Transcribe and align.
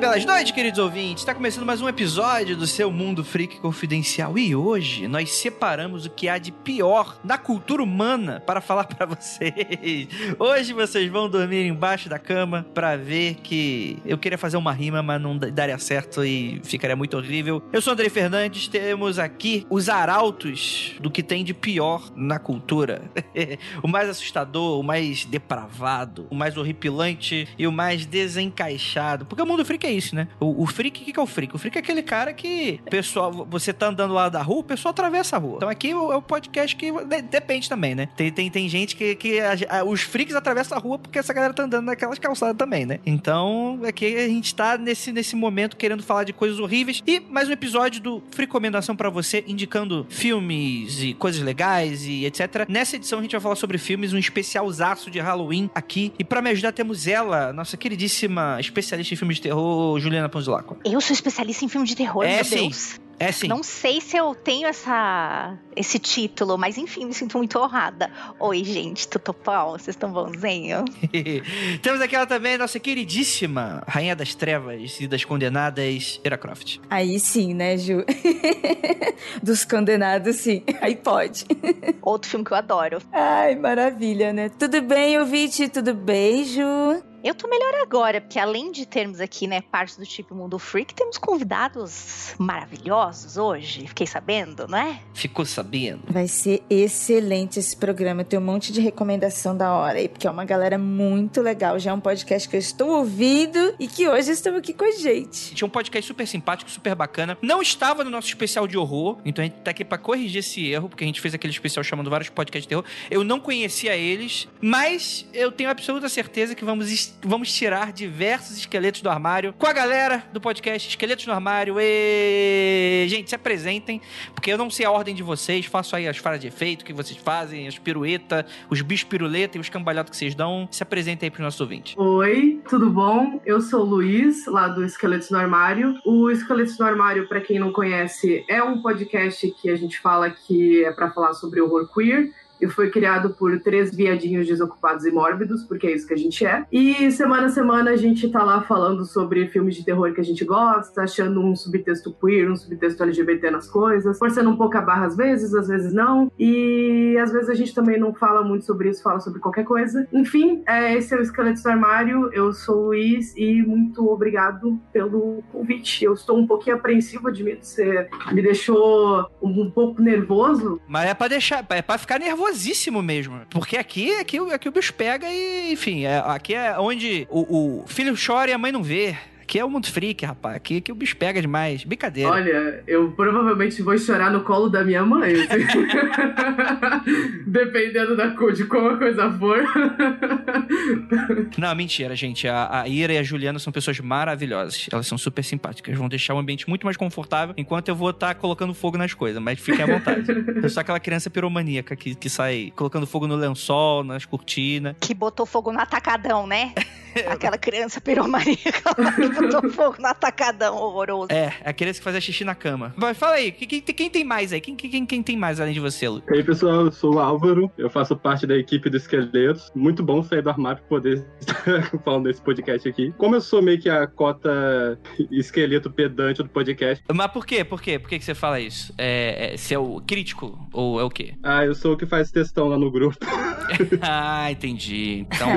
belas 0.00 0.24
noites, 0.24 0.50
queridos 0.50 0.78
ouvintes. 0.78 1.20
Está 1.20 1.34
começando 1.34 1.66
mais 1.66 1.82
um 1.82 1.88
episódio 1.88 2.56
do 2.56 2.66
seu 2.66 2.90
Mundo 2.90 3.22
Freak 3.22 3.60
Confidencial. 3.60 4.38
E 4.38 4.56
hoje 4.56 5.06
nós 5.06 5.30
separamos 5.30 6.06
o 6.06 6.10
que 6.10 6.26
há 6.26 6.38
de 6.38 6.50
pior 6.50 7.20
na 7.22 7.36
cultura 7.36 7.82
humana 7.82 8.40
para 8.40 8.62
falar 8.62 8.84
para 8.84 9.04
vocês. 9.04 10.08
Hoje 10.38 10.72
vocês 10.72 11.10
vão 11.10 11.28
dormir 11.28 11.66
embaixo 11.66 12.08
da 12.08 12.18
cama 12.18 12.66
para 12.72 12.96
ver 12.96 13.34
que 13.42 13.98
eu 14.06 14.16
queria 14.16 14.38
fazer 14.38 14.56
uma 14.56 14.72
rima, 14.72 15.02
mas 15.02 15.20
não 15.20 15.36
daria 15.36 15.78
certo 15.78 16.24
e 16.24 16.62
ficaria 16.64 16.96
muito 16.96 17.18
horrível. 17.18 17.62
Eu 17.70 17.82
sou 17.82 17.92
André 17.92 18.08
Fernandes, 18.08 18.68
temos 18.68 19.18
aqui 19.18 19.66
os 19.68 19.90
arautos 19.90 20.94
do 20.98 21.10
que 21.10 21.22
tem 21.22 21.44
de 21.44 21.52
pior 21.52 22.10
na 22.16 22.38
cultura. 22.38 23.02
o 23.84 23.86
mais 23.86 24.08
assustador, 24.08 24.80
o 24.80 24.82
mais 24.82 25.26
depravado, 25.26 26.26
o 26.30 26.34
mais 26.34 26.56
horripilante 26.56 27.46
e 27.58 27.66
o 27.66 27.72
mais 27.72 28.06
desencaixado. 28.06 29.26
Porque 29.26 29.42
o 29.42 29.46
mundo 29.46 29.62
freak 29.62 29.86
é 29.86 29.89
isso, 29.90 30.14
né? 30.14 30.28
O, 30.38 30.62
o 30.62 30.66
freak, 30.66 31.00
o 31.00 31.04
que, 31.04 31.12
que 31.12 31.20
é 31.20 31.22
o 31.22 31.26
freak? 31.26 31.54
O 31.54 31.58
freak 31.58 31.76
é 31.76 31.80
aquele 31.80 32.02
cara 32.02 32.32
que, 32.32 32.80
pessoal, 32.90 33.46
você 33.48 33.72
tá 33.72 33.88
andando 33.88 34.14
lá 34.14 34.28
da 34.28 34.42
rua, 34.42 34.60
o 34.60 34.64
pessoal 34.64 34.90
atravessa 34.90 35.36
a 35.36 35.38
rua. 35.38 35.56
Então 35.56 35.68
aqui 35.68 35.90
é 35.90 35.96
o 35.96 36.22
podcast 36.22 36.76
que 36.76 36.92
depende 37.30 37.68
também, 37.68 37.94
né? 37.94 38.08
Tem, 38.16 38.30
tem, 38.30 38.50
tem 38.50 38.68
gente 38.68 38.96
que, 38.96 39.14
que 39.14 39.40
a, 39.40 39.80
a, 39.80 39.84
os 39.84 40.02
freaks 40.02 40.34
atravessam 40.34 40.76
a 40.76 40.80
rua 40.80 40.98
porque 40.98 41.18
essa 41.18 41.32
galera 41.32 41.52
tá 41.52 41.64
andando 41.64 41.86
naquelas 41.86 42.18
calçadas 42.18 42.56
também, 42.56 42.86
né? 42.86 43.00
Então 43.04 43.80
aqui 43.84 44.16
a 44.16 44.28
gente 44.28 44.54
tá 44.54 44.76
nesse, 44.78 45.12
nesse 45.12 45.36
momento 45.36 45.76
querendo 45.76 46.02
falar 46.02 46.24
de 46.24 46.32
coisas 46.32 46.58
horríveis. 46.58 47.02
E 47.06 47.20
mais 47.20 47.48
um 47.48 47.52
episódio 47.52 48.00
do 48.00 48.22
Recomendação 48.36 48.96
para 48.96 49.10
você, 49.10 49.44
indicando 49.46 50.06
filmes 50.08 51.02
e 51.02 51.14
coisas 51.14 51.40
legais 51.40 52.04
e 52.06 52.24
etc. 52.24 52.66
Nessa 52.68 52.96
edição 52.96 53.18
a 53.18 53.22
gente 53.22 53.32
vai 53.32 53.40
falar 53.40 53.56
sobre 53.56 53.78
filmes, 53.78 54.12
um 54.12 54.18
especialzaço 54.18 55.10
de 55.10 55.18
Halloween 55.20 55.70
aqui. 55.74 56.12
E 56.18 56.24
para 56.24 56.42
me 56.42 56.50
ajudar 56.50 56.72
temos 56.72 57.06
ela, 57.06 57.52
nossa 57.52 57.76
queridíssima 57.76 58.58
especialista 58.60 59.14
em 59.14 59.16
filmes 59.16 59.36
de 59.36 59.42
terror, 59.42 59.79
Juliana 59.98 60.28
Ponzilaco. 60.28 60.76
Eu 60.84 61.00
sou 61.00 61.14
especialista 61.14 61.64
em 61.64 61.68
filme 61.68 61.86
de 61.86 61.96
terror, 61.96 62.24
é, 62.24 62.36
meu 62.36 62.44
sim. 62.44 62.56
Deus. 62.68 63.00
É 63.20 63.30
sim. 63.30 63.48
Não 63.48 63.62
sei 63.62 64.00
se 64.00 64.16
eu 64.16 64.34
tenho 64.34 64.66
essa, 64.66 65.54
esse 65.76 65.98
título, 65.98 66.56
mas 66.56 66.78
enfim, 66.78 67.04
me 67.04 67.12
sinto 67.12 67.36
muito 67.36 67.58
honrada. 67.58 68.10
Oi, 68.38 68.64
gente, 68.64 69.06
tudo 69.06 69.36
bom? 69.44 69.72
Vocês 69.72 69.88
estão 69.88 70.10
bonzinho? 70.10 70.86
Temos 71.82 72.00
aqui 72.00 72.16
ela 72.16 72.26
também, 72.26 72.56
nossa 72.56 72.80
queridíssima 72.80 73.84
Rainha 73.86 74.16
das 74.16 74.34
Trevas 74.34 74.98
e 75.00 75.06
das 75.06 75.22
Condenadas, 75.22 76.18
Era 76.24 76.38
Croft. 76.38 76.78
Aí 76.88 77.20
sim, 77.20 77.52
né, 77.52 77.76
Ju? 77.76 78.06
Dos 79.42 79.66
condenados, 79.66 80.36
sim. 80.36 80.62
Aí 80.80 80.96
pode. 80.96 81.44
Outro 82.00 82.30
filme 82.30 82.46
que 82.46 82.52
eu 82.52 82.56
adoro. 82.56 83.02
Ai, 83.12 83.54
maravilha, 83.54 84.32
né? 84.32 84.48
Tudo 84.48 84.80
bem, 84.80 85.18
ouvinte? 85.18 85.68
Tudo 85.68 85.92
bem, 85.92 86.42
Ju? 86.46 87.09
Eu 87.22 87.34
tô 87.34 87.46
melhor 87.48 87.74
agora, 87.82 88.18
porque 88.18 88.38
além 88.38 88.72
de 88.72 88.86
termos 88.86 89.20
aqui, 89.20 89.46
né, 89.46 89.60
parte 89.60 89.98
do 89.98 90.06
tipo 90.06 90.34
Mundo 90.34 90.58
Freak, 90.58 90.94
temos 90.94 91.18
convidados 91.18 92.34
maravilhosos 92.38 93.36
hoje. 93.36 93.86
Fiquei 93.88 94.06
sabendo, 94.06 94.66
não 94.66 94.78
é? 94.78 95.00
Ficou 95.12 95.44
sabendo? 95.44 96.00
Vai 96.08 96.26
ser 96.26 96.62
excelente 96.70 97.58
esse 97.58 97.76
programa. 97.76 98.24
Tem 98.24 98.38
um 98.38 98.42
monte 98.42 98.72
de 98.72 98.80
recomendação 98.80 99.54
da 99.54 99.70
hora 99.70 99.98
aí, 99.98 100.08
porque 100.08 100.26
é 100.26 100.30
uma 100.30 100.46
galera 100.46 100.78
muito 100.78 101.42
legal. 101.42 101.78
Já 101.78 101.90
é 101.90 101.94
um 101.94 102.00
podcast 102.00 102.48
que 102.48 102.56
eu 102.56 102.60
estou 102.60 102.88
ouvindo 102.88 103.74
e 103.78 103.86
que 103.86 104.08
hoje 104.08 104.30
estão 104.30 104.56
aqui 104.56 104.72
com 104.72 104.84
a 104.84 104.92
gente. 104.92 105.54
Tinha 105.54 105.66
um 105.66 105.70
podcast 105.70 106.06
super 106.06 106.26
simpático, 106.26 106.70
super 106.70 106.94
bacana. 106.94 107.36
Não 107.42 107.60
estava 107.60 108.02
no 108.02 108.08
nosso 108.08 108.28
especial 108.28 108.66
de 108.66 108.78
horror, 108.78 109.18
então 109.26 109.44
a 109.44 109.46
gente 109.46 109.58
tá 109.60 109.72
aqui 109.72 109.84
pra 109.84 109.98
corrigir 109.98 110.38
esse 110.38 110.66
erro, 110.66 110.88
porque 110.88 111.04
a 111.04 111.06
gente 111.06 111.20
fez 111.20 111.34
aquele 111.34 111.52
especial 111.52 111.84
chamando 111.84 112.08
vários 112.08 112.30
podcasts 112.30 112.64
de 112.64 112.68
terror. 112.68 112.84
Eu 113.10 113.22
não 113.22 113.38
conhecia 113.38 113.94
eles, 113.94 114.48
mas 114.58 115.26
eu 115.34 115.52
tenho 115.52 115.68
absoluta 115.68 116.08
certeza 116.08 116.54
que 116.54 116.64
vamos 116.64 117.09
vamos 117.22 117.52
tirar 117.52 117.92
diversos 117.92 118.56
esqueletos 118.56 119.02
do 119.02 119.10
armário 119.10 119.52
com 119.52 119.66
a 119.66 119.72
galera 119.72 120.24
do 120.32 120.40
podcast 120.40 120.88
Esqueletos 120.88 121.26
no 121.26 121.32
Armário. 121.32 121.76
E... 121.78 123.06
Gente, 123.08 123.30
se 123.30 123.34
apresentem, 123.34 124.00
porque 124.34 124.52
eu 124.52 124.58
não 124.58 124.70
sei 124.70 124.86
a 124.86 124.90
ordem 124.90 125.14
de 125.14 125.22
vocês, 125.22 125.66
faço 125.66 125.96
aí 125.96 126.08
as 126.08 126.16
falas 126.16 126.40
de 126.40 126.46
efeito 126.46 126.84
que 126.84 126.92
vocês 126.92 127.18
fazem, 127.18 127.66
as 127.66 127.78
piruetas, 127.78 128.44
os 128.68 128.80
bichos 128.82 129.08
piruleta 129.08 129.56
e 129.56 129.60
os 129.60 129.68
cambalhotos 129.68 130.10
que 130.10 130.16
vocês 130.16 130.34
dão. 130.34 130.68
Se 130.70 130.82
apresentem 130.82 131.26
aí 131.26 131.30
pros 131.30 131.44
nossos 131.44 131.60
ouvintes. 131.60 131.94
Oi, 131.96 132.60
tudo 132.68 132.90
bom? 132.90 133.40
Eu 133.44 133.60
sou 133.60 133.80
o 133.80 133.84
Luiz, 133.84 134.46
lá 134.46 134.68
do 134.68 134.84
Esqueletos 134.84 135.30
no 135.30 135.38
Armário. 135.38 135.98
O 136.04 136.30
Esqueletos 136.30 136.78
no 136.78 136.86
Armário, 136.86 137.28
para 137.28 137.40
quem 137.40 137.58
não 137.58 137.72
conhece, 137.72 138.44
é 138.48 138.62
um 138.62 138.80
podcast 138.80 139.50
que 139.60 139.70
a 139.70 139.76
gente 139.76 139.98
fala 139.98 140.30
que 140.30 140.84
é 140.84 140.92
para 140.92 141.10
falar 141.10 141.34
sobre 141.34 141.60
horror 141.60 141.88
queer 141.92 142.30
e 142.60 142.68
foi 142.68 142.90
criado 142.90 143.30
por 143.30 143.58
três 143.60 143.94
viadinhos 143.94 144.46
desocupados 144.46 145.04
e 145.04 145.10
mórbidos, 145.10 145.64
porque 145.64 145.86
é 145.86 145.94
isso 145.94 146.06
que 146.06 146.14
a 146.14 146.16
gente 146.16 146.44
é. 146.44 146.64
E 146.70 147.10
semana 147.10 147.46
a 147.46 147.50
semana 147.50 147.90
a 147.90 147.96
gente 147.96 148.28
tá 148.28 148.42
lá 148.42 148.62
falando 148.62 149.04
sobre 149.04 149.48
filmes 149.48 149.74
de 149.74 149.84
terror 149.84 150.12
que 150.12 150.20
a 150.20 150.24
gente 150.24 150.44
gosta, 150.44 151.02
achando 151.02 151.40
um 151.40 151.54
subtexto 151.56 152.12
queer, 152.12 152.50
um 152.50 152.56
subtexto 152.56 153.02
LGBT 153.02 153.50
nas 153.50 153.68
coisas, 153.68 154.18
forçando 154.18 154.50
um 154.50 154.56
pouco 154.56 154.76
a 154.76 154.80
barra 154.80 155.06
às 155.06 155.16
vezes, 155.16 155.54
às 155.54 155.68
vezes 155.68 155.92
não. 155.92 156.30
E 156.38 157.16
às 157.20 157.32
vezes 157.32 157.48
a 157.48 157.54
gente 157.54 157.74
também 157.74 157.98
não 157.98 158.14
fala 158.14 158.42
muito 158.42 158.64
sobre 158.64 158.90
isso, 158.90 159.02
fala 159.02 159.20
sobre 159.20 159.40
qualquer 159.40 159.64
coisa. 159.64 160.06
Enfim, 160.12 160.62
é, 160.66 160.94
esse 160.94 161.14
é 161.14 161.18
o 161.18 161.22
Esqueleto 161.22 161.62
do 161.62 161.68
Armário. 161.68 162.30
Eu 162.32 162.52
sou 162.52 162.76
o 162.76 162.86
Luiz 162.86 163.34
e 163.36 163.62
muito 163.62 164.08
obrigado 164.08 164.80
pelo 164.92 165.42
convite. 165.52 166.04
Eu 166.04 166.14
estou 166.14 166.38
um 166.38 166.46
pouquinho 166.46 166.76
apreensivo, 166.76 167.28
admito, 167.28 167.66
você 167.66 168.08
me 168.32 168.42
deixou 168.42 169.26
um 169.42 169.70
pouco 169.70 170.02
nervoso. 170.02 170.80
Mas 170.86 171.08
é 171.08 171.14
pra 171.14 171.28
deixar, 171.28 171.64
é 171.68 171.82
pra 171.82 171.98
ficar 171.98 172.18
nervoso 172.18 172.49
nervosíssimo 172.50 173.02
mesmo. 173.02 173.40
Porque 173.50 173.76
aqui, 173.76 174.12
aqui, 174.18 174.38
aqui 174.38 174.68
o 174.68 174.72
bicho 174.72 174.92
pega 174.92 175.30
e, 175.30 175.72
enfim, 175.72 176.04
é, 176.04 176.18
aqui 176.18 176.54
é 176.54 176.78
onde 176.78 177.26
o, 177.30 177.82
o 177.82 177.86
filho 177.86 178.14
chora 178.14 178.50
e 178.50 178.54
a 178.54 178.58
mãe 178.58 178.72
não 178.72 178.82
vê. 178.82 179.16
Aqui 179.50 179.58
é 179.58 179.64
o 179.64 179.68
mundo 179.68 179.88
freak, 179.88 180.24
rapaz. 180.24 180.54
Aqui, 180.54 180.76
aqui 180.76 180.92
o 180.92 180.94
bicho 180.94 181.16
pega 181.16 181.42
demais. 181.42 181.82
Brincadeira. 181.82 182.30
Olha, 182.30 182.84
eu 182.86 183.10
provavelmente 183.10 183.82
vou 183.82 183.98
chorar 183.98 184.30
no 184.30 184.44
colo 184.44 184.68
da 184.68 184.84
minha 184.84 185.04
mãe. 185.04 185.32
Assim. 185.32 185.88
Dependendo 187.50 188.16
da 188.16 188.30
cor, 188.30 188.52
de 188.52 188.64
como 188.66 188.90
a 188.90 188.96
coisa 188.96 189.28
for. 189.32 189.58
Não, 191.58 191.74
mentira, 191.74 192.14
gente. 192.14 192.46
A, 192.46 192.82
a 192.82 192.88
Ira 192.88 193.14
e 193.14 193.18
a 193.18 193.24
Juliana 193.24 193.58
são 193.58 193.72
pessoas 193.72 193.98
maravilhosas. 193.98 194.86
Elas 194.92 195.08
são 195.08 195.18
super 195.18 195.42
simpáticas. 195.42 195.98
Vão 195.98 196.08
deixar 196.08 196.34
o 196.34 196.38
ambiente 196.38 196.68
muito 196.68 196.86
mais 196.86 196.96
confortável 196.96 197.52
enquanto 197.58 197.88
eu 197.88 197.96
vou 197.96 198.10
estar 198.10 198.28
tá 198.28 198.34
colocando 198.36 198.72
fogo 198.72 198.96
nas 198.96 199.14
coisas. 199.14 199.42
Mas 199.42 199.58
fiquem 199.58 199.82
à 199.82 199.98
vontade. 199.98 200.30
eu 200.62 200.70
sou 200.70 200.80
aquela 200.80 201.00
criança 201.00 201.28
piromaníaca 201.28 201.96
que, 201.96 202.14
que 202.14 202.30
sai 202.30 202.72
colocando 202.76 203.04
fogo 203.04 203.26
no 203.26 203.34
lençol, 203.34 204.04
nas 204.04 204.24
cortinas. 204.24 204.94
Que 205.00 205.12
botou 205.12 205.44
fogo 205.44 205.72
no 205.72 205.80
atacadão, 205.80 206.46
né? 206.46 206.72
Aquela 207.28 207.58
criança 207.58 208.00
piromaníaca 208.00 208.94
que 209.16 209.28
botou 209.28 209.70
fogo 209.70 209.96
no 209.98 210.06
atacadão 210.06 210.76
horroroso. 210.76 211.32
É, 211.32 211.52
a 211.64 211.72
criança 211.72 211.98
que 211.98 212.04
fazia 212.04 212.20
xixi 212.20 212.44
na 212.44 212.54
cama. 212.54 212.94
Vai, 212.96 213.14
fala 213.14 213.34
aí, 213.34 213.52
quem, 213.52 213.68
quem, 213.68 213.80
quem 213.80 214.10
tem 214.10 214.24
mais 214.24 214.52
aí? 214.52 214.60
Quem, 214.60 214.74
quem, 214.74 215.06
quem 215.06 215.22
tem 215.22 215.36
mais 215.36 215.60
além 215.60 215.74
de 215.74 215.80
você, 215.80 216.08
Lu? 216.08 216.22
E 216.28 216.34
aí, 216.34 216.44
pessoal, 216.44 216.86
eu 216.86 216.92
sou 216.92 217.14
o 217.14 217.18
Álvaro, 217.18 217.70
eu 217.76 217.90
faço 217.90 218.16
parte 218.16 218.46
da 218.46 218.56
equipe 218.56 218.88
do 218.88 218.96
Esqueletos. 218.96 219.70
Muito 219.74 220.02
bom 220.02 220.22
sair 220.22 220.42
do 220.42 220.50
armário 220.50 220.78
pra 220.78 220.88
poder 220.88 221.24
estar 221.40 221.90
falando 222.04 222.24
desse 222.24 222.42
podcast 222.42 222.88
aqui. 222.88 223.12
Como 223.16 223.34
eu 223.34 223.40
sou 223.40 223.62
meio 223.62 223.80
que 223.80 223.88
a 223.88 224.06
cota 224.06 224.98
esqueleto 225.30 225.90
pedante 225.90 226.42
do 226.42 226.48
podcast. 226.48 227.04
Mas 227.12 227.30
por 227.32 227.46
quê? 227.46 227.64
Por 227.64 227.80
quê? 227.80 227.98
Por 227.98 228.08
que, 228.08 228.18
que 228.18 228.24
você 228.24 228.34
fala 228.34 228.60
isso? 228.60 228.92
É, 228.96 229.54
é, 229.54 229.56
você 229.56 229.74
é 229.74 229.78
o 229.78 230.00
crítico 230.00 230.58
ou 230.72 231.00
é 231.00 231.04
o 231.04 231.10
quê? 231.10 231.34
Ah, 231.42 231.64
eu 231.64 231.74
sou 231.74 231.94
o 231.94 231.96
que 231.96 232.06
faz 232.06 232.30
textão 232.30 232.68
lá 232.68 232.78
no 232.78 232.90
grupo. 232.90 233.16
ah, 234.00 234.50
entendi. 234.50 235.26
Então. 235.26 235.48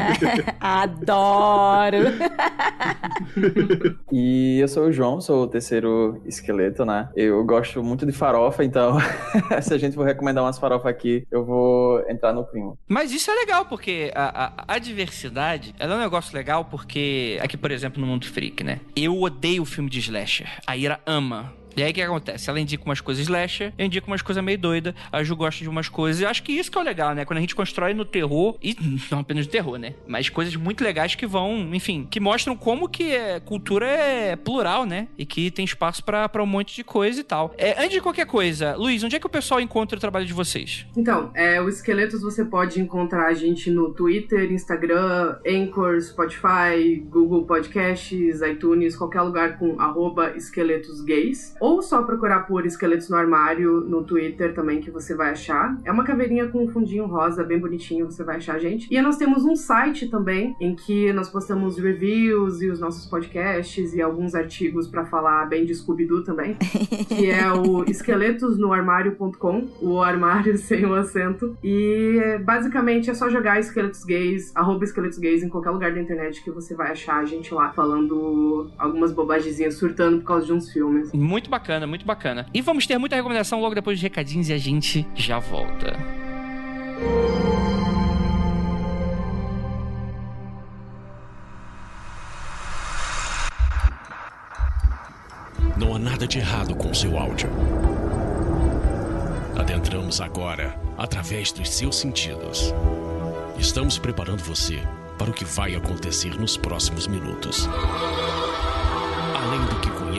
Adoro! 0.60 1.43
e 4.12 4.60
eu 4.60 4.68
sou 4.68 4.86
o 4.86 4.92
João, 4.92 5.22
sou 5.22 5.44
o 5.44 5.48
terceiro 5.48 6.22
esqueleto, 6.26 6.86
né? 6.86 7.10
Eu 7.16 7.44
gosto 7.44 7.84
muito 7.84 8.06
de 8.06 8.12
farofa, 8.12 8.64
então 8.64 8.98
se 9.62 9.74
a 9.74 9.78
gente 9.78 9.96
for 9.96 10.06
recomendar 10.06 10.44
umas 10.44 10.58
farofas 10.58 10.88
aqui, 10.88 11.26
eu 11.32 11.46
vou 11.46 12.00
entrar 12.10 12.34
no 12.34 12.46
clima. 12.46 12.78
Mas 12.88 13.12
isso 13.12 13.30
é 13.32 13.36
legal, 13.36 13.66
porque 13.66 14.12
a, 14.16 14.46
a, 14.46 14.76
a 14.76 14.80
diversidade, 14.80 15.76
ela 15.80 15.94
é 15.94 15.98
um 15.98 16.02
negócio 16.02 16.36
legal 16.36 16.66
porque, 16.66 17.40
aqui, 17.42 17.58
por 17.58 17.72
exemplo, 17.72 18.02
no 18.02 18.08
Mundo 18.08 18.28
Freak, 18.28 18.64
né? 18.64 18.80
Eu 18.96 19.22
odeio 19.22 19.64
o 19.64 19.66
filme 19.66 19.90
de 19.90 20.00
slasher. 20.00 20.48
A 20.66 20.78
Ira 20.78 21.00
ama. 21.06 21.54
E 21.76 21.84
aí 21.84 21.92
o 21.92 21.94
que 21.94 22.02
acontece? 22.02 22.50
Ela 22.50 22.60
indica 22.60 22.84
umas 22.86 23.02
coisas 23.02 23.24
slasher, 23.24 23.74
eu 23.78 23.86
indico 23.86 24.08
umas 24.08 24.22
coisas 24.22 24.44
meio 24.44 24.58
doida, 24.58 24.96
a 25.12 25.24
Ju 25.24 25.36
gosta 25.36 25.64
de 25.64 25.70
umas 25.70 25.90
coisas. 25.90 26.22
E 26.22 26.26
acho 26.26 26.44
que 26.44 26.52
isso 26.52 26.72
que 26.72 26.78
é 26.78 26.82
o 26.82 26.84
legal, 26.84 27.16
né? 27.16 27.26
Quando 27.26 27.38
a 27.38 27.42
gente 27.42 27.56
constrói 27.56 27.94
no 27.94 28.06
terror, 28.06 28.58
e 28.62 28.76
não 29.10 29.20
apenas 29.20 29.46
no 29.46 29.52
terror, 29.52 29.78
né? 29.78 29.94
Mas 30.08 30.30
coisas 30.30 30.56
muito 30.56 30.84
legais 30.84 31.16
que 31.16 31.26
vão, 31.26 31.70
enfim, 31.74 32.08
que 32.10 32.20
mostram 32.20 32.56
como 32.56 32.88
que 32.88 33.12
é, 33.12 33.40
cultura 33.40 33.88
é 33.88 34.36
plural, 34.36 34.86
né? 34.86 35.08
E 35.18 35.26
que 35.26 35.50
tem 35.50 35.66
espaço 35.66 36.04
para 36.04 36.44
um 36.44 36.46
monte 36.46 36.76
de 36.76 36.84
coisa 36.84 37.20
e 37.20 37.24
tal. 37.24 37.54
É, 37.58 37.80
antes 37.80 37.94
de 37.94 38.02
qualquer 38.02 38.26
coisa, 38.26 38.76
Luiz, 38.76 39.04
onde 39.04 39.16
é 39.16 39.20
que 39.20 39.26
o 39.26 39.30
pessoal 39.30 39.60
encontra 39.60 39.98
o 39.98 40.00
trabalho 40.00 40.26
de 40.26 40.34
vocês? 40.34 40.86
Então, 40.96 41.32
é, 41.34 41.62
o 41.62 41.70
Esqueletos 41.70 42.22
você 42.22 42.46
pode 42.46 42.80
encontrar 42.80 43.28
a 43.28 43.34
gente 43.34 43.72
no 43.72 43.92
Twitter, 43.94 44.52
Instagram, 44.52 45.38
Anchor, 45.48 46.00
Spotify, 46.02 47.04
Google 47.10 47.46
Podcasts, 47.46 48.42
iTunes, 48.42 48.96
qualquer 48.96 49.22
lugar 49.22 49.58
com 49.58 49.80
arroba 49.80 50.36
esqueletosgays 50.36 51.56
ou 51.64 51.82
só 51.82 52.04
procurar 52.04 52.42
por 52.42 52.66
Esqueletos 52.66 53.08
no 53.08 53.16
Armário 53.16 53.80
no 53.80 54.04
Twitter 54.04 54.54
também, 54.54 54.82
que 54.82 54.92
você 54.92 55.16
vai 55.16 55.30
achar. 55.30 55.80
É 55.86 55.92
uma 55.94 56.04
caveirinha 56.04 56.46
com 56.50 56.66
um 56.66 56.68
fundinho 56.68 57.06
rosa, 57.06 57.42
bem 57.42 57.58
bonitinho, 57.58 58.06
você 58.06 58.22
vai 58.22 58.36
achar 58.36 58.56
a 58.56 58.60
gente. 58.60 58.94
E 58.94 59.02
nós 59.02 59.16
temos 59.16 59.46
um 59.46 59.56
site 59.56 60.10
também, 60.10 60.58
em 60.60 60.76
que 60.76 61.14
nós 61.14 61.30
postamos 61.30 61.78
reviews 61.78 62.62
e 62.62 62.70
os 62.70 62.82
nossos 62.82 63.06
podcasts 63.06 63.94
e 63.94 64.02
alguns 64.02 64.36
artigos 64.36 64.90
para 64.90 65.06
falar 65.06 65.46
bem 65.46 65.64
de 65.64 65.74
Scooby-Doo 65.74 66.26
também, 66.26 66.58
que 67.08 67.32
é 67.32 67.50
o 67.54 67.86
esqueletosnoarmário.com, 67.86 69.70
o 69.82 70.02
armário 70.02 70.58
sem 70.60 70.86
o 70.86 70.94
acento. 70.94 71.58
E 71.64 72.42
basicamente 72.44 73.10
é 73.10 73.14
só 73.14 73.30
jogar 73.30 73.58
esqueletos 73.58 74.04
gays, 74.04 74.54
arroba 74.54 74.84
esqueletos 74.84 75.18
gays 75.18 75.42
em 75.42 75.48
qualquer 75.48 75.70
lugar 75.70 75.94
da 75.94 76.02
internet 76.02 76.44
que 76.44 76.52
você 76.52 76.76
vai 76.76 76.92
achar 76.92 77.20
a 77.20 77.26
gente 77.26 77.54
lá 77.54 77.72
falando 77.72 78.70
algumas 78.78 79.14
bobagemzinhas, 79.14 79.76
surtando 79.76 80.18
por 80.18 80.26
causa 80.26 80.46
de 80.46 80.52
uns 80.52 80.70
filmes. 80.70 81.14
Muito 81.14 81.53
bacana, 81.54 81.86
muito 81.86 82.04
bacana. 82.04 82.48
E 82.52 82.62
vamos 82.62 82.88
ter 82.88 82.98
muita 82.98 83.16
recomendação 83.16 83.62
logo 83.62 83.76
depois 83.76 83.98
dos 83.98 84.04
recadinhos 84.04 84.50
e 84.50 84.54
a 84.54 84.58
gente 84.58 85.08
já 85.14 85.38
volta. 85.38 85.94
Não 95.78 95.96
há 95.96 96.00
nada 96.00 96.26
de 96.26 96.40
errado 96.40 96.76
com 96.76 96.92
seu 96.94 97.18
áudio. 97.20 97.50
Adentramos 99.56 100.20
agora 100.22 100.76
através 100.98 101.52
dos 101.52 101.70
seus 101.70 101.98
sentidos. 101.98 102.74
Estamos 103.60 104.00
preparando 104.00 104.42
você 104.42 104.82
para 105.20 105.30
o 105.30 105.34
que 105.34 105.46
vai 105.46 105.76
acontecer 105.76 106.36
nos 106.40 106.58
próximos 106.58 107.06
minutos. 107.06 107.70
Além 109.36 109.66
do 109.66 109.80
que 109.82 109.93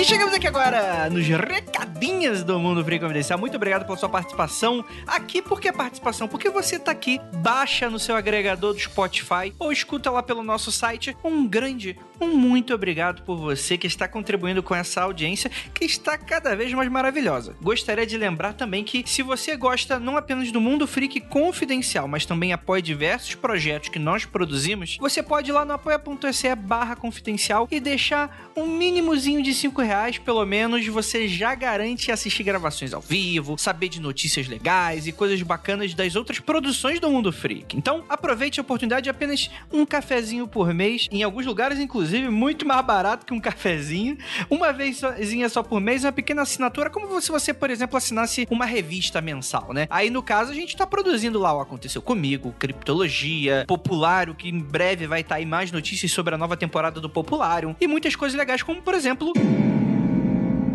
E 0.00 0.04
chegamos 0.04 0.32
aqui 0.32 0.46
agora 0.46 1.10
nos 1.10 1.26
recadinhos 1.26 2.42
do 2.42 2.58
Mundo 2.58 2.82
Freak 2.82 3.02
Confidencial. 3.04 3.38
Muito 3.38 3.56
obrigado 3.56 3.84
pela 3.84 3.98
sua 3.98 4.08
participação 4.08 4.82
aqui. 5.06 5.42
Por 5.42 5.60
que 5.60 5.70
participação? 5.70 6.26
Porque 6.26 6.48
você 6.48 6.78
tá 6.78 6.90
aqui, 6.90 7.20
baixa 7.42 7.90
no 7.90 7.98
seu 7.98 8.16
agregador 8.16 8.72
do 8.72 8.80
Spotify 8.80 9.52
ou 9.58 9.70
escuta 9.70 10.10
lá 10.10 10.22
pelo 10.22 10.42
nosso 10.42 10.72
site. 10.72 11.14
Um 11.22 11.46
grande, 11.46 11.98
um 12.20 12.36
muito 12.36 12.74
obrigado 12.74 13.22
por 13.22 13.36
você 13.36 13.78
que 13.78 13.86
está 13.86 14.06
contribuindo 14.06 14.62
com 14.62 14.74
essa 14.74 15.02
audiência 15.02 15.50
que 15.72 15.84
está 15.84 16.18
cada 16.18 16.54
vez 16.54 16.72
mais 16.72 16.90
maravilhosa. 16.90 17.56
Gostaria 17.62 18.06
de 18.06 18.18
lembrar 18.18 18.52
também 18.52 18.84
que 18.84 19.02
se 19.06 19.22
você 19.22 19.56
gosta 19.56 19.98
não 19.98 20.16
apenas 20.16 20.52
do 20.52 20.60
Mundo 20.60 20.86
Freak 20.86 21.20
Confidencial, 21.20 22.06
mas 22.06 22.26
também 22.26 22.52
apoia 22.52 22.82
diversos 22.82 23.34
projetos 23.34 23.88
que 23.88 23.98
nós 23.98 24.24
produzimos, 24.24 24.98
você 25.00 25.22
pode 25.22 25.50
ir 25.50 25.54
lá 25.54 25.64
no 25.64 25.72
apoia.se 25.72 26.54
barra 26.54 26.94
confidencial 26.94 27.66
e 27.70 27.80
deixar 27.80 28.50
um 28.54 28.66
mínimozinho 28.66 29.42
de 29.42 29.54
5 29.54 29.80
reais, 29.80 30.18
pelo 30.18 30.44
menos, 30.44 30.86
você 30.86 31.26
já 31.26 31.54
garante 31.54 32.12
assistir 32.12 32.42
gravações 32.42 32.92
ao 32.92 33.00
vivo, 33.00 33.56
saber 33.56 33.88
de 33.88 34.00
notícias 34.00 34.46
legais 34.46 35.06
e 35.06 35.12
coisas 35.12 35.40
bacanas 35.42 35.94
das 35.94 36.16
outras 36.16 36.38
produções 36.38 37.00
do 37.00 37.08
Mundo 37.10 37.32
Freak. 37.32 37.76
Então, 37.76 38.04
aproveite 38.08 38.60
a 38.60 38.62
oportunidade 38.62 39.04
de 39.04 39.10
apenas 39.10 39.50
um 39.72 39.86
cafezinho 39.86 40.46
por 40.46 40.74
mês, 40.74 41.08
em 41.10 41.22
alguns 41.22 41.46
lugares, 41.46 41.78
inclusive, 41.78 42.09
muito 42.30 42.66
mais 42.66 42.84
barato 42.84 43.26
que 43.26 43.32
um 43.32 43.40
cafezinho. 43.40 44.16
Uma 44.48 44.72
vezinha 44.72 45.48
só 45.48 45.62
por 45.62 45.80
mês, 45.80 46.04
uma 46.04 46.12
pequena 46.12 46.42
assinatura, 46.42 46.90
como 46.90 47.20
se 47.20 47.30
você, 47.30 47.52
por 47.52 47.70
exemplo, 47.70 47.96
assinasse 47.96 48.46
uma 48.50 48.64
revista 48.64 49.20
mensal, 49.20 49.72
né? 49.72 49.86
Aí, 49.90 50.10
no 50.10 50.22
caso, 50.22 50.52
a 50.52 50.54
gente 50.54 50.76
tá 50.76 50.86
produzindo 50.86 51.38
lá 51.38 51.54
o 51.54 51.60
Aconteceu 51.60 52.02
Comigo, 52.02 52.54
Criptologia, 52.58 53.64
Populário, 53.66 54.34
que 54.34 54.48
em 54.48 54.58
breve 54.58 55.06
vai 55.06 55.20
estar 55.20 55.34
tá 55.34 55.38
aí 55.38 55.46
mais 55.46 55.70
notícias 55.72 56.12
sobre 56.12 56.34
a 56.34 56.38
nova 56.38 56.56
temporada 56.56 57.00
do 57.00 57.08
Populário, 57.08 57.76
e 57.80 57.86
muitas 57.86 58.16
coisas 58.16 58.38
legais, 58.38 58.62
como, 58.62 58.82
por 58.82 58.94
exemplo... 58.94 59.32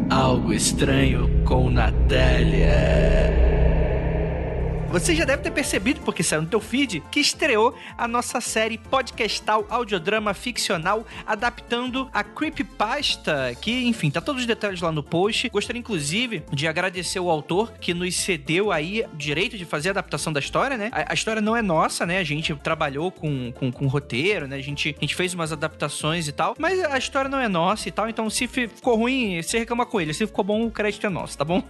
Algo 0.09 0.53
estranho 0.53 1.43
com 1.45 1.69
Natália. 1.69 3.55
Você 4.95 5.13
já 5.13 5.25
deve 5.25 5.44
ter 5.44 5.51
percebido, 5.51 6.00
porque 6.06 6.24
saiu 6.24 6.44
no 6.44 6.47
teu 6.47 6.62
feed, 6.62 7.03
que 7.12 7.19
estreou 7.19 7.77
a 7.97 8.07
nossa 8.07 8.39
série 8.39 8.77
podcastal 8.77 9.65
audiodrama 9.69 10.33
ficcional 10.33 11.06
adaptando 11.27 12.09
a 12.13 12.24
Creepypasta, 12.24 13.53
que, 13.59 13.86
enfim, 13.88 14.09
tá 14.09 14.21
todos 14.21 14.44
os 14.44 14.47
detalhes 14.47 14.80
lá 14.80 14.94
no 14.94 15.03
post. 15.03 15.50
Gostaria, 15.50 15.81
inclusive, 15.81 16.44
de 16.50 16.65
agradecer 16.65 17.19
o 17.19 17.30
autor 17.30 17.74
que 17.74 17.94
nos 17.94 18.15
cedeu 18.15 18.71
aí 18.71 19.03
o 19.13 19.18
direito 19.18 19.57
de 19.57 19.65
fazer 19.65 19.89
a 19.89 19.92
adaptação 19.92 20.31
da 20.31 20.39
história, 20.39 20.77
né? 20.77 20.89
A, 20.94 21.12
a 21.12 21.13
história 21.13 21.42
não 21.42 21.57
é 21.57 21.62
nossa, 21.62 22.06
né? 22.06 22.19
A 22.19 22.24
gente 22.24 22.56
trabalhou 22.56 23.12
com, 23.12 23.51
com, 23.51 23.69
com 23.74 23.88
roteiro, 23.88 24.47
né? 24.47 24.56
A 24.56 24.62
gente, 24.62 24.95
a 24.97 25.01
gente 25.01 25.13
fez 25.13 25.33
umas 25.33 25.51
adaptações 25.51 26.30
e 26.30 26.31
tal, 26.31 26.56
mas 26.57 26.81
a 26.81 26.97
história 26.97 27.30
não 27.30 27.42
é 27.42 27.50
nossa 27.50 27.89
e 27.89 27.92
tal, 27.92 28.07
então 28.07 28.30
se 28.30 28.47
ficou 28.47 28.95
ruim, 28.95 29.42
você 29.42 29.59
reclama 29.59 29.86
com 29.86 30.00
ele. 30.00 30.13
Se 30.13 30.25
ficou 30.25 30.45
bom, 30.45 30.65
o 30.65 30.71
crédito 30.71 31.06
é 31.06 31.09
nosso, 31.09 31.38
tá 31.38 31.44
bom? 31.44 31.62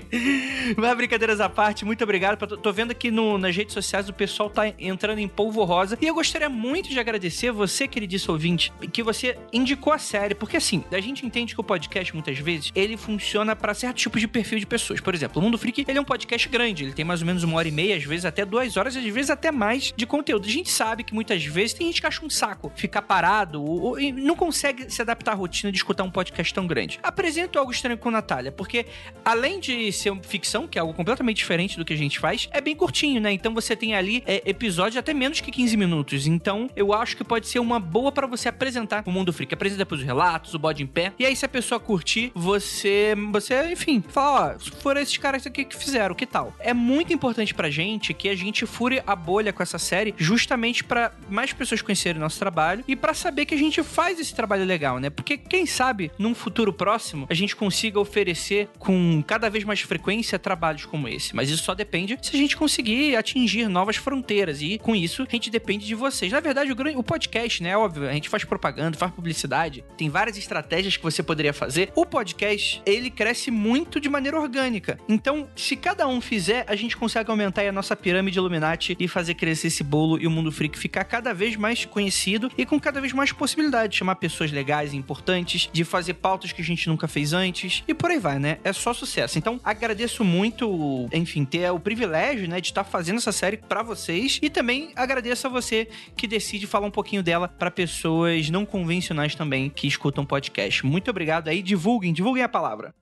mas 0.78 0.96
brincadeiras 0.96 1.42
à 1.42 1.48
parte, 1.50 1.84
muito 1.84 2.02
obrigado 2.02 2.38
pra 2.38 2.53
tô 2.56 2.72
vendo 2.72 2.90
aqui 2.90 3.10
no, 3.10 3.38
nas 3.38 3.56
redes 3.56 3.74
sociais 3.74 4.08
o 4.08 4.12
pessoal 4.12 4.50
tá 4.50 4.72
entrando 4.78 5.18
em 5.18 5.28
polvorosa. 5.28 5.98
E 6.00 6.06
eu 6.06 6.14
gostaria 6.14 6.48
muito 6.48 6.88
de 6.88 6.98
agradecer 6.98 7.50
você, 7.50 7.86
queridíssimo 7.86 8.34
ouvinte, 8.34 8.72
que 8.92 9.02
você 9.02 9.38
indicou 9.52 9.92
a 9.92 9.98
série. 9.98 10.34
Porque 10.34 10.56
assim, 10.56 10.84
a 10.90 11.00
gente 11.00 11.24
entende 11.24 11.54
que 11.54 11.60
o 11.60 11.64
podcast, 11.64 12.12
muitas 12.14 12.38
vezes, 12.38 12.72
ele 12.74 12.96
funciona 12.96 13.54
para 13.54 13.74
certos 13.74 14.02
tipos 14.02 14.20
de 14.20 14.28
perfil 14.28 14.58
de 14.58 14.66
pessoas. 14.66 15.00
Por 15.00 15.14
exemplo, 15.14 15.40
o 15.40 15.44
Mundo 15.44 15.58
Freak, 15.58 15.84
ele 15.86 15.98
é 15.98 16.00
um 16.00 16.04
podcast 16.04 16.48
grande. 16.48 16.84
Ele 16.84 16.92
tem 16.92 17.04
mais 17.04 17.20
ou 17.20 17.26
menos 17.26 17.42
uma 17.42 17.56
hora 17.56 17.68
e 17.68 17.72
meia, 17.72 17.96
às 17.96 18.04
vezes 18.04 18.24
até 18.24 18.44
duas 18.44 18.76
horas, 18.76 18.96
às 18.96 19.04
vezes 19.04 19.30
até 19.30 19.50
mais 19.50 19.92
de 19.96 20.06
conteúdo. 20.06 20.46
A 20.46 20.50
gente 20.50 20.70
sabe 20.70 21.04
que 21.04 21.14
muitas 21.14 21.44
vezes 21.44 21.74
tem 21.74 21.86
gente 21.86 22.00
que 22.00 22.06
acha 22.06 22.24
um 22.24 22.30
saco 22.30 22.72
ficar 22.74 23.02
parado 23.02 23.62
ou, 23.62 23.98
e 23.98 24.12
não 24.12 24.36
consegue 24.36 24.90
se 24.90 25.00
adaptar 25.02 25.32
à 25.32 25.34
rotina 25.34 25.70
de 25.70 25.78
escutar 25.78 26.04
um 26.04 26.10
podcast 26.10 26.52
tão 26.52 26.66
grande. 26.66 26.98
Apresento 27.02 27.58
algo 27.58 27.70
estranho 27.70 27.98
com 27.98 28.08
a 28.08 28.12
Natália, 28.12 28.52
porque 28.52 28.86
além 29.24 29.60
de 29.60 29.92
ser 29.92 30.14
ficção, 30.22 30.66
que 30.66 30.78
é 30.78 30.80
algo 30.80 30.94
completamente 30.94 31.36
diferente 31.36 31.76
do 31.76 31.84
que 31.84 31.92
a 31.92 31.96
gente 31.96 32.18
faz, 32.18 32.43
é 32.50 32.60
bem 32.60 32.74
curtinho, 32.74 33.20
né? 33.20 33.32
Então 33.32 33.52
você 33.54 33.74
tem 33.76 33.94
ali 33.94 34.22
é, 34.26 34.42
episódios 34.46 34.96
até 34.96 35.12
menos 35.12 35.40
que 35.40 35.50
15 35.50 35.76
minutos. 35.76 36.26
Então 36.26 36.68
eu 36.76 36.92
acho 36.92 37.16
que 37.16 37.24
pode 37.24 37.48
ser 37.48 37.58
uma 37.58 37.78
boa 37.78 38.10
para 38.12 38.26
você 38.26 38.48
apresentar 38.48 39.02
o 39.06 39.10
Mundo 39.10 39.32
Freak. 39.32 39.54
Apresenta 39.54 39.78
depois 39.78 40.00
os 40.00 40.06
relatos, 40.06 40.54
o 40.54 40.58
bode 40.58 40.82
em 40.82 40.86
pé. 40.86 41.12
E 41.18 41.26
aí, 41.26 41.34
se 41.34 41.44
a 41.44 41.48
pessoa 41.48 41.78
curtir, 41.78 42.32
você, 42.34 43.14
você 43.32 43.72
enfim, 43.72 44.02
fala: 44.06 44.56
ó, 44.56 44.70
foram 44.80 45.00
esses 45.00 45.16
caras 45.16 45.46
aqui 45.46 45.64
que 45.64 45.76
fizeram, 45.76 46.14
que 46.14 46.26
tal? 46.26 46.54
É 46.58 46.72
muito 46.72 47.12
importante 47.12 47.54
pra 47.54 47.70
gente 47.70 48.14
que 48.14 48.28
a 48.28 48.34
gente 48.34 48.66
fure 48.66 49.02
a 49.06 49.16
bolha 49.16 49.52
com 49.52 49.62
essa 49.62 49.78
série, 49.78 50.14
justamente 50.16 50.82
para 50.84 51.12
mais 51.28 51.52
pessoas 51.52 51.82
conhecerem 51.82 52.18
o 52.18 52.22
nosso 52.22 52.38
trabalho 52.38 52.84
e 52.86 52.96
para 52.96 53.14
saber 53.14 53.44
que 53.44 53.54
a 53.54 53.58
gente 53.58 53.82
faz 53.82 54.18
esse 54.18 54.34
trabalho 54.34 54.64
legal, 54.64 54.98
né? 54.98 55.10
Porque 55.10 55.36
quem 55.36 55.66
sabe 55.66 56.10
num 56.18 56.34
futuro 56.34 56.72
próximo 56.72 57.26
a 57.28 57.34
gente 57.34 57.54
consiga 57.56 58.00
oferecer 58.00 58.68
com 58.78 59.22
cada 59.26 59.48
vez 59.48 59.64
mais 59.64 59.80
frequência 59.80 60.38
trabalhos 60.38 60.84
como 60.84 61.08
esse. 61.08 61.34
Mas 61.34 61.50
isso 61.50 61.62
só 61.64 61.74
depende 61.74 62.18
se 62.24 62.36
a 62.36 62.38
gente 62.38 62.56
conseguir 62.56 63.16
atingir 63.16 63.68
novas 63.68 63.96
fronteiras. 63.96 64.60
E 64.62 64.78
com 64.78 64.94
isso, 64.94 65.22
a 65.22 65.30
gente 65.30 65.50
depende 65.50 65.86
de 65.86 65.94
vocês. 65.94 66.32
Na 66.32 66.40
verdade, 66.40 66.72
o, 66.72 66.98
o 66.98 67.02
podcast, 67.02 67.62
né? 67.62 67.76
Óbvio, 67.76 68.08
a 68.08 68.12
gente 68.12 68.28
faz 68.28 68.44
propaganda, 68.44 68.96
faz 68.96 69.12
publicidade. 69.12 69.84
Tem 69.96 70.08
várias 70.08 70.36
estratégias 70.36 70.96
que 70.96 71.02
você 71.02 71.22
poderia 71.22 71.52
fazer. 71.52 71.90
O 71.94 72.06
podcast, 72.06 72.82
ele 72.86 73.10
cresce 73.10 73.50
muito 73.50 74.00
de 74.00 74.08
maneira 74.08 74.38
orgânica. 74.38 74.98
Então, 75.08 75.48
se 75.56 75.76
cada 75.76 76.06
um 76.06 76.20
fizer, 76.20 76.64
a 76.68 76.74
gente 76.74 76.96
consegue 76.96 77.30
aumentar 77.30 77.66
a 77.66 77.72
nossa 77.72 77.94
pirâmide 77.94 78.38
Illuminati 78.38 78.96
e 78.98 79.08
fazer 79.08 79.34
crescer 79.34 79.68
esse 79.68 79.84
bolo 79.84 80.20
e 80.20 80.26
o 80.26 80.30
mundo 80.30 80.50
freak 80.50 80.78
ficar 80.78 81.04
cada 81.04 81.32
vez 81.32 81.56
mais 81.56 81.84
conhecido 81.84 82.50
e 82.56 82.66
com 82.66 82.80
cada 82.80 83.00
vez 83.00 83.12
mais 83.12 83.32
possibilidade 83.32 83.92
de 83.92 83.98
chamar 83.98 84.16
pessoas 84.16 84.50
legais 84.50 84.92
e 84.92 84.96
importantes, 84.96 85.68
de 85.72 85.84
fazer 85.84 86.14
pautas 86.14 86.52
que 86.52 86.62
a 86.62 86.64
gente 86.64 86.88
nunca 86.88 87.06
fez 87.06 87.32
antes 87.32 87.82
e 87.86 87.94
por 87.94 88.10
aí 88.10 88.18
vai, 88.18 88.38
né? 88.38 88.58
É 88.64 88.72
só 88.72 88.92
sucesso. 88.92 89.38
Então, 89.38 89.60
agradeço 89.62 90.24
muito, 90.24 91.08
enfim, 91.12 91.44
ter 91.44 91.70
o 91.70 91.78
privilégio, 91.78 92.13
né, 92.48 92.60
de 92.60 92.68
estar 92.68 92.84
fazendo 92.84 93.16
essa 93.16 93.32
série 93.32 93.56
para 93.56 93.82
vocês 93.82 94.38
e 94.42 94.48
também 94.48 94.92
agradeço 94.94 95.46
a 95.46 95.50
você 95.50 95.88
que 96.16 96.26
decide 96.26 96.66
falar 96.66 96.86
um 96.86 96.90
pouquinho 96.90 97.22
dela 97.22 97.48
para 97.48 97.70
pessoas 97.70 98.50
não 98.50 98.64
convencionais 98.64 99.34
também 99.34 99.70
que 99.70 99.86
escutam 99.86 100.24
podcast. 100.24 100.84
Muito 100.86 101.10
obrigado 101.10 101.48
aí, 101.48 101.62
divulguem, 101.62 102.12
divulguem 102.12 102.42
a 102.42 102.48
palavra. 102.48 102.94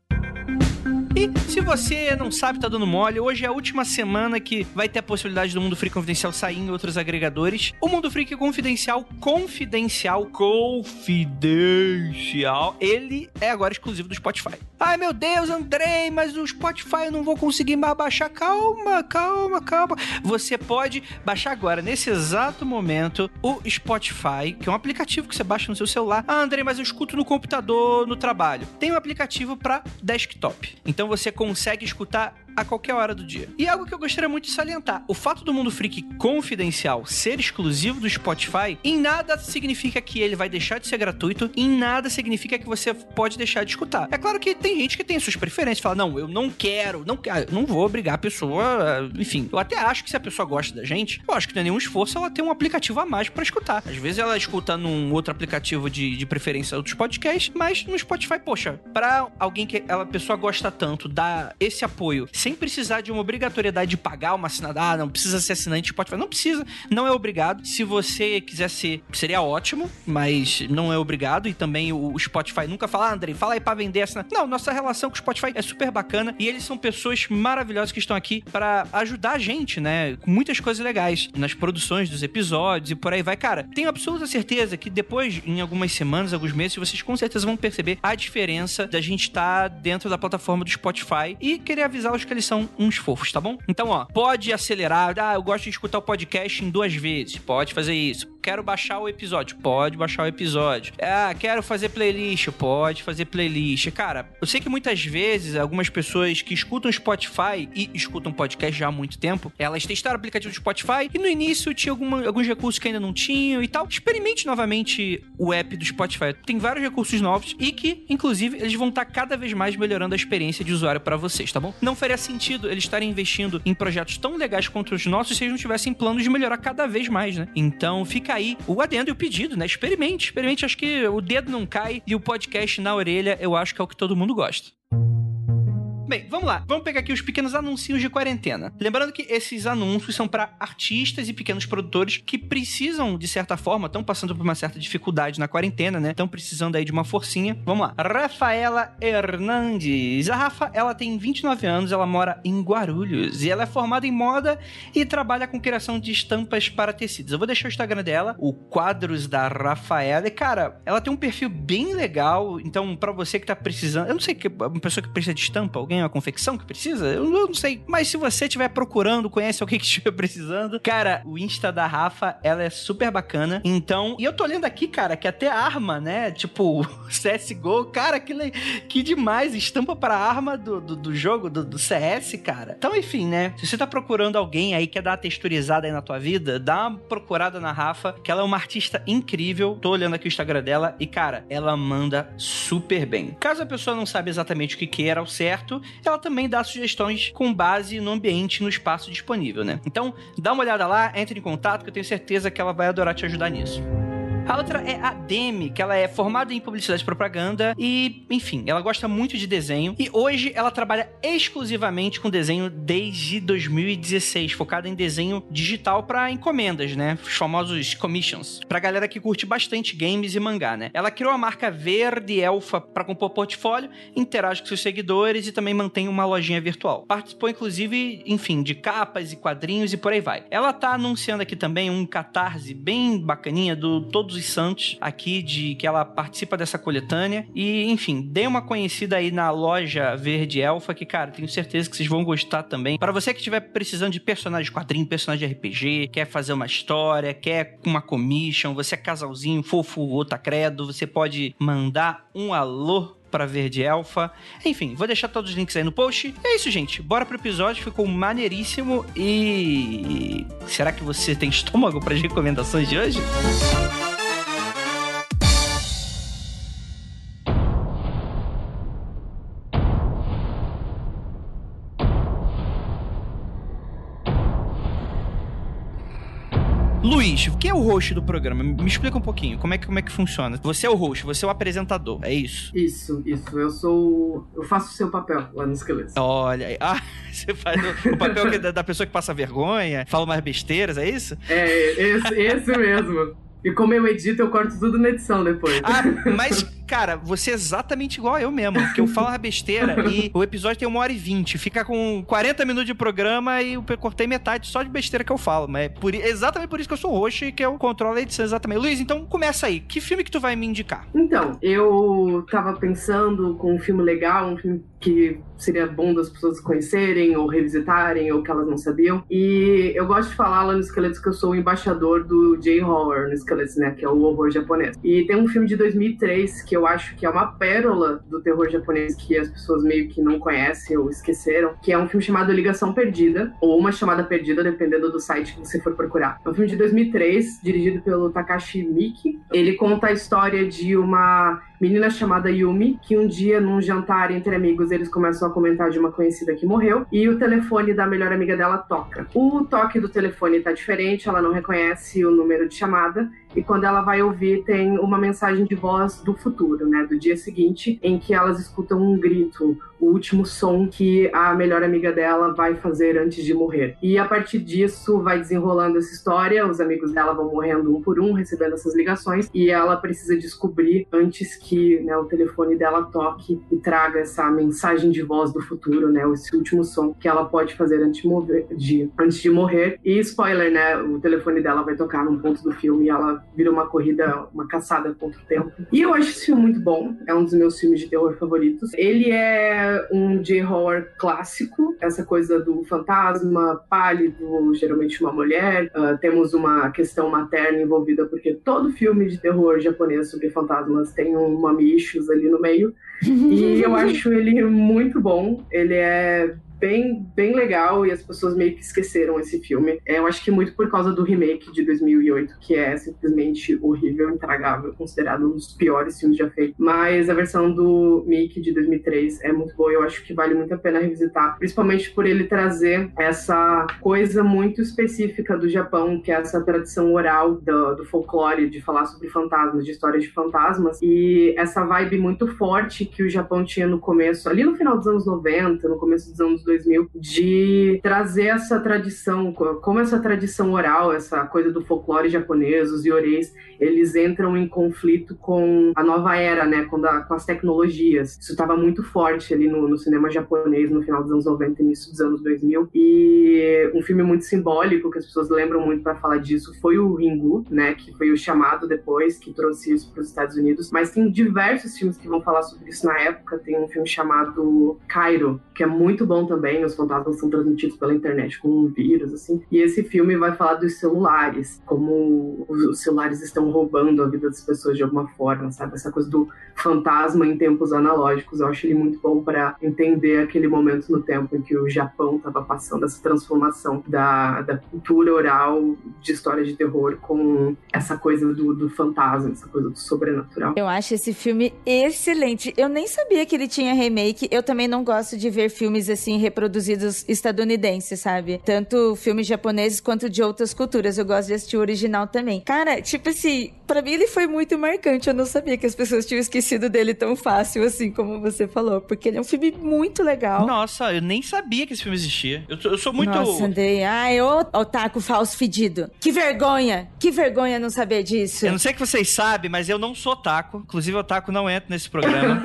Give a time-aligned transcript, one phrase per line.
[1.15, 4.89] E se você não sabe, tá dando mole, hoje é a última semana que vai
[4.89, 7.75] ter a possibilidade do Mundo Freak Confidencial sair em outros agregadores.
[7.83, 14.57] O Mundo Freak Confidencial, confidencial, confidencial, ele é agora exclusivo do Spotify.
[14.85, 18.29] Ai meu Deus, Andrei, mas o Spotify eu não vou conseguir mais baixar.
[18.29, 19.97] Calma, calma, calma.
[20.25, 25.45] Você pode baixar agora, nesse exato momento, o Spotify, que é um aplicativo que você
[25.45, 26.25] baixa no seu celular.
[26.27, 28.67] Ah, Andrei, mas eu escuto no computador, no trabalho.
[28.81, 30.77] Tem um aplicativo para desktop.
[30.85, 33.49] Então você consegue escutar a qualquer hora do dia.
[33.59, 37.41] E algo que eu gostaria muito de salientar: o fato do Mundo Freak confidencial ser
[37.41, 42.11] exclusivo do Spotify, em nada significa que ele vai deixar de ser gratuito, em nada
[42.11, 44.09] significa que você pode deixar de escutar.
[44.11, 47.17] É claro que tem gente que tem suas preferências, fala, não, eu não quero, não
[47.17, 49.49] quero, não vou obrigar a pessoa, enfim.
[49.53, 51.65] Eu até acho que se a pessoa gosta da gente, eu acho que não é
[51.65, 53.83] nenhum esforço ela ter um aplicativo a mais para escutar.
[53.87, 58.39] Às vezes ela escuta num outro aplicativo de, de preferência outros podcasts, mas no Spotify,
[58.39, 63.21] poxa, para alguém que a pessoa gosta tanto, dar esse apoio sem precisar de uma
[63.21, 64.83] obrigatoriedade de pagar uma assinada.
[64.83, 66.17] Ah, não precisa ser assinante Spotify.
[66.17, 67.65] Não precisa, não é obrigado.
[67.65, 71.49] Se você quiser ser, seria ótimo, mas não é obrigado.
[71.49, 74.27] E também o Spotify nunca fala, ah, Andrei, fala aí pra vender essa.
[74.33, 78.01] Não, nossa relação com o Spotify é super bacana e eles são pessoas maravilhosas que
[78.01, 80.17] estão aqui para ajudar a gente, né?
[80.17, 83.37] Com muitas coisas legais nas produções dos episódios e por aí vai.
[83.37, 87.57] Cara, tenho absoluta certeza que depois, em algumas semanas, alguns meses, vocês com certeza vão
[87.57, 92.25] perceber a diferença da gente estar tá dentro da plataforma do Spotify e querer avisá-los
[92.25, 93.59] que eles são uns fofos, tá bom?
[93.69, 95.15] Então, ó, pode acelerar.
[95.19, 97.39] Ah, eu gosto de escutar o podcast em duas vezes.
[97.39, 99.57] Pode fazer isso quero baixar o episódio.
[99.57, 100.93] Pode baixar o episódio.
[101.01, 102.49] Ah, quero fazer playlist.
[102.51, 103.91] Pode fazer playlist.
[103.93, 108.89] Cara, eu sei que muitas vezes algumas pessoas que escutam Spotify e escutam podcast já
[108.89, 112.47] há muito tempo, elas testaram o aplicativo do Spotify e no início tinha alguma, alguns
[112.47, 113.87] recursos que ainda não tinham e tal.
[113.89, 116.35] Experimente novamente o app do Spotify.
[116.45, 120.17] Tem vários recursos novos e que, inclusive, eles vão estar cada vez mais melhorando a
[120.17, 121.73] experiência de usuário para vocês, tá bom?
[121.81, 125.53] Não faria sentido eles estarem investindo em projetos tão legais quanto os nossos se eles
[125.53, 127.47] não tivessem planos de melhorar cada vez mais, né?
[127.55, 129.67] Então fica aí o adendo e o pedido, né?
[129.67, 130.65] Experimente, experimente.
[130.65, 133.85] Acho que o dedo não cai e o podcast na orelha eu acho que é
[133.85, 134.71] o que todo mundo gosta.
[136.13, 136.63] Bem, vamos lá.
[136.69, 138.71] Vamos pegar aqui os pequenos anúncios de quarentena.
[138.79, 143.87] Lembrando que esses anúncios são para artistas e pequenos produtores que precisam, de certa forma,
[143.87, 146.11] estão passando por uma certa dificuldade na quarentena, né?
[146.11, 147.57] Estão precisando aí de uma forcinha.
[147.65, 147.95] Vamos lá.
[147.97, 150.29] Rafaela Hernandes.
[150.29, 154.13] A Rafa, ela tem 29 anos, ela mora em Guarulhos e ela é formada em
[154.13, 154.59] moda
[154.95, 157.33] e trabalha com criação de estampas para tecidos.
[157.33, 160.27] Eu vou deixar o Instagram dela, o Quadros da Rafaela.
[160.27, 162.61] E, cara, ela tem um perfil bem legal.
[162.61, 165.41] Então, para você que tá precisando, eu não sei que uma pessoa que precisa de
[165.41, 167.07] estampa, alguém a confecção que precisa?
[167.07, 167.83] Eu, eu não sei.
[167.87, 172.39] Mas se você estiver procurando, conhece alguém que estiver precisando, cara, o Insta da Rafa,
[172.43, 173.61] ela é super bacana.
[173.65, 176.31] Então, e eu tô olhando aqui, cara, que até arma, né?
[176.31, 178.35] Tipo, CSGO, cara, que,
[178.89, 179.55] que demais.
[179.55, 182.75] Estampa pra arma do, do, do jogo, do, do, CS, cara.
[182.79, 183.55] Então, enfim, né?
[183.59, 186.59] Se você tá procurando alguém aí que quer dar uma texturizada aí na tua vida,
[186.59, 189.79] dá uma procurada na Rafa, que ela é uma artista incrível.
[189.81, 193.37] Tô olhando aqui o Instagram dela e, cara, ela manda super bem.
[193.41, 197.31] Caso a pessoa não sabe exatamente o que queira ao certo, ela também dá sugestões
[197.31, 199.81] com base no ambiente, no espaço disponível, né?
[199.87, 202.89] Então, dá uma olhada lá, entre em contato que eu tenho certeza que ela vai
[202.89, 203.83] adorar te ajudar nisso.
[204.47, 208.65] A outra é a Demi, que ela é formada em publicidade e propaganda e, enfim,
[208.67, 214.89] ela gosta muito de desenho e hoje ela trabalha exclusivamente com desenho desde 2016, focada
[214.89, 217.17] em desenho digital para encomendas, né?
[217.23, 218.61] Os famosos commissions.
[218.69, 220.91] Pra galera que curte bastante games e mangá, né?
[220.93, 225.73] Ela criou a marca Verde Elfa para compor portfólio, interage com seus seguidores e também
[225.73, 227.05] mantém uma lojinha virtual.
[227.07, 230.45] Participou inclusive, enfim, de capas e quadrinhos e por aí vai.
[230.51, 235.43] Ela tá anunciando aqui também um catarse bem bacaninha do Todo Todos os Santos aqui
[235.43, 240.59] de que ela participa dessa coletânea e enfim, dê uma conhecida aí na loja Verde
[240.59, 242.99] Elfa que cara, tenho certeza que vocês vão gostar também.
[242.99, 246.65] Para você que estiver precisando de personagem de quadrinho, personagem de RPG, quer fazer uma
[246.65, 253.15] história, quer uma commission, você é casalzinho, fofo, outra credo, você pode mandar um alô
[253.33, 254.31] para Verde Elfa.
[254.65, 256.33] Enfim, vou deixar todos os links aí no post.
[256.45, 257.01] É isso, gente.
[257.01, 257.83] Bora pro episódio.
[257.83, 259.05] Ficou maneiríssimo.
[259.17, 260.47] E.
[260.67, 263.19] Será que você tem estômago para as recomendações de hoje?
[277.03, 278.63] Luiz, quem é o host do programa?
[278.63, 280.57] Me explica um pouquinho, como é que, como é que funciona?
[280.63, 282.71] Você é o host, você é o apresentador, é isso?
[282.77, 283.59] Isso, isso.
[283.59, 284.47] Eu sou.
[284.55, 286.13] Eu faço o seu papel lá no esqueleto.
[286.17, 286.79] Olha aí.
[286.83, 290.41] Ah, você faz o, o papel que, da, da pessoa que passa vergonha, fala mais
[290.41, 291.37] besteiras, é isso?
[291.49, 293.37] É, esse, esse mesmo.
[293.65, 295.81] E como eu edito, eu corto tudo na edição depois.
[295.85, 296.03] Ah,
[296.37, 300.31] mas cara, você é exatamente igual a eu mesmo, porque eu falo uma besteira e
[300.35, 303.85] o episódio tem uma hora e vinte, fica com 40 minutos de programa e eu
[303.99, 306.93] cortei metade só de besteira que eu falo, mas é por, exatamente por isso que
[306.93, 308.79] eu sou roxo e que eu controlo a edição, exatamente.
[308.79, 311.07] Luiz, então começa aí, que filme que tu vai me indicar?
[311.15, 316.61] Então, eu tava pensando com um filme legal, um filme que seria bom das pessoas
[316.61, 319.23] conhecerem ou revisitarem ou que elas não sabiam.
[319.31, 323.29] E eu gosto de falar lá no Esqueletos que eu sou o embaixador do J-Horror
[323.29, 324.97] no Esqueletos, né, que é o horror japonês.
[325.03, 328.69] E tem um filme de 2003 que eu acho que é uma pérola do terror
[328.71, 332.53] japonês que as pessoas meio que não conhecem ou esqueceram, que é um filme chamado
[332.53, 336.39] Ligação Perdida, ou Uma Chamada Perdida, dependendo do site que você for procurar.
[336.45, 339.41] É um filme de 2003, dirigido pelo Takashi Miki.
[339.53, 344.55] Ele conta a história de uma menina chamada Yumi, que um dia, num jantar entre
[344.55, 348.33] amigos, eles começam a comentar de uma conhecida que morreu, e o telefone da melhor
[348.33, 349.27] amiga dela toca.
[349.35, 353.85] O toque do telefone tá diferente, ela não reconhece o número de chamada, e quando
[353.85, 358.19] ela vai ouvir, tem uma mensagem de voz do futuro, né, do dia seguinte, em
[358.19, 363.17] que elas escutam um grito, o último som que a melhor amiga dela vai fazer
[363.19, 363.97] antes de morrer.
[364.03, 368.19] E a partir disso vai desenrolando essa história, os amigos dela vão morrendo um por
[368.19, 373.61] um, recebendo essas ligações, e ela precisa descobrir antes que né, o telefone dela toque
[373.71, 377.77] e traga essa mensagem de voz do futuro, né, esse último som que ela pode
[377.77, 380.01] fazer antes de, mover, de, antes de morrer.
[380.05, 383.71] E spoiler, né, o telefone dela vai tocar num ponto do filme e ela vira
[383.71, 385.73] uma corrida, uma caçada contra o tempo.
[385.93, 388.93] E eu acho esse filme muito bom, é um dos meus filmes de terror favoritos.
[388.95, 395.91] Ele é um J-horror clássico, essa coisa do fantasma pálido, geralmente uma mulher.
[395.95, 401.37] Uh, temos uma questão materna envolvida, porque todo filme de terror japonês sobre fantasmas tem
[401.37, 402.95] um mamichos ali no meio.
[403.53, 405.65] E eu acho ele muito bom.
[405.71, 410.01] Ele é bem, bem legal e as pessoas meio que esqueceram esse filme.
[410.05, 414.31] É, eu acho que muito por causa do remake de 2008, que é simplesmente horrível,
[414.31, 416.75] intragável, considerado um dos piores filmes já feitos.
[416.77, 420.75] Mas a versão do Mickey de 2003 é muito boa, eu acho que vale muito
[420.75, 426.35] a pena revisitar, principalmente por ele trazer essa coisa muito específica do Japão, que é
[426.35, 431.55] essa tradição oral do, do folclore, de falar sobre fantasmas, de histórias de fantasmas, e
[431.57, 435.27] essa vibe muito forte que o Japão tinha no começo, ali no final dos anos
[435.27, 436.72] 90, no começo dos anos 2000,
[437.15, 443.53] de trazer essa tradição, como essa tradição oral, essa coisa do folclore japonês, os yoreis,
[443.83, 448.39] eles entram em conflito com a nova era, né, com, a, com as tecnologias.
[448.41, 452.11] Isso estava muito forte ali no, no, cinema japonês no final dos anos 90 início
[452.11, 452.89] dos anos 2000.
[452.95, 457.15] E um filme muito simbólico que as pessoas lembram muito para falar disso foi o
[457.15, 460.91] Ringu, né, que foi o chamado depois que trouxe isso para os Estados Unidos.
[460.93, 463.59] Mas tem diversos filmes que vão falar sobre isso na época.
[463.59, 468.15] Tem um filme chamado Cairo, que é muito bom também os fantasmas são transmitidos pela
[468.15, 469.61] internet com um vírus, assim.
[469.69, 474.61] E esse filme vai falar dos celulares, como os celulares estão roubando a vida das
[474.61, 475.95] pessoas de alguma forma, sabe?
[475.95, 478.61] Essa coisa do fantasma em tempos analógicos.
[478.61, 482.37] Eu acho ele muito bom para entender aquele momento no tempo em que o Japão
[482.37, 488.55] estava passando essa transformação da, da cultura oral de história de terror com essa coisa
[488.55, 490.75] do, do fantasma, essa coisa do sobrenatural.
[490.77, 492.73] Eu acho esse filme excelente.
[492.77, 494.47] Eu nem sabia que ele tinha remake.
[494.49, 498.61] Eu também não gosto de ver filmes assim reproduzidos estadunidenses, sabe?
[498.65, 501.19] Tanto filmes japoneses quanto de outras culturas.
[501.19, 502.61] Eu gosto de assistir o original também.
[502.61, 505.29] Cara, tipo assim, para mim ele foi muito marcante.
[505.29, 509.01] Eu não sabia que as pessoas tinham esquecido dele tão fácil assim como você falou,
[509.01, 510.67] porque ele é um filme muito legal.
[510.67, 512.65] Nossa, eu nem sabia que esse filme existia.
[512.69, 513.33] Eu, eu sou muito.
[513.33, 514.05] Nossa, Andrei.
[514.05, 516.11] Ai, ô otaku falso fedido.
[516.21, 517.09] Que vergonha!
[517.19, 518.67] Que vergonha não saber disso.
[518.67, 520.79] Eu não sei que vocês sabem, mas eu não sou otaku.
[520.79, 522.61] Inclusive, o otaku não entra nesse programa.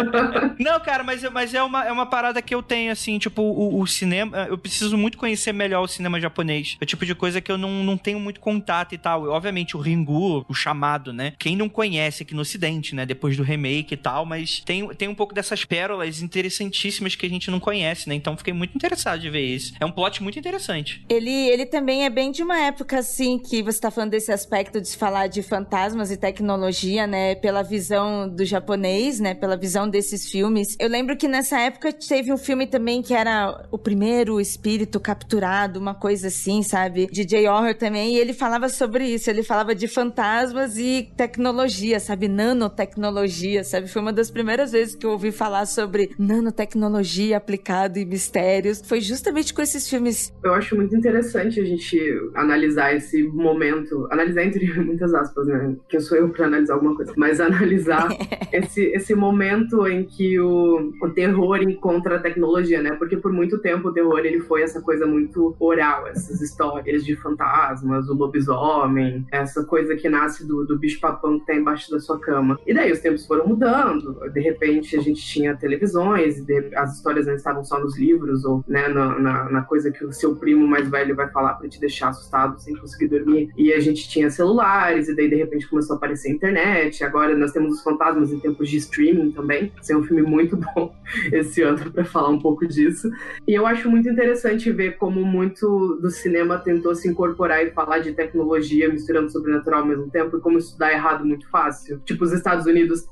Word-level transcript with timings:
não, 0.58 0.80
cara, 0.80 1.02
mas, 1.02 1.22
mas 1.30 1.54
é, 1.54 1.62
uma, 1.62 1.84
é 1.84 1.92
uma 1.92 2.06
parada 2.06 2.35
que 2.42 2.54
eu 2.54 2.62
tenho, 2.62 2.92
assim, 2.92 3.18
tipo, 3.18 3.42
o, 3.42 3.80
o, 3.80 3.86
cinema. 3.86 4.46
Eu 4.48 4.58
preciso 4.58 4.96
muito 4.96 5.18
conhecer 5.18 5.52
melhor 5.52 5.82
o 5.82 5.88
cinema 5.88 6.20
japonês. 6.20 6.76
É 6.80 6.84
o 6.84 6.86
tipo 6.86 7.04
de 7.04 7.14
coisa 7.14 7.40
que 7.40 7.50
eu 7.50 7.58
não, 7.58 7.84
não 7.84 7.96
tenho 7.96 8.18
muito 8.18 8.40
contato 8.40 8.94
e 8.94 8.98
tal. 8.98 9.28
Obviamente, 9.28 9.76
o 9.76 9.80
Ringu, 9.80 10.44
o 10.48 10.54
chamado, 10.54 11.12
né? 11.12 11.32
Quem 11.38 11.56
não 11.56 11.68
conhece 11.68 12.22
aqui 12.22 12.34
no 12.34 12.42
Ocidente, 12.42 12.94
né? 12.94 13.06
Depois 13.06 13.36
do 13.36 13.42
remake 13.42 13.94
e 13.94 13.96
tal, 13.96 14.24
mas 14.24 14.60
tem, 14.60 14.86
tem 14.94 15.08
um 15.08 15.14
pouco 15.14 15.34
dessas 15.34 15.64
pérolas 15.64 16.22
interessantíssimas 16.22 17.14
que 17.14 17.26
a 17.26 17.28
gente 17.28 17.50
não 17.50 17.60
conhece, 17.60 18.08
né? 18.08 18.14
Então 18.14 18.36
fiquei 18.36 18.52
muito 18.52 18.74
interessado 18.74 19.20
de 19.20 19.30
ver 19.30 19.44
isso. 19.44 19.74
É 19.80 19.86
um 19.86 19.92
plot 19.92 20.22
muito 20.22 20.38
interessante. 20.38 21.04
Ele, 21.08 21.30
ele 21.30 21.66
também 21.66 22.04
é 22.04 22.10
bem 22.10 22.30
de 22.30 22.42
uma 22.42 22.58
época, 22.58 22.98
assim, 22.98 23.38
que 23.38 23.62
você 23.62 23.80
tá 23.80 23.90
falando 23.90 24.10
desse 24.10 24.32
aspecto 24.32 24.80
de 24.80 24.96
falar 24.96 25.26
de 25.26 25.42
fantasmas 25.42 26.10
e 26.10 26.16
tecnologia, 26.16 27.06
né? 27.06 27.34
Pela 27.34 27.62
visão 27.62 28.28
do 28.28 28.44
japonês, 28.44 29.20
né? 29.20 29.34
Pela 29.34 29.56
visão 29.56 29.88
desses 29.88 30.30
filmes. 30.30 30.76
Eu 30.78 30.88
lembro 30.88 31.16
que 31.16 31.28
nessa 31.28 31.60
época 31.60 31.92
teve 31.92 32.25
um 32.32 32.38
filme 32.38 32.66
também 32.66 33.02
que 33.02 33.14
era 33.14 33.66
o 33.70 33.78
primeiro 33.78 34.40
espírito 34.40 34.98
capturado, 35.00 35.78
uma 35.78 35.94
coisa 35.94 36.28
assim, 36.28 36.62
sabe? 36.62 37.06
De 37.06 37.24
J. 37.24 37.48
Horror 37.48 37.74
também, 37.74 38.14
e 38.14 38.18
ele 38.18 38.32
falava 38.32 38.68
sobre 38.68 39.06
isso, 39.06 39.30
ele 39.30 39.42
falava 39.42 39.74
de 39.74 39.88
fantasmas 39.88 40.78
e 40.78 41.10
tecnologia, 41.16 42.00
sabe? 42.00 42.28
Nanotecnologia, 42.28 43.64
sabe? 43.64 43.88
Foi 43.88 44.02
uma 44.02 44.12
das 44.12 44.30
primeiras 44.30 44.72
vezes 44.72 44.94
que 44.94 45.06
eu 45.06 45.10
ouvi 45.10 45.32
falar 45.32 45.66
sobre 45.66 46.10
nanotecnologia 46.18 47.36
aplicada 47.36 47.98
em 47.98 48.04
mistérios. 48.04 48.82
Foi 48.84 49.00
justamente 49.00 49.52
com 49.52 49.62
esses 49.62 49.88
filmes. 49.88 50.32
Eu 50.42 50.54
acho 50.54 50.76
muito 50.76 50.94
interessante 50.96 51.60
a 51.60 51.64
gente 51.64 51.98
analisar 52.34 52.94
esse 52.94 53.22
momento, 53.22 54.08
analisar 54.10 54.44
entre 54.44 54.66
muitas 54.80 55.14
aspas, 55.14 55.46
né? 55.46 55.76
Que 55.88 55.96
eu 55.96 56.00
sou 56.00 56.16
eu 56.16 56.28
para 56.30 56.46
analisar 56.46 56.74
alguma 56.74 56.94
coisa, 56.94 57.12
mas 57.16 57.40
analisar 57.40 58.08
esse, 58.52 58.82
esse 58.86 59.14
momento 59.14 59.86
em 59.86 60.04
que 60.04 60.38
o, 60.40 60.92
o 61.02 61.10
terror 61.10 61.62
encontra 61.62 62.15
sobre 62.16 62.18
a 62.18 62.20
tecnologia, 62.20 62.82
né? 62.82 62.92
Porque 62.92 63.16
por 63.16 63.32
muito 63.32 63.58
tempo 63.58 63.88
o 63.88 63.92
terror 63.92 64.18
ele 64.20 64.40
foi 64.40 64.62
essa 64.62 64.80
coisa 64.80 65.06
muito 65.06 65.54
oral, 65.60 66.06
essas 66.06 66.40
histórias 66.40 67.04
de 67.04 67.14
fantasmas, 67.16 68.08
o 68.08 68.14
lobisomem, 68.14 69.26
essa 69.30 69.64
coisa 69.64 69.94
que 69.94 70.08
nasce 70.08 70.46
do, 70.46 70.64
do 70.64 70.78
bicho-papão 70.78 71.38
que 71.38 71.46
tá 71.46 71.54
embaixo 71.54 71.90
da 71.90 72.00
sua 72.00 72.18
cama. 72.18 72.58
E 72.66 72.74
daí 72.74 72.90
os 72.90 73.00
tempos 73.00 73.26
foram 73.26 73.46
mudando, 73.46 74.18
de 74.32 74.40
repente 74.40 74.96
a 74.96 75.00
gente 75.00 75.22
tinha 75.22 75.56
televisões, 75.56 76.44
as 76.74 76.96
histórias 76.96 77.26
não 77.26 77.34
estavam 77.34 77.64
só 77.64 77.78
nos 77.78 77.98
livros 77.98 78.44
ou 78.44 78.64
né, 78.66 78.88
na, 78.88 79.18
na, 79.18 79.50
na 79.50 79.62
coisa 79.62 79.90
que 79.90 80.04
o 80.04 80.12
seu 80.12 80.34
primo 80.36 80.66
mais 80.66 80.88
velho 80.88 81.14
vai 81.14 81.28
falar 81.30 81.54
para 81.54 81.68
te 81.68 81.78
deixar 81.80 82.08
assustado 82.08 82.58
sem 82.60 82.74
conseguir 82.76 83.08
dormir. 83.08 83.50
E 83.56 83.72
a 83.72 83.80
gente 83.80 84.08
tinha 84.08 84.30
celulares, 84.30 85.08
e 85.08 85.14
daí 85.14 85.28
de 85.28 85.36
repente 85.36 85.68
começou 85.68 85.94
a 85.94 85.96
aparecer 85.96 86.28
a 86.28 86.32
internet. 86.32 87.04
Agora 87.04 87.36
nós 87.36 87.52
temos 87.52 87.74
os 87.74 87.82
fantasmas 87.82 88.32
em 88.32 88.38
tempos 88.38 88.68
de 88.68 88.76
streaming 88.76 89.32
também. 89.32 89.72
Esse 89.80 89.92
é 89.92 89.96
um 89.96 90.02
filme 90.02 90.22
muito 90.22 90.56
bom 90.74 90.94
esse 91.32 91.62
ano 91.62 91.90
para 91.90 92.04
falar 92.06 92.28
um 92.30 92.38
pouco 92.38 92.66
disso. 92.66 93.10
E 93.46 93.54
eu 93.54 93.66
acho 93.66 93.90
muito 93.90 94.08
interessante 94.08 94.70
ver 94.70 94.96
como 94.96 95.24
muito 95.24 95.98
do 96.00 96.10
cinema 96.10 96.58
tentou 96.58 96.94
se 96.94 97.08
incorporar 97.08 97.64
e 97.64 97.70
falar 97.70 97.98
de 97.98 98.12
tecnologia 98.12 98.88
misturando 98.88 99.30
sobrenatural 99.30 99.80
ao 99.80 99.86
mesmo 99.86 100.10
tempo 100.10 100.36
e 100.36 100.40
como 100.40 100.58
isso 100.58 100.78
dá 100.78 100.92
errado 100.92 101.24
muito 101.24 101.48
fácil. 101.50 102.00
Tipo, 102.04 102.24
os 102.24 102.32
Estados 102.32 102.66
Unidos 102.66 103.08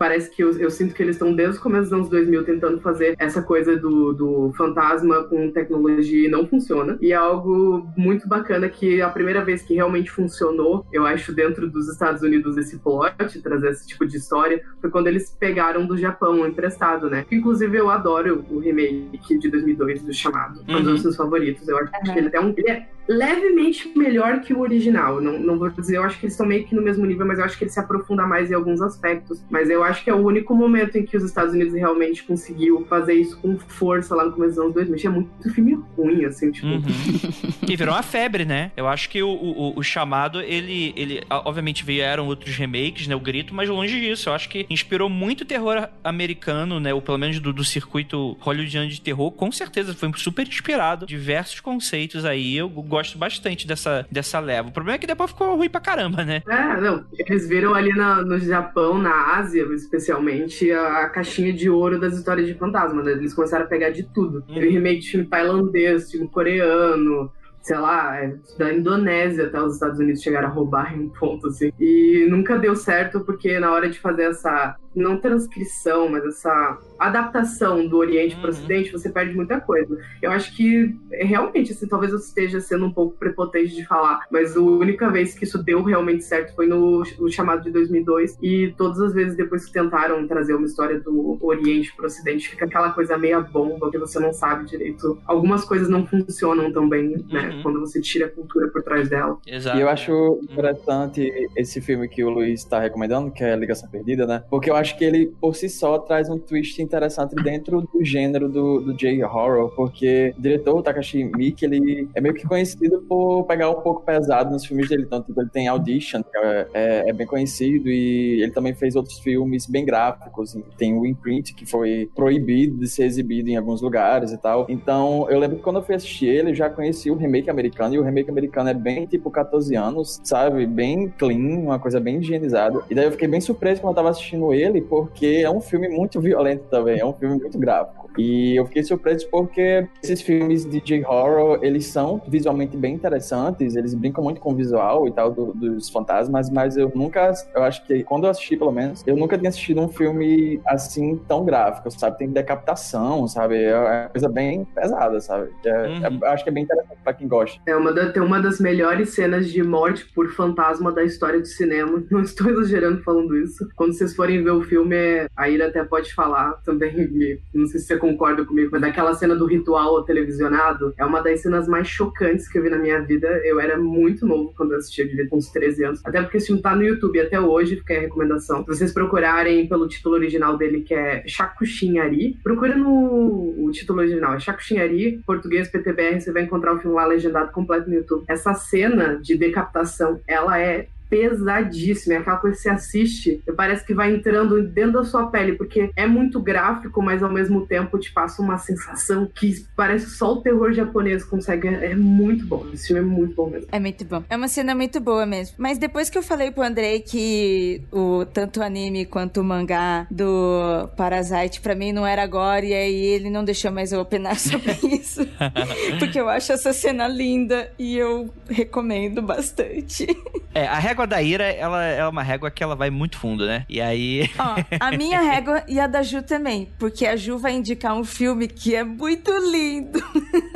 parece 0.00 0.30
que 0.30 0.42
eu, 0.42 0.58
eu, 0.58 0.70
sinto 0.70 0.94
que 0.94 1.02
eles 1.02 1.16
estão 1.16 1.34
desde 1.34 1.58
o 1.58 1.62
começo 1.62 1.84
dos 1.84 1.92
anos 1.92 2.08
2000 2.08 2.42
tentando 2.42 2.80
fazer 2.80 3.14
essa 3.18 3.42
coisa 3.42 3.76
do, 3.76 4.14
do 4.14 4.52
fantasma 4.56 5.24
com 5.24 5.50
tecnologia 5.50 6.26
e 6.26 6.30
não 6.30 6.46
funciona. 6.48 6.96
E 7.02 7.12
é 7.12 7.16
algo 7.16 7.86
muito 7.94 8.26
bacana 8.26 8.66
que 8.70 9.02
a 9.02 9.10
primeira 9.10 9.44
vez 9.44 9.60
que 9.60 9.74
realmente 9.74 10.10
funcionou, 10.10 10.86
eu 10.90 11.04
acho, 11.04 11.34
dentro 11.34 11.68
dos 11.68 11.86
Estados 11.86 12.22
Unidos 12.22 12.56
esse 12.56 12.78
plot, 12.78 13.42
trazer 13.42 13.68
esse 13.72 13.86
tipo 13.86 14.06
de 14.06 14.16
história, 14.16 14.64
foi 14.80 14.88
quando 14.88 15.08
eles 15.08 15.36
pegaram 15.38 15.84
do 15.84 15.98
Japão 15.98 16.46
emprestado, 16.46 17.10
né? 17.10 17.26
Inclusive 17.30 17.76
eu 17.76 17.90
adoro 17.90 18.42
o 18.50 18.58
remake 18.58 19.38
de 19.38 19.50
2002 19.50 20.02
do 20.02 20.14
Chamado, 20.14 20.64
um 20.66 20.82
dos 20.82 21.02
meus 21.02 21.14
favoritos. 21.14 21.68
Eu 21.68 21.76
acho 21.76 21.92
uhum. 21.92 22.12
que 22.14 22.18
ele 22.18 22.28
até 22.28 22.40
um, 22.40 22.54
ele 22.56 22.70
é 22.70 22.88
levemente 23.08 23.90
melhor 23.96 24.40
que 24.40 24.54
o 24.54 24.60
original. 24.60 25.20
Não, 25.20 25.38
não 25.38 25.58
vou 25.58 25.68
dizer, 25.70 25.96
eu 25.96 26.02
acho 26.04 26.18
que 26.18 26.26
eles 26.26 26.34
estão 26.34 26.46
meio 26.46 26.64
que 26.64 26.74
no 26.74 26.82
mesmo 26.82 27.04
nível, 27.04 27.26
mas 27.26 27.38
eu 27.38 27.44
acho 27.44 27.58
que 27.58 27.64
ele 27.64 27.70
se 27.70 27.80
aprofunda 27.80 28.26
mais 28.26 28.50
em 28.50 28.54
alguns 28.54 28.80
aspectos. 28.80 29.42
Mas 29.50 29.68
eu 29.68 29.82
acho 29.82 30.04
que 30.04 30.10
é 30.10 30.14
o 30.14 30.24
único 30.24 30.54
momento 30.54 30.96
em 30.96 31.04
que 31.04 31.16
os 31.16 31.24
Estados 31.24 31.54
Unidos 31.54 31.74
realmente 31.74 32.22
conseguiu 32.22 32.86
fazer 32.88 33.14
isso 33.14 33.36
com 33.38 33.58
força 33.58 34.14
lá 34.14 34.24
no 34.24 34.32
começo 34.32 34.54
dos 34.54 34.64
anos 34.64 34.74
2000. 34.74 34.96
Tinha 34.96 35.12
muito 35.12 35.52
filme 35.52 35.78
ruim, 35.96 36.24
assim, 36.24 36.50
tipo. 36.50 36.66
Uhum. 36.66 36.82
e 37.68 37.76
virou 37.76 37.94
uma 37.94 38.02
febre, 38.02 38.44
né? 38.44 38.72
Eu 38.76 38.86
acho 38.86 39.08
que 39.08 39.22
o, 39.22 39.28
o, 39.28 39.78
o, 39.78 39.82
chamado, 39.82 40.40
ele, 40.40 40.92
ele. 40.96 41.22
Obviamente 41.30 41.84
vieram 41.84 42.26
outros 42.26 42.56
remakes, 42.56 43.06
né? 43.06 43.14
O 43.14 43.20
grito, 43.20 43.54
mas 43.54 43.68
longe 43.68 44.00
disso. 44.00 44.28
Eu 44.28 44.34
acho 44.34 44.48
que 44.48 44.66
inspirou 44.70 45.08
muito 45.08 45.44
terror 45.44 45.88
americano, 46.04 46.78
né? 46.78 46.94
Ou 46.94 47.02
pelo 47.02 47.18
menos 47.18 47.40
do, 47.40 47.52
do 47.52 47.64
circuito 47.64 48.36
hollywoodiano 48.40 48.88
de 48.88 49.00
terror. 49.00 49.30
Com 49.32 49.50
certeza 49.50 49.94
foi 49.94 50.10
super 50.16 50.46
inspirado. 50.46 51.06
Diversos 51.06 51.60
conceitos 51.60 52.24
aí. 52.24 52.56
Eu 52.56 52.68
gosto 52.68 52.99
gosto 53.00 53.18
bastante 53.18 53.66
dessa, 53.66 54.06
dessa 54.10 54.38
leva. 54.38 54.68
O 54.68 54.72
problema 54.72 54.96
é 54.96 54.98
que 54.98 55.06
depois 55.06 55.30
ficou 55.30 55.56
ruim 55.56 55.68
pra 55.68 55.80
caramba, 55.80 56.24
né? 56.24 56.42
É, 56.46 56.80
não. 56.80 57.04
Eles 57.18 57.48
viram 57.48 57.74
ali 57.74 57.90
na, 57.90 58.22
no 58.22 58.38
Japão, 58.38 58.98
na 58.98 59.36
Ásia, 59.36 59.64
especialmente, 59.74 60.70
a, 60.70 61.04
a, 61.04 61.08
caixinha 61.08 61.52
de 61.52 61.70
ouro 61.70 61.98
das 61.98 62.16
histórias 62.16 62.46
de 62.46 62.54
fantasma, 62.54 63.02
né? 63.02 63.12
Eles 63.12 63.34
começaram 63.34 63.64
a 63.64 63.68
pegar 63.68 63.90
de 63.90 64.02
tudo. 64.02 64.44
Hum. 64.48 64.54
Teve 64.54 64.68
remake 64.68 65.00
de 65.00 65.10
filme 65.10 65.26
tailandês, 65.26 66.10
filme 66.10 66.28
coreano, 66.28 67.32
sei 67.62 67.78
lá, 67.78 68.16
é, 68.16 68.34
da 68.58 68.72
Indonésia 68.72 69.46
até 69.46 69.60
os 69.60 69.74
Estados 69.74 69.98
Unidos 69.98 70.22
chegaram 70.22 70.48
a 70.48 70.52
roubar 70.52 70.94
em 70.94 71.04
um 71.04 71.08
ponto, 71.08 71.48
assim. 71.48 71.72
E 71.80 72.26
nunca 72.28 72.58
deu 72.58 72.76
certo 72.76 73.20
porque 73.20 73.58
na 73.58 73.72
hora 73.72 73.88
de 73.88 73.98
fazer 73.98 74.24
essa 74.24 74.76
não 74.94 75.16
transcrição, 75.16 76.08
mas 76.08 76.24
essa 76.24 76.78
adaptação 76.98 77.86
do 77.86 77.96
Oriente 77.96 78.34
uhum. 78.34 78.40
para 78.40 78.50
o 78.50 78.52
Ocidente, 78.52 78.92
você 78.92 79.08
perde 79.08 79.34
muita 79.34 79.60
coisa. 79.60 79.98
Eu 80.20 80.30
acho 80.30 80.54
que 80.54 80.94
realmente, 81.10 81.72
assim, 81.72 81.86
talvez 81.86 82.12
eu 82.12 82.18
esteja 82.18 82.60
sendo 82.60 82.86
um 82.86 82.92
pouco 82.92 83.16
prepotente 83.16 83.74
de 83.74 83.86
falar, 83.86 84.26
mas 84.30 84.56
a 84.56 84.60
única 84.60 85.08
vez 85.10 85.34
que 85.34 85.44
isso 85.44 85.62
deu 85.62 85.82
realmente 85.82 86.24
certo 86.24 86.54
foi 86.54 86.66
no, 86.66 87.02
no 87.18 87.30
chamado 87.30 87.62
de 87.62 87.70
2002 87.70 88.36
e 88.42 88.74
todas 88.76 89.00
as 89.00 89.14
vezes 89.14 89.36
depois 89.36 89.64
que 89.64 89.72
tentaram 89.72 90.26
trazer 90.26 90.54
uma 90.54 90.66
história 90.66 91.00
do 91.00 91.38
Oriente 91.40 91.94
para 91.94 92.04
o 92.04 92.06
Ocidente, 92.06 92.48
fica 92.48 92.64
aquela 92.64 92.90
coisa 92.90 93.16
meia 93.16 93.40
bomba 93.40 93.90
que 93.90 93.98
você 93.98 94.18
não 94.18 94.32
sabe 94.32 94.66
direito. 94.66 95.18
Algumas 95.24 95.64
coisas 95.64 95.88
não 95.88 96.06
funcionam 96.06 96.72
tão 96.72 96.88
bem, 96.88 97.24
né, 97.30 97.50
uhum. 97.50 97.62
quando 97.62 97.80
você 97.80 98.00
tira 98.00 98.26
a 98.26 98.30
cultura 98.30 98.68
por 98.68 98.82
trás 98.82 99.08
dela. 99.08 99.38
Exato. 99.46 99.78
E 99.78 99.80
eu 99.80 99.88
acho 99.88 100.12
uhum. 100.12 100.40
interessante 100.42 101.22
uhum. 101.22 101.46
esse 101.56 101.80
filme 101.80 102.08
que 102.08 102.22
o 102.22 102.30
Luiz 102.30 102.60
está 102.60 102.80
recomendando, 102.80 103.30
que 103.30 103.42
é 103.42 103.56
Ligação 103.56 103.88
Perdida, 103.88 104.26
né? 104.26 104.42
Porque 104.50 104.70
eu 104.70 104.76
acho 104.80 104.96
que 104.96 105.04
ele, 105.04 105.26
por 105.40 105.54
si 105.54 105.68
só, 105.68 105.98
traz 105.98 106.28
um 106.28 106.38
twist 106.38 106.80
interessante 106.80 107.34
dentro 107.36 107.82
do 107.82 108.04
gênero 108.04 108.48
do, 108.48 108.80
do 108.80 108.94
J-horror, 108.94 109.70
porque 109.76 110.34
o 110.36 110.40
diretor, 110.40 110.82
Takashi 110.82 111.24
Miike, 111.24 111.64
ele 111.64 112.08
é 112.14 112.20
meio 112.20 112.34
que 112.34 112.46
conhecido 112.46 113.02
por 113.08 113.44
pegar 113.44 113.70
um 113.70 113.80
pouco 113.80 114.02
pesado 114.02 114.50
nos 114.50 114.64
filmes 114.64 114.88
dele. 114.88 115.04
Então, 115.04 115.22
tipo, 115.22 115.40
ele 115.40 115.50
tem 115.50 115.68
Audition, 115.68 116.22
que 116.22 116.38
é, 116.38 116.68
é, 116.72 117.10
é, 117.10 117.12
bem 117.12 117.26
conhecido, 117.26 117.88
e 117.88 118.42
ele 118.42 118.52
também 118.52 118.74
fez 118.74 118.96
outros 118.96 119.18
filmes 119.18 119.66
bem 119.66 119.84
gráficos. 119.84 120.56
Tem 120.76 120.96
o 120.96 121.06
Imprint, 121.06 121.54
que 121.54 121.66
foi 121.66 122.08
proibido 122.14 122.78
de 122.78 122.88
ser 122.88 123.04
exibido 123.04 123.48
em 123.48 123.56
alguns 123.56 123.82
lugares 123.82 124.32
e 124.32 124.38
tal. 124.38 124.66
Então, 124.68 125.26
eu 125.30 125.38
lembro 125.38 125.56
que 125.56 125.62
quando 125.62 125.76
eu 125.76 125.82
fui 125.82 125.94
assistir 125.94 126.26
ele, 126.26 126.50
eu 126.50 126.54
já 126.54 126.70
conheci 126.70 127.10
o 127.10 127.16
remake 127.16 127.50
americano, 127.50 127.94
e 127.94 127.98
o 127.98 128.02
remake 128.02 128.30
americano 128.30 128.70
é 128.70 128.74
bem, 128.74 129.06
tipo, 129.06 129.30
14 129.30 129.74
anos, 129.76 130.20
sabe? 130.24 130.66
Bem 130.66 131.08
clean, 131.18 131.58
uma 131.58 131.78
coisa 131.78 132.00
bem 132.00 132.18
higienizada. 132.18 132.80
E 132.88 132.94
daí 132.94 133.04
eu 133.04 133.12
fiquei 133.12 133.28
bem 133.28 133.40
surpreso 133.40 133.80
quando 133.80 133.92
eu 133.92 133.96
tava 133.96 134.10
assistindo 134.10 134.52
ele, 134.52 134.69
ele 134.70 134.80
porque 134.80 135.42
é 135.44 135.50
um 135.50 135.60
filme 135.60 135.88
muito 135.88 136.20
violento 136.20 136.64
também, 136.70 136.98
é 136.98 137.04
um 137.04 137.12
filme 137.12 137.38
muito 137.38 137.58
gráfico. 137.58 138.10
E 138.18 138.56
eu 138.56 138.66
fiquei 138.66 138.82
surpreso 138.82 139.28
porque 139.30 139.86
esses 140.02 140.20
filmes 140.20 140.68
de 140.68 140.80
J-horror, 140.80 141.60
eles 141.62 141.86
são 141.86 142.20
visualmente 142.26 142.76
bem 142.76 142.94
interessantes, 142.94 143.76
eles 143.76 143.94
brincam 143.94 144.22
muito 144.22 144.40
com 144.40 144.52
o 144.52 144.56
visual 144.56 145.06
e 145.06 145.12
tal 145.12 145.30
do, 145.30 145.52
dos 145.52 145.88
fantasmas, 145.88 146.50
mas 146.50 146.76
eu 146.76 146.90
nunca, 146.94 147.32
eu 147.54 147.62
acho 147.62 147.84
que 147.86 148.02
quando 148.04 148.24
eu 148.24 148.30
assisti 148.30 148.56
pelo 148.56 148.72
menos, 148.72 149.02
eu 149.06 149.16
nunca 149.16 149.38
tinha 149.38 149.48
assistido 149.48 149.80
um 149.80 149.88
filme 149.88 150.60
assim 150.66 151.20
tão 151.28 151.44
gráfico, 151.44 151.90
sabe? 151.90 152.18
Tem 152.18 152.28
decapitação, 152.28 153.26
sabe? 153.28 153.62
É 153.62 153.78
uma 153.78 154.08
coisa 154.08 154.28
bem 154.28 154.64
pesada, 154.64 155.20
sabe? 155.20 155.50
É, 155.64 155.88
uhum. 155.88 156.20
é, 156.22 156.28
acho 156.28 156.44
que 156.44 156.50
é 156.50 156.52
bem 156.52 156.64
interessante 156.64 156.98
pra 157.02 157.14
quem 157.14 157.28
gosta. 157.28 157.60
É 157.66 157.76
uma 157.76 157.92
da, 157.92 158.10
tem 158.12 158.22
uma 158.22 158.40
das 158.40 158.58
melhores 158.60 159.10
cenas 159.10 159.50
de 159.50 159.62
morte 159.62 160.06
por 160.14 160.28
fantasma 160.32 160.92
da 160.92 161.04
história 161.04 161.40
do 161.40 161.46
cinema. 161.46 162.02
Não 162.10 162.22
estou 162.22 162.50
exagerando 162.50 163.02
falando 163.02 163.36
isso. 163.36 163.68
Quando 163.76 163.92
vocês 163.92 164.14
forem 164.14 164.42
ver 164.42 164.50
o 164.50 164.59
filme, 164.62 164.96
a 165.36 165.48
Ira 165.48 165.68
até 165.68 165.84
pode 165.84 166.14
falar 166.14 166.52
também, 166.64 167.40
não 167.54 167.66
sei 167.66 167.80
se 167.80 167.86
você 167.86 167.96
concorda 167.96 168.44
comigo, 168.44 168.70
mas 168.72 168.80
daquela 168.80 169.14
cena 169.14 169.34
do 169.34 169.46
ritual 169.46 170.02
televisionado, 170.04 170.94
é 170.98 171.04
uma 171.04 171.20
das 171.20 171.40
cenas 171.40 171.68
mais 171.68 171.88
chocantes 171.88 172.48
que 172.48 172.58
eu 172.58 172.62
vi 172.62 172.70
na 172.70 172.78
minha 172.78 173.00
vida. 173.00 173.28
Eu 173.44 173.60
era 173.60 173.78
muito 173.78 174.26
novo 174.26 174.52
quando 174.56 174.72
eu 174.72 174.78
assistia, 174.78 175.06
devia 175.06 175.28
ter 175.28 175.34
uns 175.34 175.50
13 175.50 175.84
anos. 175.84 176.00
Até 176.04 176.22
porque 176.22 176.36
esse 176.36 176.46
filme 176.46 176.62
tá 176.62 176.74
no 176.74 176.82
YouTube 176.82 177.20
até 177.20 177.40
hoje, 177.40 177.76
fica 177.76 177.94
a 177.94 178.00
recomendação. 178.00 178.60
Se 178.60 178.66
vocês 178.66 178.92
procurarem 178.92 179.68
pelo 179.68 179.88
título 179.88 180.14
original 180.14 180.56
dele, 180.56 180.82
que 180.82 180.94
é 180.94 181.22
Chacuchinhari, 181.26 182.38
procura 182.42 182.76
no 182.76 183.54
o 183.58 183.70
título 183.70 184.00
original, 184.00 184.34
é 184.34 184.40
Chacuchinhari, 184.40 185.20
português 185.26 185.68
PTBR, 185.68 186.20
você 186.20 186.32
vai 186.32 186.42
encontrar 186.42 186.74
o 186.74 186.78
filme 186.78 186.96
lá 186.96 187.06
legendado 187.06 187.52
completo 187.52 187.88
no 187.88 187.96
YouTube. 187.96 188.24
Essa 188.28 188.54
cena 188.54 189.18
de 189.20 189.36
decapitação, 189.36 190.20
ela 190.26 190.58
é 190.58 190.88
pesadíssima. 191.10 192.14
É 192.14 192.18
aquela 192.18 192.36
coisa 192.36 192.56
que 192.56 192.62
você 192.62 192.70
assiste 192.70 193.42
parece 193.56 193.84
que 193.84 193.92
vai 193.92 194.14
entrando 194.14 194.62
dentro 194.62 194.92
da 194.92 195.04
sua 195.04 195.26
pele, 195.26 195.54
porque 195.54 195.90
é 195.96 196.06
muito 196.06 196.40
gráfico, 196.40 197.02
mas 197.02 197.22
ao 197.22 197.30
mesmo 197.30 197.66
tempo 197.66 197.98
te 197.98 198.12
passa 198.12 198.40
uma 198.40 198.56
sensação 198.56 199.26
que 199.26 199.66
parece 199.76 200.10
só 200.10 200.34
o 200.34 200.40
terror 200.40 200.72
japonês 200.72 201.24
consegue. 201.24 201.66
É 201.68 201.94
muito 201.94 202.46
bom. 202.46 202.64
Esse 202.72 202.88
filme 202.88 203.02
é 203.02 203.04
muito 203.04 203.34
bom 203.34 203.50
mesmo. 203.50 203.68
É 203.72 203.80
muito 203.80 204.04
bom. 204.04 204.22
É 204.30 204.36
uma 204.36 204.48
cena 204.48 204.74
muito 204.74 205.00
boa 205.00 205.26
mesmo. 205.26 205.56
Mas 205.58 205.78
depois 205.78 206.08
que 206.08 206.16
eu 206.16 206.22
falei 206.22 206.50
pro 206.50 206.62
Andrei 206.62 207.00
que 207.00 207.82
o 207.90 208.24
tanto 208.24 208.60
o 208.60 208.62
anime 208.62 209.04
quanto 209.04 209.40
o 209.40 209.44
mangá 209.44 210.06
do 210.10 210.88
Parasite 210.96 211.60
para 211.60 211.74
mim 211.74 211.92
não 211.92 212.06
era 212.06 212.22
agora, 212.22 212.64
e 212.64 212.72
aí 212.72 213.04
ele 213.06 213.30
não 213.30 213.44
deixou 213.44 213.72
mais 213.72 213.92
eu 213.92 214.00
opinar 214.00 214.36
sobre 214.38 214.72
isso. 214.86 215.26
porque 215.98 216.20
eu 216.20 216.28
acho 216.28 216.52
essa 216.52 216.72
cena 216.72 217.08
linda 217.08 217.72
e 217.78 217.96
eu 217.96 218.32
recomendo 218.48 219.20
bastante. 219.20 220.06
É, 220.54 220.66
a 220.66 220.78
regra 220.78 220.99
régua 221.00 221.06
da 221.06 221.22
Ira, 221.22 221.44
ela 221.44 221.84
é 221.84 222.06
uma 222.06 222.22
régua 222.22 222.50
que 222.50 222.62
ela 222.62 222.76
vai 222.76 222.90
muito 222.90 223.16
fundo, 223.16 223.46
né? 223.46 223.64
E 223.68 223.80
aí. 223.80 224.30
Ó, 224.38 224.56
a 224.78 224.90
minha 224.92 225.20
régua 225.22 225.62
e 225.66 225.80
a 225.80 225.86
da 225.86 226.02
Ju 226.02 226.22
também. 226.22 226.68
Porque 226.78 227.06
a 227.06 227.16
Ju 227.16 227.38
vai 227.38 227.52
indicar 227.52 227.94
um 227.94 228.04
filme 228.04 228.46
que 228.48 228.74
é 228.74 228.84
muito 228.84 229.30
lindo. 229.50 230.00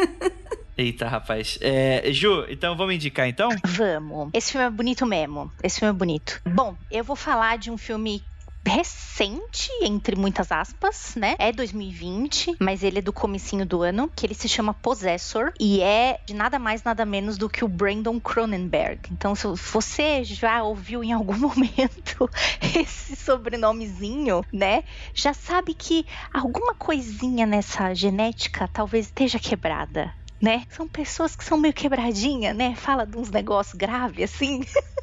Eita, 0.76 1.08
rapaz. 1.08 1.56
É, 1.60 2.02
Ju, 2.12 2.44
então 2.48 2.76
vamos 2.76 2.96
indicar 2.96 3.28
então? 3.28 3.48
Vamos. 3.64 4.30
Esse 4.34 4.52
filme 4.52 4.66
é 4.66 4.70
bonito 4.70 5.06
mesmo. 5.06 5.50
Esse 5.62 5.78
filme 5.78 5.94
é 5.94 5.96
bonito. 5.96 6.40
Bom, 6.44 6.74
eu 6.90 7.04
vou 7.04 7.14
falar 7.14 7.56
de 7.58 7.70
um 7.70 7.78
filme 7.78 8.22
recente, 8.66 9.70
entre 9.82 10.16
muitas 10.16 10.50
aspas, 10.50 11.14
né? 11.16 11.34
É 11.38 11.52
2020, 11.52 12.56
mas 12.60 12.82
ele 12.82 12.98
é 12.98 13.02
do 13.02 13.12
comecinho 13.12 13.66
do 13.66 13.82
ano, 13.82 14.10
que 14.14 14.26
ele 14.26 14.34
se 14.34 14.48
chama 14.48 14.74
Possessor 14.74 15.52
e 15.60 15.80
é 15.80 16.18
de 16.26 16.34
nada 16.34 16.58
mais 16.58 16.82
nada 16.82 17.04
menos 17.04 17.36
do 17.36 17.48
que 17.48 17.64
o 17.64 17.68
Brandon 17.68 18.18
Cronenberg. 18.20 19.00
Então, 19.12 19.34
se 19.34 19.46
você 19.72 20.24
já 20.24 20.62
ouviu 20.62 21.04
em 21.04 21.12
algum 21.12 21.36
momento 21.38 22.28
esse 22.74 23.16
sobrenomezinho, 23.16 24.44
né? 24.52 24.84
Já 25.14 25.32
sabe 25.32 25.74
que 25.74 26.06
alguma 26.32 26.74
coisinha 26.74 27.46
nessa 27.46 27.94
genética 27.94 28.68
talvez 28.68 29.06
esteja 29.06 29.38
quebrada. 29.38 30.12
Né? 30.44 30.66
São 30.68 30.86
pessoas 30.86 31.34
que 31.34 31.42
são 31.42 31.56
meio 31.56 31.72
quebradinha, 31.72 32.52
né? 32.52 32.74
Fala 32.76 33.06
de 33.06 33.16
uns 33.16 33.30
negócios 33.30 33.74
graves 33.74 34.30
assim. 34.30 34.60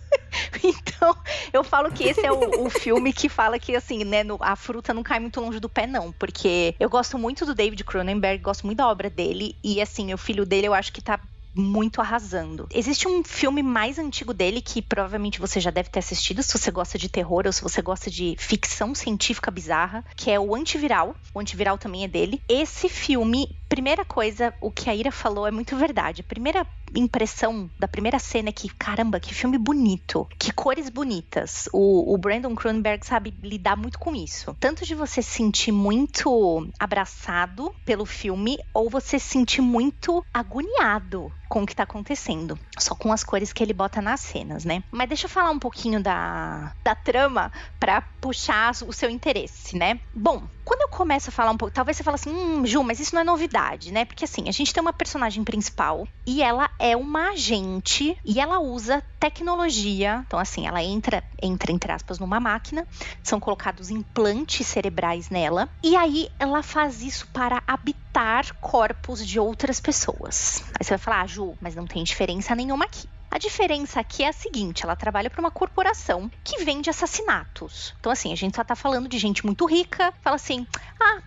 Então, 0.63 1.15
eu 1.51 1.63
falo 1.63 1.91
que 1.91 2.03
esse 2.03 2.25
é 2.25 2.31
o, 2.31 2.65
o, 2.65 2.69
filme 2.69 3.11
que 3.11 3.27
fala 3.27 3.59
que, 3.59 3.75
assim, 3.75 4.03
né, 4.05 4.23
no, 4.23 4.37
a 4.39 4.55
fruta 4.55 4.93
não 4.93 5.03
cai 5.03 5.19
muito 5.19 5.41
longe 5.41 5.59
do 5.59 5.67
pé, 5.67 5.85
não. 5.85 6.11
Porque 6.13 6.75
eu 6.79 6.89
gosto 6.89 7.17
muito 7.17 7.45
do 7.45 7.55
David 7.55 7.83
Cronenberg, 7.83 8.41
gosto 8.41 8.65
muito 8.65 8.77
da 8.77 8.87
obra 8.87 9.09
dele. 9.09 9.55
E, 9.63 9.81
assim, 9.81 10.13
o 10.13 10.17
filho 10.17 10.45
dele 10.45 10.67
eu 10.67 10.73
acho 10.73 10.93
que 10.93 11.01
tá 11.01 11.19
muito 11.53 11.99
arrasando. 11.99 12.67
Existe 12.73 13.07
um 13.07 13.23
filme 13.23 13.61
mais 13.61 13.99
antigo 13.99 14.33
dele 14.33 14.61
que 14.61 14.81
provavelmente 14.81 15.39
você 15.39 15.59
já 15.59 15.69
deve 15.69 15.89
ter 15.89 15.99
assistido, 15.99 16.41
se 16.41 16.57
você 16.57 16.71
gosta 16.71 16.97
de 16.97 17.09
terror 17.09 17.43
ou 17.45 17.51
se 17.51 17.61
você 17.61 17.81
gosta 17.81 18.09
de 18.09 18.35
ficção 18.37 18.95
científica 18.95 19.51
bizarra, 19.51 20.03
que 20.15 20.31
é 20.31 20.39
o 20.39 20.55
Antiviral. 20.55 21.15
O 21.33 21.39
Antiviral 21.39 21.77
também 21.77 22.03
é 22.03 22.07
dele. 22.07 22.41
Esse 22.47 22.87
filme, 22.87 23.49
primeira 23.71 24.03
coisa, 24.03 24.53
o 24.59 24.69
que 24.69 24.89
a 24.89 24.93
Ira 24.93 25.13
falou 25.13 25.47
é 25.47 25.51
muito 25.51 25.77
verdade. 25.77 26.19
A 26.19 26.25
primeira 26.25 26.67
impressão 26.93 27.71
da 27.79 27.87
primeira 27.87 28.19
cena 28.19 28.49
é 28.49 28.51
que, 28.51 28.67
caramba, 28.67 29.17
que 29.17 29.33
filme 29.33 29.57
bonito, 29.57 30.27
que 30.37 30.51
cores 30.51 30.89
bonitas. 30.89 31.69
O, 31.71 32.13
o 32.13 32.17
Brandon 32.17 32.53
Cronenberg 32.53 33.05
sabe 33.05 33.33
lidar 33.41 33.77
muito 33.77 33.97
com 33.97 34.13
isso. 34.13 34.53
Tanto 34.59 34.85
de 34.85 34.93
você 34.93 35.21
se 35.21 35.31
sentir 35.31 35.71
muito 35.71 36.69
abraçado 36.77 37.73
pelo 37.85 38.05
filme, 38.05 38.57
ou 38.73 38.89
você 38.89 39.17
se 39.17 39.29
sentir 39.29 39.61
muito 39.61 40.21
agoniado 40.33 41.31
com 41.51 41.63
o 41.63 41.65
que 41.65 41.75
tá 41.75 41.83
acontecendo. 41.83 42.57
Só 42.79 42.95
com 42.95 43.11
as 43.11 43.25
cores 43.25 43.51
que 43.51 43.61
ele 43.61 43.73
bota 43.73 44.01
nas 44.01 44.21
cenas, 44.21 44.63
né? 44.63 44.83
Mas 44.89 45.09
deixa 45.09 45.25
eu 45.25 45.29
falar 45.29 45.51
um 45.51 45.59
pouquinho 45.59 46.01
da, 46.01 46.73
da 46.81 46.95
trama 46.95 47.51
para 47.77 48.01
puxar 48.01 48.71
o 48.87 48.93
seu 48.93 49.09
interesse, 49.09 49.77
né? 49.77 49.99
Bom, 50.13 50.47
quando 50.63 50.83
eu 50.83 50.87
começo 50.87 51.29
a 51.29 51.33
falar 51.33 51.51
um 51.51 51.57
pouco, 51.57 51.73
talvez 51.73 51.97
você 51.97 52.03
fale 52.03 52.15
assim, 52.15 52.31
hum, 52.31 52.65
Ju, 52.65 52.83
mas 52.83 53.01
isso 53.01 53.13
não 53.13 53.21
é 53.21 53.25
novidade, 53.25 53.60
né? 53.91 54.05
Porque 54.05 54.25
assim, 54.25 54.47
a 54.47 54.51
gente 54.51 54.73
tem 54.73 54.81
uma 54.81 54.93
personagem 54.93 55.43
principal 55.43 56.07
e 56.25 56.41
ela 56.41 56.69
é 56.79 56.95
uma 56.95 57.31
agente 57.31 58.17
e 58.25 58.39
ela 58.39 58.59
usa 58.59 59.03
tecnologia. 59.19 60.23
Então, 60.25 60.39
assim, 60.39 60.67
ela 60.67 60.83
entra, 60.83 61.23
entra 61.41 61.71
entre 61.71 61.91
aspas, 61.91 62.19
numa 62.19 62.39
máquina, 62.39 62.85
são 63.23 63.39
colocados 63.39 63.89
implantes 63.89 64.67
cerebrais 64.67 65.29
nela, 65.29 65.69
e 65.83 65.95
aí 65.95 66.29
ela 66.39 66.63
faz 66.63 67.01
isso 67.01 67.27
para 67.27 67.61
habitar 67.67 68.53
corpos 68.55 69.25
de 69.25 69.39
outras 69.39 69.79
pessoas. 69.79 70.63
Aí 70.79 70.83
você 70.83 70.91
vai 70.91 70.97
falar, 70.97 71.21
ah, 71.21 71.27
Ju, 71.27 71.55
mas 71.61 71.75
não 71.75 71.85
tem 71.85 72.03
diferença 72.03 72.55
nenhuma 72.55 72.85
aqui. 72.85 73.07
A 73.31 73.37
diferença 73.37 74.01
aqui 74.01 74.23
é 74.23 74.27
a 74.27 74.33
seguinte: 74.33 74.83
ela 74.83 74.93
trabalha 74.93 75.29
para 75.29 75.39
uma 75.39 75.49
corporação 75.49 76.29
que 76.43 76.65
vende 76.65 76.89
assassinatos. 76.89 77.95
Então, 77.97 78.11
assim, 78.11 78.33
a 78.33 78.35
gente 78.35 78.57
só 78.57 78.63
tá 78.63 78.75
falando 78.75 79.07
de 79.07 79.17
gente 79.17 79.45
muito 79.45 79.65
rica, 79.65 80.13
fala 80.21 80.35
assim: 80.35 80.67
ah, 80.99 81.21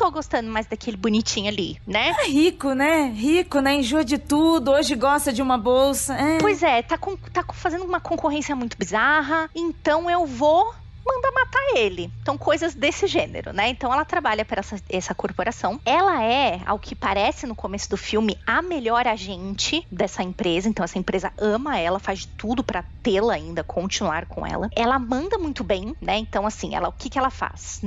tô 0.00 0.10
gostando 0.10 0.50
mais 0.50 0.64
daquele 0.64 0.96
bonitinho 0.96 1.48
ali, 1.48 1.78
né? 1.86 2.14
É 2.20 2.26
rico, 2.26 2.72
né? 2.72 3.12
Rico, 3.14 3.60
né? 3.60 3.74
Enjoa 3.74 4.02
de 4.02 4.16
tudo, 4.16 4.70
hoje 4.70 4.94
gosta 4.94 5.30
de 5.30 5.42
uma 5.42 5.58
bolsa. 5.58 6.14
É. 6.14 6.38
Pois 6.38 6.62
é, 6.62 6.80
tá, 6.80 6.96
com, 6.96 7.18
tá 7.18 7.44
fazendo 7.52 7.84
uma 7.84 8.00
concorrência 8.00 8.56
muito 8.56 8.78
bizarra, 8.78 9.50
então 9.54 10.08
eu 10.08 10.24
vou 10.24 10.74
manda 11.04 11.30
matar 11.32 11.76
ele. 11.76 12.10
Então, 12.22 12.38
coisas 12.38 12.74
desse 12.74 13.06
gênero, 13.06 13.52
né? 13.52 13.68
Então, 13.68 13.92
ela 13.92 14.04
trabalha 14.04 14.44
para 14.44 14.60
essa, 14.60 14.76
essa 14.88 15.14
corporação. 15.14 15.80
Ela 15.84 16.22
é, 16.22 16.60
ao 16.64 16.78
que 16.78 16.94
parece 16.94 17.46
no 17.46 17.54
começo 17.54 17.90
do 17.90 17.96
filme, 17.96 18.38
a 18.46 18.62
melhor 18.62 19.08
agente 19.08 19.84
dessa 19.90 20.22
empresa. 20.22 20.68
Então, 20.68 20.84
essa 20.84 20.98
empresa 20.98 21.32
ama 21.38 21.78
ela, 21.78 21.98
faz 21.98 22.20
de 22.20 22.28
tudo 22.28 22.62
para 22.62 22.84
tê-la 23.02 23.34
ainda, 23.34 23.64
continuar 23.64 24.26
com 24.26 24.46
ela. 24.46 24.68
Ela 24.76 24.98
manda 24.98 25.36
muito 25.36 25.64
bem, 25.64 25.96
né? 26.00 26.18
Então, 26.18 26.46
assim, 26.46 26.74
ela, 26.74 26.88
o 26.88 26.92
que, 26.92 27.10
que 27.10 27.18
ela 27.18 27.30
faz? 27.30 27.80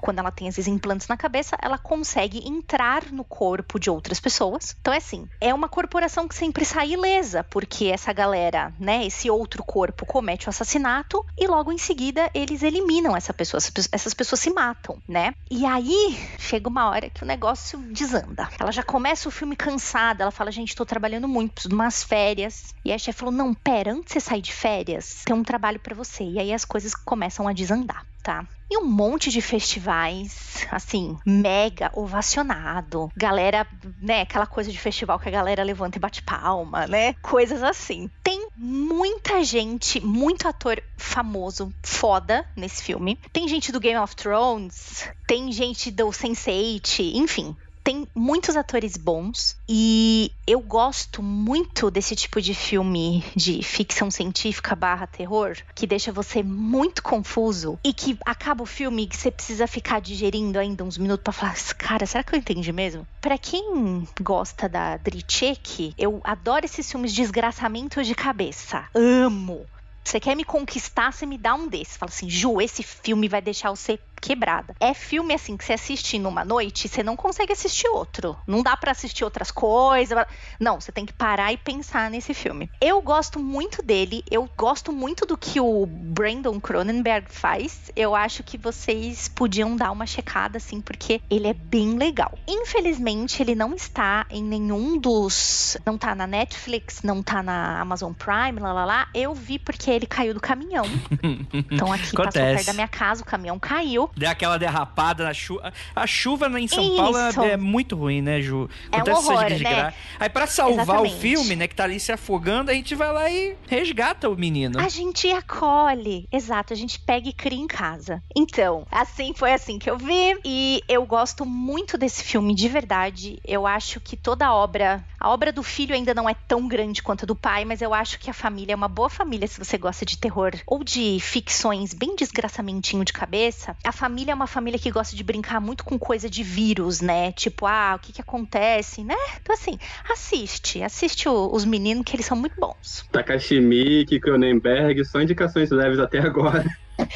Quando 0.00 0.18
ela 0.18 0.30
tem 0.30 0.48
esses 0.48 0.66
implantes 0.66 1.08
na 1.08 1.16
cabeça, 1.16 1.56
ela 1.60 1.78
consegue 1.78 2.46
entrar 2.48 3.10
no 3.12 3.24
corpo 3.24 3.78
de 3.78 3.90
outras 3.90 4.20
pessoas. 4.20 4.74
Então 4.80 4.92
é 4.92 4.98
assim, 4.98 5.28
é 5.40 5.52
uma 5.52 5.68
corporação 5.68 6.26
que 6.28 6.34
sempre 6.34 6.64
sai 6.64 6.92
ilesa, 6.92 7.44
porque 7.44 7.86
essa 7.86 8.12
galera, 8.12 8.72
né, 8.78 9.04
esse 9.06 9.30
outro 9.30 9.62
corpo 9.64 10.06
comete 10.06 10.48
o 10.48 10.50
assassinato 10.50 11.24
e 11.38 11.46
logo 11.46 11.72
em 11.72 11.78
seguida 11.78 12.30
eles 12.34 12.62
eliminam 12.62 13.16
essa 13.16 13.32
pessoa, 13.32 13.60
essas 13.92 14.14
pessoas 14.14 14.40
se 14.40 14.50
matam, 14.50 14.98
né? 15.08 15.34
E 15.50 15.66
aí 15.66 16.18
chega 16.38 16.68
uma 16.68 16.88
hora 16.88 17.10
que 17.10 17.22
o 17.22 17.26
negócio 17.26 17.78
desanda. 17.92 18.48
Ela 18.58 18.72
já 18.72 18.82
começa 18.82 19.28
o 19.28 19.32
filme 19.32 19.56
cansada, 19.56 20.22
ela 20.22 20.30
fala: 20.30 20.50
"Gente, 20.50 20.74
tô 20.74 20.84
trabalhando 20.84 21.28
muito, 21.28 21.52
preciso 21.54 21.70
de 21.70 21.74
umas 21.74 22.02
férias". 22.02 22.74
E 22.84 22.92
a 22.92 22.98
chefe 22.98 23.18
falou: 23.18 23.34
"Não, 23.34 23.54
pera, 23.54 23.92
antes 23.92 24.06
de 24.06 24.12
você 24.12 24.20
sair 24.20 24.42
de 24.42 24.52
férias, 24.52 25.22
tem 25.24 25.34
um 25.34 25.42
trabalho 25.42 25.80
para 25.80 25.94
você". 25.94 26.24
E 26.24 26.38
aí 26.38 26.52
as 26.52 26.64
coisas 26.64 26.94
começam 26.94 27.46
a 27.48 27.52
desandar 27.52 28.06
tá? 28.22 28.46
E 28.72 28.78
um 28.78 28.86
monte 28.86 29.28
de 29.28 29.42
festivais, 29.42 30.66
assim, 30.70 31.18
mega 31.26 31.90
ovacionado. 31.92 33.12
Galera, 33.14 33.66
né, 34.00 34.22
aquela 34.22 34.46
coisa 34.46 34.72
de 34.72 34.78
festival 34.78 35.18
que 35.18 35.28
a 35.28 35.30
galera 35.30 35.62
levanta 35.62 35.98
e 35.98 36.00
bate 36.00 36.22
palma, 36.22 36.86
né? 36.86 37.12
Coisas 37.20 37.62
assim. 37.62 38.10
Tem 38.24 38.48
muita 38.56 39.44
gente, 39.44 40.00
muito 40.00 40.48
ator 40.48 40.82
famoso, 40.96 41.70
foda 41.82 42.46
nesse 42.56 42.82
filme. 42.82 43.20
Tem 43.30 43.46
gente 43.46 43.70
do 43.70 43.78
Game 43.78 44.00
of 44.00 44.16
Thrones, 44.16 45.06
tem 45.26 45.52
gente 45.52 45.90
do 45.90 46.06
Sense8, 46.06 47.12
enfim, 47.14 47.54
tem 47.82 48.06
muitos 48.14 48.56
atores 48.56 48.96
bons 48.96 49.56
e 49.68 50.30
eu 50.46 50.60
gosto 50.60 51.22
muito 51.22 51.90
desse 51.90 52.14
tipo 52.14 52.40
de 52.40 52.54
filme 52.54 53.24
de 53.34 53.62
ficção 53.62 54.10
científica 54.10 54.74
barra 54.74 55.06
terror 55.06 55.56
que 55.74 55.86
deixa 55.86 56.12
você 56.12 56.42
muito 56.42 57.02
confuso 57.02 57.78
e 57.84 57.92
que 57.92 58.18
acaba 58.24 58.62
o 58.62 58.66
filme 58.66 59.06
que 59.06 59.16
você 59.16 59.30
precisa 59.30 59.66
ficar 59.66 60.00
digerindo 60.00 60.58
ainda 60.58 60.84
uns 60.84 60.98
minutos 60.98 61.24
para 61.24 61.32
falar, 61.32 61.56
cara, 61.76 62.06
será 62.06 62.22
que 62.22 62.34
eu 62.34 62.38
entendi 62.38 62.72
mesmo? 62.72 63.06
Para 63.20 63.38
quem 63.38 64.06
gosta 64.20 64.68
da 64.68 64.96
Drichek, 64.96 65.94
eu 65.98 66.20
adoro 66.24 66.64
esses 66.64 66.90
filmes 66.90 67.12
de 67.12 67.22
desgraçamento 67.22 68.02
de 68.02 68.14
cabeça. 68.14 68.84
Amo. 68.94 69.66
Você 70.04 70.18
quer 70.18 70.34
me 70.34 70.44
conquistar, 70.44 71.12
você 71.12 71.24
me 71.24 71.38
dá 71.38 71.54
um 71.54 71.68
desses. 71.68 71.96
Fala 71.96 72.10
assim, 72.10 72.28
Ju, 72.28 72.60
esse 72.60 72.82
filme 72.82 73.28
vai 73.28 73.40
deixar 73.40 73.70
você 73.70 73.98
quebrada. 74.22 74.74
É 74.78 74.94
filme 74.94 75.34
assim 75.34 75.56
que 75.56 75.64
você 75.64 75.72
assiste 75.72 76.16
numa 76.18 76.44
noite, 76.44 76.88
você 76.88 77.02
não 77.02 77.16
consegue 77.16 77.52
assistir 77.52 77.88
outro. 77.88 78.36
Não 78.46 78.62
dá 78.62 78.76
para 78.76 78.92
assistir 78.92 79.24
outras 79.24 79.50
coisas. 79.50 80.16
Não, 80.60 80.80
você 80.80 80.92
tem 80.92 81.04
que 81.04 81.12
parar 81.12 81.52
e 81.52 81.56
pensar 81.56 82.08
nesse 82.08 82.32
filme. 82.32 82.70
Eu 82.80 83.02
gosto 83.02 83.40
muito 83.40 83.82
dele, 83.82 84.22
eu 84.30 84.48
gosto 84.56 84.92
muito 84.92 85.26
do 85.26 85.36
que 85.36 85.60
o 85.60 85.84
Brandon 85.84 86.60
Cronenberg 86.60 87.26
faz. 87.28 87.90
Eu 87.96 88.14
acho 88.14 88.44
que 88.44 88.56
vocês 88.56 89.28
podiam 89.28 89.74
dar 89.74 89.90
uma 89.90 90.06
checada 90.06 90.58
assim, 90.58 90.80
porque 90.80 91.20
ele 91.28 91.48
é 91.48 91.54
bem 91.54 91.96
legal. 91.96 92.38
Infelizmente, 92.46 93.42
ele 93.42 93.56
não 93.56 93.74
está 93.74 94.24
em 94.30 94.42
nenhum 94.42 94.98
dos. 94.98 95.76
Não 95.84 95.98
tá 95.98 96.14
na 96.14 96.28
Netflix, 96.28 97.02
não 97.02 97.22
tá 97.22 97.42
na 97.42 97.80
Amazon 97.80 98.12
Prime, 98.12 98.60
lá 98.60 98.72
lá 98.72 98.84
lá. 98.84 99.08
Eu 99.12 99.34
vi 99.34 99.58
porque 99.58 99.90
ele 99.90 100.06
caiu 100.06 100.32
do 100.32 100.40
caminhão. 100.40 100.84
então 101.52 101.92
aqui 101.92 102.10
Acontece. 102.14 102.14
passou 102.14 102.32
perto 102.32 102.66
da 102.66 102.72
minha 102.72 102.88
casa, 102.88 103.22
o 103.22 103.26
caminhão 103.26 103.58
caiu 103.58 104.11
deu 104.16 104.30
aquela 104.30 104.58
derrapada 104.58 105.24
na 105.24 105.34
chuva. 105.34 105.72
A 105.94 106.06
chuva 106.06 106.48
em 106.58 106.68
São 106.68 106.84
Isso. 106.84 106.96
Paulo 106.96 107.18
é, 107.18 107.52
é, 107.52 107.56
muito 107.56 107.96
ruim, 107.96 108.20
né, 108.22 108.40
Ju? 108.40 108.68
Acontece 108.90 109.10
é 109.10 109.14
um 109.14 109.34
horror, 109.34 109.50
né? 109.50 109.94
Aí 110.18 110.28
pra 110.28 110.46
salvar 110.46 110.82
Exatamente. 110.82 111.14
o 111.14 111.18
filme, 111.18 111.56
né, 111.56 111.68
que 111.68 111.74
tá 111.74 111.84
ali 111.84 111.98
se 111.98 112.12
afogando, 112.12 112.70
a 112.70 112.74
gente 112.74 112.94
vai 112.94 113.12
lá 113.12 113.30
e 113.30 113.56
resgata 113.66 114.28
o 114.28 114.36
menino. 114.36 114.80
A 114.80 114.88
gente 114.88 115.30
acolhe. 115.30 116.28
Exato, 116.30 116.72
a 116.72 116.76
gente 116.76 116.98
pega 117.00 117.28
e 117.28 117.32
cria 117.32 117.58
em 117.58 117.66
casa. 117.66 118.22
Então, 118.34 118.86
assim, 118.90 119.32
foi 119.34 119.52
assim 119.52 119.78
que 119.78 119.90
eu 119.90 119.96
vi. 119.96 120.38
E 120.44 120.82
eu 120.88 121.04
gosto 121.04 121.44
muito 121.44 121.96
desse 121.96 122.22
filme, 122.24 122.54
de 122.54 122.68
verdade. 122.68 123.40
Eu 123.44 123.66
acho 123.66 124.00
que 124.00 124.16
toda 124.16 124.46
a 124.46 124.54
obra... 124.54 125.04
A 125.18 125.30
obra 125.30 125.52
do 125.52 125.62
filho 125.62 125.94
ainda 125.94 126.12
não 126.12 126.28
é 126.28 126.34
tão 126.34 126.66
grande 126.66 127.00
quanto 127.00 127.24
a 127.24 127.26
do 127.26 127.36
pai, 127.36 127.64
mas 127.64 127.80
eu 127.80 127.94
acho 127.94 128.18
que 128.18 128.28
a 128.28 128.34
família 128.34 128.72
é 128.72 128.76
uma 128.76 128.88
boa 128.88 129.08
família 129.08 129.46
se 129.46 129.58
você 129.58 129.78
gosta 129.78 130.04
de 130.04 130.18
terror 130.18 130.50
ou 130.66 130.82
de 130.82 131.18
ficções 131.20 131.94
bem 131.94 132.16
desgraçamentinho 132.16 133.04
de 133.04 133.12
cabeça. 133.12 133.76
A 133.84 133.92
família 134.02 134.32
é 134.32 134.34
uma 134.34 134.48
família 134.48 134.80
que 134.80 134.90
gosta 134.90 135.14
de 135.14 135.22
brincar 135.22 135.60
muito 135.60 135.84
com 135.84 135.96
coisa 135.96 136.28
de 136.28 136.42
vírus, 136.42 137.00
né? 137.00 137.30
Tipo, 137.30 137.66
ah, 137.66 137.94
o 137.94 138.00
que 138.00 138.12
que 138.12 138.20
acontece, 138.20 139.04
né? 139.04 139.14
Então, 139.40 139.54
assim, 139.54 139.78
assiste. 140.10 140.82
Assiste 140.82 141.28
o, 141.28 141.54
os 141.54 141.64
meninos 141.64 142.02
que 142.04 142.16
eles 142.16 142.26
são 142.26 142.36
muito 142.36 142.56
bons. 142.58 143.06
Takashi 143.12 143.60
Miike, 143.60 144.18
Cronenberg, 144.18 145.04
só 145.04 145.20
indicações 145.20 145.70
leves 145.70 146.00
até 146.00 146.18
agora. 146.18 146.64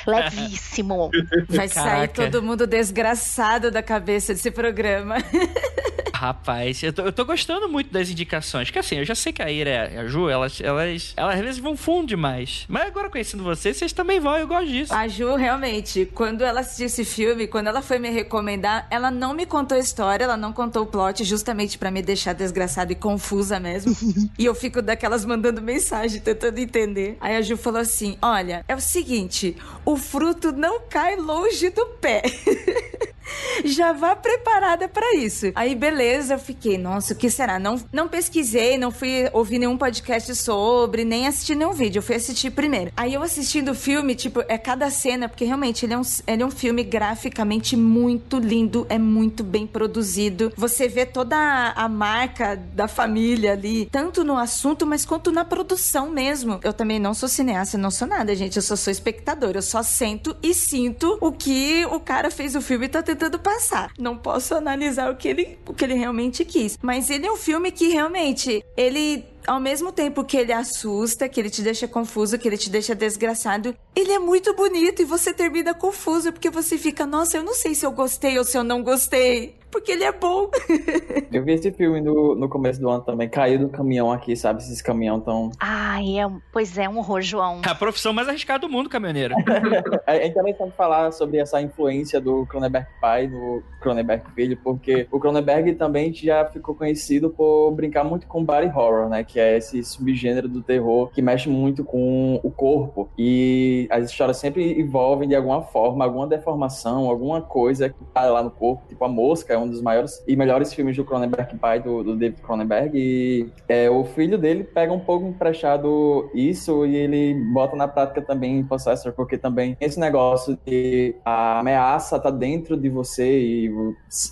Levíssimo. 0.07 1.11
Vai 1.49 1.69
sair 1.69 2.09
todo 2.09 2.43
mundo 2.43 2.67
desgraçado 2.67 3.71
da 3.71 3.83
cabeça 3.83 4.33
desse 4.33 4.51
programa. 4.51 5.17
Rapaz, 6.17 6.83
eu 6.83 6.95
tô, 6.95 7.03
eu 7.03 7.13
tô 7.13 7.27
gostando 7.27 7.69
muito 7.69 7.93
das 7.93 8.09
indicações. 8.09 8.71
Que 8.71 8.79
assim, 8.79 8.97
eu 8.97 9.05
já 9.05 9.15
sei 9.15 9.35
que 9.35 9.43
a 9.43 9.51
Ira 9.51 9.91
e 9.93 9.99
a 9.99 10.07
Ju, 10.07 10.31
elas, 10.31 10.61
elas, 10.63 11.13
elas 11.15 11.35
às 11.35 11.41
vezes 11.41 11.59
vão 11.61 11.77
fundo 11.77 12.07
demais. 12.07 12.65
Mas 12.69 12.87
agora 12.87 13.11
conhecendo 13.11 13.45
vocês, 13.45 13.77
vocês 13.77 13.93
também 13.93 14.19
vão, 14.19 14.35
eu 14.37 14.47
gosto 14.47 14.67
disso. 14.67 14.95
A 14.95 15.07
Ju, 15.09 15.35
realmente, 15.37 16.07
quando 16.15 16.43
ela 16.43 16.61
assistiu 16.61 16.87
esse 16.87 17.05
filme, 17.05 17.47
quando 17.47 17.67
ela 17.67 17.83
foi 17.83 17.99
me 17.99 18.09
recomendar, 18.09 18.87
ela 18.91 19.11
não 19.11 19.35
me 19.35 19.45
contou 19.45 19.77
a 19.77 19.81
história, 19.81 20.25
ela 20.25 20.39
não 20.39 20.55
contou 20.55 20.85
o 20.85 20.87
plot, 20.87 21.23
justamente 21.23 21.77
para 21.77 21.91
me 21.91 22.01
deixar 22.01 22.33
desgraçada 22.33 22.91
e 22.93 22.97
confusa 22.97 23.61
mesmo. 23.61 23.95
e 24.39 24.45
eu 24.47 24.55
fico 24.55 24.81
daquelas 24.81 25.23
mandando 25.23 25.61
mensagem, 25.61 26.19
tentando 26.19 26.59
entender. 26.59 27.19
Aí 27.21 27.37
a 27.37 27.43
Ju 27.43 27.59
falou 27.59 27.81
assim: 27.81 28.17
Olha, 28.23 28.65
é 28.67 28.75
o 28.75 28.81
seguinte, 28.81 29.55
o 29.85 29.97
fruto 29.97 30.53
não 30.53 30.81
cai 30.81 31.17
longe 31.17 31.71
do 31.71 31.87
pé. 32.01 32.23
já 33.65 33.93
vá 33.93 34.15
preparada 34.15 34.89
para 34.89 35.17
isso. 35.17 35.47
Aí, 35.55 35.75
beleza, 35.75 36.35
eu 36.35 36.39
fiquei, 36.39 36.79
nossa, 36.79 37.13
o 37.13 37.17
que 37.17 37.31
será? 37.31 37.59
Não, 37.59 37.81
não 37.93 38.09
pesquisei, 38.09 38.79
não 38.79 38.91
fui 38.91 39.29
ouvir 39.33 39.59
nenhum 39.59 39.77
podcast 39.77 40.35
sobre, 40.35 41.05
nem 41.05 41.27
assisti 41.27 41.55
nenhum 41.55 41.73
vídeo. 41.73 41.99
Eu 41.99 42.03
fui 42.03 42.17
assistir 42.17 42.51
primeiro. 42.51 42.93
Aí 42.97 43.15
eu 43.15 43.23
assistindo 43.23 43.71
o 43.71 43.75
filme, 43.75 44.15
tipo, 44.15 44.43
é 44.49 44.59
cada 44.59 44.91
cena, 44.91 45.29
porque 45.29 45.45
realmente 45.45 45.85
ele 45.85 45.95
é 45.95 45.99
um, 45.99 46.03
ele 46.27 46.43
é 46.43 46.47
um 46.47 46.51
filme 46.51 46.83
graficamente 46.83 47.77
muito 47.77 48.39
lindo, 48.39 48.87
é 48.89 48.99
muito 48.99 49.43
bem 49.43 49.67
produzido. 49.67 50.53
Você 50.57 50.89
vê 50.89 51.05
toda 51.05 51.37
a, 51.37 51.85
a 51.85 51.89
marca 51.89 52.57
da 52.57 52.89
família 52.89 53.53
ali, 53.53 53.87
tanto 53.91 54.25
no 54.25 54.37
assunto, 54.37 54.87
mas 54.87 55.05
quanto 55.05 55.33
na 55.33 55.45
produção 55.45 56.11
mesmo. 56.11 56.61
Eu 56.63 56.73
também 56.73 56.99
não 56.99 57.15
sou 57.15 57.29
cineasta, 57.29 57.79
não 57.79 57.91
sou 57.91 58.07
nada, 58.07 58.35
gente. 58.35 58.57
Eu 58.57 58.63
só 58.63 58.77
sou 58.77 58.91
espectador. 58.91 59.53
Eu 59.55 59.63
só 59.63 59.83
sento 59.83 60.37
e 60.43 60.55
sinto 60.55 61.19
o 61.21 61.33
que 61.33 61.85
o 61.87 62.01
cara 62.01 62.31
fez 62.31 62.55
o 62.55 62.61
filme 62.61 62.87
e 62.87 62.89
tá 62.89 63.03
tentando 63.03 63.16
passar. 63.39 63.93
Não 63.99 64.17
posso 64.17 64.55
analisar 64.55 65.11
o 65.11 65.17
que 65.17 65.29
ele, 65.29 65.59
o 65.67 65.75
que 65.75 65.85
ele 65.85 65.95
realmente 65.95 66.45
quis. 66.45 66.79
Mas 66.83 67.11
ele 67.11 67.27
é 67.27 67.33
um 67.33 67.37
filme 67.37 67.71
que 67.71 67.89
realmente 67.89 68.65
ele 68.77 69.25
ao 69.47 69.61
mesmo 69.61 69.93
tempo 69.93 70.25
que 70.25 70.37
ele 70.37 70.53
assusta, 70.53 71.29
que 71.29 71.39
ele 71.39 71.49
te 71.49 71.63
deixa 71.63 71.87
confuso, 71.87 72.37
que 72.37 72.49
ele 72.49 72.57
te 72.57 72.69
deixa 72.69 72.95
desgraçado, 72.95 73.77
ele 73.95 74.13
é 74.13 74.19
muito 74.19 74.53
bonito 74.55 75.01
e 75.01 75.05
você 75.05 75.33
termina 75.33 75.73
confuso 75.73 76.33
porque 76.33 76.51
você 76.51 76.77
fica, 76.77 77.07
nossa, 77.07 77.37
eu 77.37 77.45
não 77.45 77.55
sei 77.55 77.75
se 77.75 77.87
eu 77.87 77.93
gostei 77.93 78.37
ou 78.39 78.45
se 78.45 78.59
eu 78.59 78.65
não 78.65 78.83
gostei 78.83 79.57
porque 79.71 79.93
ele 79.93 80.05
é 80.05 80.13
bom. 80.13 80.51
eu 81.33 81.45
vi 81.45 81.53
esse 81.53 81.71
filme 81.73 82.01
no, 82.01 82.35
no 82.35 82.49
começo 82.49 82.81
do 82.81 82.89
ano 82.89 83.03
também. 83.03 83.29
Caiu 83.29 83.59
do 83.59 83.69
caminhão 83.69 84.13
aqui, 84.13 84.37
sabe? 84.37 84.63
Esses 84.63 84.81
caminhão 84.81 85.21
tão. 85.21 85.51
Ai, 85.61 86.19
é, 86.19 86.29
pois 86.53 86.77
é, 86.79 86.89
um 86.89 86.99
horror, 86.99 87.21
João. 87.21 87.61
É 87.67 87.71
a 87.71 87.75
profissão 87.75 88.13
mais 88.13 88.29
arriscada 88.29 88.61
do 88.61 88.69
mundo, 88.69 88.89
caminhoneiro. 88.89 89.35
é 90.07 90.27
interessante 90.27 90.75
falar 90.77 91.13
sobre 91.13 91.39
essa 91.39 91.61
influência 91.61 92.21
do 92.21 92.47
Cronenberg 92.47 92.87
pai, 93.01 93.27
do 93.27 93.63
Cronenberg 93.81 94.25
filho, 94.35 94.59
porque 94.63 95.07
o 95.11 95.19
Cronenberg 95.19 95.75
também 95.75 96.13
já 96.13 96.45
ficou 96.47 96.75
conhecido 96.75 97.31
por 97.31 97.73
brincar 97.73 98.05
muito 98.05 98.27
com 98.27 98.45
body 98.45 98.69
horror, 98.69 99.09
né? 99.09 99.25
Que 99.25 99.41
é 99.41 99.57
esse 99.57 99.83
subgênero 99.83 100.49
do 100.49 100.63
terror 100.63 101.11
que 101.11 101.23
mexe 101.23 101.49
muito 101.49 101.85
com 101.85 102.41
o 102.43 102.51
corpo. 102.51 103.09
E 103.19 103.87
as 103.91 104.11
histórias 104.11 104.37
sempre 104.37 104.81
envolvem 104.81 105.29
de 105.29 105.35
alguma 105.35 105.63
forma, 105.63 106.05
alguma 106.05 106.27
deformação, 106.27 107.09
alguma 107.09 107.43
coisa 107.43 107.89
que 107.89 108.05
tá 108.13 108.25
lá 108.27 108.43
no 108.43 108.51
corpo, 108.51 108.87
tipo 108.89 109.05
a 109.05 109.09
mosca 109.09 109.56
é 109.57 109.59
um 109.59 109.69
dos 109.69 109.83
maiores 109.83 110.23
e 110.27 110.37
melhores 110.37 110.73
filmes 110.73 110.97
do 110.97 111.05
Cronenberg 111.05 111.57
pai, 111.57 111.81
do, 111.81 112.03
do 112.03 112.17
David 112.17 112.41
Cronenberg. 112.43 112.93
E 112.95 113.49
é, 113.69 113.91
o 113.91 114.05
filho 114.05 114.39
dele 114.39 114.65
pega 114.65 114.93
um 114.93 115.01
pouco 115.01 115.27
emprestado 115.27 116.31
isso 116.35 116.87
e 116.87 116.95
ele 116.97 117.35
bota 117.53 117.75
na 117.77 117.89
prática 117.89 118.23
também 118.23 118.59
em 118.59 118.65
Possessor, 118.65 119.13
porque 119.13 119.37
também 119.37 119.77
esse 119.81 119.99
negócio 119.99 120.59
de 120.67 121.15
a 121.25 121.61
ameaça 121.61 122.19
tá 122.19 122.31
dentro 122.31 122.77
de 122.77 122.89
você 122.89 123.39
e, 123.39 123.71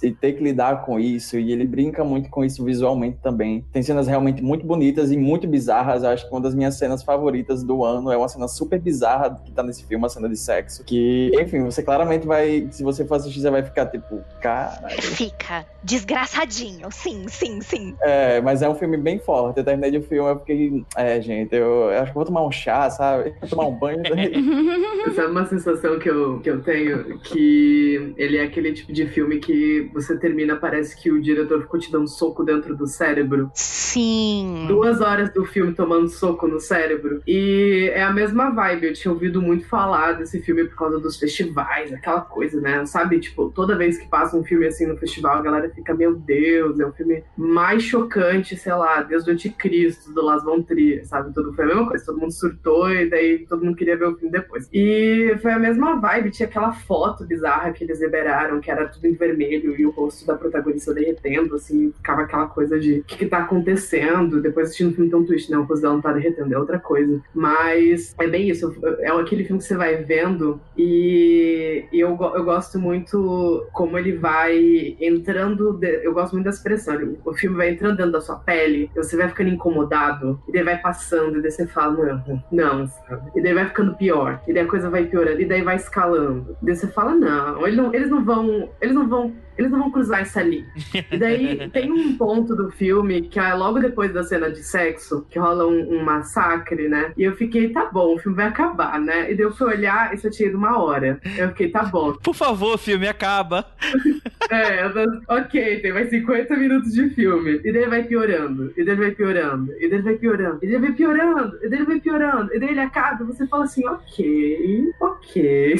e 0.02 0.12
ter 0.12 0.34
que 0.34 0.42
lidar 0.42 0.84
com 0.84 1.00
isso. 1.00 1.38
E 1.38 1.52
ele 1.52 1.66
brinca 1.66 2.04
muito 2.04 2.28
com 2.30 2.44
isso 2.44 2.64
visualmente 2.64 3.18
também. 3.22 3.64
Tem 3.72 3.82
cenas 3.82 4.06
realmente 4.06 4.42
muito 4.42 4.66
bonitas 4.66 5.10
e 5.10 5.16
muito 5.16 5.48
bizarras. 5.48 6.02
Eu 6.02 6.10
acho 6.10 6.28
que 6.28 6.34
uma 6.34 6.40
das 6.40 6.54
minhas 6.54 6.76
cenas 6.76 7.02
favoritas 7.02 7.62
do 7.62 7.84
ano 7.84 8.12
é 8.12 8.16
uma 8.16 8.28
cena 8.28 8.48
super 8.48 8.80
bizarra 8.80 9.40
que 9.44 9.52
tá 9.52 9.62
nesse 9.62 9.84
filme, 9.84 9.96
uma 9.96 10.08
cena 10.08 10.28
de 10.28 10.36
sexo. 10.36 10.84
Que, 10.84 11.32
enfim, 11.40 11.62
você 11.64 11.82
claramente 11.82 12.26
vai. 12.26 12.68
Se 12.70 12.82
você 12.82 13.04
for 13.04 13.16
assistir, 13.16 13.40
você 13.40 13.50
vai 13.50 13.62
ficar 13.62 13.86
tipo, 13.86 14.20
cara 14.40 14.74
fica 15.14 15.66
desgraçadinho. 15.82 16.90
Sim, 16.90 17.26
sim, 17.28 17.60
sim. 17.60 17.94
É, 18.00 18.40
mas 18.40 18.62
é 18.62 18.68
um 18.68 18.74
filme 18.74 18.96
bem 18.96 19.18
forte. 19.18 19.58
Eu 19.58 19.64
terminei 19.64 19.90
de 19.90 20.00
filme, 20.00 20.30
eu 20.30 20.38
fiquei. 20.38 20.84
É, 20.96 21.20
gente, 21.20 21.54
eu, 21.54 21.90
eu 21.90 22.00
acho 22.00 22.10
que 22.10 22.14
vou 22.14 22.24
tomar 22.24 22.46
um 22.46 22.50
chá, 22.50 22.88
sabe? 22.88 23.34
Vou 23.40 23.50
tomar 23.50 23.66
um 23.66 23.78
banho. 23.78 24.02
sabe 25.14 25.30
uma 25.30 25.44
sensação 25.44 25.98
que 25.98 26.08
eu, 26.08 26.40
que 26.40 26.50
eu 26.50 26.62
tenho? 26.62 27.18
Que 27.20 28.14
ele 28.16 28.38
é 28.38 28.42
aquele 28.42 28.72
tipo 28.72 28.92
de 28.92 29.06
filme 29.06 29.38
que 29.38 29.90
você 29.92 30.16
termina, 30.18 30.56
parece 30.56 31.00
que 31.00 31.10
o 31.10 31.20
diretor 31.20 31.62
ficou 31.62 31.78
te 31.78 31.92
dando 31.92 32.08
soco 32.08 32.42
dentro 32.42 32.74
do 32.74 32.86
cérebro. 32.86 33.50
Sim. 33.54 34.64
Duas 34.66 35.00
horas 35.00 35.32
do 35.32 35.44
filme 35.44 35.74
tomando 35.74 36.08
soco 36.08 36.48
no 36.48 36.58
cérebro. 36.58 37.22
E 37.26 37.90
é 37.94 38.02
a 38.02 38.12
mesma 38.12 38.50
vibe. 38.50 38.86
Eu 38.86 38.92
tinha 38.94 39.12
ouvido 39.12 39.42
muito 39.42 39.66
falar 39.66 40.12
desse 40.12 40.40
filme 40.40 40.64
por 40.64 40.76
causa 40.76 40.98
dos 40.98 41.18
festivais, 41.18 41.92
aquela 41.92 42.22
coisa, 42.22 42.60
né? 42.60 42.84
Sabe? 42.86 43.20
Tipo, 43.20 43.50
toda 43.50 43.76
vez 43.76 43.98
que 43.98 44.08
passa 44.08 44.36
um 44.36 44.44
filme 44.44 44.66
assim 44.66 44.86
no 44.86 44.96
festival, 45.04 45.38
a 45.38 45.42
galera 45.42 45.70
fica, 45.70 45.94
meu 45.94 46.14
Deus, 46.14 46.80
é 46.80 46.86
o 46.86 46.92
filme 46.92 47.22
mais 47.36 47.82
chocante, 47.82 48.56
sei 48.56 48.72
lá, 48.72 49.02
Deus 49.02 49.24
do 49.24 49.30
Anticristo, 49.30 50.12
do 50.12 50.22
Las 50.22 50.42
Von 50.42 50.62
Trier, 50.62 51.06
sabe? 51.06 51.32
Tudo 51.32 51.52
foi 51.52 51.64
a 51.64 51.68
mesma 51.68 51.88
coisa, 51.88 52.06
todo 52.06 52.18
mundo 52.18 52.32
surtou 52.32 52.90
e 52.90 53.08
daí 53.08 53.46
todo 53.46 53.64
mundo 53.64 53.76
queria 53.76 53.96
ver 53.96 54.06
o 54.06 54.16
filme 54.16 54.32
depois. 54.32 54.68
E 54.72 55.36
foi 55.42 55.52
a 55.52 55.58
mesma 55.58 56.00
vibe, 56.00 56.30
tinha 56.30 56.48
aquela 56.48 56.72
foto 56.72 57.24
bizarra 57.26 57.72
que 57.72 57.84
eles 57.84 58.00
liberaram, 58.00 58.60
que 58.60 58.70
era 58.70 58.88
tudo 58.88 59.06
em 59.06 59.14
vermelho 59.14 59.78
e 59.78 59.86
o 59.86 59.90
rosto 59.90 60.26
da 60.26 60.34
protagonista 60.36 60.94
derretendo, 60.94 61.54
assim, 61.54 61.92
ficava 61.92 62.22
aquela 62.22 62.46
coisa 62.46 62.78
de 62.78 63.00
o 63.00 63.04
que, 63.04 63.18
que 63.18 63.26
tá 63.26 63.38
acontecendo? 63.38 64.40
Depois 64.40 64.66
assistindo 64.66 64.90
o 64.90 64.94
filme 64.94 65.14
um 65.14 65.24
twist, 65.24 65.50
não, 65.50 65.62
o 65.62 65.64
rosto 65.64 65.82
dela 65.82 65.94
não 65.94 66.00
tá 66.00 66.12
derretendo, 66.12 66.54
é 66.54 66.58
outra 66.58 66.78
coisa. 66.78 67.20
Mas 67.34 68.14
é 68.18 68.26
bem 68.26 68.48
isso, 68.48 68.74
é 69.00 69.10
aquele 69.10 69.44
filme 69.44 69.60
que 69.60 69.66
você 69.66 69.76
vai 69.76 69.96
vendo 69.96 70.60
e, 70.76 71.84
e 71.92 72.00
eu, 72.00 72.10
eu 72.10 72.44
gosto 72.44 72.78
muito 72.78 73.66
como 73.72 73.98
ele 73.98 74.12
vai 74.12 74.93
entrando. 75.00 75.72
De... 75.74 76.04
Eu 76.04 76.12
gosto 76.12 76.32
muito 76.32 76.44
da 76.44 76.50
expressão. 76.50 77.16
O 77.24 77.34
filme 77.34 77.56
vai 77.56 77.70
entrando 77.70 77.96
dentro 77.96 78.12
da 78.12 78.20
sua 78.20 78.36
pele, 78.36 78.90
você 78.94 79.16
vai 79.16 79.28
ficando 79.28 79.50
incomodado, 79.50 80.40
e 80.48 80.52
daí 80.52 80.62
vai 80.62 80.78
passando, 80.78 81.38
e 81.38 81.42
daí 81.42 81.50
você 81.50 81.66
fala, 81.66 82.22
não, 82.26 82.42
não, 82.50 82.86
sabe? 82.88 83.30
E 83.34 83.42
daí 83.42 83.54
vai 83.54 83.66
ficando 83.66 83.94
pior, 83.94 84.40
e 84.46 84.52
daí 84.52 84.64
a 84.64 84.68
coisa 84.68 84.90
vai 84.90 85.06
piorando, 85.06 85.40
e 85.40 85.44
daí 85.44 85.62
vai 85.62 85.76
escalando. 85.76 86.56
E 86.62 86.66
daí 86.66 86.76
você 86.76 86.86
fala, 86.88 87.14
não, 87.14 87.60
não, 87.60 87.94
eles 87.94 88.10
não 88.10 88.24
vão. 88.24 88.70
Eles 88.80 88.94
não 88.94 89.08
vão 89.08 89.32
eles 89.56 89.70
não 89.70 89.78
vão 89.80 89.90
cruzar 89.90 90.22
isso 90.22 90.38
ali. 90.38 90.64
E 91.10 91.16
daí 91.16 91.68
tem 91.72 91.90
um 91.90 92.16
ponto 92.16 92.54
do 92.54 92.70
filme 92.70 93.22
que 93.22 93.38
é 93.38 93.54
logo 93.54 93.78
depois 93.78 94.12
da 94.12 94.22
cena 94.22 94.50
de 94.50 94.62
sexo, 94.62 95.26
que 95.30 95.38
rola 95.38 95.66
um, 95.66 95.96
um, 95.96 96.02
massacre, 96.02 96.88
né? 96.88 97.12
E 97.16 97.22
eu 97.24 97.34
fiquei, 97.36 97.70
tá 97.70 97.86
bom, 97.86 98.14
o 98.14 98.18
filme 98.18 98.36
vai 98.36 98.46
acabar, 98.46 99.00
né? 99.00 99.30
E 99.30 99.34
daí 99.34 99.44
eu 99.44 99.54
fui 99.54 99.68
olhar 99.68 100.14
e 100.14 100.18
só 100.18 100.30
tinha 100.30 100.48
ido 100.48 100.58
uma 100.58 100.78
hora. 100.82 101.20
Eu 101.36 101.48
fiquei, 101.48 101.68
tá 101.68 101.84
bom. 101.84 102.14
Por 102.22 102.34
favor, 102.34 102.78
filme, 102.78 103.06
acaba. 103.06 103.66
é, 104.50 104.82
ok, 105.28 105.80
tem 105.80 105.92
mais 105.92 106.10
50 106.10 106.56
minutos 106.56 106.92
de 106.92 107.10
filme. 107.10 107.60
E 107.64 107.72
daí 107.72 107.86
vai 107.86 108.04
piorando, 108.04 108.72
e 108.76 108.84
daí 108.84 108.96
vai 108.96 109.10
piorando, 109.10 109.72
e 109.78 109.88
daí 109.88 110.02
vai 110.02 110.14
piorando, 110.14 110.58
e 110.62 110.66
daí 110.66 110.78
vai 110.80 110.92
piorando, 110.92 111.58
e 111.62 111.68
daí 111.68 111.84
vai 111.84 112.00
piorando, 112.00 112.54
e 112.54 112.58
daí 112.58 112.70
ele 112.70 112.80
acaba, 112.80 113.24
você 113.24 113.46
fala 113.46 113.64
assim, 113.64 113.86
ok, 113.86 114.92
ok. 115.00 115.74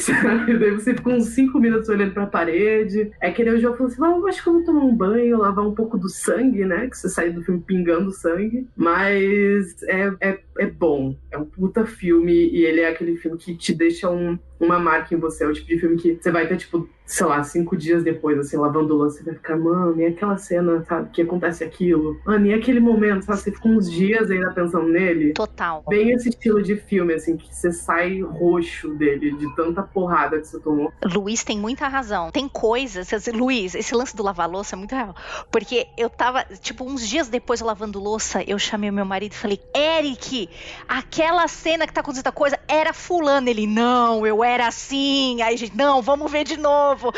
e 0.48 0.58
daí 0.58 0.70
você 0.70 0.94
fica 0.94 1.10
uns 1.10 1.26
5 1.26 1.58
minutos 1.58 1.88
olhando 1.88 2.12
pra 2.12 2.26
parede. 2.26 3.10
É 3.20 3.30
que 3.30 3.42
eu 3.42 3.63
jogo 3.64 3.76
falou 3.76 3.92
assim: 3.92 4.02
ah, 4.02 4.28
acho 4.28 4.42
que 4.42 4.48
eu 4.48 4.52
vou 4.54 4.64
tomar 4.64 4.84
um 4.84 4.96
banho, 4.96 5.38
lavar 5.38 5.66
um 5.66 5.74
pouco 5.74 5.98
do 5.98 6.08
sangue, 6.08 6.64
né? 6.64 6.88
Que 6.88 6.96
você 6.96 7.08
sai 7.08 7.30
do 7.30 7.42
filme 7.42 7.60
pingando 7.60 8.10
sangue. 8.12 8.68
Mas 8.76 9.82
é, 9.84 10.12
é, 10.20 10.40
é 10.58 10.66
bom. 10.66 11.16
É 11.30 11.38
um 11.38 11.44
puta 11.44 11.84
filme 11.84 12.32
e 12.32 12.64
ele 12.64 12.80
é 12.80 12.88
aquele 12.88 13.16
filme 13.16 13.38
que 13.38 13.56
te 13.56 13.74
deixa 13.74 14.10
um, 14.10 14.38
uma 14.58 14.78
marca 14.78 15.14
em 15.14 15.18
você. 15.18 15.44
É 15.44 15.46
o 15.46 15.52
tipo 15.52 15.66
de 15.66 15.78
filme 15.78 15.96
que 15.96 16.18
você 16.20 16.30
vai 16.30 16.46
ter, 16.46 16.56
tipo, 16.56 16.88
sei 17.06 17.26
lá, 17.26 17.42
cinco 17.42 17.76
dias 17.76 18.02
depois, 18.02 18.38
assim, 18.38 18.56
lavando 18.56 18.94
louça, 18.94 19.18
você 19.18 19.24
vai 19.24 19.34
ficar, 19.34 19.56
mano, 19.56 20.00
e 20.00 20.06
aquela 20.06 20.36
cena, 20.36 20.84
sabe, 20.84 21.10
que 21.10 21.22
acontece 21.22 21.62
aquilo? 21.62 22.18
Mano, 22.24 22.46
e 22.46 22.54
aquele 22.54 22.80
momento, 22.80 23.24
sabe, 23.24 23.40
você 23.40 23.52
fica 23.52 23.68
uns 23.68 23.90
dias 23.90 24.30
ainda 24.30 24.52
pensando 24.52 24.88
nele. 24.88 25.32
Total. 25.34 25.84
Bem 25.88 26.12
esse 26.12 26.28
estilo 26.28 26.62
de 26.62 26.76
filme, 26.76 27.14
assim, 27.14 27.36
que 27.36 27.54
você 27.54 27.72
sai 27.72 28.20
roxo 28.20 28.94
dele, 28.94 29.32
de 29.36 29.54
tanta 29.54 29.82
porrada 29.82 30.38
que 30.40 30.46
você 30.46 30.58
tomou. 30.60 30.92
Luiz 31.04 31.44
tem 31.44 31.58
muita 31.58 31.88
razão. 31.88 32.30
Tem 32.30 32.48
coisas, 32.48 33.12
assim, 33.12 33.32
Luiz, 33.32 33.74
esse 33.74 33.94
lance 33.94 34.16
do 34.16 34.22
lavar 34.22 34.48
louça 34.48 34.74
é 34.74 34.78
muito 34.78 34.94
real. 34.94 35.14
Porque 35.50 35.86
eu 35.98 36.08
tava, 36.08 36.44
tipo, 36.60 36.84
uns 36.84 37.06
dias 37.06 37.28
depois 37.28 37.60
lavando 37.60 38.00
louça, 38.00 38.42
eu 38.46 38.58
chamei 38.58 38.90
o 38.90 38.92
meu 38.92 39.04
marido 39.04 39.32
e 39.32 39.36
falei, 39.36 39.60
Eric, 39.74 40.48
aquela 40.88 41.46
cena 41.48 41.86
que 41.86 41.92
tá 41.92 42.00
acontecendo 42.00 42.32
coisa 42.32 42.58
era 42.68 42.92
fulano. 42.92 43.48
Ele, 43.48 43.66
não, 43.66 44.26
eu 44.26 44.43
era 44.44 44.66
assim. 44.66 45.40
Aí, 45.42 45.56
gente, 45.56 45.76
não, 45.76 46.02
vamos 46.02 46.30
ver 46.30 46.44
de 46.44 46.56
novo. 46.56 47.12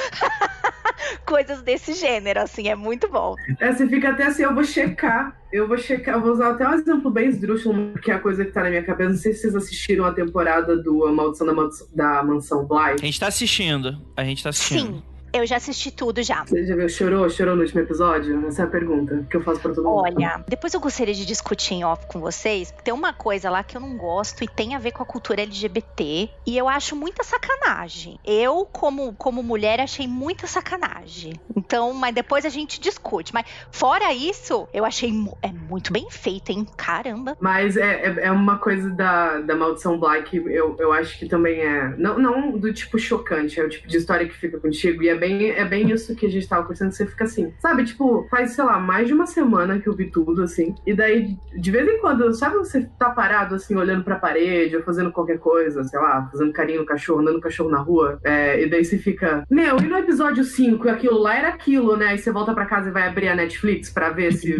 Coisas 1.26 1.60
desse 1.62 1.92
gênero, 1.92 2.40
assim, 2.40 2.68
é 2.68 2.74
muito 2.74 3.08
bom. 3.08 3.34
É, 3.60 3.72
você 3.72 3.86
fica 3.86 4.10
até 4.10 4.24
assim, 4.26 4.42
eu 4.42 4.54
vou 4.54 4.64
checar. 4.64 5.36
Eu 5.52 5.68
vou 5.68 5.78
checar, 5.78 6.16
eu 6.16 6.20
vou 6.20 6.32
usar 6.32 6.50
até 6.50 6.68
um 6.68 6.74
exemplo 6.74 7.10
bem 7.10 7.28
esdrúxulo, 7.28 7.94
que 8.00 8.10
é 8.10 8.14
a 8.14 8.18
coisa 8.18 8.44
que 8.44 8.50
tá 8.50 8.62
na 8.62 8.70
minha 8.70 8.82
cabeça. 8.82 9.10
Não 9.10 9.16
sei 9.16 9.32
se 9.32 9.42
vocês 9.42 9.56
assistiram 9.56 10.04
a 10.04 10.12
temporada 10.12 10.76
do 10.76 11.04
A 11.06 11.12
Maldição 11.12 11.46
da, 11.46 11.54
Mansão, 11.54 11.86
da 11.94 12.22
Mansão 12.22 12.64
Bly. 12.64 12.96
A 13.00 13.04
gente 13.04 13.20
tá 13.20 13.28
assistindo. 13.28 14.00
A 14.16 14.24
gente 14.24 14.42
tá 14.42 14.50
assistindo. 14.50 14.96
Sim. 14.96 15.15
Eu 15.36 15.46
já 15.46 15.56
assisti 15.56 15.90
tudo 15.90 16.22
já. 16.22 16.44
Você 16.44 16.64
já 16.64 16.74
viu? 16.74 16.88
Chorou? 16.88 17.28
Chorou 17.28 17.54
no 17.54 17.60
último 17.60 17.82
episódio? 17.82 18.46
Essa 18.46 18.62
é 18.62 18.64
a 18.64 18.68
pergunta 18.68 19.26
que 19.30 19.36
eu 19.36 19.42
faço 19.42 19.60
pra 19.60 19.74
todo 19.74 19.84
mundo. 19.84 20.02
Olha, 20.02 20.42
depois 20.48 20.72
eu 20.72 20.80
gostaria 20.80 21.12
de 21.12 21.26
discutir 21.26 21.74
em 21.74 21.84
off 21.84 22.06
com 22.06 22.18
vocês. 22.18 22.72
Tem 22.82 22.94
uma 22.94 23.12
coisa 23.12 23.50
lá 23.50 23.62
que 23.62 23.76
eu 23.76 23.80
não 23.80 23.98
gosto 23.98 24.42
e 24.42 24.48
tem 24.48 24.74
a 24.74 24.78
ver 24.78 24.92
com 24.92 25.02
a 25.02 25.06
cultura 25.06 25.42
LGBT. 25.42 26.30
E 26.46 26.56
eu 26.56 26.66
acho 26.68 26.96
muita 26.96 27.22
sacanagem. 27.22 28.18
Eu, 28.24 28.66
como, 28.72 29.12
como 29.12 29.42
mulher, 29.42 29.78
achei 29.78 30.08
muita 30.08 30.46
sacanagem. 30.46 31.34
Então, 31.54 31.92
mas 31.92 32.14
depois 32.14 32.46
a 32.46 32.48
gente 32.48 32.80
discute. 32.80 33.34
Mas 33.34 33.44
fora 33.70 34.14
isso, 34.14 34.66
eu 34.72 34.86
achei 34.86 35.10
é 35.42 35.52
muito 35.52 35.92
bem 35.92 36.06
feito, 36.10 36.50
hein? 36.50 36.66
Caramba. 36.76 37.36
Mas 37.40 37.76
é, 37.76 38.06
é, 38.06 38.16
é 38.26 38.32
uma 38.32 38.58
coisa 38.58 38.88
da, 38.88 39.40
da 39.40 39.54
maldição 39.54 39.98
Black, 39.98 40.34
eu, 40.36 40.76
eu 40.78 40.92
acho 40.92 41.18
que 41.18 41.26
também 41.26 41.60
é. 41.60 41.94
Não, 41.98 42.18
não 42.18 42.56
do 42.56 42.72
tipo 42.72 42.98
chocante, 42.98 43.60
é 43.60 43.64
o 43.64 43.68
tipo 43.68 43.86
de 43.86 43.96
história 43.96 44.26
que 44.26 44.34
fica 44.34 44.58
contigo. 44.58 45.02
E 45.02 45.08
é 45.08 45.14
bem, 45.14 45.25
é 45.50 45.64
bem 45.64 45.90
isso 45.90 46.14
que 46.14 46.26
a 46.26 46.30
gente 46.30 46.48
tava 46.48 46.62
conversando, 46.62 46.92
você 46.92 47.06
fica 47.06 47.24
assim. 47.24 47.52
Sabe, 47.58 47.84
tipo, 47.84 48.26
faz, 48.30 48.52
sei 48.52 48.64
lá, 48.64 48.78
mais 48.78 49.06
de 49.06 49.14
uma 49.14 49.26
semana 49.26 49.78
que 49.78 49.88
eu 49.88 49.94
vi 49.94 50.10
tudo, 50.10 50.42
assim. 50.42 50.74
E 50.86 50.94
daí, 50.94 51.36
de 51.56 51.70
vez 51.70 51.88
em 51.88 51.98
quando, 51.98 52.32
sabe 52.34 52.56
você 52.56 52.88
tá 52.98 53.10
parado, 53.10 53.54
assim, 53.54 53.74
olhando 53.76 54.04
pra 54.04 54.16
parede, 54.16 54.76
ou 54.76 54.82
fazendo 54.82 55.12
qualquer 55.12 55.38
coisa, 55.38 55.82
sei 55.84 55.98
lá, 55.98 56.28
fazendo 56.30 56.52
carinho 56.52 56.80
no 56.80 56.86
cachorro, 56.86 57.20
andando 57.20 57.36
no 57.36 57.40
cachorro 57.40 57.70
na 57.70 57.78
rua. 57.78 58.18
é, 58.24 58.62
e 58.62 58.68
daí 58.68 58.84
você 58.84 58.98
fica, 58.98 59.44
meu, 59.50 59.78
e 59.78 59.86
no 59.86 59.96
episódio 59.98 60.44
5, 60.44 60.88
aquilo 60.88 61.18
lá 61.18 61.36
era 61.36 61.48
aquilo, 61.48 61.96
né? 61.96 62.08
Aí 62.08 62.18
você 62.18 62.30
volta 62.30 62.54
pra 62.54 62.66
casa 62.66 62.88
e 62.88 62.92
vai 62.92 63.06
abrir 63.06 63.28
a 63.28 63.34
Netflix 63.34 63.90
pra 63.90 64.10
ver 64.10 64.32
se 64.32 64.54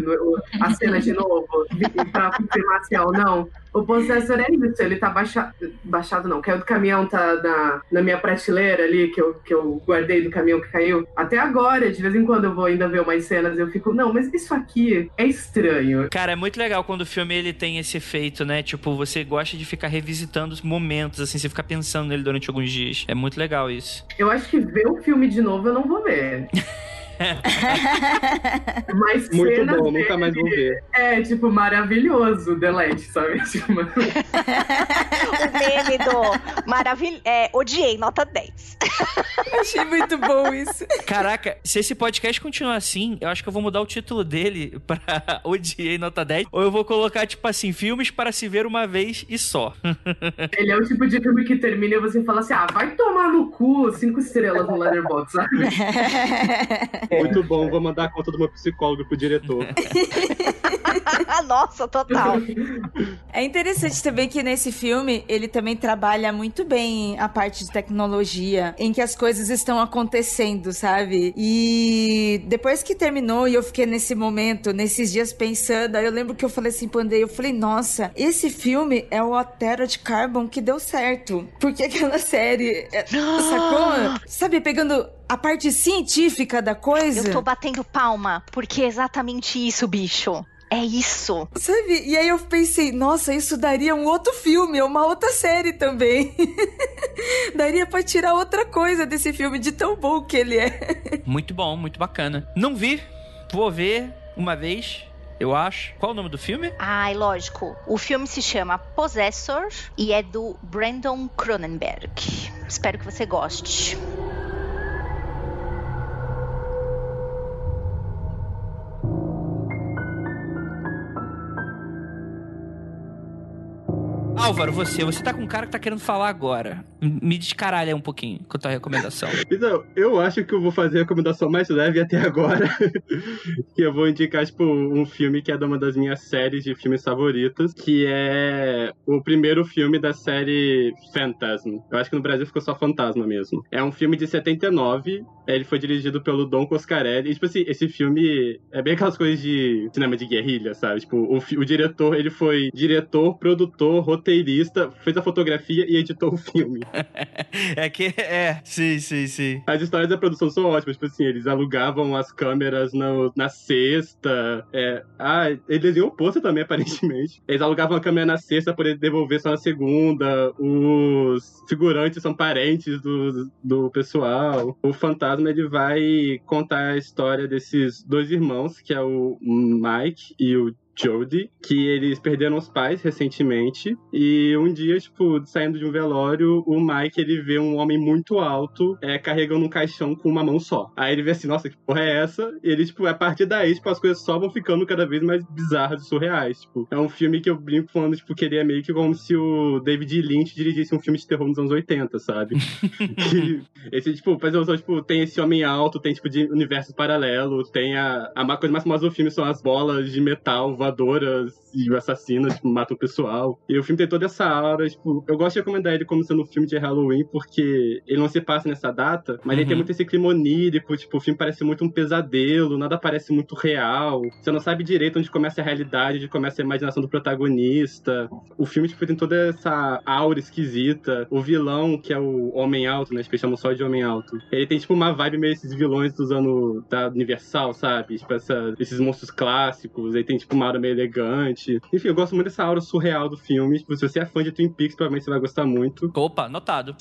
a 0.61 0.71
cena 0.75 1.01
de 1.01 1.13
novo, 1.13 1.47
pra 2.13 2.31
confirmar 2.37 2.85
se 2.85 2.95
é 2.95 3.01
ou 3.01 3.13
não. 3.13 3.49
O 3.77 3.85
Possessor 3.85 4.41
é 4.41 4.47
isso, 4.51 4.83
ele 4.83 4.97
tá 4.97 5.11
baixa... 5.11 5.53
baixado, 5.85 6.27
não, 6.27 6.41
caiu 6.41 6.57
do 6.57 6.65
caminhão, 6.65 7.07
tá 7.07 7.35
na, 7.43 7.83
na 7.93 8.03
minha 8.03 8.17
prateleira 8.17 8.85
ali, 8.85 9.09
que 9.09 9.21
eu, 9.21 9.35
que 9.35 9.53
eu 9.53 9.83
guardei 9.87 10.23
do 10.23 10.31
caminhão 10.31 10.63
que 10.63 10.69
caiu. 10.69 11.07
Até 11.15 11.39
agora, 11.39 11.93
de 11.93 12.01
vez 12.01 12.15
em 12.15 12.25
quando 12.25 12.45
eu 12.45 12.55
vou 12.55 12.65
ainda 12.65 12.89
ver 12.89 13.03
umas 13.03 13.27
cenas, 13.27 13.59
eu 13.59 13.69
fico, 13.69 13.93
não, 13.93 14.15
mas 14.15 14.33
isso 14.33 14.55
aqui 14.55 15.11
é 15.19 15.27
estranho. 15.27 16.09
Cara, 16.11 16.33
é 16.33 16.37
muito 16.37 16.59
legal 16.59 16.83
quando 16.85 17.03
o 17.03 17.07
filme 17.07 17.35
ele 17.35 17.53
tem 17.53 17.77
esse 17.77 17.99
efeito, 17.99 18.47
né? 18.47 18.63
Tipo, 18.63 18.97
você 18.97 19.23
gosta 19.23 19.59
de 19.59 19.65
ficar 19.67 19.89
revisitando 19.89 20.55
os 20.55 20.63
momentos, 20.63 21.21
assim, 21.21 21.37
você 21.37 21.47
fica 21.47 21.63
pensando 21.63 22.09
nele 22.09 22.23
durante 22.23 22.49
alguns 22.49 22.73
dias. 22.73 23.05
É 23.07 23.15
muito 23.15 23.39
legal 23.39 23.71
isso. 23.71 24.07
Eu 24.19 24.31
acho 24.31 24.49
que 24.49 24.59
ver 24.59 24.87
o 24.87 25.03
filme 25.03 25.29
de 25.29 25.43
novo 25.43 25.69
eu 25.69 25.75
não 25.75 25.87
vou 25.87 26.03
ver. 26.03 26.49
Mas 28.95 29.29
Muito 29.31 29.67
bom, 29.67 29.91
dele 29.91 30.03
nunca 30.03 30.19
mais 30.19 30.35
vou 30.35 30.45
ver. 30.45 30.83
É, 30.95 31.21
tipo, 31.23 31.51
maravilhoso, 31.51 32.57
Delete, 32.57 33.03
sabe? 33.03 33.37
Tipo, 33.51 33.73
mano. 33.73 33.91
O 33.97 35.59
meme 35.59 35.99
do 35.99 36.67
maravilhoso. 36.69 37.23
É, 37.25 37.51
odiei, 37.53 37.97
nota 37.97 38.25
10. 38.25 38.79
Achei 39.61 39.85
muito 39.85 40.19
bom 40.19 40.53
isso. 40.53 40.85
Caraca, 41.07 41.57
se 41.65 41.79
esse 41.79 41.95
podcast 41.95 42.41
continuar 42.41 42.77
assim, 42.77 43.17
eu 43.21 43.29
acho 43.29 43.43
que 43.43 43.49
eu 43.49 43.53
vou 43.53 43.63
mudar 43.63 43.81
o 43.81 43.87
título 43.87 44.25
dele 44.25 44.79
pra 44.87 45.41
Odiei 45.45 45.99
Nota 45.99 46.25
10. 46.25 46.47
Ou 46.53 46.63
eu 46.63 46.71
vou 46.71 46.85
colocar, 46.85 47.27
tipo 47.27 47.47
assim, 47.47 47.73
filmes 47.73 48.11
para 48.11 48.33
se 48.33 48.49
ver 48.49 48.67
uma 48.67 48.87
vez 48.87 49.25
e 49.29 49.39
só. 49.39 49.75
Ele 50.57 50.71
é 50.71 50.77
o 50.77 50.85
tipo 50.85 51.07
de 51.07 51.21
filme 51.21 51.45
que 51.45 51.57
termina 51.57 51.97
e 51.97 52.01
você 52.01 52.23
fala 52.25 52.41
assim: 52.41 52.55
ah, 52.55 52.67
vai 52.73 52.91
tomar 52.95 53.29
no 53.29 53.51
cu, 53.51 53.93
cinco 53.93 54.21
estrelas 54.21 54.67
no 54.67 54.77
Letterboxd, 54.77 55.33
sabe? 55.33 55.57
Muito 57.11 57.43
bom, 57.43 57.69
vou 57.69 57.81
mandar 57.81 58.05
a 58.05 58.09
conta 58.09 58.31
do 58.31 58.39
meu 58.39 58.49
psicólogo 58.49 59.05
pro 59.07 59.17
diretor. 59.17 59.67
Nossa, 61.47 61.87
total. 61.87 62.37
É 63.33 63.43
interessante 63.43 64.03
também 64.03 64.29
que 64.29 64.43
nesse 64.43 64.73
filme 64.73 65.25
ele 65.29 65.49
também 65.49 65.77
trabalha 65.77 66.33
muito 66.33 66.65
bem 66.65 67.19
a 67.19 67.29
parte 67.29 67.65
de 67.65 67.71
tecnologia, 67.71 68.75
em 68.79 68.93
que 68.93 69.01
as 69.01 69.15
coisas 69.15 69.49
estão 69.51 69.79
acontecendo, 69.79 70.73
sabe? 70.73 71.33
E 71.37 72.43
depois 72.47 72.83
que 72.83 72.95
terminou 72.95 73.47
e 73.47 73.55
eu 73.55 73.63
fiquei 73.63 73.87
nesse 73.87 74.15
momento, 74.15 74.73
nesses 74.73 75.13
dias 75.13 75.33
pensando, 75.33 75.97
aí 75.97 76.05
eu 76.05 76.13
lembro 76.13 76.35
que 76.35 76.45
eu 76.45 76.49
falei 76.49 76.71
assim 76.71 76.89
pro 76.89 77.01
Andrei, 77.01 77.23
eu 77.23 77.29
falei, 77.29 77.53
nossa, 77.53 78.11
esse 78.17 78.51
filme 78.51 79.07
é 79.11 79.23
o 79.23 79.35
Altered 79.35 79.99
Carbon 80.01 80.49
que 80.49 80.61
deu 80.61 80.79
certo. 80.79 81.47
Porque 81.61 81.85
aquela 81.85 82.19
série, 82.19 82.89
é, 82.93 83.05
sacou? 83.07 84.21
Sabe, 84.27 84.61
pegando 84.61 85.07
a 85.29 85.37
parte 85.37 85.73
científica 85.73 86.63
da 86.63 86.75
coisa. 86.75 87.29
Eu 87.29 87.33
tô 87.33 87.43
batendo 87.43 87.85
palma, 87.85 88.43
porque 88.53 88.83
é 88.83 88.87
exatamente 88.87 89.65
isso, 89.65 89.87
bicho. 89.87 90.45
É 90.69 90.79
isso. 90.79 91.49
Sabe? 91.55 92.03
E 92.07 92.17
aí 92.17 92.29
eu 92.29 92.39
pensei, 92.39 92.91
nossa, 92.91 93.33
isso 93.33 93.57
daria 93.57 93.95
um 93.95 94.05
outro 94.05 94.33
filme, 94.33 94.81
ou 94.81 94.89
uma 94.89 95.07
outra 95.07 95.31
série 95.31 95.73
também. 95.73 96.35
daria 97.55 97.87
pra 97.87 98.03
tirar 98.03 98.35
outra 98.35 98.65
coisa 98.65 99.07
desse 99.07 99.33
filme, 99.33 99.59
de 99.59 99.71
tão 99.71 99.95
bom 99.95 100.23
que 100.23 100.37
ele 100.37 100.59
é. 100.59 101.23
Muito 101.25 101.55
bom, 101.55 101.77
muito 101.77 101.99
bacana. 101.99 102.49
Não 102.57 102.75
vi, 102.75 103.03
vou 103.53 103.71
ver 103.71 104.13
uma 104.37 104.57
vez, 104.57 105.05
eu 105.39 105.55
acho. 105.55 105.95
Qual 105.99 106.13
o 106.13 106.15
nome 106.15 106.29
do 106.29 106.39
filme? 106.39 106.73
Ai, 106.79 107.15
lógico. 107.15 107.77
O 107.87 107.97
filme 107.97 108.27
se 108.27 108.43
chama 108.43 108.79
Possessor 108.79 109.69
e 109.97 110.13
é 110.13 110.23
do 110.23 110.57
Brandon 110.63 111.29
Cronenberg. 111.29 112.11
Espero 112.69 112.99
que 112.99 113.05
você 113.05 113.25
goste. 113.25 113.97
Álvaro, 124.37 124.73
você, 124.73 125.05
você 125.05 125.23
tá 125.23 125.33
com 125.33 125.43
um 125.43 125.47
cara 125.47 125.67
que 125.67 125.73
tá 125.73 125.79
querendo 125.79 125.99
falar 125.99 126.29
agora. 126.29 126.85
Me 127.01 127.39
descaralha 127.39 127.97
um 127.97 128.01
pouquinho 128.01 128.41
com 128.49 128.57
a 128.57 128.61
tua 128.61 128.71
recomendação. 128.71 129.29
Então, 129.51 129.85
eu 129.95 130.21
acho 130.21 130.45
que 130.45 130.53
eu 130.53 130.61
vou 130.61 130.71
fazer 130.71 130.99
a 130.99 131.01
recomendação 131.03 131.49
mais 131.49 131.69
leve 131.69 132.01
até 132.01 132.19
agora. 132.19 132.69
que 133.75 133.83
eu 133.83 133.93
vou 133.93 134.09
indicar, 134.09 134.45
tipo, 134.45 134.65
um 134.65 135.07
filme 135.07 135.41
que 135.41 135.51
é 135.51 135.57
de 135.57 135.65
uma 135.65 135.79
das 135.79 135.97
minhas 135.97 136.21
séries 136.29 136.65
de 136.65 136.75
filmes 136.75 137.03
favoritas, 137.03 137.73
que 137.73 138.05
é 138.07 138.93
o 139.07 139.23
primeiro 139.23 139.65
filme 139.65 139.99
da 139.99 140.13
série 140.13 140.93
Phantasm. 141.15 141.79
Eu 141.91 141.99
acho 141.99 142.11
que 142.11 142.17
no 142.17 142.23
Brasil 142.23 142.47
ficou 142.47 142.61
só 142.61 142.75
Fantasma 142.75 143.27
mesmo. 143.27 143.63
É 143.71 143.83
um 143.83 143.93
filme 143.93 144.17
de 144.17 144.27
79, 144.27 145.25
ele 145.47 145.65
foi 145.65 145.79
dirigido 145.79 146.21
pelo 146.21 146.45
Don 146.47 146.67
Coscarelli. 146.67 147.31
E, 147.31 147.35
tipo 147.35 147.47
assim, 147.47 147.65
esse 147.67 147.89
filme 147.89 148.61
é 148.73 148.83
bem 148.83 148.95
aquelas 148.95 149.17
coisas 149.17 149.41
de 149.41 149.89
cinema 149.93 150.17
de 150.17 150.27
guerrilha, 150.27 150.75
sabe? 150.75 151.01
Tipo, 151.01 151.17
o, 151.17 151.37
o 151.39 151.65
diretor, 151.65 152.15
ele 152.17 152.31
foi 152.31 152.71
diretor, 152.75 153.39
produtor, 153.39 154.03
roteirista, 154.05 154.91
fez 155.03 155.17
a 155.17 155.23
fotografia 155.23 155.85
e 155.89 155.97
editou 155.97 156.35
o 156.35 156.37
filme. 156.37 156.81
é 157.77 157.89
que. 157.91 158.07
É, 158.19 158.61
sim, 158.65 158.99
sim, 158.99 159.27
sim. 159.27 159.63
As 159.67 159.81
histórias 159.83 160.09
da 160.09 160.19
produção 160.19 160.51
são 160.51 160.65
ótimas, 160.67 160.97
tipo 160.97 161.07
assim, 161.07 161.25
eles 161.25 161.47
alugavam 161.47 162.17
as 162.17 162.33
câmeras 162.33 162.93
no- 162.93 163.33
na 163.37 163.49
sexta. 163.49 164.67
É, 164.73 165.03
ah, 165.19 165.51
ele 165.69 165.79
desenhou 165.79 166.09
o 166.09 166.13
pôster 166.13 166.43
também, 166.43 166.63
aparentemente. 166.65 167.43
Eles 167.47 167.63
alugavam 167.63 167.97
a 167.97 168.01
câmera 168.01 168.27
na 168.27 168.37
sexta 168.37 168.73
pra 168.73 168.85
poder 168.85 168.99
devolver 168.99 169.41
só 169.41 169.51
na 169.51 169.57
segunda. 169.57 170.53
Os 171.37 171.63
figurantes 171.69 172.23
são 172.23 172.35
parentes 172.35 173.01
do, 173.01 173.51
do 173.63 173.91
pessoal. 173.91 174.77
O 174.83 174.93
fantasma, 174.93 175.51
ele 175.51 175.69
vai 175.69 176.41
contar 176.47 176.93
a 176.93 176.97
história 176.97 177.47
desses 177.47 178.03
dois 178.03 178.31
irmãos, 178.31 178.81
que 178.81 178.95
é 178.95 179.01
o 179.01 179.39
Mike 179.41 180.35
e 180.39 180.57
o 180.57 180.75
Jodie, 180.97 181.51
que 181.63 181.87
eles 181.87 182.19
perderam 182.19 182.57
os 182.57 182.69
pais 182.69 183.03
recentemente. 183.03 183.97
E 184.13 184.57
um 184.57 184.73
dia, 184.73 184.99
tipo, 184.99 185.45
saindo 185.45 185.79
de 185.79 185.85
um 185.85 185.93
velório, 185.93 186.65
o 186.67 186.81
Mike 186.81 187.21
ele 187.21 187.43
vê 187.43 187.59
um 187.59 187.77
homem 187.77 187.99
muito 187.99 188.39
alto 188.39 188.97
é, 189.03 189.19
carregando 189.19 189.65
um 189.65 189.69
caixão 189.69 190.15
com 190.15 190.29
uma 190.29 190.43
mão 190.43 190.59
só. 190.59 190.91
Aí 190.97 191.13
ele 191.13 191.23
vê 191.23 191.33
assim, 191.33 191.47
nossa, 191.47 191.69
que 191.69 191.77
porra 191.77 192.01
é 192.01 192.23
essa? 192.23 192.59
E 192.63 192.71
ele, 192.71 192.87
tipo, 192.87 193.07
a 193.07 193.15
partir 193.15 193.47
daí, 193.47 193.75
tipo, 193.75 193.89
as 193.89 194.01
coisas 194.01 194.23
só 194.23 194.39
vão 194.39 194.51
ficando 194.51 194.87
cada 194.87 195.07
vez 195.07 195.23
mais 195.23 195.45
bizarras 195.51 196.03
e 196.03 196.09
surreais. 196.09 196.63
Tipo, 196.63 196.87
é 196.91 196.99
um 196.99 197.09
filme 197.09 197.41
que 197.41 197.51
eu 197.51 197.59
brinco 197.59 197.91
falando, 197.93 198.17
tipo, 198.17 198.35
que 198.35 198.45
ele 198.45 198.57
é 198.57 198.65
meio 198.65 198.83
que 198.83 198.93
como 198.93 199.15
se 199.15 199.37
o 199.37 199.81
David 199.81 200.23
Lynch 200.23 200.55
dirigisse 200.55 200.95
um 200.95 201.01
filme 201.01 201.19
de 201.19 201.27
terror 201.27 201.47
nos 201.47 201.59
anos 201.59 201.71
80, 201.71 202.19
sabe? 202.19 202.57
que 203.31 203.63
esse, 203.93 204.15
tipo, 204.15 204.39
por 204.39 204.49
exemplo, 204.49 204.77
tipo, 204.77 205.03
tem 205.03 205.23
esse 205.23 205.41
homem 205.41 205.63
alto, 205.63 206.01
tem, 206.01 206.15
tipo, 206.15 206.29
de 206.29 206.45
universos 206.45 206.95
paralelos, 206.95 207.71
tem 207.71 207.97
a, 207.97 208.33
a 208.35 208.57
coisa 208.57 208.73
mais 208.73 208.85
famosa 208.85 209.09
do 209.09 209.15
filme 209.15 209.31
são 209.31 209.45
as 209.45 209.61
bolas 209.61 210.11
de 210.11 210.21
metal 210.21 210.75
voadoras 210.91 211.55
e 211.75 211.93
assassinas, 211.95 212.55
tipo, 212.55 212.69
matam 212.69 212.95
o 212.95 212.99
pessoal. 212.99 213.59
E 213.69 213.79
o 213.79 213.83
filme 213.83 213.99
tem 213.99 214.09
toda 214.09 214.27
essa 214.27 214.47
aura, 214.47 214.89
tipo, 214.89 215.25
eu 215.29 215.37
gosto 215.37 215.55
de 215.55 215.61
recomendar 215.61 215.95
ele 215.95 216.05
como 216.05 216.23
sendo 216.25 216.43
um 216.43 216.47
filme 216.47 216.67
de 216.67 216.77
Halloween, 216.79 217.25
porque 217.31 218.03
ele 218.07 218.19
não 218.19 218.29
se 218.29 218.41
passa 218.41 218.69
nessa 218.69 218.91
data, 218.93 219.39
mas 219.45 219.55
ele 219.55 219.63
Uhum. 219.63 219.69
tem 219.69 219.77
muito 219.77 219.91
esse 219.93 220.05
clima 220.05 220.29
onírico, 220.29 220.97
tipo, 220.97 221.17
o 221.17 221.21
filme 221.21 221.37
parece 221.39 221.65
muito 221.65 221.85
um 221.85 221.91
pesadelo, 221.91 222.79
nada 222.79 222.99
parece 222.99 223.33
muito 223.33 223.55
real. 223.55 224.23
Você 224.41 224.51
não 224.51 224.61
sabe 224.61 224.85
direito 224.85 225.19
onde 225.19 225.31
começa 225.31 225.61
a 225.61 225.65
realidade, 225.65 226.19
onde 226.19 226.29
começa 226.29 226.63
a 226.63 226.65
imaginação 226.65 227.03
do 227.03 227.09
protagonista. 227.09 228.29
O 228.57 228.65
filme, 228.67 228.89
tipo, 228.89 229.07
tem 229.07 229.17
toda 229.17 229.49
essa 229.49 230.01
aura 230.05 230.39
esquisita. 230.39 231.27
O 231.31 231.41
vilão, 231.41 231.99
que 231.99 232.13
é 232.13 232.19
o 232.19 232.55
Homem 232.55 232.87
Alto, 232.87 233.13
né? 233.15 233.23
Eles 233.27 233.41
chamam 233.41 233.57
só 233.57 233.73
de 233.73 233.83
Homem 233.83 234.03
Alto. 234.03 234.39
Ele 234.53 234.67
tem, 234.67 234.79
tipo, 234.79 234.95
uma 234.95 235.13
vibe 235.13 235.39
meio 235.39 235.53
esses 235.53 235.75
vilões 235.75 236.13
dos 236.15 236.31
anos 236.31 236.85
da 236.89 237.09
Universal, 237.09 237.73
sabe? 237.75 238.17
Tipo, 238.19 238.35
essa- 238.35 238.75
esses 238.79 239.01
monstros 239.01 239.31
clássicos. 239.31 240.15
Aí 240.15 240.25
tem, 240.25 240.37
tipo, 240.37 240.55
uma 240.55 240.67
arrumada, 240.77 240.79
meio 240.79 240.95
elegante. 240.95 241.81
Enfim, 241.93 242.09
eu 242.09 242.15
gosto 242.15 242.35
muito 242.35 242.47
dessa 242.47 242.63
aura 242.63 242.81
surreal 242.81 243.29
do 243.29 243.37
filme. 243.37 243.79
Tipo, 243.79 243.97
se 243.97 244.09
você 244.09 244.21
é 244.21 244.27
fã 244.27 244.43
de 244.43 244.53
Twin 244.53 244.69
Peaks, 244.69 244.95
provavelmente 244.95 245.25
você 245.25 245.31
vai 245.31 245.41
gostar 245.41 245.65
muito. 245.65 246.11
Opa, 246.15 246.49
notado. 246.49 246.95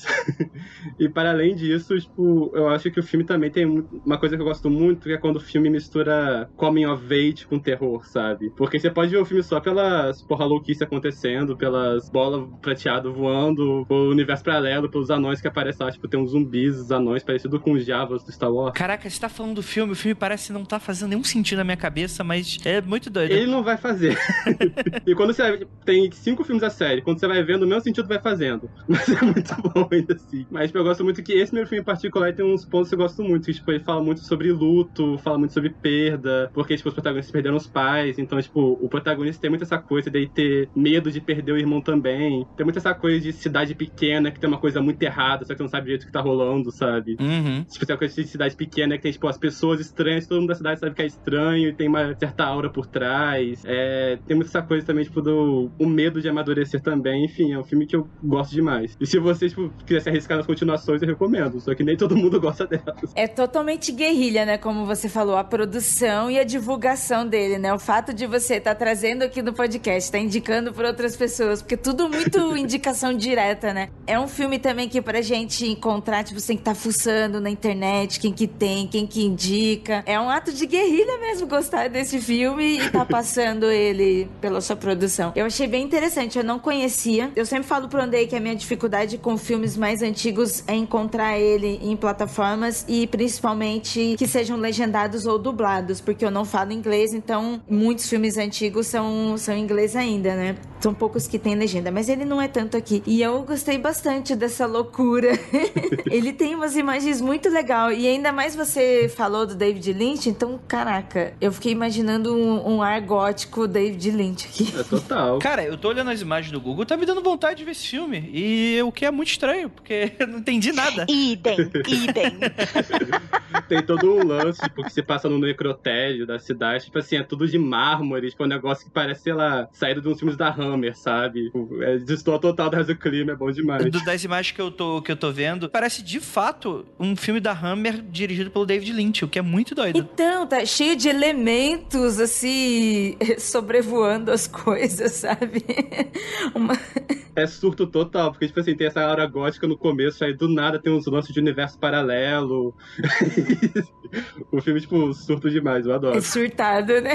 e 0.98 1.08
para 1.08 1.30
além 1.30 1.54
disso, 1.54 1.98
tipo, 1.98 2.50
eu 2.54 2.68
acho 2.68 2.90
que 2.90 2.98
o 2.98 3.02
filme 3.02 3.24
também 3.24 3.50
tem 3.50 3.66
uma 4.04 4.18
coisa 4.18 4.36
que 4.36 4.42
eu 4.42 4.46
gosto 4.46 4.68
muito, 4.68 5.04
que 5.04 5.12
é 5.12 5.18
quando 5.18 5.36
o 5.36 5.40
filme 5.40 5.70
mistura 5.70 6.50
coming 6.56 6.86
of 6.86 7.04
age 7.12 7.46
com 7.46 7.58
terror, 7.58 8.04
sabe? 8.06 8.50
Porque 8.56 8.78
você 8.78 8.90
pode 8.90 9.10
ver 9.10 9.18
o 9.18 9.24
filme 9.24 9.42
só 9.42 9.60
pelas 9.60 10.22
porra 10.22 10.44
louquice 10.44 10.82
acontecendo, 10.82 11.56
pelas 11.56 12.08
bolas 12.10 12.48
prateadas 12.60 13.12
voando, 13.12 13.86
o 13.88 14.10
universo 14.10 14.44
paralelo, 14.44 14.90
pelos 14.90 15.10
anões 15.10 15.40
que 15.40 15.48
aparecem 15.48 15.84
lá, 15.84 15.92
tipo, 15.92 16.08
tem 16.08 16.18
uns 16.18 16.30
zumbis, 16.30 16.76
os 16.76 16.90
anões 16.90 17.22
parecido 17.22 17.60
com 17.60 17.72
os 17.72 17.84
Javas 17.84 18.24
do 18.24 18.32
Star 18.32 18.52
Wars. 18.52 18.72
Caraca, 18.74 19.08
você 19.08 19.20
tá 19.20 19.28
falando 19.28 19.56
do 19.56 19.62
filme, 19.62 19.92
o 19.92 19.96
filme 19.96 20.14
parece 20.14 20.52
não 20.52 20.64
tá 20.64 20.78
fazendo 20.78 21.10
nenhum 21.10 21.24
sentido 21.24 21.58
na 21.58 21.64
minha 21.64 21.76
cabeça, 21.76 22.24
mas 22.24 22.58
é 22.64 22.80
muito 22.80 23.10
doido. 23.10 23.32
Ele 23.32 23.46
não 23.46 23.62
vai 23.66 23.76
fazer. 23.76 24.16
e 25.06 25.14
quando 25.14 25.34
você 25.34 25.66
tem 25.84 26.10
cinco 26.12 26.44
filmes 26.44 26.62
da 26.62 26.70
série, 26.70 27.02
quando 27.02 27.20
você 27.20 27.26
vai 27.26 27.42
vendo, 27.42 27.64
o 27.64 27.66
mesmo 27.66 27.82
sentido 27.82 28.08
vai 28.08 28.20
fazendo. 28.20 28.70
Mas 28.88 29.08
é 29.08 29.22
muito 29.22 29.54
bom 29.62 29.88
ainda 29.90 30.14
assim. 30.14 30.46
Mas 30.50 30.68
tipo, 30.68 30.78
eu 30.78 30.84
gosto 30.84 31.04
muito 31.04 31.22
que 31.22 31.32
esse 31.32 31.54
meu 31.54 31.66
filme 31.66 31.82
em 31.82 31.84
particular 31.84 32.32
tem 32.32 32.44
uns 32.44 32.64
pontos 32.64 32.88
que 32.88 32.94
eu 32.94 32.98
gosto 32.98 33.22
muito. 33.22 33.46
Que, 33.46 33.54
tipo, 33.54 33.70
ele 33.70 33.84
fala 33.84 34.02
muito 34.02 34.20
sobre 34.20 34.50
luto, 34.52 35.18
fala 35.18 35.38
muito 35.38 35.52
sobre 35.52 35.70
perda, 35.70 36.50
porque, 36.54 36.76
tipo, 36.76 36.88
os 36.88 36.94
protagonistas 36.94 37.32
perderam 37.32 37.56
os 37.56 37.66
pais. 37.66 38.18
Então, 38.18 38.40
tipo, 38.40 38.78
o 38.80 38.88
protagonista 38.88 39.42
tem 39.42 39.50
muito 39.50 39.62
essa 39.62 39.78
coisa 39.78 40.10
de 40.10 40.26
ter 40.28 40.68
medo 40.74 41.10
de 41.10 41.20
perder 41.20 41.52
o 41.52 41.58
irmão 41.58 41.80
também. 41.80 42.46
Tem 42.56 42.64
muito 42.64 42.78
essa 42.78 42.94
coisa 42.94 43.20
de 43.20 43.32
cidade 43.32 43.74
pequena, 43.74 44.30
que 44.30 44.40
tem 44.40 44.48
uma 44.48 44.58
coisa 44.58 44.80
muito 44.80 45.02
errada, 45.02 45.44
só 45.44 45.52
que 45.52 45.58
você 45.58 45.62
não 45.62 45.70
sabe 45.70 45.86
direito 45.86 46.04
o 46.04 46.06
que 46.06 46.12
tá 46.12 46.20
rolando, 46.20 46.70
sabe? 46.70 47.16
Uhum. 47.20 47.64
Tipo, 47.64 47.86
tem 47.86 47.94
uma 47.94 47.98
coisa 47.98 48.22
de 48.22 48.28
cidade 48.28 48.56
pequena 48.56 48.96
que 48.96 49.02
tem, 49.02 49.12
tipo, 49.12 49.26
as 49.28 49.38
pessoas 49.38 49.80
estranhas, 49.80 50.26
todo 50.26 50.40
mundo 50.40 50.48
da 50.48 50.54
cidade 50.54 50.80
sabe 50.80 50.94
que 50.94 51.02
é 51.02 51.06
estranho 51.06 51.68
e 51.68 51.72
tem 51.72 51.88
uma 51.88 52.14
certa 52.14 52.44
aura 52.44 52.70
por 52.70 52.86
trás. 52.86 53.55
É, 53.64 54.18
tem 54.26 54.36
muito 54.36 54.48
essa 54.48 54.62
coisa 54.62 54.84
também, 54.86 55.04
tipo, 55.04 55.20
do 55.20 55.70
o 55.78 55.86
medo 55.86 56.20
de 56.20 56.28
amadurecer 56.28 56.80
também. 56.80 57.24
Enfim, 57.24 57.52
é 57.52 57.58
um 57.58 57.64
filme 57.64 57.86
que 57.86 57.96
eu 57.96 58.08
gosto 58.22 58.52
demais. 58.52 58.96
E 59.00 59.06
se 59.06 59.18
você, 59.18 59.48
tipo, 59.48 59.70
quiser 59.84 60.00
se 60.00 60.08
arriscar 60.08 60.36
nas 60.36 60.46
continuações, 60.46 61.02
eu 61.02 61.08
recomendo. 61.08 61.60
Só 61.60 61.74
que 61.74 61.84
nem 61.84 61.96
todo 61.96 62.16
mundo 62.16 62.38
gosta 62.40 62.66
delas. 62.66 63.12
É 63.14 63.26
totalmente 63.26 63.92
guerrilha, 63.92 64.44
né? 64.44 64.58
Como 64.58 64.84
você 64.84 65.08
falou, 65.08 65.36
a 65.36 65.44
produção 65.44 66.30
e 66.30 66.38
a 66.38 66.44
divulgação 66.44 67.26
dele, 67.26 67.58
né? 67.58 67.72
O 67.72 67.78
fato 67.78 68.12
de 68.12 68.26
você 68.26 68.54
estar 68.54 68.74
tá 68.74 68.76
trazendo 68.76 69.22
aqui 69.22 69.42
no 69.42 69.52
podcast, 69.52 70.10
tá 70.10 70.18
indicando 70.18 70.72
para 70.72 70.88
outras 70.88 71.16
pessoas, 71.16 71.62
porque 71.62 71.76
tudo 71.76 72.08
muito 72.08 72.38
indicação 72.56 73.14
direta, 73.14 73.72
né? 73.72 73.88
É 74.06 74.18
um 74.18 74.28
filme 74.28 74.58
também 74.58 74.88
que 74.88 75.00
pra 75.00 75.20
gente 75.22 75.66
encontrar, 75.66 76.24
tipo, 76.24 76.40
você 76.40 76.48
tem 76.48 76.56
que 76.56 76.62
estar 76.62 76.74
tá 76.74 76.80
fuçando 76.80 77.40
na 77.40 77.50
internet, 77.50 78.20
quem 78.20 78.32
que 78.32 78.46
tem, 78.46 78.86
quem 78.86 79.06
que 79.06 79.24
indica. 79.24 80.02
É 80.06 80.18
um 80.18 80.28
ato 80.28 80.52
de 80.52 80.66
guerrilha 80.66 81.18
mesmo 81.18 81.46
gostar 81.46 81.88
desse 81.88 82.20
filme 82.20 82.78
e 82.78 82.90
tá 82.90 83.04
passando 83.04 83.35
ele 83.40 84.28
pela 84.40 84.60
sua 84.60 84.76
produção. 84.76 85.32
Eu 85.34 85.46
achei 85.46 85.66
bem 85.66 85.84
interessante, 85.84 86.38
eu 86.38 86.44
não 86.44 86.58
conhecia. 86.58 87.30
Eu 87.36 87.46
sempre 87.46 87.66
falo 87.66 87.88
pro 87.88 88.00
Andrei 88.00 88.26
que 88.26 88.36
a 88.36 88.40
minha 88.40 88.54
dificuldade 88.54 89.18
com 89.18 89.36
filmes 89.36 89.76
mais 89.76 90.02
antigos 90.02 90.64
é 90.66 90.74
encontrar 90.74 91.38
ele 91.38 91.78
em 91.82 91.96
plataformas 91.96 92.84
e 92.88 93.06
principalmente 93.06 94.16
que 94.18 94.26
sejam 94.26 94.56
legendados 94.56 95.26
ou 95.26 95.38
dublados, 95.38 96.00
porque 96.00 96.24
eu 96.24 96.30
não 96.30 96.44
falo 96.44 96.72
inglês, 96.72 97.12
então 97.12 97.60
muitos 97.68 98.08
filmes 98.08 98.36
antigos 98.36 98.86
são, 98.86 99.36
são 99.38 99.56
inglês 99.56 99.94
ainda, 99.96 100.34
né? 100.34 100.56
São 100.80 100.92
poucos 100.92 101.26
que 101.26 101.38
tem 101.38 101.54
legenda, 101.54 101.90
mas 101.90 102.08
ele 102.08 102.24
não 102.24 102.40
é 102.40 102.48
tanto 102.48 102.76
aqui. 102.76 103.02
E 103.06 103.22
eu 103.22 103.42
gostei 103.42 103.78
bastante 103.78 104.36
dessa 104.36 104.66
loucura. 104.66 105.30
ele 106.10 106.32
tem 106.32 106.54
umas 106.54 106.76
imagens 106.76 107.20
muito 107.20 107.48
legal 107.48 107.90
e 107.92 108.06
ainda 108.06 108.32
mais 108.32 108.54
você 108.54 109.08
falou 109.08 109.46
do 109.46 109.54
David 109.54 109.92
Lynch, 109.92 110.28
então 110.28 110.60
caraca, 110.68 111.32
eu 111.40 111.52
fiquei 111.52 111.72
imaginando 111.72 112.34
um, 112.34 112.76
um 112.76 112.82
ar 112.82 113.00
gótico 113.00 113.25
David 113.68 114.10
Lynch 114.10 114.46
aqui. 114.46 114.72
É 114.78 114.82
total. 114.82 115.38
Cara, 115.38 115.64
eu 115.64 115.76
tô 115.76 115.88
olhando 115.88 116.10
as 116.10 116.20
imagens 116.20 116.52
do 116.52 116.60
Google, 116.60 116.84
tá 116.84 116.96
me 116.96 117.06
dando 117.06 117.22
vontade 117.22 117.58
de 117.58 117.64
ver 117.64 117.72
esse 117.72 117.86
filme. 117.86 118.30
E 118.32 118.80
o 118.82 118.92
que 118.92 119.04
é 119.04 119.10
muito 119.10 119.28
estranho, 119.28 119.68
porque 119.68 120.12
eu 120.18 120.26
não 120.26 120.38
entendi 120.38 120.72
nada. 120.72 121.06
Idem, 121.08 121.56
idem. 121.88 122.38
Tem 123.68 123.82
todo 123.82 124.12
um 124.12 124.24
lance, 124.24 124.60
porque 124.60 124.82
tipo, 124.82 124.90
você 124.90 125.02
passa 125.02 125.28
no 125.28 125.38
necrotério 125.38 126.26
da 126.26 126.38
cidade, 126.38 126.84
tipo 126.84 126.98
assim, 126.98 127.16
é 127.16 127.22
tudo 127.22 127.48
de 127.48 127.58
mármore, 127.58 128.30
tipo, 128.30 128.42
é 128.42 128.46
um 128.46 128.48
negócio 128.48 128.84
que 128.84 128.90
parece, 128.90 129.22
sei 129.22 129.32
lá, 129.32 129.68
saído 129.72 130.00
de 130.00 130.08
uns 130.08 130.18
filmes 130.18 130.36
da 130.36 130.48
Hammer, 130.48 130.96
sabe? 130.96 131.44
Tipo, 131.46 131.82
é 131.82 131.98
destoa 131.98 132.38
total 132.38 132.70
do 132.70 132.96
clima, 132.96 133.32
é 133.32 133.36
bom 133.36 133.50
demais. 133.50 133.84
Do, 133.84 134.04
das 134.04 134.24
imagens 134.24 134.54
que 134.54 134.60
eu, 134.60 134.70
tô, 134.70 135.02
que 135.02 135.10
eu 135.10 135.16
tô 135.16 135.32
vendo, 135.32 135.68
parece 135.68 136.02
de 136.02 136.20
fato 136.20 136.84
um 136.98 137.16
filme 137.16 137.40
da 137.40 137.52
Hammer 137.52 138.02
dirigido 138.02 138.50
pelo 138.50 138.66
David 138.66 138.92
Lynch, 138.92 139.24
o 139.24 139.28
que 139.28 139.38
é 139.38 139.42
muito 139.42 139.74
doido. 139.74 139.98
Então, 139.98 140.46
tá 140.46 140.64
cheio 140.64 140.96
de 140.96 141.08
elementos, 141.08 142.20
assim, 142.20 143.15
sobrevoando 143.38 144.30
as 144.30 144.46
coisas, 144.46 145.12
sabe? 145.12 145.64
Uma... 146.54 146.78
É 147.34 147.46
surto 147.46 147.86
total, 147.86 148.32
porque, 148.32 148.46
tipo 148.46 148.60
assim, 148.60 148.74
tem 148.74 148.86
essa 148.86 149.02
aura 149.02 149.26
gótica 149.26 149.66
no 149.66 149.76
começo, 149.76 150.24
aí 150.24 150.32
do 150.32 150.48
nada 150.48 150.78
tem 150.78 150.90
uns 150.90 151.06
lances 151.06 151.34
de 151.34 151.38
universo 151.38 151.78
paralelo. 151.78 152.74
o 154.50 154.60
filme, 154.62 154.80
tipo, 154.80 155.12
surto 155.12 155.50
demais, 155.50 155.84
eu 155.84 155.94
adoro. 155.94 156.16
É 156.16 156.20
surtado, 156.22 156.98
né? 157.00 157.12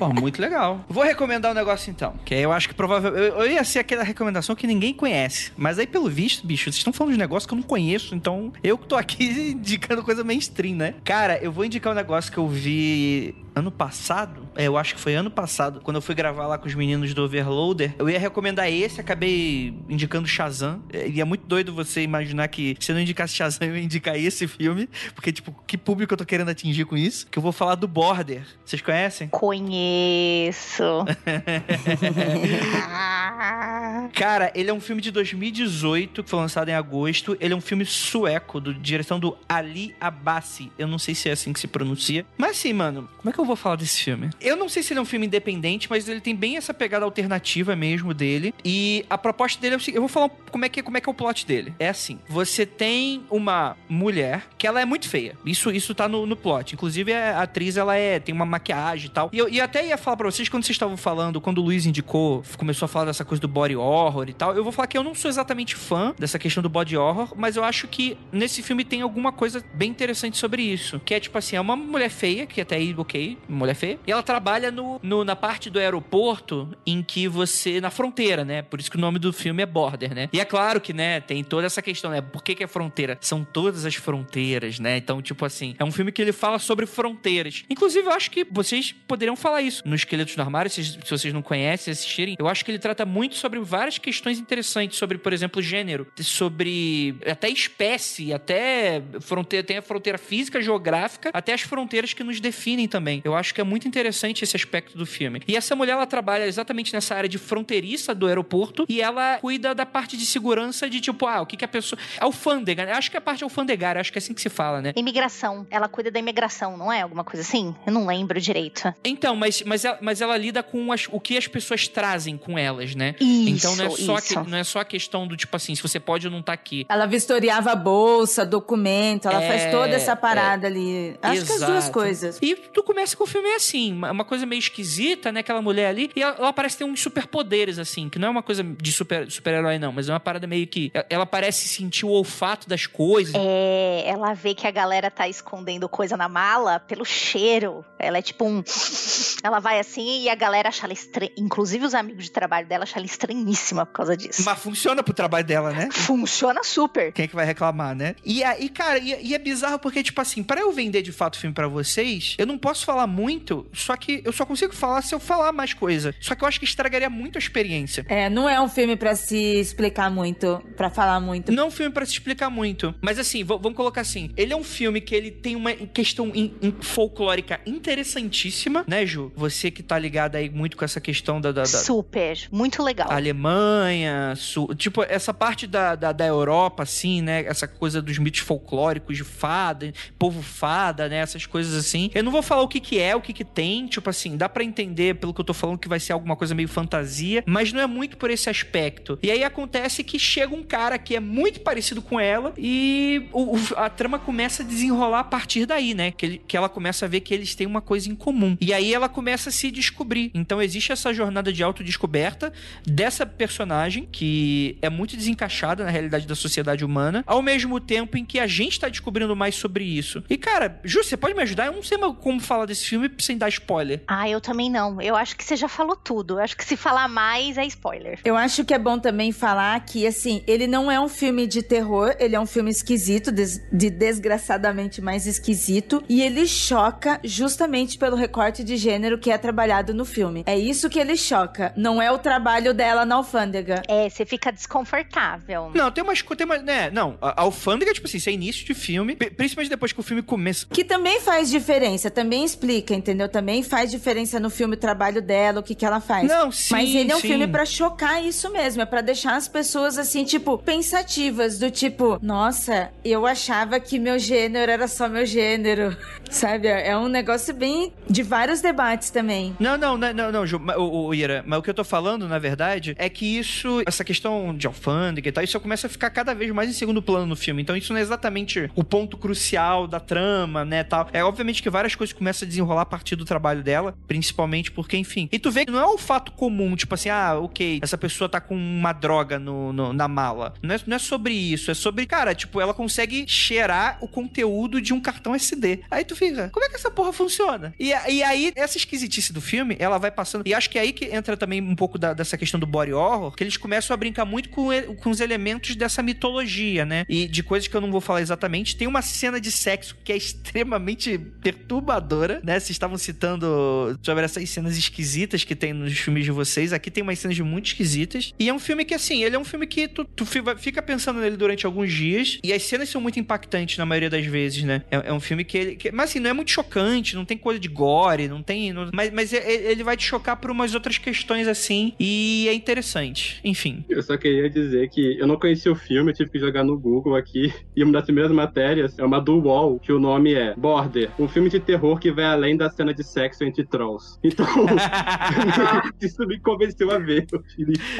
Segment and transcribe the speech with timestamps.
[0.00, 0.82] Pô, muito legal.
[0.88, 3.34] Vou recomendar um negócio então, que eu acho que provavelmente.
[3.36, 5.52] Eu, ia ser aquela recomendação que ninguém conhece.
[5.58, 8.50] Mas aí, pelo visto, bicho, vocês estão falando de negócio que eu não conheço, então
[8.64, 10.94] eu que tô aqui indicando coisa mainstream, né?
[11.04, 15.14] Cara, eu vou indicar um negócio que eu vi ano passado, eu acho que foi
[15.14, 18.70] ano passado, quando eu fui gravar lá com os meninos do Overloader, eu ia recomendar
[18.70, 20.82] esse, acabei indicando Shazam.
[20.92, 24.16] E é muito doido você imaginar que se eu não indicasse Shazam, eu ia indicar
[24.16, 27.26] esse filme, porque, tipo, que público eu tô querendo atingir com isso?
[27.26, 28.42] Que eu vou falar do Border.
[28.64, 29.28] Vocês conhecem?
[29.28, 31.04] Conheço.
[34.14, 37.36] Cara, ele é um filme de 2018, que foi lançado em agosto.
[37.40, 40.70] Ele é um filme sueco, do direção do Ali Abassi.
[40.78, 42.24] Eu não sei se é assim que se pronuncia.
[42.36, 44.30] Mas assim, mano, como é que eu vou falar desse filme?
[44.40, 47.04] Eu não sei se ele é um filme independente, mas ele tem bem essa pegada
[47.04, 48.54] alternativa mesmo dele.
[48.64, 51.00] E a proposta dele é o seguinte: eu vou falar como é que, como é,
[51.00, 51.74] que é o plot dele.
[51.78, 55.36] É assim: você tem uma mulher que ela é muito feia.
[55.44, 56.74] Isso, isso tá no, no plot.
[56.74, 59.30] Inclusive, a atriz ela é, tem uma maquiagem e tal.
[59.32, 61.86] E eu e até ia falar pra vocês, quando vocês estavam falando, quando o Luiz
[61.86, 64.96] indicou, começou a falar dessa coisa do body horror e tal, eu vou falar que
[64.96, 68.62] eu não sou exatamente fã dessa questão do body horror, mas eu acho que nesse
[68.62, 71.00] filme tem alguma coisa bem interessante sobre isso.
[71.04, 73.98] Que é tipo assim: é uma mulher feia, que até aí, ok, mulher feia.
[74.06, 77.78] E ela trabalha no, no, na parte do aeroporto em que você.
[77.78, 78.62] na fronteira, né?
[78.62, 80.30] Por isso que o nome do filme é Border, né?
[80.32, 82.22] E é claro que, né, tem toda essa questão, né?
[82.22, 83.18] Por que, que é fronteira?
[83.20, 84.96] São todas as fronteiras, né?
[84.96, 87.64] Então, tipo assim, é um filme que ele fala sobre fronteiras.
[87.68, 91.34] Inclusive, eu acho que vocês poderiam falar isso no Esqueletos no Armário, se, se vocês
[91.34, 92.36] não conhecem, assistirem.
[92.38, 97.14] Eu acho que ele trata muito sobre várias questões interessantes, sobre, por exemplo, gênero, sobre
[97.26, 102.88] até espécie, até fronteira, tem a fronteira física, geográfica, até as fronteiras que nos definem
[102.88, 103.20] também.
[103.22, 105.42] Eu acho que é muito interessante esse aspecto do filme.
[105.46, 109.74] E essa mulher, ela trabalha exatamente nessa área de fronteiriça do aeroporto e ela cuida
[109.74, 111.98] da parte de segurança de tipo, ah, o que que a pessoa...
[112.18, 112.92] Alfândega, né?
[112.92, 114.92] Acho que é a parte alfandegária, acho que é assim que se fala, né?
[114.96, 115.66] Imigração.
[115.70, 117.02] Ela cuida da imigração, não é?
[117.02, 117.74] Alguma coisa assim?
[117.86, 118.92] Eu não lembro direito.
[119.04, 122.36] Então, mas mas, mas, ela, mas ela lida com as, o que as pessoas trazem
[122.38, 123.14] com elas, né?
[123.20, 124.28] Isso, então não é, só isso.
[124.28, 126.52] que, não é só a questão do tipo assim, se você pode ou não tá
[126.52, 126.86] aqui.
[126.88, 131.16] Ela vistoriava a bolsa, documento, ela É, faz toda essa parada ali.
[131.20, 131.92] Acho que as duas Exato.
[131.92, 132.38] coisas.
[132.40, 135.40] E tu começa com o filme assim, uma coisa meio esquisita, né?
[135.40, 138.42] Aquela mulher ali, e ela, ela parece ter uns superpoderes, assim, que não é uma
[138.42, 140.92] coisa de super- super-herói, não, mas é uma parada meio que.
[141.08, 143.34] Ela parece sentir o olfato das coisas.
[143.36, 147.84] É, ela vê que a galera tá escondendo coisa na mala pelo cheiro.
[147.98, 148.62] Ela é tipo um.
[149.42, 151.30] Ela vai assim e a galera acha ela estranha.
[151.36, 154.42] Inclusive os amigos de trabalho dela acham ela estranhíssima por causa disso.
[154.44, 155.88] Mas funciona pro trabalho dela, né?
[155.90, 157.12] Funciona super.
[157.12, 158.14] Quem é que vai reclamar, né?
[158.24, 161.34] E aí, cara, e, e é bizarro porque, tipo assim, para eu vender de fato
[161.34, 165.02] o filme pra vocês, eu não posso falar muito, só que eu só consigo falar
[165.02, 166.14] se eu falar mais coisa.
[166.20, 168.04] Só que eu acho que estragaria muito a experiência.
[168.08, 171.52] É, não é um filme pra se explicar muito, pra falar muito.
[171.52, 172.94] Não é um filme pra se explicar muito.
[173.00, 176.54] Mas assim, vamos colocar assim: ele é um filme que ele tem uma questão in-
[176.62, 179.32] in- folclórica interessantíssima, né, Ju?
[179.36, 181.52] Você que tá ligado aí muito com essa questão da.
[181.52, 182.38] da- da- Super.
[182.50, 183.10] Muito legal.
[183.10, 187.44] Alemanha, Sul, tipo, essa parte da, da, da Europa, assim, né?
[187.44, 191.16] Essa coisa dos mitos folclóricos de fada, povo fada, né?
[191.16, 192.10] Essas coisas assim.
[192.14, 194.48] Eu não vou falar o que que é, o que que tem, tipo assim, dá
[194.48, 197.72] pra entender pelo que eu tô falando que vai ser alguma coisa meio fantasia, mas
[197.72, 199.18] não é muito por esse aspecto.
[199.22, 203.56] E aí acontece que chega um cara que é muito parecido com ela e o-
[203.56, 206.10] o- a trama começa a desenrolar a partir daí, né?
[206.12, 208.56] Que, ele- que ela começa a ver que eles têm uma coisa em comum.
[208.60, 210.30] E aí ela começa a se descobrir.
[210.34, 212.52] Então existe essa jornada de autodescoberta
[212.86, 218.24] dessa personagem que é muito desencaixada na realidade da sociedade humana, ao mesmo tempo em
[218.24, 220.22] que a gente tá descobrindo mais sobre isso.
[220.30, 221.66] E cara, Ju, você pode me ajudar?
[221.66, 223.79] Eu não sei como falar desse filme sem dar spoiler.
[224.06, 225.00] Ah, eu também não.
[225.00, 226.34] Eu acho que você já falou tudo.
[226.34, 228.18] Eu acho que se falar mais é spoiler.
[228.24, 231.62] Eu acho que é bom também falar que, assim, ele não é um filme de
[231.62, 237.98] terror, ele é um filme esquisito, des- de desgraçadamente mais esquisito, e ele choca justamente
[237.98, 240.42] pelo recorte de gênero que é trabalhado no filme.
[240.46, 243.82] É isso que ele choca, não é o trabalho dela na alfândega.
[243.88, 245.70] É, você fica desconfortável.
[245.74, 246.22] Não, tem umas.
[246.22, 249.30] Tem uma, né, não, a, a alfândega, tipo assim, isso é início de filme, pri-
[249.30, 250.66] principalmente depois que o filme começa.
[250.70, 253.28] Que também faz diferença, também explica, entendeu?
[253.28, 256.28] Também faz diferença no filme o trabalho dela, o que, que ela faz.
[256.28, 256.74] Não, sim.
[256.74, 257.28] Mas ele é um sim.
[257.28, 262.18] filme pra chocar isso mesmo, é pra deixar as pessoas assim, tipo, pensativas, do tipo,
[262.20, 265.96] nossa, eu achava que meu gênero era só meu gênero.
[266.28, 266.68] Sabe?
[266.68, 269.54] É um negócio bem de vários debates também.
[269.58, 272.28] Não, não, não, não, não, Ju, o, o Ira, mas o que eu tô falando,
[272.28, 276.10] na verdade, é que isso, essa questão de alfândega e tal, isso começa a ficar
[276.10, 277.62] cada vez mais em segundo plano no filme.
[277.62, 281.08] Então isso não é exatamente o ponto crucial da trama, né, tal.
[281.12, 284.96] É obviamente que várias coisas começam a desenrolar a partir do trabalho dela, principalmente porque,
[284.96, 285.28] enfim.
[285.32, 288.28] E tu vê que não é um fato comum, tipo assim, ah, ok, essa pessoa
[288.28, 290.54] tá com uma droga no, no- na mala.
[290.62, 294.80] Não é, não é sobre isso, é sobre, cara, tipo, ela consegue cheirar o conteúdo
[294.80, 295.80] de um cartão SD.
[295.90, 297.74] Aí tu fica, como é que essa porra funciona?
[297.78, 300.46] E, e aí, essa esquisitice do filme, ela vai passando.
[300.46, 302.92] E acho que é aí que entra também um pouco da- dessa questão do body
[302.92, 304.68] horror, que eles começam a brincar muito com,
[305.02, 307.04] com os elementos dessa mitologia, né?
[307.08, 308.76] E de coisas que eu não vou falar exatamente.
[308.76, 312.54] Tem uma cena de sexo que é extremamente perturbadora, né?
[312.58, 313.46] Vocês estavam citando
[314.02, 316.72] sobre essas cenas esquisitas que tem nos filmes de vocês.
[316.72, 318.32] Aqui tem umas cenas muito esquisitas.
[318.38, 321.20] E é um filme que, assim, ele é um filme que tu, tu fica pensando
[321.20, 322.38] nele durante alguns dias.
[322.42, 324.82] E as cenas são muito impactantes na maioria das vezes, né?
[324.90, 325.76] É, é um filme que ele.
[325.76, 328.72] que- mas assim, não é muito chocante, não tem coisa de gore, não tem.
[328.72, 331.92] não- mas mas é- é- ele vai te chocar por umas outras questões assim.
[331.98, 333.40] E é interessante.
[333.44, 333.84] Enfim.
[333.88, 336.78] Eu só queria dizer que eu não conhecia o filme, eu tive que jogar no
[336.78, 337.52] Google aqui.
[337.76, 341.26] E uma das primeiras matérias é uma do UOL, que o nome é Border, um
[341.26, 344.18] filme de terror que vai além da cena de sexo entre trolls.
[344.22, 344.46] Então,
[346.00, 347.26] isso me convenceu a ver.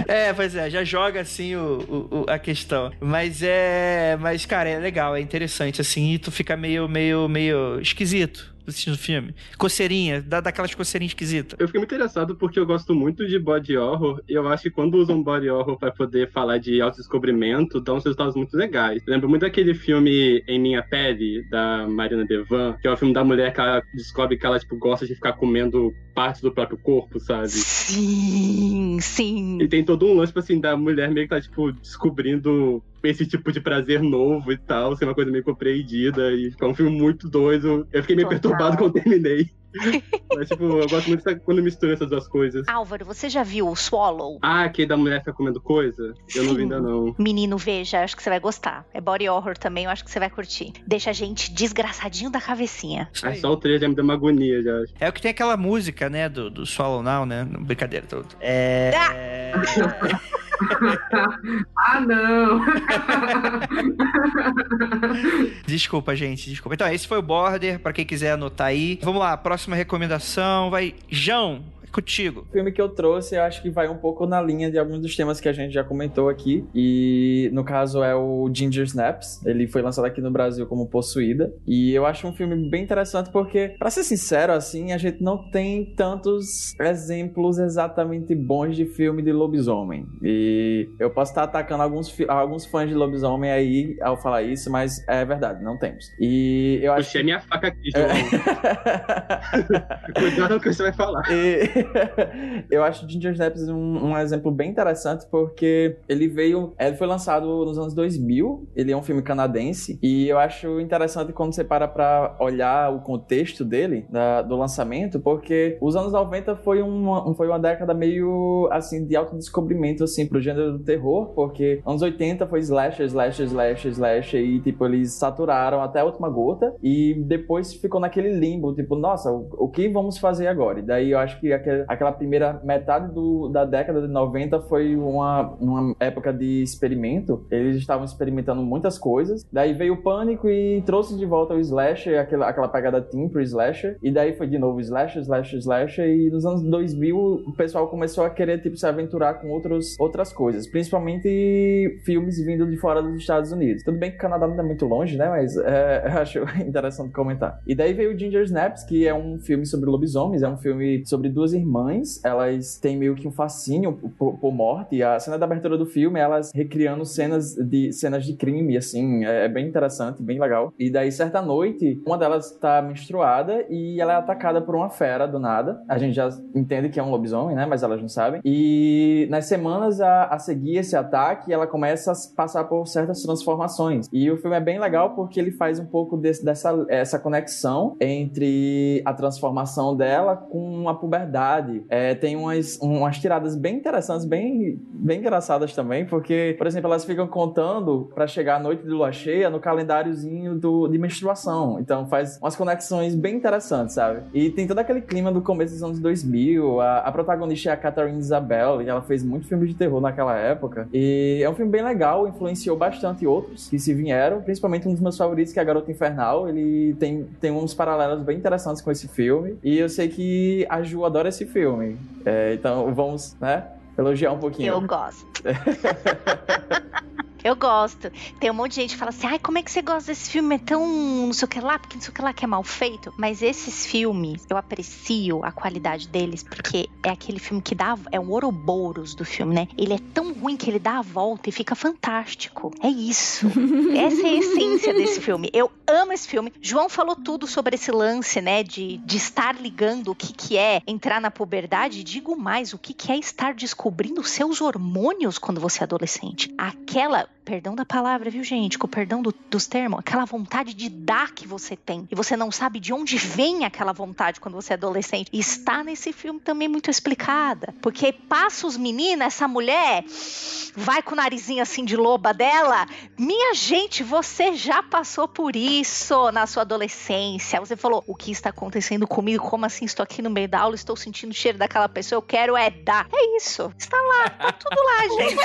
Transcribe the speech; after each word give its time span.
É, 0.07 0.33
pois 0.33 0.55
é, 0.55 0.71
já 0.71 0.85
joga 0.85 1.21
assim 1.21 1.57
o- 1.57 2.09
o- 2.11 2.31
a 2.31 2.39
questão. 2.39 2.91
Mas 3.01 3.43
é. 3.43 4.17
Mas, 4.21 4.45
cara, 4.47 4.69
é 4.69 4.79
legal, 4.79 5.17
é 5.17 5.21
interessante, 5.21 5.81
assim, 5.81 6.15
e 6.15 6.19
tu 6.19 6.31
fica 6.31 6.57
meio, 6.57 6.89
meio, 6.89 7.29
meio 7.29 7.81
esquisito 7.81 8.55
assistindo 8.67 8.95
o 8.95 8.99
filme. 8.99 9.35
Coceirinha, 9.59 10.23
dá 10.23 10.41
daquelas 10.41 10.75
coceirinhas 10.75 11.11
esquisitas. 11.11 11.59
Eu 11.59 11.67
fiquei 11.67 11.79
muito 11.79 11.95
interessado 11.95 12.35
porque 12.37 12.59
eu 12.59 12.67
gosto 12.67 12.95
muito 12.95 13.27
de 13.27 13.39
body 13.39 13.77
horror 13.77 14.23
e 14.29 14.35
eu 14.35 14.47
acho 14.49 14.65
que 14.65 14.71
quando 14.71 14.95
usam 14.97 15.23
body 15.23 15.49
horror 15.51 15.79
pra 15.79 15.91
poder 15.91 16.31
falar 16.31 16.59
de 16.59 16.81
autodescobrimento, 16.81 17.81
dão 17.81 17.97
uns 17.97 18.05
resultados 18.05 18.35
muito 18.35 18.57
legais. 18.57 19.03
Lembro 19.07 19.29
muito 19.29 19.43
daquele 19.43 19.75
filme 19.75 20.43
Em 20.47 20.59
Minha 20.59 20.83
Pele, 20.83 21.43
da 21.51 21.87
Marina 21.89 22.25
Devan, 22.25 22.77
que 22.81 22.89
é 22.89 22.91
o 22.91 22.97
filme 22.97 23.15
da 23.15 23.25
mulher 23.25 23.53
que 23.53 23.61
ela 23.61 23.83
descobre 23.95 24.37
que 24.37 24.47
ela, 24.47 24.59
tipo, 24.59 24.77
gosta 24.77 25.07
de 25.07 25.15
ficar 25.15 25.35
comendo 25.35 25.93
partes 26.15 26.43
do 26.43 26.53
próprio 26.53 26.79
corpo, 26.79 27.19
sabe? 27.19 27.49
Sim, 27.49 28.99
sim. 29.01 29.59
E 29.61 29.69
tem 29.69 29.85
todo 29.85 30.07
um 30.07 30.15
lance, 30.15 30.31
tipo 30.31 30.41
assim, 30.41 30.61
da 30.61 30.77
mulher 30.77 31.11
meio 31.11 31.27
que 31.27 31.35
tá, 31.35 31.41
tipo, 31.41 31.73
descobrindo 31.73 32.83
esse 33.03 33.27
tipo 33.27 33.51
de 33.53 33.61
prazer 33.61 34.03
novo 34.03 34.53
e 34.53 34.59
tal, 34.59 34.97
ser 34.97 35.05
uma 35.05 35.15
coisa 35.15 35.31
meio 35.31 35.45
compreendida. 35.45 36.33
E 36.33 36.53
é 36.61 36.65
um 36.65 36.75
filme 36.75 36.97
muito 36.97 37.29
doido. 37.29 37.87
Eu 37.93 38.03
fiquei 38.03 38.17
meio 38.17 38.29
Total. 38.29 38.41
perturbado 38.41 38.77
quando 38.77 38.93
terminei. 38.93 39.51
Mas, 40.35 40.49
tipo, 40.49 40.65
eu 40.65 40.89
gosto 40.89 41.09
muito 41.09 41.41
quando 41.41 41.63
mistura 41.63 41.93
essas 41.93 42.09
duas 42.09 42.27
coisas. 42.27 42.67
Álvaro, 42.69 43.05
você 43.05 43.29
já 43.29 43.43
viu 43.43 43.69
o 43.69 43.77
Swallow? 43.77 44.39
Ah, 44.43 44.65
aquele 44.65 44.89
da 44.89 44.97
mulher 44.97 45.21
fica 45.21 45.33
comendo 45.33 45.61
coisa? 45.61 46.15
Eu 46.35 46.45
não 46.45 46.55
vi 46.55 46.63
ainda 46.63 46.81
não. 46.81 47.15
Menino, 47.19 47.57
veja, 47.57 48.03
acho 48.03 48.17
que 48.17 48.23
você 48.23 48.31
vai 48.31 48.41
gostar. 48.41 48.85
É 48.93 49.01
body 49.01 49.29
horror 49.29 49.57
também, 49.57 49.85
eu 49.85 49.91
acho 49.91 50.05
que 50.05 50.11
você 50.11 50.19
vai 50.19 50.31
curtir. 50.31 50.73
Deixa 50.87 51.11
a 51.11 51.13
gente 51.13 51.53
desgraçadinho 51.53 52.31
da 52.31 52.41
cabecinha. 52.41 53.09
Ah, 53.23 53.29
aí. 53.29 53.41
só 53.41 53.51
o 53.53 53.57
trailer 53.57 53.81
já 53.81 53.89
me 53.89 53.95
deu 53.95 54.05
uma 54.05 54.15
agonia 54.15 54.63
já. 54.63 54.83
É 54.99 55.09
o 55.09 55.13
que 55.13 55.23
tem 55.23 55.31
aquela 55.31 55.57
música, 55.57 56.09
né, 56.09 56.29
do, 56.29 56.51
do 56.51 56.67
Swallow 56.67 57.03
Now, 57.03 57.25
né? 57.25 57.45
Brincadeira, 57.45 58.07
todo. 58.07 58.27
É. 58.41 58.91
Ah, 61.77 62.01
não! 62.01 62.61
Desculpa, 65.67 66.15
gente, 66.15 66.51
desculpa. 66.51 66.75
Então, 66.75 66.89
esse 66.93 67.09
foi 67.09 67.19
o 67.19 67.23
Border, 67.23 67.79
pra 67.79 67.93
quem 67.93 68.05
quiser 68.05 68.33
anotar 68.33 68.69
aí. 68.69 68.99
Vamos 69.03 69.21
lá, 69.21 69.37
próxima 69.61 69.77
recomendação 69.77 70.71
vai. 70.71 70.95
João, 71.11 71.63
contigo. 71.91 72.47
O 72.49 72.53
filme 72.53 72.73
que 72.73 72.81
eu 72.81 72.89
trouxe, 72.89 73.37
eu 73.37 73.43
acho 73.43 73.63
que 73.63 73.71
vai 73.71 73.89
um 73.89 73.97
pouco 73.97 74.27
na 74.27 74.41
linha 74.41 74.71
de 74.71 74.79
alguns 74.79 75.01
dos 75.01 75.17
temas 75.17 75.41
que 75.41 75.49
a 75.49 75.53
gente 75.53 75.73
já 75.73 75.85
comentou 75.85 76.29
aqui. 76.29 76.65
E 76.75 77.51
no 77.53 77.65
caso 77.65 78.03
é 78.03 78.15
o 78.15 78.51
Ginger 78.53 78.85
Snaps. 78.85 79.45
Ele 79.45 79.67
foi 79.67 79.83
lançado 79.83 80.05
aqui 80.05 80.21
no 80.21 80.31
Brasil 80.31 80.67
como 80.67 80.87
Possuída. 80.87 81.53
E 81.67 81.93
eu 81.93 82.07
acho 82.07 82.27
um 82.27 82.33
filme 82.33 82.69
bem 82.69 82.83
interessante 82.83 83.31
porque, 83.31 83.75
para 83.79 83.91
ser 83.91 84.05
sincero, 84.05 84.53
assim, 84.53 84.93
a 84.93 84.99
gente 84.99 85.23
não 85.23 85.51
tem 85.51 85.95
tantos 85.97 86.75
exemplos 86.81 87.59
exatamente 87.59 88.35
bons 88.35 88.77
de 88.77 88.87
filme 88.87 89.23
de 89.23 89.33
lobisomem. 89.33 90.07
E 90.23 90.89
eu 90.99 91.11
posso 91.11 91.33
estar 91.33 91.45
atacando 91.45 91.83
alguns, 91.83 92.15
alguns 92.29 92.67
fãs 92.67 92.89
de 92.89 92.95
lobisomem 92.95 93.51
aí 93.51 93.97
ao 94.01 94.17
falar 94.17 94.43
isso, 94.43 94.71
mas 94.71 95.07
é 95.09 95.25
verdade, 95.25 95.63
não 95.63 95.79
temos. 95.79 96.11
E 96.21 96.81
eu 96.83 96.93
acho. 96.93 97.07
Puxei 97.07 97.21
que... 97.21 97.25
minha 97.25 97.41
faca 97.41 97.69
aqui, 97.69 97.91
João. 97.95 98.09
Cuidado 100.15 100.49
com 100.49 100.57
o 100.57 100.61
que 100.61 100.73
você 100.73 100.83
vai 100.83 100.93
falar. 100.93 101.23
E... 101.31 101.80
eu 102.71 102.83
acho 102.83 103.09
Ginger 103.09 103.33
Snaps 103.33 103.69
um, 103.69 104.07
um, 104.07 104.19
exemplo 104.19 104.51
bem 104.51 104.71
interessante 104.71 105.27
porque 105.31 105.97
ele 106.09 106.29
veio, 106.29 106.75
ele 106.79 106.97
foi 106.97 107.07
lançado 107.07 107.47
nos 107.65 107.79
anos 107.79 107.95
2000, 107.95 108.69
ele 108.75 108.93
é 108.93 108.97
um 108.97 109.03
filme 109.03 109.23
canadense 109.23 109.99
e 110.03 110.29
eu 110.29 110.39
acho 110.39 110.81
interessante 110.81 111.33
quando 111.33 111.55
você 111.55 111.65
para 111.65 111.89
pra 111.89 112.37
olhar 112.41 112.93
o 112.93 113.01
contexto 113.01 113.65
dele, 113.65 114.07
da, 114.11 114.43
do 114.43 114.57
lançamento, 114.57 115.21
porque 115.21 115.79
os 115.81 115.97
anos 115.97 116.13
90 116.13 116.57
foi 116.57 116.83
uma, 116.83 117.35
foi 117.35 117.49
uma 117.49 117.59
década 117.59 117.95
meio, 117.95 118.69
assim, 118.71 119.07
de 119.07 119.17
autodescobrimento, 119.17 120.05
assim, 120.05 120.27
pro 120.27 120.41
gênero 120.41 120.73
do 120.73 120.85
terror, 120.85 121.33
porque 121.35 121.83
anos 121.87 122.03
80 122.03 122.47
foi 122.47 122.61
slasher, 122.61 123.07
slasher, 123.07 123.47
slasher, 123.47 123.93
slasher 123.93 124.41
e, 124.41 124.61
tipo, 124.61 124.85
eles 124.87 125.15
saturaram 125.15 125.83
até 125.83 126.01
a 126.01 126.05
última 126.05 126.29
gota 126.29 126.75
e 126.83 127.15
depois 127.27 127.75
ficou 127.75 128.01
naquele 128.01 128.33
limbo, 128.33 128.75
tipo, 128.75 128.97
nossa, 128.97 129.31
o, 129.31 129.49
o 129.53 129.69
que 129.69 129.89
vamos 129.89 130.19
fazer 130.19 130.47
agora? 130.47 130.81
E 130.81 130.83
daí 130.83 131.11
eu 131.11 131.19
acho 131.19 131.41
que 131.41 131.53
aquele 131.53 131.70
aquela 131.89 132.13
primeira 132.13 132.61
metade 132.65 133.13
do, 133.13 133.49
da 133.49 133.65
década 133.65 134.03
de 134.03 134.09
90 134.09 134.61
foi 134.63 134.97
uma, 134.97 135.55
uma 135.61 135.95
época 136.01 136.33
de 136.33 136.63
experimento. 136.63 137.47
Eles 137.51 137.77
estavam 137.77 138.05
experimentando 138.05 138.63
muitas 138.63 138.99
coisas. 138.99 139.47
Daí 139.53 139.73
veio 139.73 139.95
o 139.95 140.03
pânico 140.03 140.49
e 140.49 140.83
trouxe 140.83 141.17
de 141.17 141.27
volta 141.27 141.55
o 141.55 141.61
slasher, 141.61 142.19
aquela, 142.21 142.49
aquela 142.49 142.69
pegada 142.69 143.01
team 143.01 143.29
pro 143.29 143.41
slasher. 143.43 143.97
E 144.03 144.11
daí 144.11 144.35
foi 144.35 144.47
de 144.47 144.59
novo 144.59 144.81
slasher, 144.81 145.23
slasher, 145.23 145.59
slasher. 145.59 146.09
E 146.09 146.31
nos 146.31 146.45
anos 146.45 146.63
2000 146.63 147.17
o 147.17 147.53
pessoal 147.53 147.89
começou 147.89 148.25
a 148.25 148.31
querer 148.31 148.61
tipo, 148.61 148.77
se 148.77 148.87
aventurar 148.87 149.35
com 149.35 149.49
outros, 149.49 149.99
outras 149.99 150.33
coisas. 150.33 150.67
Principalmente 150.67 152.01
filmes 152.05 152.39
vindo 152.45 152.67
de 152.67 152.77
fora 152.77 153.03
dos 153.03 153.17
Estados 153.17 153.53
Unidos. 153.53 153.83
Tudo 153.83 153.99
bem 153.99 154.11
que 154.11 154.17
o 154.17 154.21
Canadá 154.21 154.47
não 154.47 154.59
é 154.59 154.63
muito 154.63 154.87
longe, 154.87 155.17
né? 155.17 155.29
Mas 155.29 155.57
é, 155.57 156.05
eu 156.15 156.19
acho 156.19 156.39
interessante 156.61 157.13
comentar. 157.13 157.61
E 157.67 157.75
daí 157.75 157.93
veio 157.93 158.15
o 158.15 158.19
Ginger 158.19 158.43
Snaps, 158.45 158.85
que 158.85 159.07
é 159.07 159.15
um 159.15 159.39
filme 159.39 159.67
sobre 159.67 159.89
lobisomens. 159.89 160.43
É 160.43 160.49
um 160.49 160.57
filme 160.57 161.05
sobre 161.07 161.29
duas 161.29 161.53
irmãs 161.61 162.21
elas 162.25 162.79
têm 162.79 162.97
meio 162.97 163.15
que 163.15 163.27
um 163.27 163.33
fascínio 163.33 163.93
por, 164.19 164.39
por 164.39 164.53
morte. 164.53 164.97
E 164.97 165.03
a 165.03 165.19
cena 165.19 165.39
da 165.39 165.47
abertura 165.47 165.77
do 165.77 165.87
filme, 165.87 166.19
elas 166.19 166.51
recriando 166.55 167.05
cenas 167.05 167.55
de, 167.55 167.93
cenas 167.93 168.25
de 168.25 168.35
crime, 168.35 168.77
assim, 168.77 169.25
é, 169.25 169.45
é 169.45 169.49
bem 169.49 169.67
interessante, 169.67 170.23
bem 170.23 170.41
legal. 170.41 170.73
E 170.79 170.91
daí, 170.91 171.11
certa 171.11 171.43
noite, 171.43 172.01
uma 172.07 172.19
delas 172.19 172.51
tá 172.59 172.83
menstruada 172.83 173.65
e 173.69 174.01
ela 174.01 174.15
é 174.15 174.17
atacada 174.17 174.61
por 174.61 174.75
uma 174.75 174.91
fera 174.91 175.27
do 175.27 175.39
nada. 175.39 175.83
A 175.89 175.99
gente 175.99 176.15
já 176.15 176.29
entende 176.55 176.89
que 176.89 176.99
é 176.99 177.03
um 177.03 177.11
lobisomem, 177.11 177.57
né? 177.57 177.67
Mas 177.67 177.83
elas 177.83 178.01
não 178.01 178.09
sabem. 178.09 178.41
E 178.45 179.27
nas 179.31 179.47
semanas 179.47 180.01
a, 180.01 180.25
a 180.25 180.39
seguir 180.39 180.79
esse 180.79 180.97
ataque, 180.97 181.53
ela 181.53 181.67
começa 181.67 182.13
a 182.13 182.15
passar 182.37 182.65
por 182.65 182.87
certas 182.87 183.23
transformações. 183.23 184.07
E 184.13 184.31
o 184.31 184.37
filme 184.39 184.57
é 184.57 184.61
bem 184.61 184.79
legal 184.79 185.15
porque 185.15 185.39
ele 185.39 185.53
faz 185.53 185.79
um 185.79 185.87
pouco 185.87 186.17
desse, 186.17 186.45
dessa 186.45 186.71
essa 186.89 187.19
conexão 187.19 187.97
entre 188.01 189.03
a 189.05 189.13
transformação 189.13 189.97
dela 189.97 190.37
com 190.37 190.89
a 190.89 190.95
puberdade 190.95 191.50
é, 191.89 192.15
tem 192.15 192.37
umas, 192.37 192.79
umas 192.81 193.19
tiradas 193.19 193.57
bem 193.57 193.77
interessantes, 193.77 194.25
bem, 194.25 194.81
bem 194.93 195.19
engraçadas 195.19 195.75
também, 195.75 196.05
porque, 196.05 196.55
por 196.59 196.67
exemplo, 196.67 196.89
elas 196.89 197.05
ficam 197.05 197.27
contando 197.27 198.11
para 198.15 198.27
chegar 198.27 198.57
à 198.57 198.59
noite 198.59 198.83
de 198.83 198.89
lua 198.89 199.13
cheia 199.13 199.51
no 199.51 199.61
calendáriozinho 199.61 200.55
do, 200.55 200.89
de 200.89 200.99
menstruação. 200.99 201.79
Então 201.81 202.07
faz 202.07 202.39
umas 202.41 202.57
conexões 202.57 203.15
bem 203.15 203.37
interessantes, 203.37 203.95
sabe? 203.95 204.23
E 204.33 204.51
tem 204.51 204.67
todo 204.67 204.79
aquele 204.79 205.01
clima 205.01 205.33
do 205.33 205.41
começo 205.41 205.75
dos 205.75 205.83
anos 205.83 206.01
2000. 206.01 206.81
A, 206.81 206.99
a 206.99 207.13
protagonista 207.13 207.71
é 207.71 207.73
a 207.73 207.77
Catherine 207.77 208.19
Isabel, 208.19 208.83
e 208.83 208.89
ela 208.89 209.03
fez 209.03 209.23
muito 209.23 209.47
filme 209.47 209.67
de 209.67 209.75
terror 209.75 210.01
naquela 210.01 210.37
época. 210.37 210.89
E 210.93 211.41
é 211.43 211.49
um 211.49 211.55
filme 211.55 211.71
bem 211.71 211.83
legal, 211.83 212.29
influenciou 212.29 212.77
bastante 212.77 213.27
outros 213.27 213.69
que 213.69 213.79
se 213.79 213.93
vieram, 213.95 214.41
principalmente 214.43 214.89
um 214.89 214.93
dos 214.93 215.01
meus 215.01 215.17
favoritos, 215.17 215.53
que 215.53 215.59
é 215.59 215.63
a 215.63 215.65
Garota 215.65 215.91
Infernal. 215.91 216.49
Ele 216.49 216.95
tem, 216.99 217.27
tem 217.41 217.51
uns 217.51 217.75
paralelos 217.75 218.23
bem 218.23 218.39
interessantes 218.39 218.83
com 218.83 218.91
esse 218.91 219.09
filme. 219.09 219.59
E 219.63 219.79
eu 219.79 219.89
sei 219.89 220.09
que 220.09 220.67
a 220.69 220.83
Ju 220.83 221.05
adora 221.05 221.29
esse 221.29 221.40
filme. 221.47 221.99
É, 222.25 222.55
então 222.55 222.95
vamos, 222.95 223.37
né? 223.41 223.65
Elogiar 223.99 224.33
um 224.33 224.39
pouquinho. 224.39 224.75
Eu 224.75 224.81
gosto. 224.81 225.27
Eu 227.43 227.57
gosto. 227.57 228.11
Tem 228.39 228.51
um 228.51 228.55
monte 228.55 228.73
de 228.73 228.77
gente 228.83 228.91
que 228.91 228.97
fala 228.97 229.11
assim: 229.11 229.27
ai, 229.27 229.39
como 229.39 229.59
é 229.59 229.63
que 229.63 229.71
você 229.71 229.83
gosta 229.83 230.13
desse 230.13 230.31
filme? 230.31 230.57
É 230.57 230.59
tão 230.59 230.87
não 230.87 231.33
sei 231.33 231.47
o 231.47 231.49
que 231.49 231.61
lá, 231.61 231.79
porque 231.79 231.97
não 231.97 232.03
sei 232.03 232.11
o 232.11 232.15
que 232.15 232.23
lá 232.23 232.33
que 232.33 232.45
é 232.45 232.49
mal 232.49 232.63
feito. 232.63 233.13
Mas 233.17 233.43
esses 233.43 233.87
filmes, 233.87 234.47
eu 234.49 234.57
aprecio 234.57 235.45
a 235.45 235.53
qualidade 235.53 236.09
deles, 236.09 236.43
porque 236.43 236.89
é 237.03 237.11
aquele 237.11 237.39
filme 237.39 237.63
que 237.63 237.75
dá. 237.75 237.97
É 238.13 238.19
um 238.19 238.31
Ouroboros 238.31 239.15
do 239.15 239.25
filme, 239.25 239.55
né? 239.55 239.69
Ele 239.77 239.95
é 239.95 239.99
tão 240.15 240.33
ruim 240.33 240.57
que 240.57 240.71
ele 240.71 240.79
dá 240.79 240.99
a 240.99 241.03
volta 241.03 241.49
e 241.49 241.53
fica 241.53 241.75
fantástico. 241.75 242.73
É 242.83 242.89
isso. 242.89 243.47
Essa 243.97 244.27
é 244.27 244.31
a 244.31 244.35
essência 244.35 244.95
desse 244.95 245.21
filme. 245.21 245.51
Eu 245.53 245.71
amo 245.87 246.13
esse 246.13 246.29
filme. 246.29 246.53
João 246.61 246.89
falou 246.89 247.17
tudo 247.17 247.47
sobre 247.47 247.75
esse 247.75 247.91
lance, 247.91 248.41
né? 248.41 248.63
De, 248.63 248.99
de 248.99 249.17
estar 249.17 249.55
ligando 249.61 250.09
o 250.09 250.15
que, 250.15 250.33
que 250.33 250.57
é 250.57 250.83
entrar 250.87 251.21
na 251.21 251.31
puberdade. 251.31 252.05
Digo 252.05 252.37
mais, 252.37 252.73
o 252.73 252.79
que, 252.79 252.93
que 252.93 253.13
é 253.13 253.17
estar 253.17 253.55
descobrindo 253.55 254.23
seus 254.25 254.61
hormônios 254.61 255.39
quando 255.39 255.61
você 255.61 255.81
é 255.81 255.85
adolescente. 255.85 256.53
Aquela 256.57 257.29
perdão 257.45 257.75
da 257.75 257.85
palavra, 257.85 258.31
viu, 258.31 258.45
gente? 258.45 258.79
Com 258.79 258.87
o 258.87 258.91
perdão 258.91 259.21
do, 259.23 259.35
dos 259.51 259.67
termos, 259.67 259.99
aquela 259.99 260.25
vontade 260.25 260.75
de 260.75 260.89
dar 260.89 261.33
que 261.33 261.47
você 261.47 261.75
tem. 261.77 262.07
E 262.11 262.15
você 262.15 262.37
não 262.37 262.53
sabe 262.53 262.79
de 262.79 262.93
onde 262.93 263.17
vem 263.17 263.65
aquela 263.65 263.93
vontade 263.93 264.41
quando 264.41 264.55
você 264.55 264.73
é 264.73 264.77
adolescente. 264.77 265.29
E 265.33 265.41
está 265.41 265.83
nesse 265.83 266.13
filme 266.13 266.39
também 266.39 266.69
muito 266.69 266.91
explicada. 266.91 267.75
Porque 267.83 268.13
passa 268.13 268.67
os 268.67 268.77
meninos, 268.77 269.27
essa 269.27 269.49
mulher 269.49 270.05
vai 270.77 271.03
com 271.03 271.13
o 271.13 271.17
narizinho 271.17 271.63
assim 271.63 271.85
de 271.85 271.97
loba 271.97 272.33
dela. 272.33 272.87
Minha 273.19 273.55
gente, 273.55 274.05
você 274.05 274.55
já 274.55 274.83
passou 274.83 275.27
por 275.27 275.57
isso 275.57 276.31
na 276.31 276.47
sua 276.47 276.63
adolescência. 276.63 277.59
Você 277.59 277.77
falou: 277.77 278.05
o 278.07 278.15
que 278.15 278.31
está 278.31 278.51
acontecendo 278.51 279.07
comigo? 279.07 279.49
Como 279.49 279.67
assim? 279.67 279.85
Estou 279.85 280.05
aqui 280.05 280.23
no 280.23 280.31
meio 280.31 280.49
da 280.49 280.61
aula, 280.61 280.75
estou 280.75 280.95
sentindo 280.97 281.33
o 281.33 281.35
cheiro 281.35 281.59
daquela 281.59 281.89
pessoa, 281.89 282.19
eu 282.19 282.23
quero 282.23 282.57
é 282.57 282.71
dar. 282.71 283.09
É 283.13 283.37
isso. 283.37 283.73
Está 283.77 283.97
lá, 283.97 284.31
tá 284.31 284.53
tudo 284.53 284.81
lá, 284.81 285.03
gente. 285.19 285.37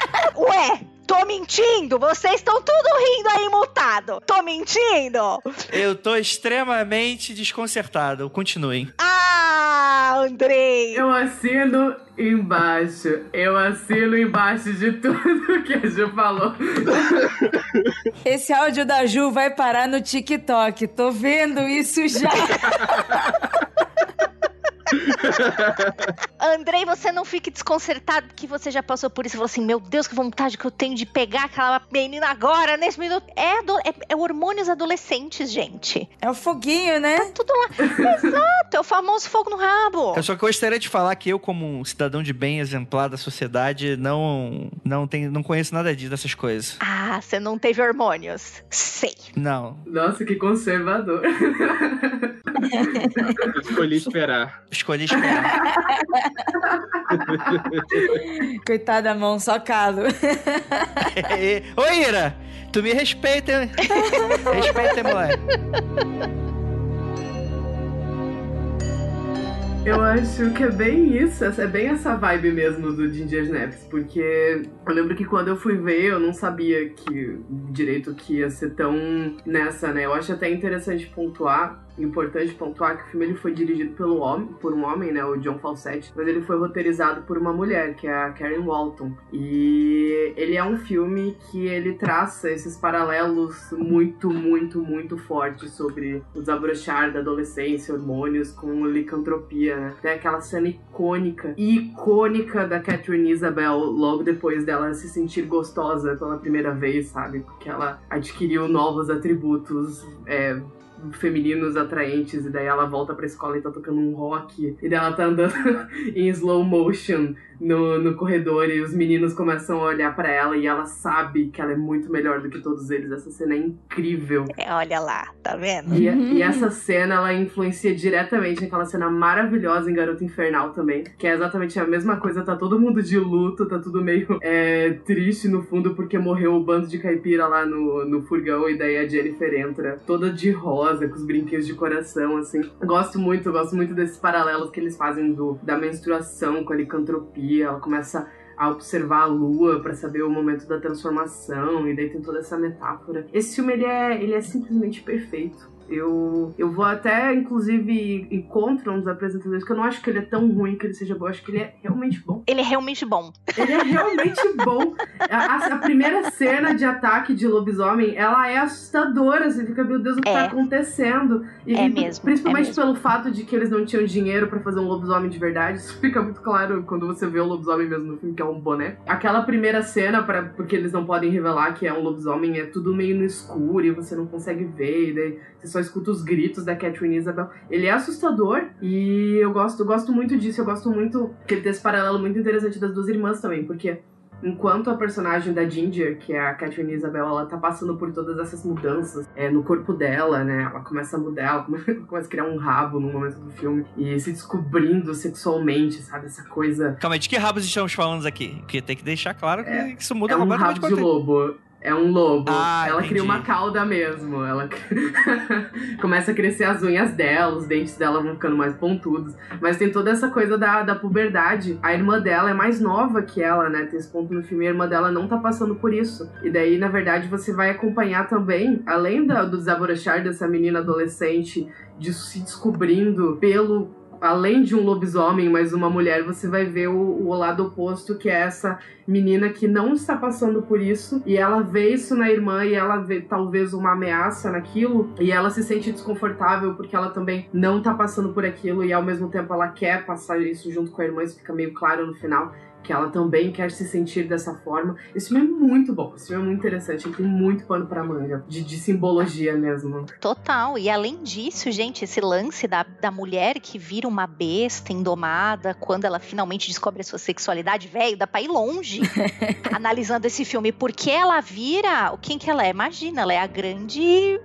Ué, 0.36 0.80
Tô 1.06 1.26
mentindo? 1.26 1.98
Vocês 1.98 2.36
estão 2.36 2.62
tudo 2.62 2.88
rindo 2.98 3.28
aí 3.28 3.48
mutado. 3.50 4.22
Tô 4.26 4.42
mentindo? 4.42 5.38
Eu 5.70 5.94
tô 5.94 6.16
extremamente 6.16 7.34
desconcertado. 7.34 8.30
Continuem. 8.30 8.90
Ah, 8.98 10.14
Andrei! 10.20 10.98
Eu 10.98 11.10
assino 11.12 11.94
embaixo. 12.16 13.26
Eu 13.34 13.56
assino 13.56 14.16
embaixo 14.16 14.72
de 14.72 14.92
tudo 14.92 15.62
que 15.64 15.74
a 15.74 15.86
Ju 15.86 16.10
falou. 16.14 16.54
Esse 18.24 18.52
áudio 18.54 18.86
da 18.86 19.04
Ju 19.04 19.30
vai 19.30 19.50
parar 19.50 19.86
no 19.86 20.00
TikTok. 20.00 20.88
Tô 20.88 21.10
vendo 21.10 21.60
isso 21.60 22.08
já. 22.08 22.30
Andrei, 26.40 26.84
você 26.84 27.10
não 27.10 27.24
fique 27.24 27.50
desconcertado 27.50 28.28
que 28.34 28.46
você 28.46 28.70
já 28.70 28.82
passou 28.82 29.10
por 29.10 29.24
isso. 29.26 29.32
Você 29.32 29.38
falou 29.38 29.46
assim: 29.46 29.64
Meu 29.64 29.80
Deus, 29.80 30.06
que 30.06 30.14
vontade 30.14 30.58
que 30.58 30.64
eu 30.64 30.70
tenho 30.70 30.94
de 30.94 31.06
pegar 31.06 31.44
aquela 31.44 31.82
menina 31.92 32.28
agora, 32.28 32.76
nesse 32.76 32.98
minuto. 32.98 33.24
É, 33.36 33.58
é, 33.58 33.94
é 34.10 34.16
hormônios 34.16 34.68
adolescentes, 34.68 35.50
gente. 35.50 36.08
É 36.20 36.30
o 36.30 36.34
foguinho, 36.34 37.00
né? 37.00 37.18
Tá 37.18 37.32
tudo 37.34 37.52
lá. 37.52 37.68
Exato, 38.16 38.76
é 38.76 38.80
o 38.80 38.84
famoso 38.84 39.28
fogo 39.28 39.50
no 39.50 39.56
rabo. 39.56 40.14
Eu 40.16 40.22
só 40.22 40.34
gostaria 40.34 40.78
de 40.78 40.88
falar 40.88 41.14
que 41.16 41.30
eu, 41.30 41.38
como 41.38 41.66
um 41.66 41.84
cidadão 41.84 42.22
de 42.22 42.32
bem 42.32 42.60
exemplar 42.60 43.08
da 43.08 43.16
sociedade, 43.16 43.96
não, 43.96 44.70
não, 44.84 45.06
tenho, 45.06 45.30
não 45.30 45.42
conheço 45.42 45.74
nada 45.74 45.94
disso, 45.94 46.10
dessas 46.10 46.34
coisas. 46.34 46.76
Ah, 46.80 47.20
você 47.20 47.40
não 47.40 47.58
teve 47.58 47.80
hormônios. 47.80 48.62
Sei. 48.70 49.14
Não. 49.36 49.78
Nossa, 49.86 50.24
que 50.24 50.36
conservador. 50.36 51.22
Escolhi 53.62 53.96
esperar. 53.96 54.64
Escolhi 54.84 55.04
esperar. 55.04 55.72
Coitada 58.66 59.14
mão, 59.14 59.40
só 59.40 59.58
calo. 59.58 60.02
Ô, 61.74 61.90
Ira, 61.90 62.36
tu 62.70 62.82
me 62.82 62.92
respeita, 62.92 63.70
respeita, 64.52 65.02
moleque. 65.02 65.40
Eu 69.86 70.02
acho 70.02 70.50
que 70.52 70.62
é 70.62 70.70
bem 70.70 71.16
isso, 71.16 71.44
é 71.44 71.66
bem 71.66 71.88
essa 71.88 72.14
vibe 72.16 72.52
mesmo 72.52 72.92
do 72.92 73.10
Ginger 73.10 73.44
Snaps, 73.44 73.86
porque 73.90 74.62
eu 74.86 74.94
lembro 74.94 75.14
que 75.14 75.24
quando 75.24 75.48
eu 75.48 75.56
fui 75.56 75.76
ver, 75.76 76.04
eu 76.04 76.20
não 76.20 76.34
sabia 76.34 76.90
que 76.90 77.38
direito 77.70 78.14
que 78.14 78.38
ia 78.38 78.50
ser 78.50 78.74
tão 78.74 79.36
nessa, 79.46 79.92
né? 79.92 80.04
Eu 80.04 80.12
acho 80.12 80.32
até 80.32 80.50
interessante 80.50 81.06
pontuar 81.06 81.83
importante 81.98 82.54
pontuar 82.54 82.96
que 82.96 83.04
o 83.04 83.10
filme 83.10 83.26
ele 83.26 83.34
foi 83.34 83.52
dirigido 83.52 83.94
pelo 83.94 84.18
homem, 84.18 84.48
por 84.60 84.72
um 84.72 84.84
homem, 84.84 85.12
né, 85.12 85.24
o 85.24 85.36
John 85.36 85.58
Fawcett, 85.58 86.12
mas 86.16 86.26
ele 86.26 86.42
foi 86.42 86.58
roteirizado 86.58 87.22
por 87.22 87.38
uma 87.38 87.52
mulher, 87.52 87.94
que 87.94 88.06
é 88.06 88.14
a 88.14 88.30
Karen 88.30 88.64
Walton. 88.64 89.12
E 89.32 90.32
ele 90.36 90.56
é 90.56 90.64
um 90.64 90.76
filme 90.76 91.36
que 91.50 91.66
ele 91.66 91.94
traça 91.94 92.50
esses 92.50 92.76
paralelos 92.76 93.70
muito, 93.72 94.30
muito, 94.30 94.82
muito 94.82 95.16
fortes 95.16 95.72
sobre 95.72 96.22
o 96.34 96.40
desabrochar 96.40 97.12
da 97.12 97.20
adolescência, 97.20 97.94
hormônios 97.94 98.50
com 98.50 98.86
licantropia, 98.86 99.76
né? 99.76 99.94
Tem 100.02 100.12
aquela 100.12 100.40
cena 100.40 100.68
icônica, 100.68 101.54
icônica 101.56 102.66
da 102.66 102.80
Catherine 102.80 103.30
Isabel 103.30 103.76
logo 103.76 104.22
depois 104.22 104.64
dela 104.64 104.92
se 104.94 105.08
sentir 105.08 105.42
gostosa 105.42 106.16
pela 106.16 106.38
primeira 106.38 106.72
vez, 106.72 107.06
sabe? 107.06 107.40
Porque 107.40 107.68
ela 107.68 108.00
adquiriu 108.10 108.68
novos 108.68 109.10
atributos 109.10 110.06
é, 110.26 110.60
femininos 111.12 111.76
atraentes, 111.76 112.44
e 112.44 112.50
daí 112.50 112.66
ela 112.66 112.86
volta 112.86 113.14
pra 113.14 113.26
escola 113.26 113.58
e 113.58 113.62
tá 113.62 113.70
tocando 113.70 114.00
um 114.00 114.14
rock, 114.14 114.76
e 114.80 114.88
daí 114.88 114.98
ela 114.98 115.12
tá 115.12 115.24
andando 115.24 115.54
em 116.14 116.28
slow 116.28 116.64
motion 116.64 117.34
no, 117.64 117.98
no 117.98 118.14
corredor 118.14 118.68
e 118.68 118.80
os 118.80 118.92
meninos 118.92 119.32
começam 119.32 119.80
a 119.80 119.84
olhar 119.84 120.14
para 120.14 120.30
ela 120.30 120.56
e 120.56 120.66
ela 120.66 120.84
sabe 120.84 121.48
que 121.48 121.60
ela 121.60 121.72
é 121.72 121.76
muito 121.76 122.12
melhor 122.12 122.40
do 122.40 122.50
que 122.50 122.60
todos 122.60 122.90
eles. 122.90 123.10
Essa 123.10 123.30
cena 123.30 123.54
é 123.54 123.58
incrível. 123.58 124.44
É, 124.56 124.72
olha 124.72 125.00
lá, 125.00 125.32
tá 125.42 125.56
vendo? 125.56 125.94
E, 125.94 126.06
e, 126.06 126.42
essa 126.42 126.70
cena 126.70 127.14
ela 127.14 127.32
influencia 127.32 127.94
diretamente 127.94 128.64
aquela 128.64 128.84
cena 128.84 129.08
maravilhosa 129.08 129.90
em 129.90 129.94
Garota 129.94 130.22
Infernal 130.22 130.70
também, 130.70 131.04
que 131.18 131.26
é 131.26 131.34
exatamente 131.34 131.78
a 131.80 131.86
mesma 131.86 132.16
coisa. 132.18 132.42
Tá 132.42 132.54
todo 132.54 132.78
mundo 132.78 133.02
de 133.02 133.18
luto, 133.18 133.66
tá 133.66 133.78
tudo 133.78 134.02
meio 134.02 134.38
é, 134.42 134.90
triste 135.06 135.48
no 135.48 135.62
fundo 135.62 135.94
porque 135.94 136.18
morreu 136.18 136.54
o 136.54 136.62
bando 136.62 136.86
de 136.86 136.98
caipira 136.98 137.46
lá 137.46 137.64
no, 137.64 138.04
no 138.04 138.22
furgão 138.22 138.68
e 138.68 138.76
daí 138.76 138.98
a 138.98 139.08
Jennifer 139.08 139.54
entra 139.54 139.98
toda 140.06 140.30
de 140.30 140.50
rosa, 140.50 141.08
com 141.08 141.14
os 141.14 141.24
brinquedos 141.24 141.66
de 141.66 141.72
coração, 141.72 142.36
assim. 142.36 142.60
Gosto 142.84 143.18
muito, 143.18 143.50
gosto 143.50 143.74
muito 143.74 143.94
desses 143.94 144.18
paralelos 144.18 144.70
que 144.70 144.80
eles 144.80 144.96
fazem 144.96 145.32
do, 145.32 145.58
da 145.62 145.78
menstruação 145.78 146.62
com 146.62 146.72
a 146.72 146.76
licantropia 146.76 147.53
ela 147.62 147.80
começa 147.80 148.30
a 148.56 148.70
observar 148.70 149.22
a 149.22 149.26
lua 149.26 149.80
para 149.80 149.94
saber 149.94 150.22
o 150.22 150.30
momento 150.30 150.66
da 150.66 150.78
transformação 150.78 151.88
e 151.88 151.94
daí 151.94 152.08
tem 152.10 152.22
toda 152.22 152.38
essa 152.38 152.56
metáfora. 152.56 153.26
Esse 153.32 153.56
filme 153.56 153.72
ele 153.72 153.84
é, 153.84 154.22
ele 154.22 154.34
é 154.34 154.40
simplesmente 154.40 155.02
perfeito. 155.02 155.73
Eu, 155.88 156.54
eu 156.56 156.72
vou 156.72 156.84
até, 156.84 157.34
inclusive, 157.34 158.26
encontro 158.30 158.92
um 158.92 158.98
dos 158.98 159.08
apresentadores, 159.08 159.64
que 159.64 159.72
eu 159.72 159.76
não 159.76 159.84
acho 159.84 160.00
que 160.00 160.10
ele 160.10 160.18
é 160.18 160.22
tão 160.22 160.50
ruim 160.50 160.76
que 160.76 160.86
ele 160.86 160.94
seja 160.94 161.14
bom, 161.14 161.26
eu 161.26 161.30
acho 161.30 161.44
que 161.44 161.50
ele 161.50 161.58
é 161.58 161.74
realmente 161.82 162.22
bom. 162.24 162.42
Ele 162.46 162.60
é 162.60 162.64
realmente 162.64 163.04
bom. 163.04 163.32
Ele 163.56 163.72
é 163.72 163.82
realmente 163.82 164.40
bom. 164.64 164.94
A, 165.30 165.74
a, 165.74 165.78
primeira 165.78 166.30
cena 166.30 166.74
de 166.74 166.84
ataque 166.84 167.34
de 167.34 167.46
lobisomem, 167.46 168.16
ela 168.16 168.48
é 168.48 168.58
assustadora. 168.58 169.50
Você 169.50 169.64
fica, 169.64 169.84
meu 169.84 169.98
Deus, 169.98 170.16
o 170.16 170.20
que 170.20 170.30
tá 170.30 170.30
é. 170.30 170.34
tá 170.34 170.44
acontecendo? 170.46 171.46
E, 171.66 171.74
é 171.74 171.88
mesmo. 171.88 172.24
Principalmente 172.24 172.66
é 172.66 172.68
mesmo. 172.68 172.82
pelo 172.82 172.94
fato 172.96 173.30
de 173.30 173.44
que 173.44 173.54
eles 173.54 173.70
não 173.70 173.84
tinham 173.84 174.04
dinheiro 174.04 174.48
para 174.48 174.60
fazer 174.60 174.80
um 174.80 174.88
lobisomem 174.88 175.28
de 175.28 175.38
verdade. 175.38 175.78
Isso 175.78 175.98
fica 176.00 176.22
muito 176.22 176.40
claro 176.40 176.82
quando 176.84 177.06
você 177.06 177.26
vê 177.26 177.40
o 177.40 177.44
lobisomem 177.44 177.88
mesmo 177.88 178.12
no 178.12 178.18
filme, 178.18 178.34
que 178.34 178.42
é 178.42 178.44
um 178.44 178.58
boneco. 178.58 179.02
Aquela 179.06 179.42
primeira 179.42 179.82
cena, 179.82 180.22
pra, 180.22 180.42
porque 180.42 180.74
eles 180.74 180.92
não 180.92 181.04
podem 181.04 181.30
revelar 181.30 181.74
que 181.74 181.86
é 181.86 181.92
um 181.92 182.02
lobisomem, 182.02 182.58
é 182.58 182.66
tudo 182.66 182.94
meio 182.94 183.16
no 183.16 183.24
escuro 183.24 183.84
e 183.84 183.90
você 183.90 184.14
não 184.16 184.26
consegue 184.26 184.64
ver. 184.64 185.10
E 185.10 185.14
daí 185.14 185.38
você 185.58 185.68
só 185.74 185.80
escuta 185.80 186.10
os 186.12 186.22
gritos 186.22 186.64
da 186.64 186.76
Catherine 186.76 187.16
Isabel. 187.16 187.50
Ele 187.68 187.86
é 187.86 187.90
assustador 187.90 188.66
e 188.80 189.38
eu 189.40 189.52
gosto, 189.52 189.84
gosto 189.84 190.12
muito 190.12 190.38
disso. 190.38 190.60
Eu 190.60 190.64
gosto 190.64 190.88
muito 190.90 191.34
que 191.46 191.54
ele 191.54 191.62
tem 191.62 191.72
esse 191.72 191.82
paralelo 191.82 192.18
muito 192.18 192.38
interessante 192.38 192.78
das 192.78 192.94
duas 192.94 193.08
irmãs 193.08 193.40
também, 193.40 193.64
porque 193.64 193.98
enquanto 194.42 194.88
a 194.90 194.94
personagem 194.94 195.52
da 195.52 195.68
Ginger, 195.68 196.18
que 196.18 196.32
é 196.32 196.38
a 196.38 196.54
Catherine 196.54 196.92
Isabel, 196.92 197.26
ela 197.26 197.46
tá 197.46 197.56
passando 197.56 197.96
por 197.96 198.12
todas 198.12 198.38
essas 198.38 198.64
mudanças 198.64 199.28
é, 199.34 199.50
no 199.50 199.64
corpo 199.64 199.92
dela, 199.92 200.44
né? 200.44 200.62
Ela 200.62 200.80
começa 200.80 201.16
a 201.16 201.20
mudar, 201.20 201.66
ela 201.88 202.00
começa 202.06 202.28
a 202.28 202.30
criar 202.30 202.44
um 202.44 202.56
rabo 202.56 203.00
no 203.00 203.12
momento 203.12 203.40
do 203.40 203.50
filme 203.50 203.84
e 203.96 204.18
se 204.20 204.30
descobrindo 204.30 205.12
sexualmente, 205.12 205.96
sabe? 206.02 206.26
Essa 206.26 206.44
coisa. 206.44 206.96
Calma 207.00 207.16
aí, 207.16 207.18
de 207.18 207.28
que 207.28 207.36
rabos 207.36 207.64
estamos 207.64 207.92
falando 207.92 208.24
aqui? 208.26 208.58
Porque 208.60 208.80
tem 208.80 208.96
que 208.96 209.04
deixar 209.04 209.34
claro 209.34 209.64
que 209.64 209.70
é, 209.70 209.96
isso 209.98 210.14
muda 210.14 210.34
é 210.34 210.36
um 210.36 210.48
rabo 210.48 210.86
de 210.86 210.94
lobo. 210.94 211.56
É 211.84 211.94
um 211.94 212.10
lobo. 212.10 212.46
Ah, 212.48 212.86
ela 212.88 213.00
entendi. 213.00 213.10
cria 213.10 213.22
uma 213.22 213.42
cauda 213.42 213.84
mesmo. 213.84 214.42
Ela 214.42 214.70
começa 216.00 216.30
a 216.30 216.34
crescer 216.34 216.64
as 216.64 216.82
unhas 216.82 217.12
dela, 217.12 217.54
os 217.54 217.66
dentes 217.66 217.94
dela 217.98 218.22
vão 218.22 218.32
ficando 218.32 218.56
mais 218.56 218.74
pontudos. 218.74 219.34
Mas 219.60 219.76
tem 219.76 219.92
toda 219.92 220.10
essa 220.10 220.30
coisa 220.30 220.56
da, 220.56 220.82
da 220.82 220.94
puberdade. 220.94 221.78
A 221.82 221.92
irmã 221.92 222.18
dela 222.18 222.48
é 222.48 222.54
mais 222.54 222.80
nova 222.80 223.20
que 223.20 223.42
ela, 223.42 223.68
né? 223.68 223.84
Tem 223.84 223.98
esse 223.98 224.10
ponto 224.10 224.32
no 224.32 224.42
filme. 224.42 224.66
A 224.66 224.70
irmã 224.70 224.88
dela 224.88 225.12
não 225.12 225.28
tá 225.28 225.36
passando 225.36 225.74
por 225.74 225.92
isso. 225.92 226.26
E 226.42 226.48
daí, 226.48 226.78
na 226.78 226.88
verdade, 226.88 227.28
você 227.28 227.52
vai 227.52 227.68
acompanhar 227.68 228.26
também, 228.30 228.82
além 228.86 229.26
do, 229.26 229.34
do 229.50 229.58
desabrochar 229.58 230.24
dessa 230.24 230.48
menina 230.48 230.78
adolescente, 230.78 231.68
de 231.98 232.14
se 232.14 232.40
descobrindo 232.40 233.36
pelo 233.36 233.94
além 234.24 234.62
de 234.62 234.74
um 234.74 234.82
lobisomem, 234.82 235.50
mas 235.50 235.74
uma 235.74 235.90
mulher, 235.90 236.24
você 236.24 236.48
vai 236.48 236.64
ver 236.64 236.88
o, 236.88 236.96
o, 236.96 237.34
lado 237.34 237.66
oposto, 237.66 238.16
que 238.16 238.30
é 238.30 238.40
essa 238.40 238.78
menina 239.06 239.50
que 239.50 239.68
não 239.68 239.92
está 239.92 240.16
passando 240.16 240.62
por 240.62 240.80
isso, 240.80 241.22
e 241.26 241.36
ela 241.36 241.60
vê 241.60 241.90
isso 241.90 242.16
na 242.16 242.30
irmã 242.30 242.64
e 242.64 242.72
ela 242.72 242.96
vê 242.96 243.20
talvez 243.20 243.74
uma 243.74 243.92
ameaça 243.92 244.50
naquilo, 244.50 245.12
e 245.20 245.30
ela 245.30 245.50
se 245.50 245.62
sente 245.62 245.92
desconfortável 245.92 246.74
porque 246.74 246.96
ela 246.96 247.10
também 247.10 247.46
não 247.52 247.78
está 247.78 247.92
passando 247.92 248.32
por 248.32 248.46
aquilo, 248.46 248.82
e 248.82 248.94
ao 248.94 249.02
mesmo 249.02 249.28
tempo 249.28 249.52
ela 249.52 249.68
quer 249.68 250.06
passar 250.06 250.40
isso 250.40 250.72
junto 250.72 250.90
com 250.90 251.02
a 251.02 251.04
irmã, 251.04 251.22
isso 251.22 251.36
fica 251.36 251.52
meio 251.52 251.74
claro 251.74 252.06
no 252.06 252.14
final 252.14 252.54
que 252.84 252.92
ela 252.92 253.08
também 253.08 253.50
quer 253.50 253.70
se 253.70 253.88
sentir 253.88 254.28
dessa 254.28 254.54
forma. 254.56 254.96
Esse 255.14 255.30
filme 255.30 255.46
é 255.46 255.48
muito 255.48 255.92
bom, 255.92 256.12
esse 256.14 256.28
filme 256.28 256.42
é 256.42 256.46
muito 256.46 256.58
interessante, 256.58 257.06
ele 257.06 257.16
tem 257.16 257.26
muito 257.26 257.64
pano 257.64 257.86
pra 257.86 258.04
manga, 258.04 258.44
de, 258.46 258.62
de 258.62 258.76
simbologia 258.76 259.56
mesmo. 259.56 260.04
Total, 260.20 260.78
e 260.78 260.90
além 260.90 261.22
disso, 261.22 261.70
gente, 261.72 262.04
esse 262.04 262.20
lance 262.20 262.68
da, 262.68 262.82
da 262.82 263.10
mulher 263.10 263.58
que 263.58 263.78
vira 263.78 264.06
uma 264.06 264.26
besta 264.26 264.92
indomada 264.92 265.74
quando 265.74 266.04
ela 266.04 266.18
finalmente 266.18 266.68
descobre 266.68 267.00
a 267.00 267.04
sua 267.04 267.18
sexualidade, 267.18 267.88
velho, 267.88 268.16
dá 268.16 268.26
pra 268.26 268.42
ir 268.42 268.48
longe 268.48 269.00
analisando 269.72 270.26
esse 270.26 270.44
filme, 270.44 270.70
porque 270.70 271.10
ela 271.10 271.40
vira, 271.40 272.16
quem 272.20 272.38
que 272.38 272.50
ela 272.50 272.64
é? 272.64 272.70
Imagina, 272.70 273.22
ela 273.22 273.32
é 273.32 273.38
a 273.38 273.46
grande 273.46 274.38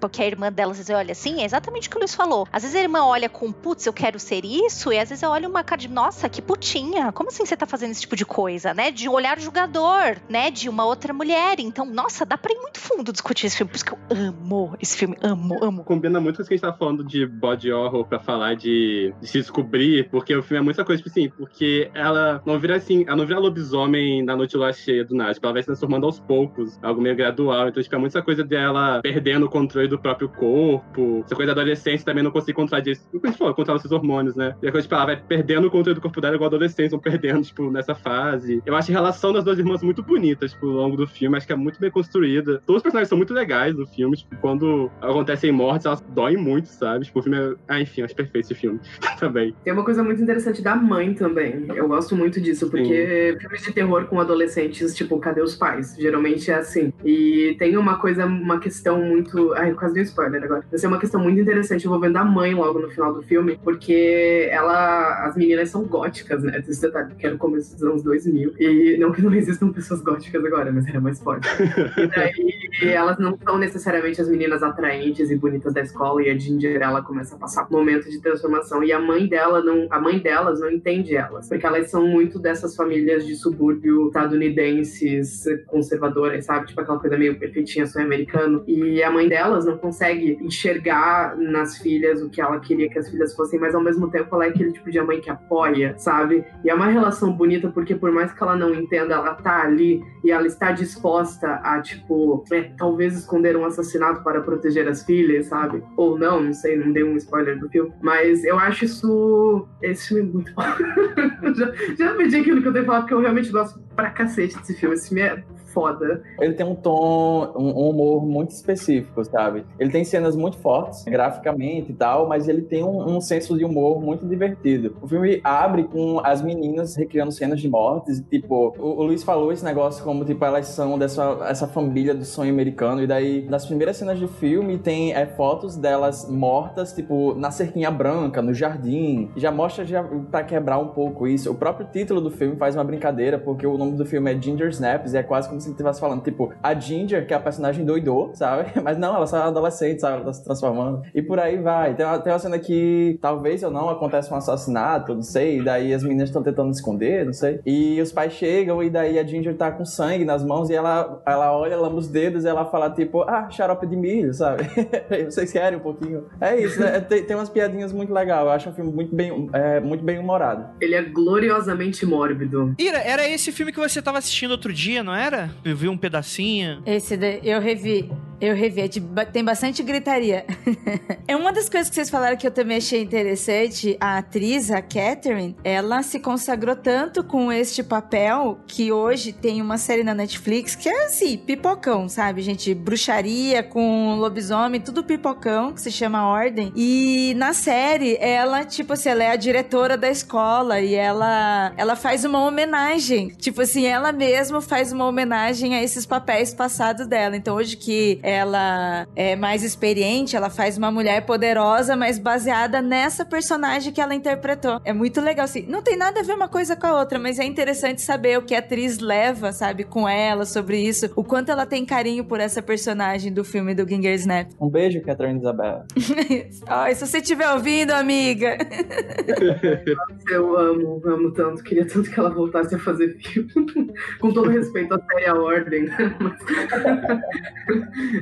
porque 0.00 0.22
a 0.22 0.26
irmã 0.26 0.52
dela 0.52 0.72
às 0.72 0.78
vezes 0.78 0.94
olha 0.94 1.12
assim, 1.12 1.40
é 1.40 1.44
exatamente 1.44 1.88
o 1.88 1.90
que 1.90 1.96
o 1.96 2.00
Luiz 2.00 2.14
falou. 2.14 2.46
Às 2.52 2.62
vezes 2.62 2.76
a 2.76 2.80
irmã 2.80 3.04
olha 3.04 3.28
com, 3.28 3.52
putz, 3.52 3.86
eu 3.86 3.92
quero 3.92 4.18
ser 4.18 4.44
isso, 4.44 4.92
e 4.92 4.98
às 4.98 5.08
vezes 5.08 5.22
eu 5.22 5.30
olho 5.30 5.48
uma 5.48 5.64
cara 5.64 5.80
de, 5.80 5.88
nossa, 5.88 6.28
que 6.28 6.40
putinha, 6.40 7.12
como 7.12 7.28
assim 7.28 7.44
você 7.44 7.56
tá 7.56 7.66
fazendo 7.66 7.90
esse 7.90 8.02
tipo 8.02 8.16
de 8.16 8.24
coisa, 8.24 8.74
né? 8.74 8.90
De 8.90 9.08
um 9.08 9.12
olhar 9.12 9.38
julgador, 9.38 10.16
né? 10.28 10.50
De 10.50 10.68
uma 10.68 10.84
outra 10.84 11.12
mulher. 11.12 11.58
Então, 11.58 11.84
nossa, 11.86 12.24
dá 12.24 12.36
pra 12.36 12.52
ir 12.52 12.58
muito 12.60 12.78
fundo 12.80 13.12
discutir 13.12 13.46
esse 13.46 13.56
filme, 13.56 13.70
por 13.70 13.76
isso 13.76 13.84
que 13.84 13.92
eu 13.92 13.98
amo 14.10 14.76
esse 14.80 14.96
filme, 14.96 15.16
amo, 15.22 15.62
amo. 15.62 15.84
Combina 15.84 16.20
muito 16.20 16.36
com 16.36 16.42
o 16.42 16.46
que 16.46 16.54
a 16.54 16.56
gente 16.56 16.64
tá 16.64 16.72
falando 16.72 17.04
de 17.04 17.26
body 17.26 17.72
horror 17.72 18.06
pra 18.06 18.18
falar 18.18 18.54
de, 18.54 19.14
de 19.20 19.26
se 19.26 19.38
descobrir, 19.38 20.08
porque 20.10 20.34
o 20.34 20.42
filme 20.42 20.60
é 20.60 20.64
muita 20.64 20.84
coisa, 20.84 21.02
tipo 21.02 21.10
assim, 21.10 21.28
porque 21.28 21.90
ela 21.94 22.42
não 22.44 22.58
vira 22.58 22.76
assim, 22.76 23.04
ela 23.06 23.16
não 23.16 23.26
vira 23.26 23.38
lobisomem 23.38 24.22
na 24.22 24.36
noite 24.36 24.56
lua 24.56 24.72
cheia 24.72 25.04
do 25.04 25.14
nada, 25.14 25.34
tipo, 25.34 25.46
ela 25.46 25.52
vai 25.52 25.62
se 25.62 25.66
transformando 25.66 26.06
aos 26.06 26.18
poucos, 26.18 26.78
algo 26.82 27.00
meio 27.00 27.16
gradual, 27.16 27.68
então, 27.68 27.82
tipo, 27.82 27.94
é 27.94 27.98
muita 27.98 28.22
coisa 28.22 28.44
dela 28.44 29.00
perdendo 29.02 29.46
o 29.46 29.48
controle 29.66 29.88
do 29.88 29.98
próprio 29.98 30.28
corpo. 30.28 31.22
Essa 31.24 31.34
coisa 31.34 31.54
da 31.54 31.60
adolescência 31.60 32.04
também 32.04 32.22
não 32.22 32.30
consegue 32.30 32.54
controlar 32.54 32.86
isso. 32.86 33.06
O 33.12 33.20
que 33.20 33.26
a 33.26 33.30
gente 33.30 33.38
falou, 33.38 33.54
controlar 33.54 33.80
seus 33.80 33.92
hormônios, 33.92 34.36
né? 34.36 34.54
E 34.62 34.68
a 34.68 34.72
coisa, 34.72 34.86
tipo, 34.86 34.94
ela 34.94 35.06
vai 35.06 35.16
perdendo 35.16 35.66
o 35.66 35.70
controle 35.70 35.94
do 35.94 36.00
corpo 36.00 36.20
dela 36.20 36.34
igual 36.34 36.48
adolescentes 36.48 36.92
vão 36.92 37.00
perdendo, 37.00 37.42
tipo, 37.42 37.70
nessa 37.70 37.94
fase. 37.94 38.62
Eu 38.64 38.74
acho 38.74 38.90
a 38.90 38.94
relação 38.94 39.32
das 39.32 39.44
duas 39.44 39.58
irmãs 39.58 39.82
muito 39.82 40.02
bonita, 40.02 40.46
tipo, 40.48 40.66
ao 40.66 40.72
longo 40.74 40.96
do 40.96 41.06
filme. 41.06 41.36
Acho 41.36 41.46
que 41.46 41.52
é 41.52 41.56
muito 41.56 41.80
bem 41.80 41.90
construída. 41.90 42.62
Todos 42.64 42.80
os 42.80 42.82
personagens 42.82 43.08
são 43.08 43.18
muito 43.18 43.34
legais 43.34 43.74
no 43.74 43.86
filme. 43.86 44.16
Tipo, 44.16 44.36
quando 44.36 44.90
acontecem 45.00 45.50
mortes, 45.50 45.86
elas 45.86 46.00
doem 46.00 46.36
muito, 46.36 46.68
sabe? 46.68 47.04
Tipo, 47.04 47.18
o 47.18 47.22
filme 47.22 47.38
é... 47.38 47.54
Ah, 47.68 47.80
enfim, 47.80 48.02
acho 48.02 48.14
perfeito 48.14 48.46
esse 48.46 48.54
filme 48.54 48.78
também. 49.18 49.54
Tem 49.64 49.72
uma 49.72 49.84
coisa 49.84 50.02
muito 50.02 50.22
interessante 50.22 50.62
da 50.62 50.76
mãe 50.76 51.14
também. 51.14 51.66
Eu 51.74 51.88
gosto 51.88 52.14
muito 52.14 52.40
disso, 52.40 52.70
porque 52.70 53.32
Sim. 53.32 53.40
filmes 53.40 53.62
de 53.62 53.72
terror 53.72 54.06
com 54.06 54.20
adolescentes, 54.20 54.94
tipo, 54.94 55.18
cadê 55.18 55.40
os 55.40 55.54
pais? 55.54 55.96
Geralmente 55.98 56.50
é 56.50 56.54
assim. 56.54 56.92
E 57.04 57.56
tem 57.58 57.76
uma 57.76 57.98
coisa, 57.98 58.26
uma 58.26 58.60
questão 58.60 59.02
muito. 59.02 59.54
Ai, 59.56 59.72
quase 59.74 59.94
dei 59.94 60.02
spoiler 60.02 60.42
agora. 60.44 60.64
Vai 60.70 60.78
ser 60.78 60.86
uma 60.86 60.98
questão 60.98 61.20
muito 61.20 61.40
interessante 61.40 61.86
envolvendo 61.86 62.16
a 62.16 62.24
mãe 62.24 62.54
logo 62.54 62.78
no 62.78 62.90
final 62.90 63.12
do 63.12 63.22
filme, 63.22 63.58
porque 63.62 64.48
ela. 64.50 65.26
As 65.26 65.36
meninas 65.36 65.70
são 65.70 65.84
góticas, 65.84 66.42
né? 66.42 66.62
Esse 66.66 66.82
detalhe, 66.82 67.14
que 67.14 67.26
era 67.26 67.34
o 67.34 67.38
começo 67.38 67.74
dos 67.74 67.82
anos 67.82 68.02
2000. 68.02 68.54
E 68.58 68.96
não 68.98 69.12
que 69.12 69.22
não 69.22 69.32
existam 69.34 69.70
pessoas 69.70 70.00
góticas 70.00 70.44
agora, 70.44 70.70
mas 70.72 70.86
era 70.86 71.00
mais 71.00 71.20
forte. 71.20 71.48
e 71.96 72.06
daí 72.06 72.88
elas 72.88 73.18
não 73.18 73.38
são 73.42 73.58
necessariamente 73.58 74.20
as 74.20 74.28
meninas 74.28 74.62
atraentes 74.62 75.30
e 75.30 75.36
bonitas 75.36 75.72
da 75.72 75.80
escola, 75.80 76.22
e 76.22 76.30
a 76.30 76.38
Ginger 76.38 76.80
ela 76.82 77.02
começa 77.02 77.34
a 77.34 77.38
passar 77.38 77.66
um 77.70 77.76
momento 77.76 78.08
de 78.10 78.20
transformação. 78.20 78.82
E 78.84 78.92
a 78.92 78.98
mãe 78.98 79.26
dela 79.26 79.62
não. 79.62 79.86
A 79.90 80.00
mãe 80.00 80.18
delas 80.18 80.60
não 80.60 80.70
entende 80.70 81.16
elas. 81.16 81.48
Porque 81.48 81.64
elas 81.64 81.90
são 81.90 82.06
muito 82.06 82.38
dessas 82.38 82.76
famílias 82.76 83.26
de 83.26 83.34
subúrbio 83.34 84.08
estadunidenses, 84.08 85.44
conservadoras, 85.66 86.44
sabe? 86.44 86.66
Tipo 86.66 86.80
aquela 86.80 86.98
coisa 86.98 87.16
meio 87.16 87.38
perfeitinha, 87.38 87.86
sonho 87.86 88.06
americano. 88.06 88.64
E 88.66 89.02
a 89.02 89.10
mãe 89.10 89.28
dela 89.28 89.45
delas, 89.46 89.64
não 89.64 89.78
consegue 89.78 90.38
enxergar 90.40 91.36
nas 91.36 91.78
filhas 91.78 92.20
o 92.22 92.28
que 92.28 92.40
ela 92.40 92.58
queria 92.58 92.88
que 92.88 92.98
as 92.98 93.08
filhas 93.08 93.34
fossem, 93.34 93.58
mas 93.58 93.74
ao 93.74 93.80
mesmo 93.80 94.10
tempo 94.10 94.34
ela 94.34 94.46
é 94.46 94.48
aquele 94.48 94.72
tipo 94.72 94.90
de 94.90 95.00
mãe 95.00 95.20
que 95.20 95.30
apoia, 95.30 95.94
sabe? 95.98 96.44
E 96.64 96.70
é 96.70 96.74
uma 96.74 96.86
relação 96.86 97.32
bonita 97.32 97.70
porque 97.70 97.94
por 97.94 98.10
mais 98.10 98.32
que 98.32 98.42
ela 98.42 98.56
não 98.56 98.74
entenda, 98.74 99.14
ela 99.14 99.34
tá 99.34 99.62
ali 99.62 100.02
e 100.24 100.30
ela 100.30 100.46
está 100.46 100.72
disposta 100.72 101.60
a, 101.62 101.80
tipo, 101.80 102.44
é, 102.52 102.62
talvez 102.76 103.16
esconder 103.16 103.56
um 103.56 103.64
assassinato 103.64 104.22
para 104.22 104.40
proteger 104.40 104.88
as 104.88 105.04
filhas, 105.04 105.46
sabe? 105.46 105.82
Ou 105.96 106.18
não, 106.18 106.42
não 106.42 106.52
sei, 106.52 106.76
não 106.76 106.92
dei 106.92 107.04
um 107.04 107.16
spoiler 107.16 107.58
do 107.58 107.68
filme. 107.68 107.92
Mas 108.02 108.44
eu 108.44 108.58
acho 108.58 108.84
isso. 108.84 109.68
Esse 109.80 110.08
filme 110.08 110.28
é 110.28 110.32
muito 110.32 110.52
bom. 110.54 111.54
já, 111.54 111.72
já 111.96 112.14
pedi 112.14 112.36
aquilo 112.36 112.60
que 112.60 112.68
eu 112.68 112.72
tenho 112.72 112.84
que 112.84 112.90
falar, 112.90 113.00
porque 113.00 113.14
eu 113.14 113.20
realmente 113.20 113.50
gosto 113.50 113.80
pra 113.94 114.10
cacete 114.10 114.58
desse 114.58 114.74
filme. 114.74 114.94
Esse 114.94 115.08
filme 115.08 115.22
é 115.22 115.44
foda. 115.76 116.22
Ele 116.40 116.54
tem 116.54 116.64
um 116.64 116.74
tom, 116.74 117.52
um 117.54 117.90
humor 117.90 118.24
muito 118.24 118.52
específico, 118.52 119.22
sabe? 119.26 119.66
Ele 119.78 119.90
tem 119.90 120.04
cenas 120.04 120.34
muito 120.34 120.56
fortes, 120.56 121.04
graficamente 121.04 121.92
e 121.92 121.94
tal, 121.94 122.26
mas 122.26 122.48
ele 122.48 122.62
tem 122.62 122.82
um, 122.82 123.16
um 123.16 123.20
senso 123.20 123.58
de 123.58 123.64
humor 123.64 124.00
muito 124.00 124.26
divertido. 124.26 124.96
O 125.02 125.06
filme 125.06 125.38
abre 125.44 125.84
com 125.84 126.18
as 126.24 126.40
meninas 126.40 126.96
recriando 126.96 127.30
cenas 127.30 127.60
de 127.60 127.68
mortes, 127.68 128.24
tipo, 128.30 128.74
o, 128.78 129.00
o 129.00 129.02
Luiz 129.02 129.22
falou 129.22 129.52
esse 129.52 129.62
negócio 129.62 130.02
como, 130.02 130.24
tipo, 130.24 130.42
elas 130.42 130.68
são 130.68 130.98
dessa 130.98 131.26
essa 131.46 131.66
família 131.66 132.14
do 132.14 132.24
sonho 132.24 132.50
americano, 132.50 133.02
e 133.02 133.06
daí, 133.06 133.46
nas 133.50 133.66
primeiras 133.66 133.98
cenas 133.98 134.18
do 134.18 134.28
filme, 134.28 134.78
tem 134.78 135.12
é, 135.12 135.26
fotos 135.26 135.76
delas 135.76 136.26
mortas, 136.30 136.94
tipo, 136.94 137.34
na 137.34 137.50
cerquinha 137.50 137.90
branca, 137.90 138.40
no 138.40 138.54
jardim. 138.54 139.30
Já 139.36 139.52
mostra 139.52 139.84
já 139.84 140.02
pra 140.30 140.42
quebrar 140.42 140.78
um 140.78 140.88
pouco 140.88 141.26
isso. 141.26 141.50
O 141.50 141.54
próprio 141.54 141.86
título 141.92 142.20
do 142.20 142.30
filme 142.30 142.56
faz 142.56 142.74
uma 142.74 142.84
brincadeira, 142.84 143.38
porque 143.38 143.66
o 143.66 143.76
nome 143.76 143.92
do 143.92 144.06
filme 144.06 144.32
é 144.32 144.40
Ginger 144.40 144.68
Snaps, 144.68 145.12
e 145.12 145.18
é 145.18 145.22
quase 145.22 145.48
como 145.48 145.60
se 145.66 145.72
estivesse 145.72 146.00
falando, 146.00 146.22
tipo, 146.22 146.52
a 146.62 146.74
Ginger, 146.74 147.26
que 147.26 147.34
é 147.34 147.36
a 147.36 147.40
personagem 147.40 147.84
doidou, 147.84 148.30
sabe? 148.34 148.70
Mas 148.82 148.98
não, 148.98 149.14
ela 149.14 149.26
só 149.26 149.38
é 149.38 149.42
adolescente, 149.42 150.00
sabe? 150.00 150.16
Ela 150.16 150.24
tá 150.24 150.32
se 150.32 150.44
transformando. 150.44 151.02
E 151.14 151.22
por 151.22 151.38
aí 151.38 151.58
vai. 151.58 151.94
Tem 151.94 152.06
uma, 152.06 152.18
tem 152.18 152.32
uma 152.32 152.38
cena 152.38 152.58
que 152.58 153.18
talvez 153.20 153.62
ou 153.62 153.70
não 153.70 153.88
acontece 153.88 154.32
um 154.32 154.36
assassinato, 154.36 155.14
não 155.14 155.22
sei, 155.22 155.60
e 155.60 155.64
daí 155.64 155.92
as 155.92 156.02
meninas 156.02 156.28
estão 156.28 156.42
tentando 156.42 156.70
esconder, 156.70 157.24
não 157.24 157.32
sei. 157.32 157.60
E 157.66 158.00
os 158.00 158.12
pais 158.12 158.32
chegam 158.32 158.82
e 158.82 158.90
daí 158.90 159.18
a 159.18 159.26
Ginger 159.26 159.56
tá 159.56 159.70
com 159.70 159.84
sangue 159.84 160.24
nas 160.24 160.44
mãos 160.44 160.70
e 160.70 160.74
ela, 160.74 161.22
ela 161.26 161.56
olha, 161.56 161.76
lama 161.76 161.96
os 161.96 162.08
dedos 162.08 162.44
e 162.44 162.48
ela 162.48 162.64
fala, 162.66 162.90
tipo, 162.90 163.22
ah, 163.22 163.48
xarope 163.50 163.86
de 163.86 163.96
milho, 163.96 164.32
sabe? 164.32 164.64
Vocês 165.24 165.52
querem 165.52 165.78
um 165.78 165.82
pouquinho? 165.82 166.24
É 166.40 166.56
isso, 166.56 166.80
né? 166.80 167.00
Tem, 167.00 167.24
tem 167.24 167.36
umas 167.36 167.48
piadinhas 167.48 167.92
muito 167.92 168.12
legais. 168.12 168.42
Eu 168.42 168.50
acho 168.50 168.68
um 168.70 168.72
filme 168.72 168.92
muito 168.92 169.14
bem, 169.14 169.48
é, 169.52 169.80
muito 169.80 170.04
bem 170.04 170.18
humorado. 170.18 170.66
Ele 170.80 170.94
é 170.94 171.02
gloriosamente 171.02 172.04
mórbido. 172.04 172.74
Ira, 172.78 172.98
era 172.98 173.28
esse 173.28 173.52
filme 173.52 173.72
que 173.72 173.78
você 173.78 174.02
tava 174.02 174.18
assistindo 174.18 174.50
outro 174.50 174.72
dia, 174.72 175.02
não 175.02 175.14
era? 175.14 175.50
Eu 175.64 175.76
vi 175.76 175.88
um 175.88 175.96
pedacinho. 175.96 176.82
Esse 176.86 177.16
daí, 177.16 177.40
eu 177.42 177.60
revi. 177.60 178.10
Eu 178.40 178.54
revi, 178.54 178.82
é 178.82 178.88
de 178.88 179.02
tem 179.32 179.42
bastante 179.42 179.82
gritaria. 179.82 180.44
é 181.26 181.34
uma 181.34 181.52
das 181.52 181.68
coisas 181.68 181.88
que 181.88 181.94
vocês 181.94 182.10
falaram 182.10 182.36
que 182.36 182.46
eu 182.46 182.50
também 182.50 182.76
achei 182.76 183.00
interessante. 183.02 183.96
A 184.00 184.18
atriz, 184.18 184.70
a 184.70 184.82
Catherine, 184.82 185.56
ela 185.64 186.02
se 186.02 186.20
consagrou 186.20 186.76
tanto 186.76 187.24
com 187.24 187.50
este 187.50 187.82
papel 187.82 188.58
que 188.66 188.92
hoje 188.92 189.32
tem 189.32 189.62
uma 189.62 189.78
série 189.78 190.04
na 190.04 190.14
Netflix 190.14 190.74
que 190.74 190.88
é 190.88 191.06
assim, 191.06 191.38
pipocão, 191.38 192.08
sabe, 192.08 192.42
gente? 192.42 192.74
Bruxaria 192.74 193.62
com 193.62 194.16
lobisomem, 194.16 194.80
tudo 194.80 195.02
pipocão, 195.02 195.72
que 195.72 195.80
se 195.80 195.90
chama 195.90 196.28
Ordem. 196.28 196.72
E 196.76 197.34
na 197.36 197.52
série, 197.52 198.16
ela, 198.20 198.64
tipo 198.64 198.92
assim, 198.92 199.08
ela 199.08 199.24
é 199.24 199.30
a 199.30 199.36
diretora 199.36 199.96
da 199.96 200.10
escola 200.10 200.80
e 200.80 200.94
ela, 200.94 201.72
ela 201.76 201.96
faz 201.96 202.24
uma 202.24 202.44
homenagem. 202.44 203.28
Tipo 203.28 203.62
assim, 203.62 203.86
ela 203.86 204.12
mesma 204.12 204.60
faz 204.60 204.92
uma 204.92 205.06
homenagem 205.06 205.74
a 205.74 205.82
esses 205.82 206.04
papéis 206.04 206.52
passados 206.52 207.06
dela. 207.06 207.36
Então, 207.36 207.56
hoje 207.56 207.76
que 207.76 208.20
ela 208.26 209.06
é 209.14 209.36
mais 209.36 209.62
experiente, 209.62 210.34
ela 210.34 210.50
faz 210.50 210.76
uma 210.76 210.90
mulher 210.90 211.24
poderosa, 211.24 211.94
mas 211.94 212.18
baseada 212.18 212.82
nessa 212.82 213.24
personagem 213.24 213.92
que 213.92 214.00
ela 214.00 214.16
interpretou. 214.16 214.80
É 214.84 214.92
muito 214.92 215.20
legal, 215.20 215.44
assim. 215.44 215.64
Não 215.68 215.80
tem 215.80 215.96
nada 215.96 216.18
a 216.18 216.22
ver 216.24 216.34
uma 216.34 216.48
coisa 216.48 216.74
com 216.74 216.88
a 216.88 216.98
outra, 216.98 217.20
mas 217.20 217.38
é 217.38 217.44
interessante 217.44 218.02
saber 218.02 218.36
o 218.36 218.42
que 218.42 218.52
a 218.52 218.58
atriz 218.58 218.98
leva, 218.98 219.52
sabe, 219.52 219.84
com 219.84 220.08
ela 220.08 220.44
sobre 220.44 220.80
isso. 220.80 221.08
O 221.14 221.22
quanto 221.22 221.52
ela 221.52 221.64
tem 221.64 221.86
carinho 221.86 222.24
por 222.24 222.40
essa 222.40 222.60
personagem 222.60 223.32
do 223.32 223.44
filme 223.44 223.76
do 223.76 223.88
Ginger 223.88 224.14
Snap. 224.14 224.50
Um 224.60 224.68
beijo, 224.68 225.00
Catherine 225.02 225.38
Isabella. 225.38 225.86
Ai, 226.66 226.96
se 226.96 227.06
você 227.06 227.18
estiver 227.18 227.48
ouvindo, 227.52 227.92
amiga. 227.92 228.58
Eu 230.32 230.58
amo, 230.58 231.00
amo 231.04 231.30
tanto. 231.32 231.62
Queria 231.62 231.86
tanto 231.86 232.10
que 232.10 232.18
ela 232.18 232.30
voltasse 232.30 232.74
a 232.74 232.78
fazer 232.80 233.16
filme. 233.18 233.94
Com 234.18 234.32
todo 234.32 234.50
respeito 234.50 234.92
à 234.94 235.00
série 235.00 235.26
A 235.26 235.34
Ordem. 235.34 235.88
Mas, 236.18 236.40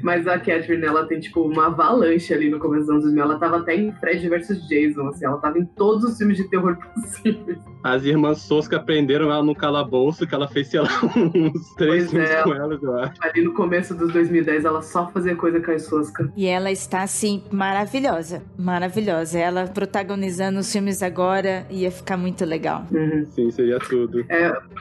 mas 0.03 0.26
a 0.26 0.38
Catherine, 0.38 0.84
ela 0.84 1.07
tem, 1.07 1.20
tipo, 1.20 1.42
uma 1.42 1.66
avalanche 1.66 2.32
ali 2.32 2.51
no 2.51 2.59
começo 2.59 2.82
dos 2.82 2.90
anos 2.90 3.03
2000. 3.05 3.22
Ela 3.24 3.38
tava 3.38 3.59
até 3.59 3.74
em 3.74 3.92
Fred 3.92 4.28
vs 4.28 4.68
Jason, 4.68 5.09
assim. 5.09 5.24
Ela 5.24 5.38
tava 5.38 5.59
em 5.59 5.64
todos 5.64 6.05
os 6.05 6.18
filmes 6.18 6.36
de 6.36 6.45
terror 6.49 6.76
possíveis. 6.95 7.59
As 7.82 8.05
irmãs 8.05 8.38
Sosca 8.38 8.80
prenderam 8.80 9.30
ela 9.30 9.42
no 9.42 9.55
calabouço, 9.55 10.26
que 10.26 10.34
ela 10.34 10.49
fez, 10.49 10.68
sei 10.68 10.80
lá, 10.80 10.88
uns 11.14 11.74
três 11.74 12.05
Pois 12.05 12.11
filmes 12.11 12.30
é. 12.30 12.42
com 12.42 12.55
elas, 12.55 12.82
eu 12.82 12.99
acho. 12.99 13.12
Ali 13.20 13.42
no 13.45 13.53
começo 13.53 13.95
dos 13.95 14.12
2010, 14.12 14.64
ela 14.64 14.82
só 14.82 15.09
fazia 15.09 15.36
coisa 15.36 15.61
com 15.61 15.70
a 15.70 15.78
Sosca. 15.78 16.32
E 16.36 16.47
ela 16.47 16.70
está, 16.70 17.03
assim, 17.03 17.42
maravilhosa. 17.51 18.42
Maravilhosa. 18.59 19.38
Ela 19.38 19.66
protagonizando 19.66 20.59
os 20.61 20.72
filmes 20.72 21.03
agora 21.03 21.66
ia 21.70 21.90
ficar 21.90 22.16
muito 22.16 22.45
legal. 22.45 22.86
Uhum. 22.90 23.26
Sim, 23.26 23.51
seria 23.51 23.78
tudo. 23.78 24.24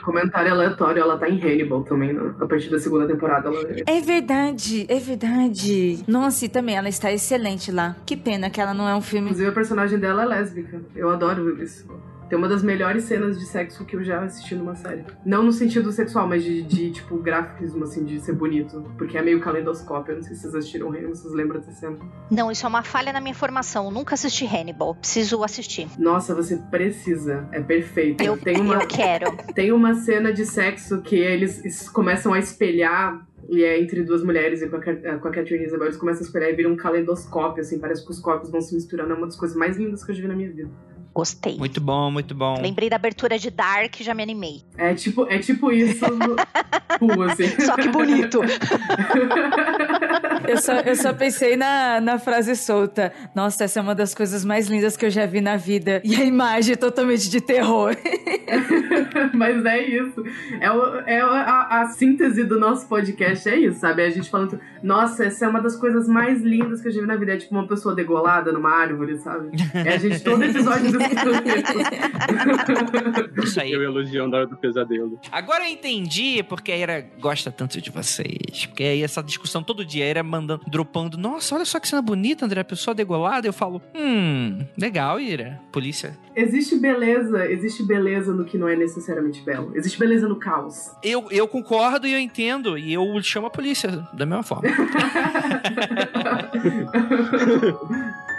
Comentário 0.04 0.52
aleatório, 0.52 1.02
ela 1.02 1.18
tá 1.18 1.30
em 1.30 1.42
Hannibal 1.42 1.84
também, 1.84 2.14
né? 2.14 2.34
A 2.40 2.46
partir 2.46 2.70
da 2.70 2.80
segunda 2.80 3.08
temporada, 3.08 3.50
ela 3.50 3.60
É 3.86 4.02
verdade, 4.02 4.86
é 4.90 5.00
verdade. 5.04 6.04
Nossa, 6.08 6.46
e 6.46 6.50
também 6.50 6.76
ela 6.76 6.90
está 6.90 7.12
excelente 7.12 7.72
lá. 7.72 7.96
Que 8.06 8.16
pena 8.18 8.50
que 8.50 8.60
ela 8.60 8.74
não 8.74 8.88
é 8.88 8.96
um 8.96 9.02
filme. 9.02 9.28
Inclusive, 9.28 9.50
a 9.50 9.54
personagem 9.54 10.00
dela 10.00 10.24
é 10.24 10.26
lésbica. 10.26 10.82
Eu 10.96 11.10
adoro 11.10 11.62
isso. 11.62 11.86
Tem 12.30 12.38
uma 12.40 12.48
das 12.48 12.64
melhores 12.64 13.04
cenas 13.04 13.38
de 13.38 13.46
sexo 13.46 13.86
que 13.86 13.96
eu 13.96 14.04
já 14.04 14.24
assisti 14.24 14.56
numa 14.56 14.74
série. 14.76 15.04
Não 15.24 15.44
no 15.44 15.52
sentido 15.52 15.92
sexual, 15.92 16.28
mas 16.28 16.44
de, 16.44 16.64
de, 16.64 16.90
tipo, 16.90 17.18
grafismo, 17.18 17.84
assim, 17.84 18.04
de 18.06 18.20
ser 18.22 18.34
bonito. 18.34 18.84
Porque 18.98 19.18
é 19.18 19.22
meio 19.22 19.40
calendoscópio. 19.40 20.14
Eu 20.14 20.16
não 20.16 20.24
sei 20.24 20.34
se 20.36 20.42
vocês 20.42 20.56
assistiram 20.56 20.88
o 20.88 20.90
Reino, 20.90 21.10
vocês 21.10 21.32
lembram 21.32 21.60
dessa 21.60 21.74
cena. 21.74 21.98
Não, 22.32 22.50
isso 22.50 22.66
é 22.66 22.70
uma 22.70 22.82
falha 22.82 23.14
na 23.14 23.22
minha 23.22 23.36
formação. 23.36 23.86
Eu 23.86 23.92
nunca 23.92 24.16
assisti 24.16 24.46
Hannibal. 24.48 24.96
Preciso 24.96 25.44
assistir. 25.44 25.88
Nossa, 26.00 26.34
você 26.34 26.58
precisa. 26.58 27.48
É 27.52 27.60
perfeito. 27.60 28.24
Eu, 28.24 28.36
tem, 28.38 28.60
uma, 28.60 28.76
eu 28.76 28.88
quero. 28.88 29.38
tem 29.54 29.72
uma 29.72 29.94
cena 29.94 30.34
de 30.34 30.46
sexo 30.46 31.02
que 31.02 31.16
eles 31.18 31.64
es- 31.64 31.88
começam 31.90 32.34
a 32.34 32.40
espelhar. 32.40 33.28
E 33.50 33.64
é 33.64 33.80
entre 33.80 34.04
duas 34.04 34.24
mulheres 34.24 34.62
e 34.62 34.70
com 34.70 34.78
a, 34.78 34.80
a 34.80 35.20
Catherine 35.20 35.66
Isabel, 35.66 35.88
eles 35.88 35.98
começam 35.98 36.24
a 36.24 36.26
espelhar 36.26 36.50
e 36.50 36.56
viram 36.56 36.72
um 36.72 36.78
calendoscópio, 36.78 37.62
assim, 37.62 37.80
parece 37.80 38.06
que 38.06 38.12
os 38.12 38.20
corpos 38.20 38.50
vão 38.50 38.62
se 38.62 38.74
misturando. 38.74 39.14
É 39.14 39.16
uma 39.16 39.28
das 39.28 39.36
coisas 39.36 39.58
mais 39.58 39.78
lindas 39.78 40.04
que 40.04 40.12
eu 40.12 40.16
já 40.16 40.22
vi 40.22 40.28
na 40.28 40.36
minha 40.36 40.52
vida. 40.52 40.70
Gostei. 41.14 41.58
Muito 41.58 41.80
bom, 41.80 42.10
muito 42.10 42.34
bom. 42.34 42.60
Lembrei 42.60 42.90
da 42.90 42.96
abertura 42.96 43.38
de 43.38 43.52
Dark 43.52 44.00
e 44.00 44.04
já 44.04 44.14
me 44.16 44.24
animei. 44.24 44.64
É 44.78 44.94
tipo, 44.96 45.28
é 45.30 45.38
tipo 45.38 45.72
isso 45.72 46.06
no 46.12 46.36
full, 46.98 47.24
assim. 47.24 47.48
Só 47.62 47.76
que 47.76 47.88
bonito. 47.90 48.42
Eu 50.48 50.58
só, 50.58 50.74
eu 50.82 50.96
só 50.96 51.14
pensei 51.14 51.56
na, 51.56 52.02
na 52.02 52.20
frase 52.20 52.54
solta. 52.56 53.14
Nossa, 53.34 53.64
essa 53.64 53.80
é 53.80 53.82
uma 53.82 53.96
das 53.96 54.14
coisas 54.14 54.44
mais 54.44 54.68
lindas 54.68 54.98
que 54.98 55.06
eu 55.06 55.10
já 55.10 55.26
vi 55.26 55.40
na 55.40 55.56
vida. 55.56 56.02
E 56.04 56.16
a 56.18 56.26
imagem 56.26 56.76
totalmente 56.76 57.30
de 57.30 57.40
terror. 57.40 57.96
Mas 59.34 59.64
é 59.66 59.82
isso. 59.88 60.22
É, 60.60 60.70
o- 60.70 60.96
é 61.08 61.22
a, 61.22 61.82
a 61.82 61.86
síntese 61.88 62.44
do 62.44 62.60
nosso 62.60 62.88
podcast, 62.88 63.48
é 63.48 63.58
isso, 63.58 63.80
sabe? 63.80 64.04
A 64.04 64.10
gente 64.10 64.30
falando, 64.30 64.60
nossa, 64.84 65.24
essa 65.26 65.46
é 65.46 65.48
uma 65.48 65.62
das 65.62 65.78
coisas 65.78 66.08
mais 66.10 66.42
lindas 66.42 66.82
que 66.82 66.90
eu 66.90 66.92
já 66.92 67.00
vi 67.02 67.08
na 67.08 67.16
vida. 67.16 67.34
É 67.34 67.38
tipo 67.38 67.56
uma 67.56 67.66
pessoa 67.68 67.96
degolada 67.96 68.52
numa 68.52 68.70
árvore, 68.72 69.18
sabe? 69.20 69.50
É 69.74 69.94
a 69.94 69.98
gente 69.98 70.20
todo 70.22 70.44
episódio 70.44 70.92
isso. 73.44 73.60
Aí. 73.60 73.72
Eu 73.72 73.84
elogiando 73.84 74.36
a 74.36 74.40
hora 74.40 74.48
do 74.48 74.58
pesadelo. 74.58 75.20
Agora 75.32 75.64
eu 75.64 75.72
entendi 75.72 76.44
porque 76.44 76.72
a 76.72 76.78
Ira 76.78 77.06
gosta 77.20 77.52
tanto 77.52 77.82
de 77.82 77.90
vocês. 77.90 78.66
Porque 78.66 78.84
aí 78.84 79.04
essa 79.04 79.22
discussão 79.22 79.64
todo 79.64 79.86
dia, 79.86 80.06
a 80.06 80.10
Ira 80.10 80.24
mandando, 80.24 80.64
dropando. 80.68 81.18
Nossa, 81.18 81.56
olha 81.56 81.66
só 81.66 81.80
que 81.80 81.88
cena 81.88 82.02
bonita, 82.02 82.46
André. 82.46 82.62
A 82.62 82.66
pessoa 82.66 82.94
degolada. 82.94 83.48
Eu 83.48 83.54
falo, 83.54 83.82
hum, 83.96 84.60
legal, 84.78 85.20
Ira. 85.20 85.60
Polícia. 85.72 86.18
Existe 86.36 86.78
beleza, 86.78 87.46
existe 87.46 87.84
beleza 87.84 88.34
no 88.34 88.44
que 88.44 88.58
não 88.58 88.68
é 88.68 88.76
necessariamente 88.76 89.42
belo. 89.42 89.72
Existe 89.76 90.00
beleza 90.00 90.28
no 90.28 90.38
caos. 90.38 90.92
Eu, 91.04 91.28
eu 91.30 91.48
concordo 91.48 92.08
e 92.08 92.14
eu 92.14 92.20
entendo. 92.20 92.78
E 92.78 92.94
eu 92.94 93.22
chamo 93.22 93.48
a 93.48 93.52
polícia 93.52 93.90
da 94.14 94.26
mesma 94.26 94.44
forma. 94.44 94.70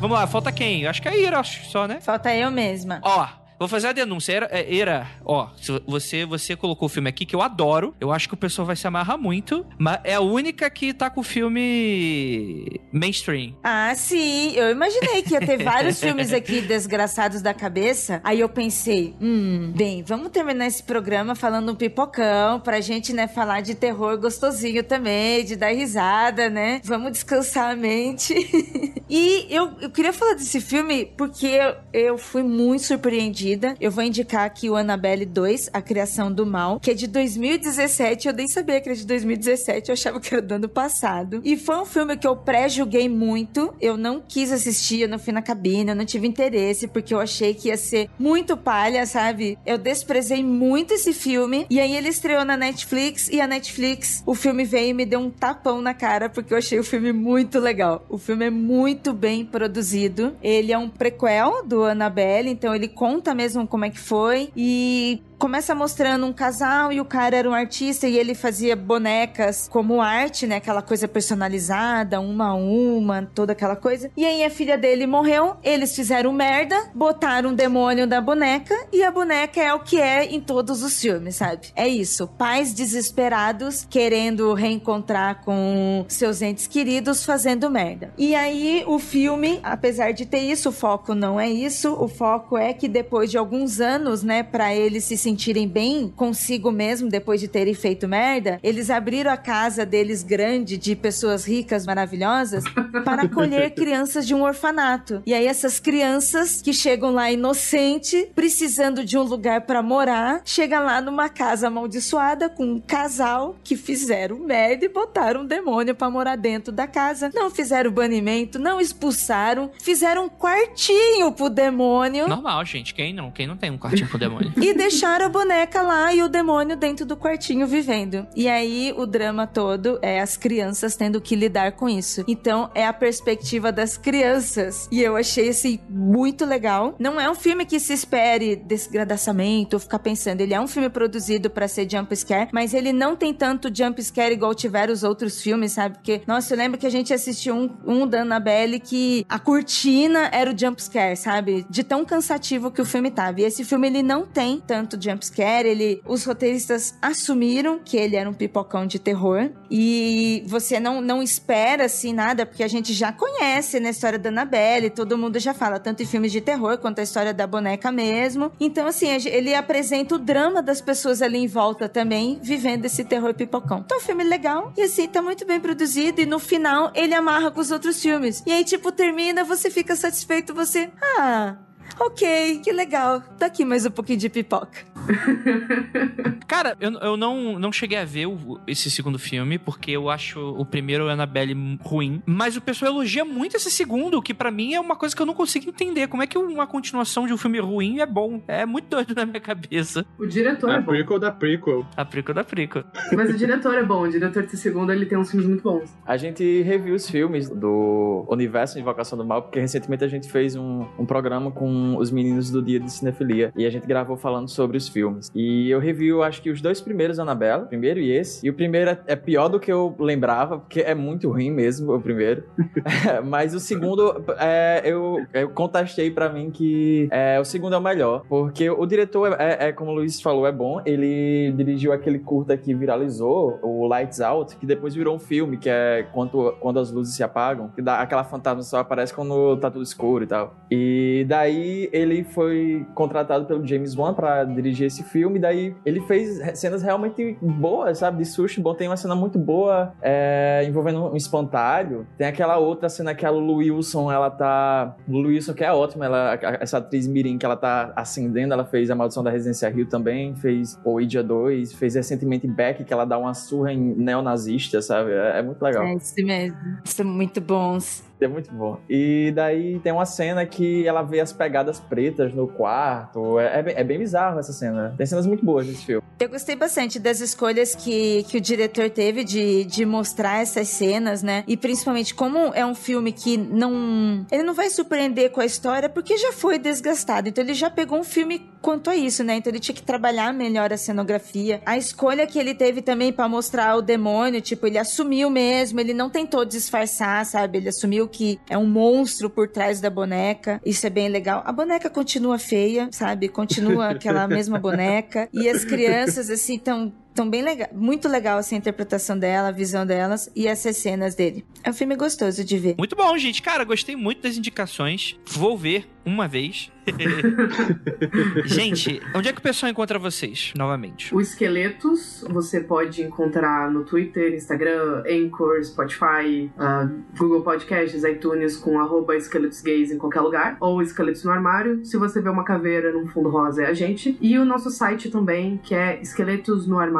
Vamos 0.00 0.16
lá, 0.18 0.26
falta 0.26 0.50
quem? 0.50 0.86
Acho 0.86 1.02
que 1.02 1.08
é 1.08 1.10
a 1.10 1.16
Ira, 1.16 1.38
acho 1.40 1.62
só, 1.66 1.86
né? 1.86 1.98
Falta 2.00 2.34
eu 2.34 2.50
mesma. 2.50 3.00
Ó, 3.02 3.28
vou 3.58 3.68
fazer 3.68 3.88
a 3.88 3.92
denúncia. 3.92 4.32
Era, 4.32 4.48
é, 4.50 4.74
era, 4.78 5.06
ó, 5.22 5.48
se 5.60 5.78
você, 5.86 6.24
você 6.24 6.56
colocou 6.56 6.86
o 6.86 6.88
filme 6.88 7.10
aqui 7.10 7.26
que 7.26 7.36
eu 7.36 7.42
adoro. 7.42 7.94
Eu 8.00 8.10
acho 8.10 8.26
que 8.26 8.32
o 8.32 8.36
pessoal 8.36 8.64
vai 8.64 8.76
se 8.76 8.86
amarrar 8.86 9.18
muito. 9.18 9.66
Mas 9.78 10.00
é 10.02 10.14
a 10.14 10.20
única 10.22 10.70
que 10.70 10.94
tá 10.94 11.10
com 11.10 11.20
o 11.20 11.22
filme 11.22 12.80
mainstream. 12.90 13.54
Ah, 13.62 13.92
sim. 13.94 14.54
Eu 14.54 14.70
imaginei 14.70 15.22
que 15.22 15.34
ia 15.34 15.40
ter 15.40 15.62
vários 15.62 16.00
filmes 16.00 16.32
aqui 16.32 16.62
desgraçados 16.62 17.42
da 17.42 17.52
cabeça. 17.52 18.22
Aí 18.24 18.40
eu 18.40 18.48
pensei, 18.48 19.14
hum, 19.20 19.70
bem, 19.76 20.02
vamos 20.02 20.30
terminar 20.30 20.66
esse 20.66 20.82
programa 20.82 21.34
falando 21.34 21.72
um 21.72 21.76
pipocão 21.76 22.58
pra 22.58 22.80
gente, 22.80 23.12
né, 23.12 23.28
falar 23.28 23.60
de 23.60 23.74
terror 23.74 24.16
gostosinho 24.18 24.82
também, 24.82 25.44
de 25.44 25.56
dar 25.56 25.74
risada, 25.74 26.48
né? 26.48 26.80
Vamos 26.84 27.12
descansar 27.12 27.72
a 27.72 27.76
mente. 27.76 28.34
e 29.10 29.46
eu, 29.50 29.72
eu 29.80 29.90
queria 29.90 30.12
falar 30.12 30.34
desse 30.34 30.60
filme 30.60 31.04
porque 31.16 31.46
eu, 31.46 31.74
eu 31.92 32.18
fui 32.18 32.44
muito 32.44 32.84
surpreendida. 32.84 33.74
Eu 33.80 33.90
vou 33.90 34.04
indicar 34.04 34.44
aqui 34.44 34.70
o 34.70 34.76
Annabelle 34.76 35.26
2, 35.26 35.70
A 35.72 35.82
Criação 35.82 36.32
do 36.32 36.46
Mal, 36.46 36.78
que 36.78 36.92
é 36.92 36.94
de 36.94 37.08
2017. 37.08 38.28
Eu 38.28 38.34
nem 38.34 38.46
sabia 38.46 38.80
que 38.80 38.88
era 38.88 38.96
de 38.96 39.04
2017, 39.04 39.88
eu 39.88 39.94
achava 39.94 40.20
que 40.20 40.32
era 40.32 40.40
do 40.40 40.54
ano 40.54 40.68
passado. 40.68 41.40
E 41.44 41.56
foi 41.56 41.76
um 41.78 41.84
filme 41.84 42.16
que 42.16 42.26
eu 42.26 42.36
pré-julguei 42.36 43.08
muito. 43.08 43.74
Eu 43.80 43.96
não 43.96 44.22
quis 44.26 44.52
assistir, 44.52 45.00
eu 45.00 45.08
não 45.08 45.18
fui 45.18 45.32
na 45.32 45.42
cabine, 45.42 45.90
eu 45.90 45.96
não 45.96 46.04
tive 46.04 46.28
interesse, 46.28 46.86
porque 46.86 47.12
eu 47.12 47.18
achei 47.18 47.52
que 47.52 47.68
ia 47.68 47.76
ser 47.76 48.08
muito 48.16 48.56
palha, 48.56 49.04
sabe? 49.06 49.58
Eu 49.66 49.76
desprezei 49.76 50.44
muito 50.44 50.94
esse 50.94 51.12
filme. 51.12 51.66
E 51.68 51.80
aí 51.80 51.96
ele 51.96 52.08
estreou 52.08 52.44
na 52.44 52.56
Netflix 52.56 53.28
e 53.28 53.40
a 53.40 53.46
Netflix, 53.48 54.22
o 54.24 54.36
filme 54.36 54.64
veio 54.64 54.90
e 54.90 54.94
me 54.94 55.04
deu 55.04 55.18
um 55.18 55.30
tapão 55.30 55.82
na 55.82 55.94
cara, 55.94 56.28
porque 56.28 56.54
eu 56.54 56.58
achei 56.58 56.78
o 56.78 56.84
filme 56.84 57.12
muito 57.12 57.58
legal. 57.58 58.06
O 58.08 58.16
filme 58.16 58.46
é 58.46 58.50
muito 58.50 58.99
bem 59.12 59.44
produzido. 59.44 60.36
Ele 60.42 60.72
é 60.72 60.78
um 60.78 60.88
prequel 60.88 61.64
do 61.64 61.84
Annabelle, 61.84 62.50
então 62.50 62.74
ele 62.74 62.88
conta 62.88 63.34
mesmo 63.34 63.66
como 63.66 63.84
é 63.84 63.90
que 63.90 63.98
foi. 63.98 64.50
E 64.56 65.22
começa 65.40 65.74
mostrando 65.74 66.26
um 66.26 66.34
casal 66.34 66.92
e 66.92 67.00
o 67.00 67.04
cara 67.04 67.34
era 67.34 67.48
um 67.48 67.54
artista 67.54 68.06
e 68.06 68.18
ele 68.18 68.34
fazia 68.34 68.76
bonecas 68.76 69.66
como 69.66 70.02
arte, 70.02 70.46
né? 70.46 70.56
Aquela 70.56 70.82
coisa 70.82 71.08
personalizada, 71.08 72.20
uma 72.20 72.48
a 72.48 72.54
uma, 72.54 73.22
toda 73.34 73.52
aquela 73.52 73.74
coisa. 73.74 74.10
E 74.14 74.26
aí 74.26 74.44
a 74.44 74.50
filha 74.50 74.76
dele 74.76 75.06
morreu, 75.06 75.56
eles 75.64 75.96
fizeram 75.96 76.30
merda, 76.30 76.90
botaram 76.94 77.50
um 77.50 77.54
demônio 77.54 78.06
da 78.06 78.20
boneca 78.20 78.74
e 78.92 79.02
a 79.02 79.10
boneca 79.10 79.62
é 79.62 79.72
o 79.72 79.80
que 79.80 79.98
é 79.98 80.26
em 80.26 80.42
todos 80.42 80.82
os 80.82 81.00
filmes, 81.00 81.36
sabe? 81.36 81.68
É 81.74 81.88
isso, 81.88 82.28
pais 82.28 82.74
desesperados 82.74 83.86
querendo 83.88 84.52
reencontrar 84.52 85.42
com 85.42 86.04
seus 86.06 86.42
entes 86.42 86.66
queridos 86.66 87.24
fazendo 87.24 87.70
merda. 87.70 88.12
E 88.18 88.34
aí 88.34 88.84
o 88.86 88.98
filme, 88.98 89.58
apesar 89.62 90.12
de 90.12 90.26
ter 90.26 90.40
isso, 90.40 90.68
o 90.68 90.72
foco 90.72 91.14
não 91.14 91.40
é 91.40 91.48
isso, 91.48 91.94
o 91.94 92.08
foco 92.08 92.58
é 92.58 92.74
que 92.74 92.86
depois 92.86 93.30
de 93.30 93.38
alguns 93.38 93.80
anos, 93.80 94.22
né, 94.22 94.42
para 94.42 94.74
eles 94.74 95.04
se 95.04 95.29
sentirem 95.30 95.68
bem 95.68 96.08
consigo 96.08 96.72
mesmo 96.72 97.08
depois 97.08 97.40
de 97.40 97.46
terem 97.46 97.72
feito 97.72 98.08
merda, 98.08 98.58
eles 98.64 98.90
abriram 98.90 99.30
a 99.30 99.36
casa 99.36 99.86
deles 99.86 100.24
grande 100.24 100.76
de 100.76 100.96
pessoas 100.96 101.44
ricas, 101.44 101.86
maravilhosas, 101.86 102.64
para 103.04 103.22
acolher 103.22 103.70
crianças 103.70 104.26
de 104.26 104.34
um 104.34 104.42
orfanato. 104.42 105.22
E 105.24 105.32
aí 105.32 105.46
essas 105.46 105.78
crianças 105.78 106.60
que 106.60 106.72
chegam 106.72 107.12
lá 107.12 107.30
inocente, 107.30 108.28
precisando 108.34 109.04
de 109.04 109.16
um 109.16 109.22
lugar 109.22 109.60
para 109.60 109.82
morar, 109.82 110.42
chega 110.44 110.80
lá 110.80 111.00
numa 111.00 111.28
casa 111.28 111.68
amaldiçoada 111.68 112.48
com 112.48 112.64
um 112.64 112.80
casal 112.80 113.56
que 113.62 113.76
fizeram 113.76 114.40
merda 114.40 114.84
e 114.84 114.88
botaram 114.88 115.42
um 115.42 115.46
demônio 115.46 115.94
para 115.94 116.10
morar 116.10 116.36
dentro 116.36 116.72
da 116.72 116.88
casa. 116.88 117.30
Não 117.32 117.50
fizeram 117.50 117.92
banimento, 117.92 118.58
não 118.58 118.80
expulsaram, 118.80 119.70
fizeram 119.80 120.24
um 120.24 120.28
quartinho 120.28 121.30
pro 121.30 121.48
demônio. 121.48 122.26
Normal, 122.26 122.64
gente. 122.64 122.92
Quem 122.92 123.14
não? 123.14 123.30
Quem 123.30 123.46
não 123.46 123.56
tem 123.56 123.70
um 123.70 123.78
quartinho 123.78 124.08
pro 124.08 124.18
demônio? 124.18 124.52
e 124.56 124.74
deixaram 124.74 125.19
a 125.26 125.28
boneca 125.28 125.82
lá 125.82 126.12
e 126.14 126.22
o 126.22 126.28
demônio 126.28 126.76
dentro 126.76 127.04
do 127.04 127.16
quartinho 127.16 127.66
vivendo. 127.66 128.26
E 128.34 128.48
aí 128.48 128.92
o 128.96 129.06
drama 129.06 129.46
todo 129.46 129.98
é 130.02 130.20
as 130.20 130.36
crianças 130.36 130.96
tendo 130.96 131.20
que 131.20 131.36
lidar 131.36 131.72
com 131.72 131.88
isso. 131.88 132.24
Então 132.26 132.70
é 132.74 132.86
a 132.86 132.92
perspectiva 132.92 133.72
das 133.72 133.96
crianças. 133.96 134.88
E 134.90 135.02
eu 135.02 135.16
achei 135.16 135.48
assim 135.48 135.80
muito 135.88 136.44
legal. 136.44 136.94
Não 136.98 137.20
é 137.20 137.30
um 137.30 137.34
filme 137.34 137.64
que 137.64 137.80
se 137.80 137.92
espere 137.92 138.56
desgradaçamento 138.56 139.78
ficar 139.78 139.98
pensando. 139.98 140.40
Ele 140.40 140.54
é 140.54 140.60
um 140.60 140.68
filme 140.68 140.88
produzido 140.88 141.50
para 141.50 141.66
ser 141.68 141.90
jump 141.90 142.14
scare, 142.16 142.50
mas 142.52 142.74
ele 142.74 142.92
não 142.92 143.16
tem 143.16 143.34
tanto 143.34 143.74
jump 143.74 144.02
scare 144.02 144.34
igual 144.34 144.54
tiveram 144.54 144.92
os 144.92 145.02
outros 145.02 145.40
filmes, 145.42 145.72
sabe? 145.72 145.96
Porque, 145.96 146.22
nossa, 146.26 146.54
eu 146.54 146.58
lembro 146.58 146.78
que 146.78 146.86
a 146.86 146.90
gente 146.90 147.12
assistiu 147.12 147.54
um, 147.54 147.70
um 147.86 148.06
da 148.06 148.22
Annabelle 148.22 148.78
que 148.80 149.26
a 149.28 149.38
cortina 149.38 150.28
era 150.32 150.52
o 150.52 150.58
jump 150.58 150.82
scare, 150.82 151.16
sabe? 151.16 151.66
De 151.68 151.82
tão 151.82 152.04
cansativo 152.04 152.70
que 152.70 152.80
o 152.80 152.84
filme 152.84 153.10
tava. 153.10 153.40
E 153.40 153.44
esse 153.44 153.64
filme 153.64 153.88
ele 153.88 154.02
não 154.02 154.26
tem 154.26 154.60
tanto 154.60 154.98
jumpscare, 155.10 155.68
ele, 155.68 156.02
os 156.06 156.24
roteiristas 156.24 156.94
assumiram 157.00 157.78
que 157.78 157.96
ele 157.96 158.16
era 158.16 158.28
um 158.28 158.34
pipocão 158.34 158.86
de 158.86 158.98
terror 158.98 159.50
e 159.70 160.44
você 160.46 160.80
não, 160.80 161.00
não 161.00 161.22
espera 161.22 161.84
assim 161.84 162.12
nada, 162.12 162.46
porque 162.46 162.62
a 162.62 162.68
gente 162.68 162.92
já 162.92 163.12
conhece 163.12 163.80
né, 163.80 163.90
história 163.90 164.18
da 164.18 164.28
Annabelle, 164.28 164.90
todo 164.90 165.18
mundo 165.18 165.38
já 165.38 165.54
fala, 165.54 165.78
tanto 165.78 166.02
em 166.02 166.06
filmes 166.06 166.32
de 166.32 166.40
terror 166.40 166.78
quanto 166.78 167.00
a 167.00 167.02
história 167.02 167.32
da 167.32 167.46
boneca 167.46 167.92
mesmo. 167.92 168.52
Então, 168.58 168.86
assim, 168.86 169.08
ele 169.08 169.54
apresenta 169.54 170.14
o 170.14 170.18
drama 170.18 170.62
das 170.62 170.80
pessoas 170.80 171.22
ali 171.22 171.38
em 171.38 171.46
volta 171.46 171.88
também, 171.88 172.38
vivendo 172.42 172.84
esse 172.84 173.04
terror 173.04 173.34
pipocão. 173.34 173.82
Então, 173.84 173.98
é 173.98 174.00
um 174.00 174.04
filme 174.04 174.24
legal 174.24 174.72
e 174.76 174.82
assim, 174.82 175.08
tá 175.08 175.22
muito 175.22 175.46
bem 175.46 175.60
produzido 175.60 176.20
e 176.20 176.26
no 176.26 176.38
final 176.38 176.90
ele 176.94 177.14
amarra 177.14 177.50
com 177.50 177.60
os 177.60 177.70
outros 177.70 178.00
filmes. 178.00 178.42
E 178.46 178.52
aí, 178.52 178.64
tipo, 178.64 178.90
termina, 178.92 179.44
você 179.44 179.70
fica 179.70 179.94
satisfeito, 179.96 180.54
você, 180.54 180.90
ah, 181.18 181.56
ok, 181.98 182.60
que 182.62 182.72
legal. 182.72 183.20
Tá 183.38 183.46
aqui 183.46 183.64
mais 183.64 183.84
um 183.86 183.90
pouquinho 183.90 184.18
de 184.18 184.28
pipoca. 184.28 184.78
Cara, 186.46 186.76
eu, 186.80 186.92
eu 186.92 187.16
não, 187.16 187.58
não 187.58 187.72
cheguei 187.72 187.98
a 187.98 188.04
ver 188.04 188.26
o, 188.26 188.60
esse 188.66 188.90
segundo 188.90 189.18
filme, 189.18 189.58
porque 189.58 189.92
eu 189.92 190.10
acho 190.10 190.40
o 190.40 190.64
primeiro 190.64 191.08
Annabelle 191.08 191.78
ruim. 191.82 192.22
Mas 192.26 192.56
o 192.56 192.60
pessoal 192.60 192.92
elogia 192.92 193.24
muito 193.24 193.56
esse 193.56 193.70
segundo, 193.70 194.20
que 194.20 194.34
para 194.34 194.50
mim 194.50 194.74
é 194.74 194.80
uma 194.80 194.96
coisa 194.96 195.14
que 195.14 195.22
eu 195.22 195.26
não 195.26 195.34
consigo 195.34 195.68
entender. 195.68 196.08
Como 196.08 196.22
é 196.22 196.26
que 196.26 196.36
uma 196.36 196.66
continuação 196.66 197.26
de 197.26 197.32
um 197.32 197.36
filme 197.36 197.60
ruim 197.60 198.00
é 198.00 198.06
bom? 198.06 198.42
É 198.46 198.66
muito 198.66 198.88
doido 198.90 199.14
na 199.14 199.24
minha 199.24 199.40
cabeça. 199.40 200.04
O 200.18 200.26
diretor 200.26 200.70
a 200.70 200.74
é 200.74 200.80
bom. 200.80 200.86
prequel 200.86 201.18
da 201.18 201.30
prequel. 201.30 201.86
A 201.96 202.04
prequel 202.04 202.34
da 202.34 202.44
prequel. 202.44 202.84
Mas 203.12 203.30
o 203.30 203.36
diretor 203.36 203.74
é 203.74 203.82
bom. 203.82 204.02
O 204.02 204.08
diretor 204.08 204.42
desse 204.42 204.56
segundo, 204.56 204.92
ele 204.92 205.06
tem 205.06 205.18
uns 205.18 205.30
filmes 205.30 205.48
muito 205.48 205.62
bons. 205.62 205.90
A 206.04 206.16
gente 206.16 206.62
reviu 206.62 206.94
os 206.94 207.08
filmes 207.08 207.48
do 207.48 208.26
Universo 208.28 208.74
de 208.74 208.80
Invocação 208.80 209.16
do 209.16 209.24
Mal, 209.24 209.42
porque 209.42 209.60
recentemente 209.60 210.04
a 210.04 210.08
gente 210.08 210.30
fez 210.30 210.56
um, 210.56 210.86
um 210.98 211.06
programa 211.06 211.50
com 211.50 211.68
os 211.96 212.10
meninos 212.10 212.50
do 212.50 212.62
Dia 212.62 212.80
de 212.80 212.90
Cinefilia. 212.90 213.52
E 213.56 213.66
a 213.66 213.70
gente 213.70 213.86
gravou 213.86 214.16
falando 214.16 214.48
sobre 214.48 214.76
os 214.76 214.88
filmes. 214.88 215.30
E 215.34 215.70
eu 215.70 215.78
review, 215.78 216.22
acho 216.22 216.42
que 216.42 216.50
os 216.50 216.60
dois 216.60 216.80
primeiros 216.80 217.18
Annabelle, 217.18 217.64
o 217.64 217.66
primeiro 217.66 218.00
e 218.00 218.10
esse. 218.10 218.46
E 218.46 218.50
o 218.50 218.54
primeiro 218.54 218.90
é, 218.90 218.98
é 219.06 219.16
pior 219.16 219.48
do 219.48 219.60
que 219.60 219.70
eu 219.70 219.94
lembrava, 219.98 220.58
porque 220.58 220.80
é 220.80 220.94
muito 220.94 221.30
ruim 221.30 221.50
mesmo, 221.50 221.94
o 221.94 222.00
primeiro. 222.00 222.44
Mas 223.24 223.54
o 223.54 223.60
segundo, 223.60 224.24
é, 224.38 224.82
eu, 224.84 225.24
eu 225.32 225.50
contestei 225.50 226.10
para 226.10 226.28
mim 226.28 226.50
que 226.50 227.08
é, 227.10 227.38
o 227.40 227.44
segundo 227.44 227.74
é 227.74 227.78
o 227.78 227.82
melhor. 227.82 228.24
Porque 228.28 228.68
o 228.70 228.86
diretor, 228.86 229.36
é, 229.38 229.68
é, 229.68 229.72
como 229.72 229.90
o 229.90 229.94
Luiz 229.94 230.20
falou, 230.20 230.46
é 230.46 230.52
bom. 230.52 230.80
Ele 230.84 231.52
dirigiu 231.56 231.92
aquele 231.92 232.18
curta 232.18 232.56
que 232.56 232.74
viralizou, 232.74 233.58
o 233.62 233.86
Lights 233.86 234.20
Out, 234.20 234.56
que 234.56 234.66
depois 234.66 234.94
virou 234.94 235.14
um 235.14 235.18
filme, 235.18 235.56
que 235.56 235.68
é 235.68 236.06
quando, 236.12 236.52
quando 236.60 236.78
as 236.78 236.90
luzes 236.90 237.14
se 237.14 237.22
apagam, 237.22 237.68
que 237.68 237.82
dá 237.82 238.00
aquela 238.00 238.24
fantasma 238.24 238.62
só 238.62 238.78
aparece 238.78 239.14
quando 239.14 239.56
tá 239.56 239.70
tudo 239.70 239.82
escuro 239.82 240.24
e 240.24 240.26
tal. 240.26 240.54
E 240.70 241.24
daí 241.28 241.69
ele 241.92 242.24
foi 242.24 242.86
contratado 242.94 243.44
pelo 243.44 243.66
James 243.66 243.96
Wan 243.96 244.14
para 244.14 244.44
dirigir 244.44 244.86
esse 244.86 245.02
filme, 245.04 245.38
daí 245.38 245.74
ele 245.84 246.00
fez 246.02 246.40
cenas 246.58 246.82
realmente 246.82 247.36
boas, 247.40 247.98
sabe? 247.98 248.18
De 248.18 248.24
susto 248.24 248.60
bom. 248.60 248.74
Tem 248.74 248.88
uma 248.88 248.96
cena 248.96 249.14
muito 249.14 249.38
boa 249.38 249.92
é, 250.02 250.64
envolvendo 250.66 251.12
um 251.12 251.16
espantalho. 251.16 252.06
Tem 252.16 252.26
aquela 252.26 252.58
outra 252.58 252.88
cena 252.88 253.14
que 253.14 253.24
a 253.24 253.30
Lulu 253.30 253.56
Wilson, 253.56 254.10
ela 254.10 254.30
tá. 254.30 254.96
Lulu 255.08 255.28
Wilson, 255.28 255.54
que 255.54 255.64
é 255.64 255.72
ótima, 255.72 256.04
ela, 256.06 256.38
essa 256.60 256.78
atriz 256.78 257.06
Mirim, 257.06 257.38
que 257.38 257.46
ela 257.46 257.56
tá 257.56 257.92
acendendo, 257.96 258.52
ela 258.52 258.64
fez 258.64 258.90
A 258.90 258.94
Maldição 258.94 259.22
da 259.22 259.30
Residência 259.30 259.68
Rio 259.68 259.86
também, 259.86 260.34
fez 260.36 260.78
Ouija 260.84 261.22
2, 261.22 261.72
fez 261.74 261.94
recentemente 261.94 262.46
Beck, 262.46 262.84
que 262.84 262.92
ela 262.92 263.04
dá 263.04 263.18
uma 263.18 263.34
surra 263.34 263.72
em 263.72 263.78
neonazista, 263.78 264.82
sabe? 264.82 265.12
É, 265.12 265.38
é 265.38 265.42
muito 265.42 265.62
legal. 265.62 265.84
É 265.84 265.94
isso 265.94 266.14
mesmo. 266.24 266.58
São 266.84 267.06
muito 267.06 267.40
bons. 267.40 268.09
É 268.20 268.28
muito 268.28 268.52
bom. 268.52 268.78
E 268.88 269.32
daí 269.34 269.78
tem 269.80 269.92
uma 269.92 270.04
cena 270.04 270.44
que 270.44 270.86
ela 270.86 271.02
vê 271.02 271.20
as 271.20 271.32
pegadas 271.32 271.80
pretas 271.80 272.34
no 272.34 272.46
quarto. 272.46 273.38
É, 273.38 273.60
é, 273.60 273.80
é, 273.80 273.84
bem 273.84 273.98
bizarro 273.98 274.38
essa 274.38 274.52
cena. 274.52 274.94
Tem 274.96 275.06
cenas 275.06 275.26
muito 275.26 275.44
boas 275.44 275.66
nesse 275.66 275.86
filme. 275.86 276.02
Eu 276.18 276.28
gostei 276.28 276.54
bastante 276.54 276.98
das 276.98 277.20
escolhas 277.20 277.74
que, 277.74 278.24
que 278.24 278.36
o 278.36 278.40
diretor 278.40 278.90
teve 278.90 279.24
de, 279.24 279.64
de 279.64 279.86
mostrar 279.86 280.42
essas 280.42 280.68
cenas, 280.68 281.22
né? 281.22 281.44
E 281.46 281.56
principalmente 281.56 282.14
como 282.14 282.52
é 282.54 282.64
um 282.64 282.74
filme 282.74 283.10
que 283.10 283.38
não. 283.38 284.26
Ele 284.30 284.42
não 284.42 284.52
vai 284.52 284.68
surpreender 284.68 285.30
com 285.30 285.40
a 285.40 285.46
história 285.46 285.88
porque 285.88 286.18
já 286.18 286.32
foi 286.32 286.58
desgastado. 286.58 287.28
Então 287.28 287.42
ele 287.42 287.54
já 287.54 287.70
pegou 287.70 287.98
um 287.98 288.04
filme 288.04 288.50
quanto 288.60 288.90
a 288.90 288.96
isso, 288.96 289.24
né? 289.24 289.36
Então 289.36 289.50
ele 289.50 289.60
tinha 289.60 289.74
que 289.74 289.82
trabalhar 289.82 290.34
melhor 290.34 290.72
a 290.72 290.76
cenografia. 290.76 291.62
A 291.64 291.78
escolha 291.78 292.26
que 292.26 292.38
ele 292.38 292.54
teve 292.54 292.82
também 292.82 293.12
para 293.12 293.28
mostrar 293.28 293.76
o 293.76 293.82
demônio, 293.82 294.42
tipo, 294.42 294.66
ele 294.66 294.76
assumiu 294.76 295.30
mesmo, 295.30 295.80
ele 295.80 295.94
não 295.94 296.10
tentou 296.10 296.44
disfarçar, 296.44 297.24
sabe? 297.24 297.58
Ele 297.58 297.68
assumiu 297.70 298.09
que 298.10 298.38
é 298.48 298.58
um 298.58 298.66
monstro 298.66 299.30
por 299.30 299.48
trás 299.48 299.80
da 299.80 299.88
boneca. 299.88 300.60
Isso 300.64 300.86
é 300.86 300.90
bem 300.90 301.08
legal. 301.08 301.42
A 301.46 301.52
boneca 301.52 301.88
continua 301.88 302.38
feia, 302.38 302.88
sabe? 302.92 303.28
Continua 303.28 303.90
aquela 303.96 304.26
mesma 304.28 304.58
boneca. 304.58 305.28
E 305.32 305.48
as 305.48 305.64
crianças, 305.64 306.28
assim, 306.28 306.56
estão 306.56 306.92
então, 307.12 307.28
bem 307.28 307.42
legal, 307.42 307.68
muito 307.72 308.08
legal 308.08 308.38
assim, 308.38 308.54
a 308.54 308.58
interpretação 308.58 309.18
dela, 309.18 309.48
a 309.48 309.52
visão 309.52 309.84
delas 309.84 310.30
e 310.34 310.46
essas 310.46 310.76
cenas 310.76 311.14
dele. 311.14 311.44
É 311.62 311.70
um 311.70 311.74
filme 311.74 311.96
gostoso 311.96 312.44
de 312.44 312.56
ver. 312.56 312.76
Muito 312.78 312.96
bom, 312.96 313.16
gente. 313.18 313.42
Cara, 313.42 313.64
gostei 313.64 313.96
muito 313.96 314.22
das 314.22 314.36
indicações. 314.36 315.18
Vou 315.26 315.58
ver 315.58 315.86
uma 316.06 316.26
vez. 316.26 316.72
gente, 318.46 319.02
onde 319.14 319.28
é 319.28 319.32
que 319.32 319.38
o 319.38 319.42
pessoal 319.42 319.70
encontra 319.70 319.98
vocês, 319.98 320.52
novamente? 320.56 321.14
O 321.14 321.20
Esqueletos 321.20 322.24
você 322.30 322.60
pode 322.60 323.02
encontrar 323.02 323.70
no 323.70 323.84
Twitter, 323.84 324.32
Instagram, 324.32 325.04
Anchor, 325.06 325.62
Spotify, 325.62 326.50
uh, 326.56 326.90
Google 327.18 327.42
Podcasts, 327.42 328.02
iTunes 328.02 328.56
com 328.56 328.80
arroba 328.80 329.14
Esqueletos 329.14 329.60
Gays 329.60 329.92
em 329.92 329.98
qualquer 329.98 330.20
lugar. 330.22 330.56
Ou 330.58 330.80
Esqueletos 330.80 331.22
no 331.22 331.30
Armário. 331.30 331.84
Se 331.84 331.98
você 331.98 332.20
vê 332.20 332.30
uma 332.30 332.44
caveira 332.44 332.92
num 332.92 333.06
fundo 333.06 333.28
rosa, 333.28 333.64
é 333.64 333.66
a 333.66 333.74
gente. 333.74 334.16
E 334.20 334.38
o 334.38 334.44
nosso 334.44 334.70
site 334.70 335.10
também, 335.10 335.60
que 335.62 335.74
é 335.74 336.00
esqueletosnoarmário.com. 336.00 336.99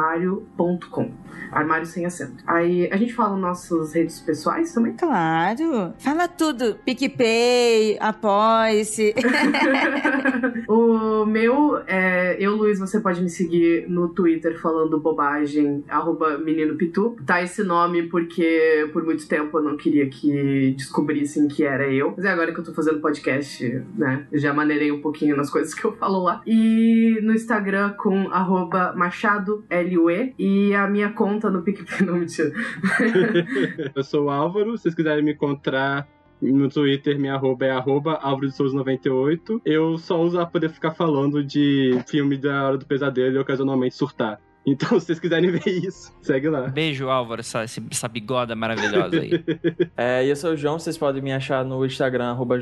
sem 1.85 2.05
acento. 2.05 2.43
Aí 2.47 2.89
a 2.91 2.97
gente 2.97 3.13
fala 3.13 3.35
nossas 3.37 3.93
redes 3.93 4.19
pessoais 4.19 4.73
também? 4.73 4.93
Claro. 4.93 5.93
Fala 5.99 6.27
tudo. 6.27 6.75
PicPay, 6.85 7.97
Apoie-se. 7.99 9.13
o 10.67 11.25
meu, 11.25 11.77
é, 11.87 12.37
eu, 12.39 12.55
Luiz, 12.55 12.79
você 12.79 12.99
pode 12.99 13.21
me 13.21 13.29
seguir 13.29 13.89
no 13.89 14.09
Twitter 14.09 14.59
falando 14.59 14.99
bobagem, 14.99 15.83
arroba 15.87 16.37
menino 16.37 16.75
pitu. 16.75 17.15
Tá 17.25 17.41
esse 17.41 17.63
nome 17.63 18.03
porque 18.03 18.89
por 18.93 19.03
muito 19.03 19.27
tempo 19.27 19.57
eu 19.57 19.63
não 19.63 19.77
queria 19.77 20.09
que 20.09 20.73
descobrissem 20.77 21.47
que 21.47 21.63
era 21.63 21.91
eu. 21.91 22.13
Mas 22.15 22.25
é 22.25 22.29
agora 22.29 22.53
que 22.53 22.59
eu 22.59 22.63
tô 22.63 22.73
fazendo 22.73 22.99
podcast, 22.99 23.65
né? 23.95 24.27
Já 24.33 24.53
maneirei 24.53 24.91
um 24.91 25.01
pouquinho 25.01 25.35
nas 25.35 25.49
coisas 25.49 25.73
que 25.73 25.85
eu 25.85 25.91
falo 25.93 26.23
lá. 26.23 26.41
E 26.45 27.19
no 27.21 27.33
Instagram 27.33 27.93
com 27.97 28.29
arroba 28.31 28.93
machado, 28.95 29.63
L-U-E. 29.69 30.33
E 30.37 30.73
a 30.73 30.87
minha 30.87 31.09
conta 31.09 31.49
no 31.49 31.61
PicPay, 31.61 32.07
eu 33.95 34.03
sou 34.03 34.25
o 34.25 34.29
Álvaro, 34.29 34.77
se 34.77 34.83
vocês 34.83 34.95
quiserem 34.95 35.23
me 35.23 35.33
encontrar 35.33 36.07
no 36.41 36.69
Twitter, 36.69 37.19
minha 37.19 37.35
arroba 37.35 37.65
é 37.65 37.71
arroba 37.71 38.19
Álvaro 38.21 38.47
de 38.47 38.55
Souza 38.55 38.75
98. 38.75 39.61
Eu 39.63 39.97
só 39.97 40.19
uso 40.21 40.37
pra 40.37 40.45
poder 40.45 40.69
ficar 40.69 40.91
falando 40.91 41.43
de 41.43 42.01
filme 42.07 42.37
da 42.37 42.67
Hora 42.67 42.77
do 42.77 42.85
Pesadelo 42.85 43.35
e 43.35 43.39
ocasionalmente 43.39 43.95
surtar. 43.95 44.39
Então, 44.65 44.89
se 44.99 45.07
vocês 45.07 45.19
quiserem 45.19 45.51
ver 45.51 45.67
isso, 45.67 46.15
segue 46.21 46.49
lá. 46.49 46.67
Beijo, 46.67 47.09
Álvaro, 47.09 47.41
essa, 47.41 47.63
essa 47.63 48.07
bigoda 48.07 48.55
maravilhosa 48.55 49.19
aí. 49.19 49.31
é, 49.97 50.25
e 50.25 50.29
eu 50.29 50.35
sou 50.35 50.51
o 50.51 50.57
João, 50.57 50.77
vocês 50.77 50.97
podem 50.97 51.21
me 51.21 51.33
achar 51.33 51.65
no 51.65 51.85
Instagram, 51.85 52.31
arroba 52.31 52.57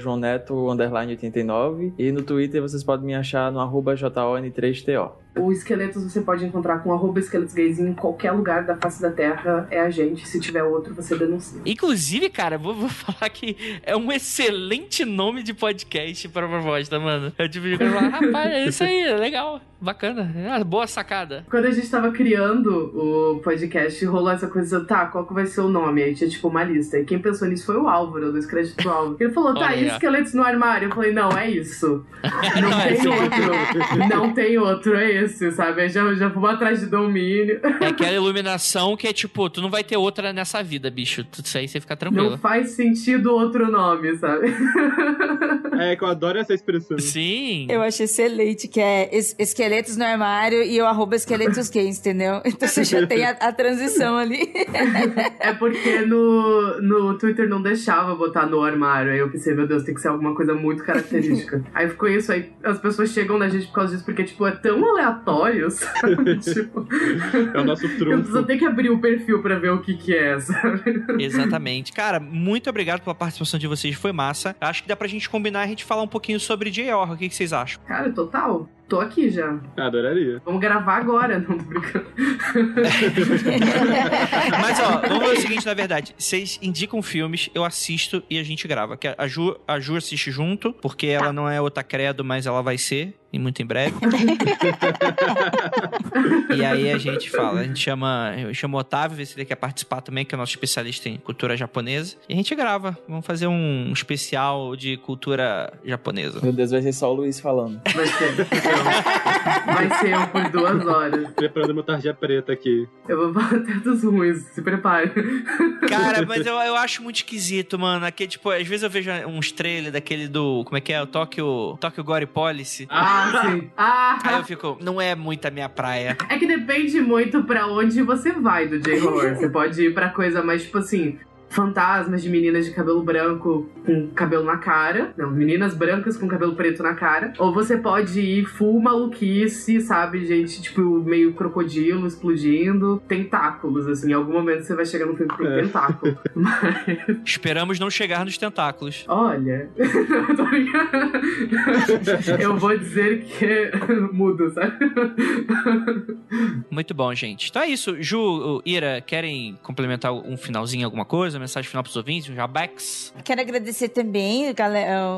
underline 0.71 1.11
89. 1.11 1.93
E 1.97 2.11
no 2.11 2.21
Twitter 2.23 2.61
vocês 2.61 2.83
podem 2.83 3.05
me 3.05 3.15
achar 3.15 3.51
no 3.51 3.59
arroba 3.59 3.95
JON3TO. 3.95 5.11
O 5.35 5.51
Esqueletos 5.51 6.03
você 6.03 6.21
pode 6.21 6.45
encontrar 6.45 6.79
com 6.79 6.91
arroba 6.91 7.19
esqueletos 7.19 7.53
gays 7.53 7.79
em 7.79 7.93
qualquer 7.93 8.31
lugar 8.31 8.63
da 8.63 8.75
face 8.75 9.01
da 9.01 9.11
Terra. 9.11 9.67
É 9.69 9.79
a 9.79 9.89
gente. 9.89 10.27
Se 10.27 10.39
tiver 10.39 10.63
outro, 10.63 10.93
você 10.93 11.15
denuncia. 11.15 11.61
Inclusive, 11.65 12.29
cara, 12.29 12.57
vou, 12.57 12.73
vou 12.73 12.89
falar 12.89 13.29
que 13.29 13.79
é 13.83 13.95
um 13.95 14.11
excelente 14.11 15.05
nome 15.05 15.43
de 15.43 15.53
podcast 15.53 16.27
pra 16.29 16.47
proposta, 16.47 16.99
mano. 16.99 17.31
Eu 17.37 17.49
tipo, 17.49 17.65
falar, 17.77 18.09
rapaz, 18.09 18.51
é 18.51 18.65
isso 18.65 18.83
aí, 18.83 19.01
é 19.01 19.15
legal, 19.15 19.61
bacana. 19.79 20.31
É 20.35 20.63
boa 20.63 20.87
sacada. 20.87 21.45
Quando 21.49 21.65
a 21.65 21.71
gente 21.71 21.89
tava 21.89 22.11
criando 22.11 22.69
o 22.69 23.39
podcast, 23.39 24.03
rolou 24.05 24.31
essa 24.31 24.47
coisa, 24.47 24.83
tá, 24.83 25.05
qual 25.05 25.25
que 25.25 25.33
vai 25.33 25.45
ser 25.45 25.61
o 25.61 25.69
nome? 25.69 26.03
Aí 26.03 26.15
tinha 26.15 26.29
tipo 26.29 26.47
uma 26.47 26.63
lista. 26.63 26.97
E 26.99 27.05
quem 27.05 27.19
pensou 27.19 27.47
nisso 27.47 27.65
foi 27.65 27.77
o 27.77 27.87
Álvaro, 27.87 28.31
do 28.31 28.37
Esqueletos 28.37 28.73
do 28.73 28.89
Álvaro. 28.89 29.17
Ele 29.19 29.31
falou, 29.31 29.53
tá, 29.53 29.75
e 29.75 29.87
esqueletos 29.87 30.33
no 30.33 30.43
armário? 30.43 30.89
Eu 30.89 30.95
falei, 30.95 31.13
não, 31.13 31.29
é 31.31 31.49
isso. 31.49 32.05
Não, 32.59 32.69
não 32.69 32.79
tem 32.79 33.05
é 33.05 33.21
outro. 33.21 34.07
Não 34.09 34.33
tem 34.33 34.57
outro, 34.57 34.95
é 34.95 35.11
esse 35.11 35.18
esse, 35.23 35.51
sabe? 35.51 35.81
Aí 35.81 35.89
já, 35.89 36.13
já 36.15 36.29
fomos 36.29 36.49
atrás 36.49 36.79
de 36.79 36.87
domínio. 36.87 37.59
É 37.81 37.87
aquela 37.87 38.11
iluminação 38.13 38.95
que 38.95 39.07
é 39.07 39.13
tipo, 39.13 39.49
tu 39.49 39.61
não 39.61 39.69
vai 39.69 39.83
ter 39.83 39.97
outra 39.97 40.33
nessa 40.33 40.63
vida, 40.63 40.89
bicho. 40.89 41.25
Isso 41.43 41.57
aí 41.57 41.67
você 41.67 41.79
fica 41.79 41.95
tranquilo. 41.95 42.31
Não 42.31 42.37
faz 42.37 42.71
sentido 42.71 43.31
outro 43.31 43.71
nome, 43.71 44.17
sabe? 44.17 44.53
É, 45.79 45.95
que 45.95 46.03
eu 46.03 46.07
adoro 46.07 46.37
essa 46.37 46.53
expressão. 46.53 46.97
Sim. 46.99 47.67
Eu 47.69 47.81
acho 47.81 48.03
excelente, 48.03 48.67
que 48.67 48.79
é 48.79 49.09
es 49.15 49.35
esqueletos 49.39 49.95
no 49.95 50.03
armário 50.03 50.61
e 50.61 50.77
eu 50.77 50.85
arroba 50.85 51.15
esqueletos 51.15 51.69
gays, 51.69 51.99
entendeu? 51.99 52.41
Então 52.59 52.67
você 52.67 52.83
já 52.83 53.05
tem 53.07 53.23
a, 53.23 53.31
a 53.31 53.53
transição 53.53 54.17
ali. 54.17 54.51
É 55.39 55.53
porque 55.53 56.01
no, 56.01 56.81
no 56.81 57.17
Twitter 57.17 57.47
não 57.47 57.61
deixava 57.61 58.15
botar 58.15 58.45
no 58.45 58.61
armário. 58.61 59.11
Aí 59.11 59.19
eu 59.19 59.29
pensei, 59.29 59.53
meu 59.53 59.67
Deus, 59.67 59.83
tem 59.83 59.93
que 59.93 60.01
ser 60.01 60.09
alguma 60.09 60.35
coisa 60.35 60.53
muito 60.53 60.83
característica. 60.83 61.63
aí 61.73 61.87
ficou 61.89 62.09
isso, 62.09 62.31
aí 62.31 62.51
as 62.63 62.79
pessoas 62.79 63.09
chegam 63.11 63.37
na 63.37 63.47
gente 63.47 63.67
por 63.67 63.73
causa 63.73 63.93
disso, 63.93 64.05
porque, 64.05 64.23
tipo, 64.23 64.45
é 64.45 64.51
tão 64.51 64.83
aleatório, 64.89 65.08
sabe? 65.71 66.37
tipo, 66.39 66.87
é 67.53 67.59
o 67.59 67.63
nosso 67.63 67.87
trunfo. 67.97 68.37
Eu 68.37 68.43
tenho 68.43 68.59
que 68.59 68.65
abrir 68.65 68.89
o 68.89 68.99
perfil 68.99 69.41
pra 69.41 69.57
ver 69.57 69.71
o 69.71 69.81
que 69.81 69.95
que 69.95 70.15
é, 70.15 70.39
sabe? 70.39 71.05
Exatamente. 71.19 71.91
Cara, 71.91 72.19
muito 72.19 72.69
obrigado 72.69 73.01
pela 73.01 73.15
participação 73.15 73.59
de 73.59 73.67
vocês, 73.67 73.95
foi 73.95 74.11
massa. 74.11 74.55
Acho 74.59 74.83
que 74.83 74.89
dá 74.89 74.95
pra 74.95 75.07
gente 75.07 75.29
combinar 75.29 75.61
a 75.61 75.67
gente 75.67 75.83
falar 75.83 76.03
um 76.03 76.07
pouquinho 76.07 76.39
sobre 76.39 76.69
J.R. 76.69 77.13
O 77.13 77.17
que, 77.17 77.29
que 77.29 77.35
vocês 77.35 77.53
acham? 77.53 77.81
Cara, 77.85 78.11
total. 78.11 78.69
Tô 78.89 78.99
aqui 78.99 79.29
já. 79.29 79.59
Adoraria. 79.77 80.41
Vamos 80.43 80.59
gravar 80.59 80.97
agora, 80.97 81.37
não 81.37 81.59
tô 81.59 81.63
brincando. 81.63 82.07
Mas 84.59 84.79
ó, 84.79 85.01
vamos 85.07 85.29
ver 85.29 85.37
o 85.37 85.41
seguinte, 85.41 85.65
na 85.65 85.75
verdade. 85.75 86.15
Vocês 86.17 86.57
indicam 86.59 86.99
filmes, 87.03 87.51
eu 87.53 87.63
assisto 87.63 88.23
e 88.27 88.39
a 88.39 88.43
gente 88.43 88.67
grava. 88.67 88.97
Que 88.97 89.13
a 89.15 89.27
Ju, 89.27 89.55
a 89.67 89.79
Ju 89.79 89.95
assiste 89.95 90.31
junto, 90.31 90.73
porque 90.73 91.05
ela 91.05 91.31
não 91.31 91.47
é 91.47 91.61
outra 91.61 91.83
credo, 91.83 92.25
mas 92.25 92.47
ela 92.47 92.63
vai 92.63 92.79
ser 92.79 93.13
e 93.31 93.37
muito 93.37 93.61
em 93.61 93.65
breve. 93.65 93.95
e 96.55 96.65
aí 96.65 96.91
a 96.91 96.97
gente 96.97 97.29
fala, 97.29 97.61
a 97.61 97.63
gente 97.63 97.79
chama, 97.79 98.33
eu 98.37 98.53
chamo 98.53 98.75
o 98.75 98.79
Otávio, 98.79 99.17
ver 99.17 99.25
se 99.25 99.37
ele 99.37 99.45
quer 99.45 99.55
participar 99.55 100.01
também, 100.01 100.25
que 100.25 100.33
é 100.33 100.37
nosso 100.37 100.51
especialista 100.51 101.07
em 101.07 101.17
cultura 101.17 101.55
japonesa. 101.55 102.15
E 102.27 102.33
a 102.33 102.35
gente 102.35 102.53
grava. 102.55 102.97
Vamos 103.07 103.25
fazer 103.25 103.47
um 103.47 103.91
especial 103.93 104.75
de 104.75 104.97
cultura 104.97 105.71
japonesa. 105.85 106.39
Meu 106.41 106.51
Deus, 106.51 106.71
vai 106.71 106.81
ser 106.81 106.93
só 106.93 107.11
o 107.11 107.15
Luiz 107.15 107.39
falando. 107.39 107.79
Vai 107.93 108.07
ser. 108.07 108.47
Vai 109.65 109.89
ser 109.99 110.13
eu 110.13 110.27
por 110.27 110.49
duas 110.49 110.85
horas. 110.85 111.31
Preparando 111.33 111.73
meu 111.73 111.83
tarja 111.83 112.13
preta 112.13 112.51
aqui. 112.51 112.87
Eu 113.07 113.17
vou 113.17 113.33
falar 113.33 113.61
até 113.61 113.73
dos 113.75 114.03
ruins, 114.03 114.41
se 114.53 114.61
prepare. 114.61 115.11
Cara, 115.87 116.25
mas 116.25 116.45
eu, 116.45 116.55
eu 116.55 116.75
acho 116.75 117.03
muito 117.03 117.17
esquisito, 117.17 117.77
mano. 117.77 118.05
Aqui, 118.05 118.27
tipo, 118.27 118.49
às 118.49 118.67
vezes 118.67 118.83
eu 118.83 118.89
vejo 118.89 119.11
uns 119.27 119.51
trailers 119.51 119.93
daquele 119.93 120.27
do. 120.27 120.63
Como 120.65 120.77
é 120.77 120.81
que 120.81 120.93
é? 120.93 121.01
O 121.01 121.07
Tokyo, 121.07 121.77
Tokyo 121.79 122.03
Gore 122.03 122.25
Policy. 122.25 122.87
Ah, 122.89 123.43
sim. 123.45 123.69
Ah, 123.77 124.19
Aí 124.23 124.35
eu 124.35 124.43
fico, 124.43 124.77
não 124.81 124.99
é 124.99 125.15
muito 125.15 125.45
a 125.45 125.51
minha 125.51 125.69
praia. 125.69 126.17
É 126.29 126.37
que 126.37 126.45
depende 126.45 126.99
muito 127.01 127.43
pra 127.43 127.67
onde 127.67 128.01
você 128.03 128.31
vai 128.31 128.67
do 128.67 128.79
J-Horror. 128.79 129.35
Você 129.35 129.49
pode 129.49 129.81
ir 129.81 129.93
pra 129.93 130.09
coisa 130.09 130.41
mais, 130.43 130.63
tipo 130.63 130.77
assim, 130.77 131.17
fantasmas 131.49 132.21
de 132.21 132.29
meninas 132.29 132.65
de 132.65 132.71
cabelo 132.71 133.01
branco 133.03 133.69
com 133.85 134.07
cabelo 134.09 134.43
na 134.43 134.57
cara. 134.57 135.13
Não, 135.17 135.31
meninas 135.31 135.73
brancas 135.73 136.17
com 136.17 136.27
cabelo 136.27 136.55
preto 136.55 136.83
na 136.83 136.93
cara. 136.93 137.33
Ou 137.37 137.53
você 137.53 137.77
pode 137.77 138.19
ir 138.19 138.43
full 138.45 138.77
maluquice, 138.79 139.79
sabe? 139.81 140.25
Gente, 140.25 140.61
tipo, 140.61 140.81
meio 140.81 141.33
crocodilo 141.33 142.07
explodindo. 142.07 143.01
Tentáculos, 143.07 143.87
assim. 143.87 144.11
Em 144.11 144.13
algum 144.13 144.33
momento 144.33 144.63
você 144.63 144.75
vai 144.75 144.85
chegar 144.85 145.07
no 145.07 145.15
filme 145.15 145.31
com 145.35 145.43
é. 145.43 145.61
tentáculo. 145.61 146.17
Mas... 146.35 147.17
Esperamos 147.25 147.79
não 147.79 147.89
chegar 147.89 148.23
nos 148.23 148.37
tentáculos. 148.37 149.05
Olha. 149.07 149.69
Eu 152.39 152.57
vou 152.57 152.77
dizer 152.77 153.23
que 153.23 153.71
mudo, 154.13 154.51
sabe? 154.51 154.77
Muito 156.69 156.93
bom, 156.93 157.13
gente. 157.13 157.49
Então 157.49 157.61
é 157.61 157.67
isso. 157.67 158.01
Ju, 158.01 158.61
Ira, 158.65 159.01
querem 159.01 159.57
complementar 159.63 160.13
um 160.13 160.37
finalzinho, 160.37 160.85
alguma 160.85 161.05
coisa? 161.05 161.38
Mensagem 161.39 161.69
final 161.69 161.83
pros 161.83 161.95
ouvintes, 161.95 162.29
um 162.29 162.35
jabex. 162.35 163.13
Quero 163.23 163.41
agradecer 163.41 163.89
também 163.89 164.53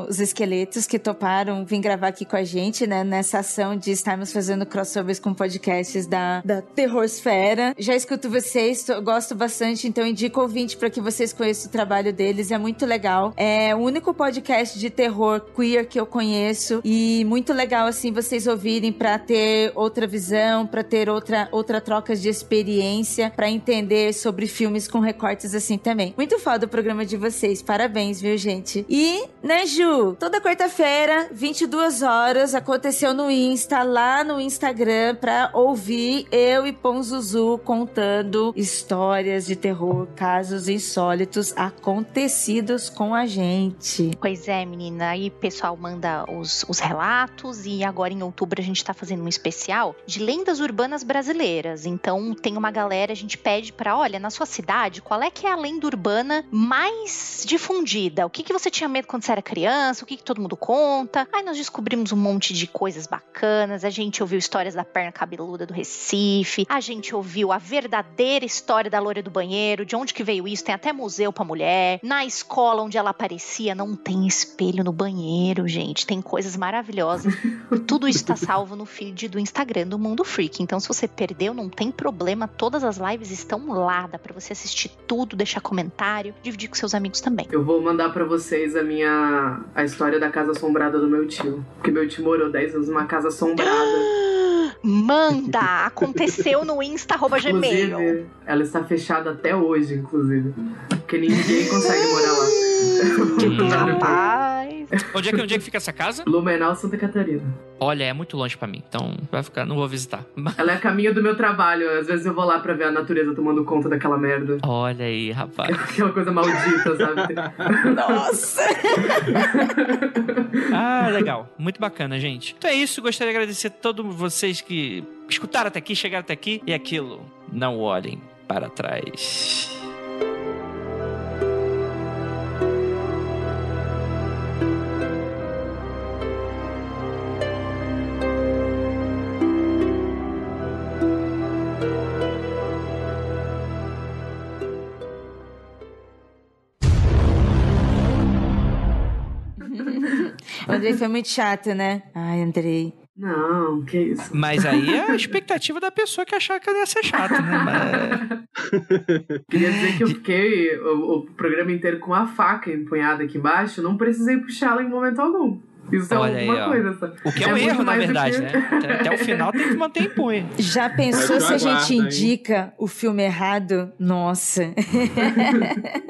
os 0.08 0.20
esqueletos 0.20 0.86
que 0.86 0.98
toparam 0.98 1.64
vir 1.64 1.80
gravar 1.80 2.08
aqui 2.08 2.24
com 2.24 2.36
a 2.36 2.44
gente, 2.44 2.86
né, 2.86 3.04
nessa 3.04 3.40
ação 3.40 3.76
de 3.76 3.90
estarmos 3.90 4.32
fazendo 4.32 4.64
crossovers 4.64 5.18
com 5.18 5.34
podcasts 5.34 6.06
da, 6.06 6.40
da 6.42 6.62
Terrorsfera. 6.62 7.74
Já 7.78 7.94
escuto 7.94 8.30
vocês, 8.30 8.84
tô, 8.84 9.00
gosto 9.02 9.34
bastante, 9.34 9.88
então 9.88 10.06
indico 10.06 10.40
ouvinte 10.40 10.76
para 10.76 10.90
que 10.90 11.00
vocês 11.00 11.32
conheçam 11.32 11.68
o 11.68 11.72
trabalho 11.72 12.12
deles, 12.12 12.50
é 12.50 12.58
muito 12.58 12.86
legal. 12.86 13.32
É 13.36 13.74
o 13.74 13.78
único 13.78 14.14
podcast 14.14 14.78
de 14.78 14.90
terror 14.90 15.40
queer 15.54 15.86
que 15.86 15.98
eu 15.98 16.06
conheço 16.06 16.80
e 16.84 17.24
muito 17.26 17.52
legal 17.52 17.86
assim 17.86 18.12
vocês 18.12 18.46
ouvirem 18.46 18.92
para 18.92 19.18
ter 19.18 19.72
outra 19.74 20.06
visão, 20.06 20.66
para 20.66 20.82
ter 20.82 21.08
outra 21.08 21.48
outra 21.50 21.80
troca 21.80 22.14
de 22.14 22.28
experiência, 22.28 23.30
para 23.30 23.50
entender 23.50 24.12
sobre 24.12 24.46
filmes 24.46 24.88
com 24.88 25.00
recortes 25.00 25.54
assim 25.54 25.78
também. 25.78 26.11
Muito 26.16 26.38
foda 26.38 26.66
o 26.66 26.68
programa 26.68 27.06
de 27.06 27.16
vocês. 27.16 27.62
Parabéns, 27.62 28.20
viu, 28.20 28.36
gente? 28.36 28.84
E, 28.88 29.24
né, 29.42 29.64
Ju? 29.66 30.14
Toda 30.18 30.40
quarta-feira, 30.40 31.28
22 31.32 32.02
horas, 32.02 32.54
aconteceu 32.54 33.14
no 33.14 33.30
Insta, 33.30 33.82
lá 33.82 34.22
no 34.22 34.40
Instagram, 34.40 35.14
pra 35.16 35.50
ouvir 35.54 36.26
eu 36.30 36.66
e 36.66 36.72
Ponzuzu 36.72 37.58
contando 37.64 38.52
histórias 38.54 39.46
de 39.46 39.56
terror, 39.56 40.06
casos 40.14 40.68
insólitos 40.68 41.54
acontecidos 41.56 42.90
com 42.90 43.14
a 43.14 43.26
gente. 43.26 44.10
Pois 44.20 44.48
é, 44.48 44.64
menina. 44.66 45.10
Aí 45.10 45.28
o 45.28 45.32
pessoal 45.32 45.76
manda 45.76 46.24
os, 46.30 46.64
os 46.68 46.78
relatos 46.78 47.64
e 47.64 47.82
agora 47.82 48.12
em 48.12 48.22
outubro 48.22 48.60
a 48.60 48.64
gente 48.64 48.84
tá 48.84 48.92
fazendo 48.92 49.22
um 49.22 49.28
especial 49.28 49.96
de 50.06 50.22
lendas 50.22 50.60
urbanas 50.60 51.02
brasileiras. 51.02 51.86
Então 51.86 52.34
tem 52.34 52.56
uma 52.56 52.70
galera, 52.70 53.12
a 53.12 53.16
gente 53.16 53.38
pede 53.38 53.72
pra, 53.72 53.96
olha, 53.96 54.18
na 54.18 54.30
sua 54.30 54.46
cidade, 54.46 55.00
qual 55.00 55.22
é 55.22 55.30
que 55.30 55.46
é 55.46 55.52
a 55.52 55.56
lenda 55.56 55.86
urbana 55.86 56.01
mais 56.50 57.44
difundida? 57.46 58.26
O 58.26 58.30
que, 58.30 58.42
que 58.42 58.52
você 58.52 58.70
tinha 58.70 58.88
medo 58.88 59.06
quando 59.06 59.22
você 59.22 59.32
era 59.32 59.42
criança? 59.42 60.04
O 60.04 60.06
que, 60.06 60.16
que 60.16 60.22
todo 60.22 60.40
mundo 60.40 60.56
conta? 60.56 61.28
Aí 61.32 61.42
nós 61.42 61.56
descobrimos 61.56 62.12
um 62.12 62.16
monte 62.16 62.52
de 62.52 62.66
coisas 62.66 63.06
bacanas. 63.06 63.84
A 63.84 63.90
gente 63.90 64.22
ouviu 64.22 64.38
histórias 64.38 64.74
da 64.74 64.84
perna 64.84 65.12
cabeluda 65.12 65.66
do 65.66 65.72
Recife. 65.74 66.66
A 66.68 66.80
gente 66.80 67.14
ouviu 67.14 67.52
a 67.52 67.58
verdadeira 67.58 68.44
história 68.44 68.90
da 68.90 68.98
loira 68.98 69.22
do 69.22 69.30
banheiro, 69.30 69.84
de 69.84 69.94
onde 69.94 70.14
que 70.14 70.24
veio 70.24 70.46
isso. 70.48 70.64
Tem 70.64 70.74
até 70.74 70.92
museu 70.92 71.32
pra 71.32 71.44
mulher. 71.44 72.00
Na 72.02 72.24
escola 72.24 72.82
onde 72.82 72.98
ela 72.98 73.10
aparecia, 73.10 73.74
não 73.74 73.94
tem 73.94 74.26
espelho 74.26 74.84
no 74.84 74.92
banheiro, 74.92 75.66
gente. 75.68 76.06
Tem 76.06 76.20
coisas 76.20 76.56
maravilhosas. 76.56 77.34
Tudo 77.86 78.08
isso 78.08 78.24
tá 78.24 78.36
salvo 78.36 78.76
no 78.76 78.86
feed 78.86 79.28
do 79.28 79.38
Instagram 79.38 79.86
do 79.86 79.98
Mundo 79.98 80.24
Freak. 80.24 80.62
Então, 80.62 80.80
se 80.80 80.88
você 80.88 81.06
perdeu, 81.06 81.54
não 81.54 81.68
tem 81.68 81.90
problema. 81.90 82.48
Todas 82.48 82.84
as 82.84 82.98
lives 82.98 83.30
estão 83.30 83.68
lá. 83.68 84.06
Dá 84.06 84.18
pra 84.18 84.34
você 84.34 84.52
assistir 84.52 84.90
tudo, 85.06 85.36
deixar 85.36 85.60
comentário, 85.92 86.34
dividir 86.42 86.68
com 86.68 86.74
seus 86.74 86.94
amigos 86.94 87.20
também. 87.20 87.46
Eu 87.50 87.62
vou 87.62 87.80
mandar 87.80 88.12
pra 88.12 88.24
vocês 88.24 88.74
a 88.74 88.82
minha. 88.82 89.60
a 89.74 89.84
história 89.84 90.18
da 90.18 90.30
casa 90.30 90.52
assombrada 90.52 90.98
do 90.98 91.08
meu 91.08 91.26
tio. 91.26 91.64
Porque 91.76 91.90
meu 91.90 92.08
tio 92.08 92.24
morou 92.24 92.50
10 92.50 92.74
anos 92.74 92.88
numa 92.88 93.04
casa 93.04 93.28
assombrada. 93.28 93.70
Manda! 94.82 95.86
Aconteceu 95.86 96.64
no 96.64 96.82
Insta, 96.82 97.14
arroba 97.14 97.38
Gmail. 97.38 97.86
Inclusive, 97.86 98.26
ela 98.44 98.62
está 98.62 98.82
fechada 98.82 99.30
até 99.30 99.54
hoje, 99.54 99.94
inclusive. 99.94 100.52
Porque 100.88 101.18
ninguém 101.18 101.68
consegue 101.68 102.06
morar 102.08 102.32
lá. 102.32 102.46
Rapaz. 103.92 104.72
Onde 105.14 105.28
é, 105.28 105.32
que, 105.32 105.40
onde 105.40 105.54
é 105.54 105.58
que 105.58 105.64
fica 105.64 105.78
essa 105.78 105.92
casa? 105.92 106.24
Blumenau, 106.24 106.74
Santa 106.74 106.98
Catarina. 106.98 107.42
Olha, 107.80 108.04
é 108.04 108.12
muito 108.12 108.36
longe 108.36 108.56
pra 108.56 108.68
mim, 108.68 108.82
então 108.86 109.16
vai 109.30 109.42
ficar, 109.42 109.64
não 109.64 109.74
vou 109.74 109.88
visitar. 109.88 110.24
Ela 110.58 110.72
é 110.72 110.74
a 110.76 110.78
caminho 110.78 111.14
do 111.14 111.22
meu 111.22 111.34
trabalho. 111.34 111.98
Às 111.98 112.06
vezes 112.06 112.26
eu 112.26 112.34
vou 112.34 112.44
lá 112.44 112.58
pra 112.58 112.74
ver 112.74 112.84
a 112.84 112.90
natureza 112.90 113.34
tomando 113.34 113.64
conta 113.64 113.88
daquela 113.88 114.18
merda. 114.18 114.58
Olha 114.62 115.04
aí, 115.04 115.30
rapaz. 115.30 115.76
Aquela 115.90 116.12
coisa 116.12 116.32
maldita, 116.32 116.96
sabe? 116.96 117.34
Nossa! 117.94 118.62
Ah, 120.74 121.08
legal. 121.08 121.48
Muito 121.58 121.80
bacana, 121.80 122.18
gente. 122.18 122.54
Então 122.56 122.70
é 122.70 122.74
isso. 122.74 123.00
Gostaria 123.02 123.32
de 123.32 123.36
agradecer 123.38 123.68
a 123.68 123.70
todos 123.70 124.14
vocês 124.14 124.60
que 124.60 125.04
escutaram 125.28 125.68
até 125.68 125.78
aqui, 125.78 125.94
chegaram 125.94 126.20
até 126.20 126.32
aqui. 126.32 126.62
E 126.66 126.72
aquilo, 126.72 127.24
não 127.50 127.78
olhem 127.78 128.20
para 128.46 128.68
trás. 128.68 129.81
O 150.68 150.72
Andrei 150.72 150.94
foi 150.94 151.08
muito 151.08 151.28
chato, 151.28 151.74
né? 151.74 152.02
Ai, 152.14 152.42
Andrei. 152.42 152.94
Não, 153.16 153.82
que 153.84 153.98
isso. 153.98 154.30
Mas 154.34 154.64
aí 154.64 154.94
é 154.94 155.10
a 155.10 155.14
expectativa 155.14 155.78
da 155.78 155.90
pessoa 155.90 156.24
que 156.24 156.34
achar 156.34 156.58
que 156.58 156.70
ia 156.70 156.86
ser 156.86 157.04
chato, 157.04 157.32
né? 157.42 157.58
Mas- 157.64 158.42
Queria 159.50 159.70
dizer 159.70 159.96
que 159.98 160.02
eu 160.04 160.08
fiquei 160.08 160.76
o, 160.78 161.16
o 161.18 161.26
programa 161.34 161.70
inteiro 161.72 161.98
com 161.98 162.14
a 162.14 162.26
faca 162.26 162.70
empunhada 162.72 163.22
aqui 163.24 163.36
embaixo. 163.38 163.82
Não 163.82 163.96
precisei 163.98 164.38
puxá-la 164.38 164.82
em 164.82 164.88
momento 164.88 165.20
algum. 165.20 165.58
Isso 165.90 166.14
Olha 166.14 166.32
é 166.32 166.40
aí, 166.42 166.48
alguma 166.48 166.66
ó. 166.66 166.70
coisa, 166.70 166.92
sabe? 166.98 167.16
O 167.24 167.32
que 167.32 167.42
é, 167.42 167.46
um 167.48 167.50
muito 167.50 167.68
erro, 167.68 167.82
na 167.82 167.96
verdade, 167.96 168.36
que- 168.36 168.42
né? 168.42 168.68
Até, 169.00 169.14
o 169.14 169.18
final 169.18 169.50
tem 169.52 169.68
que 169.68 169.74
manter 169.76 170.04
em 170.04 170.08
punho. 170.10 170.48
Já 170.56 170.88
pensou 170.88 171.40
se 171.40 171.52
a 171.52 171.56
eu 171.56 171.58
gente 171.58 171.94
hein? 171.94 172.00
indica 172.02 172.72
o 172.78 172.86
filme 172.86 173.22
errado? 173.24 173.92
Nossa. 173.98 174.72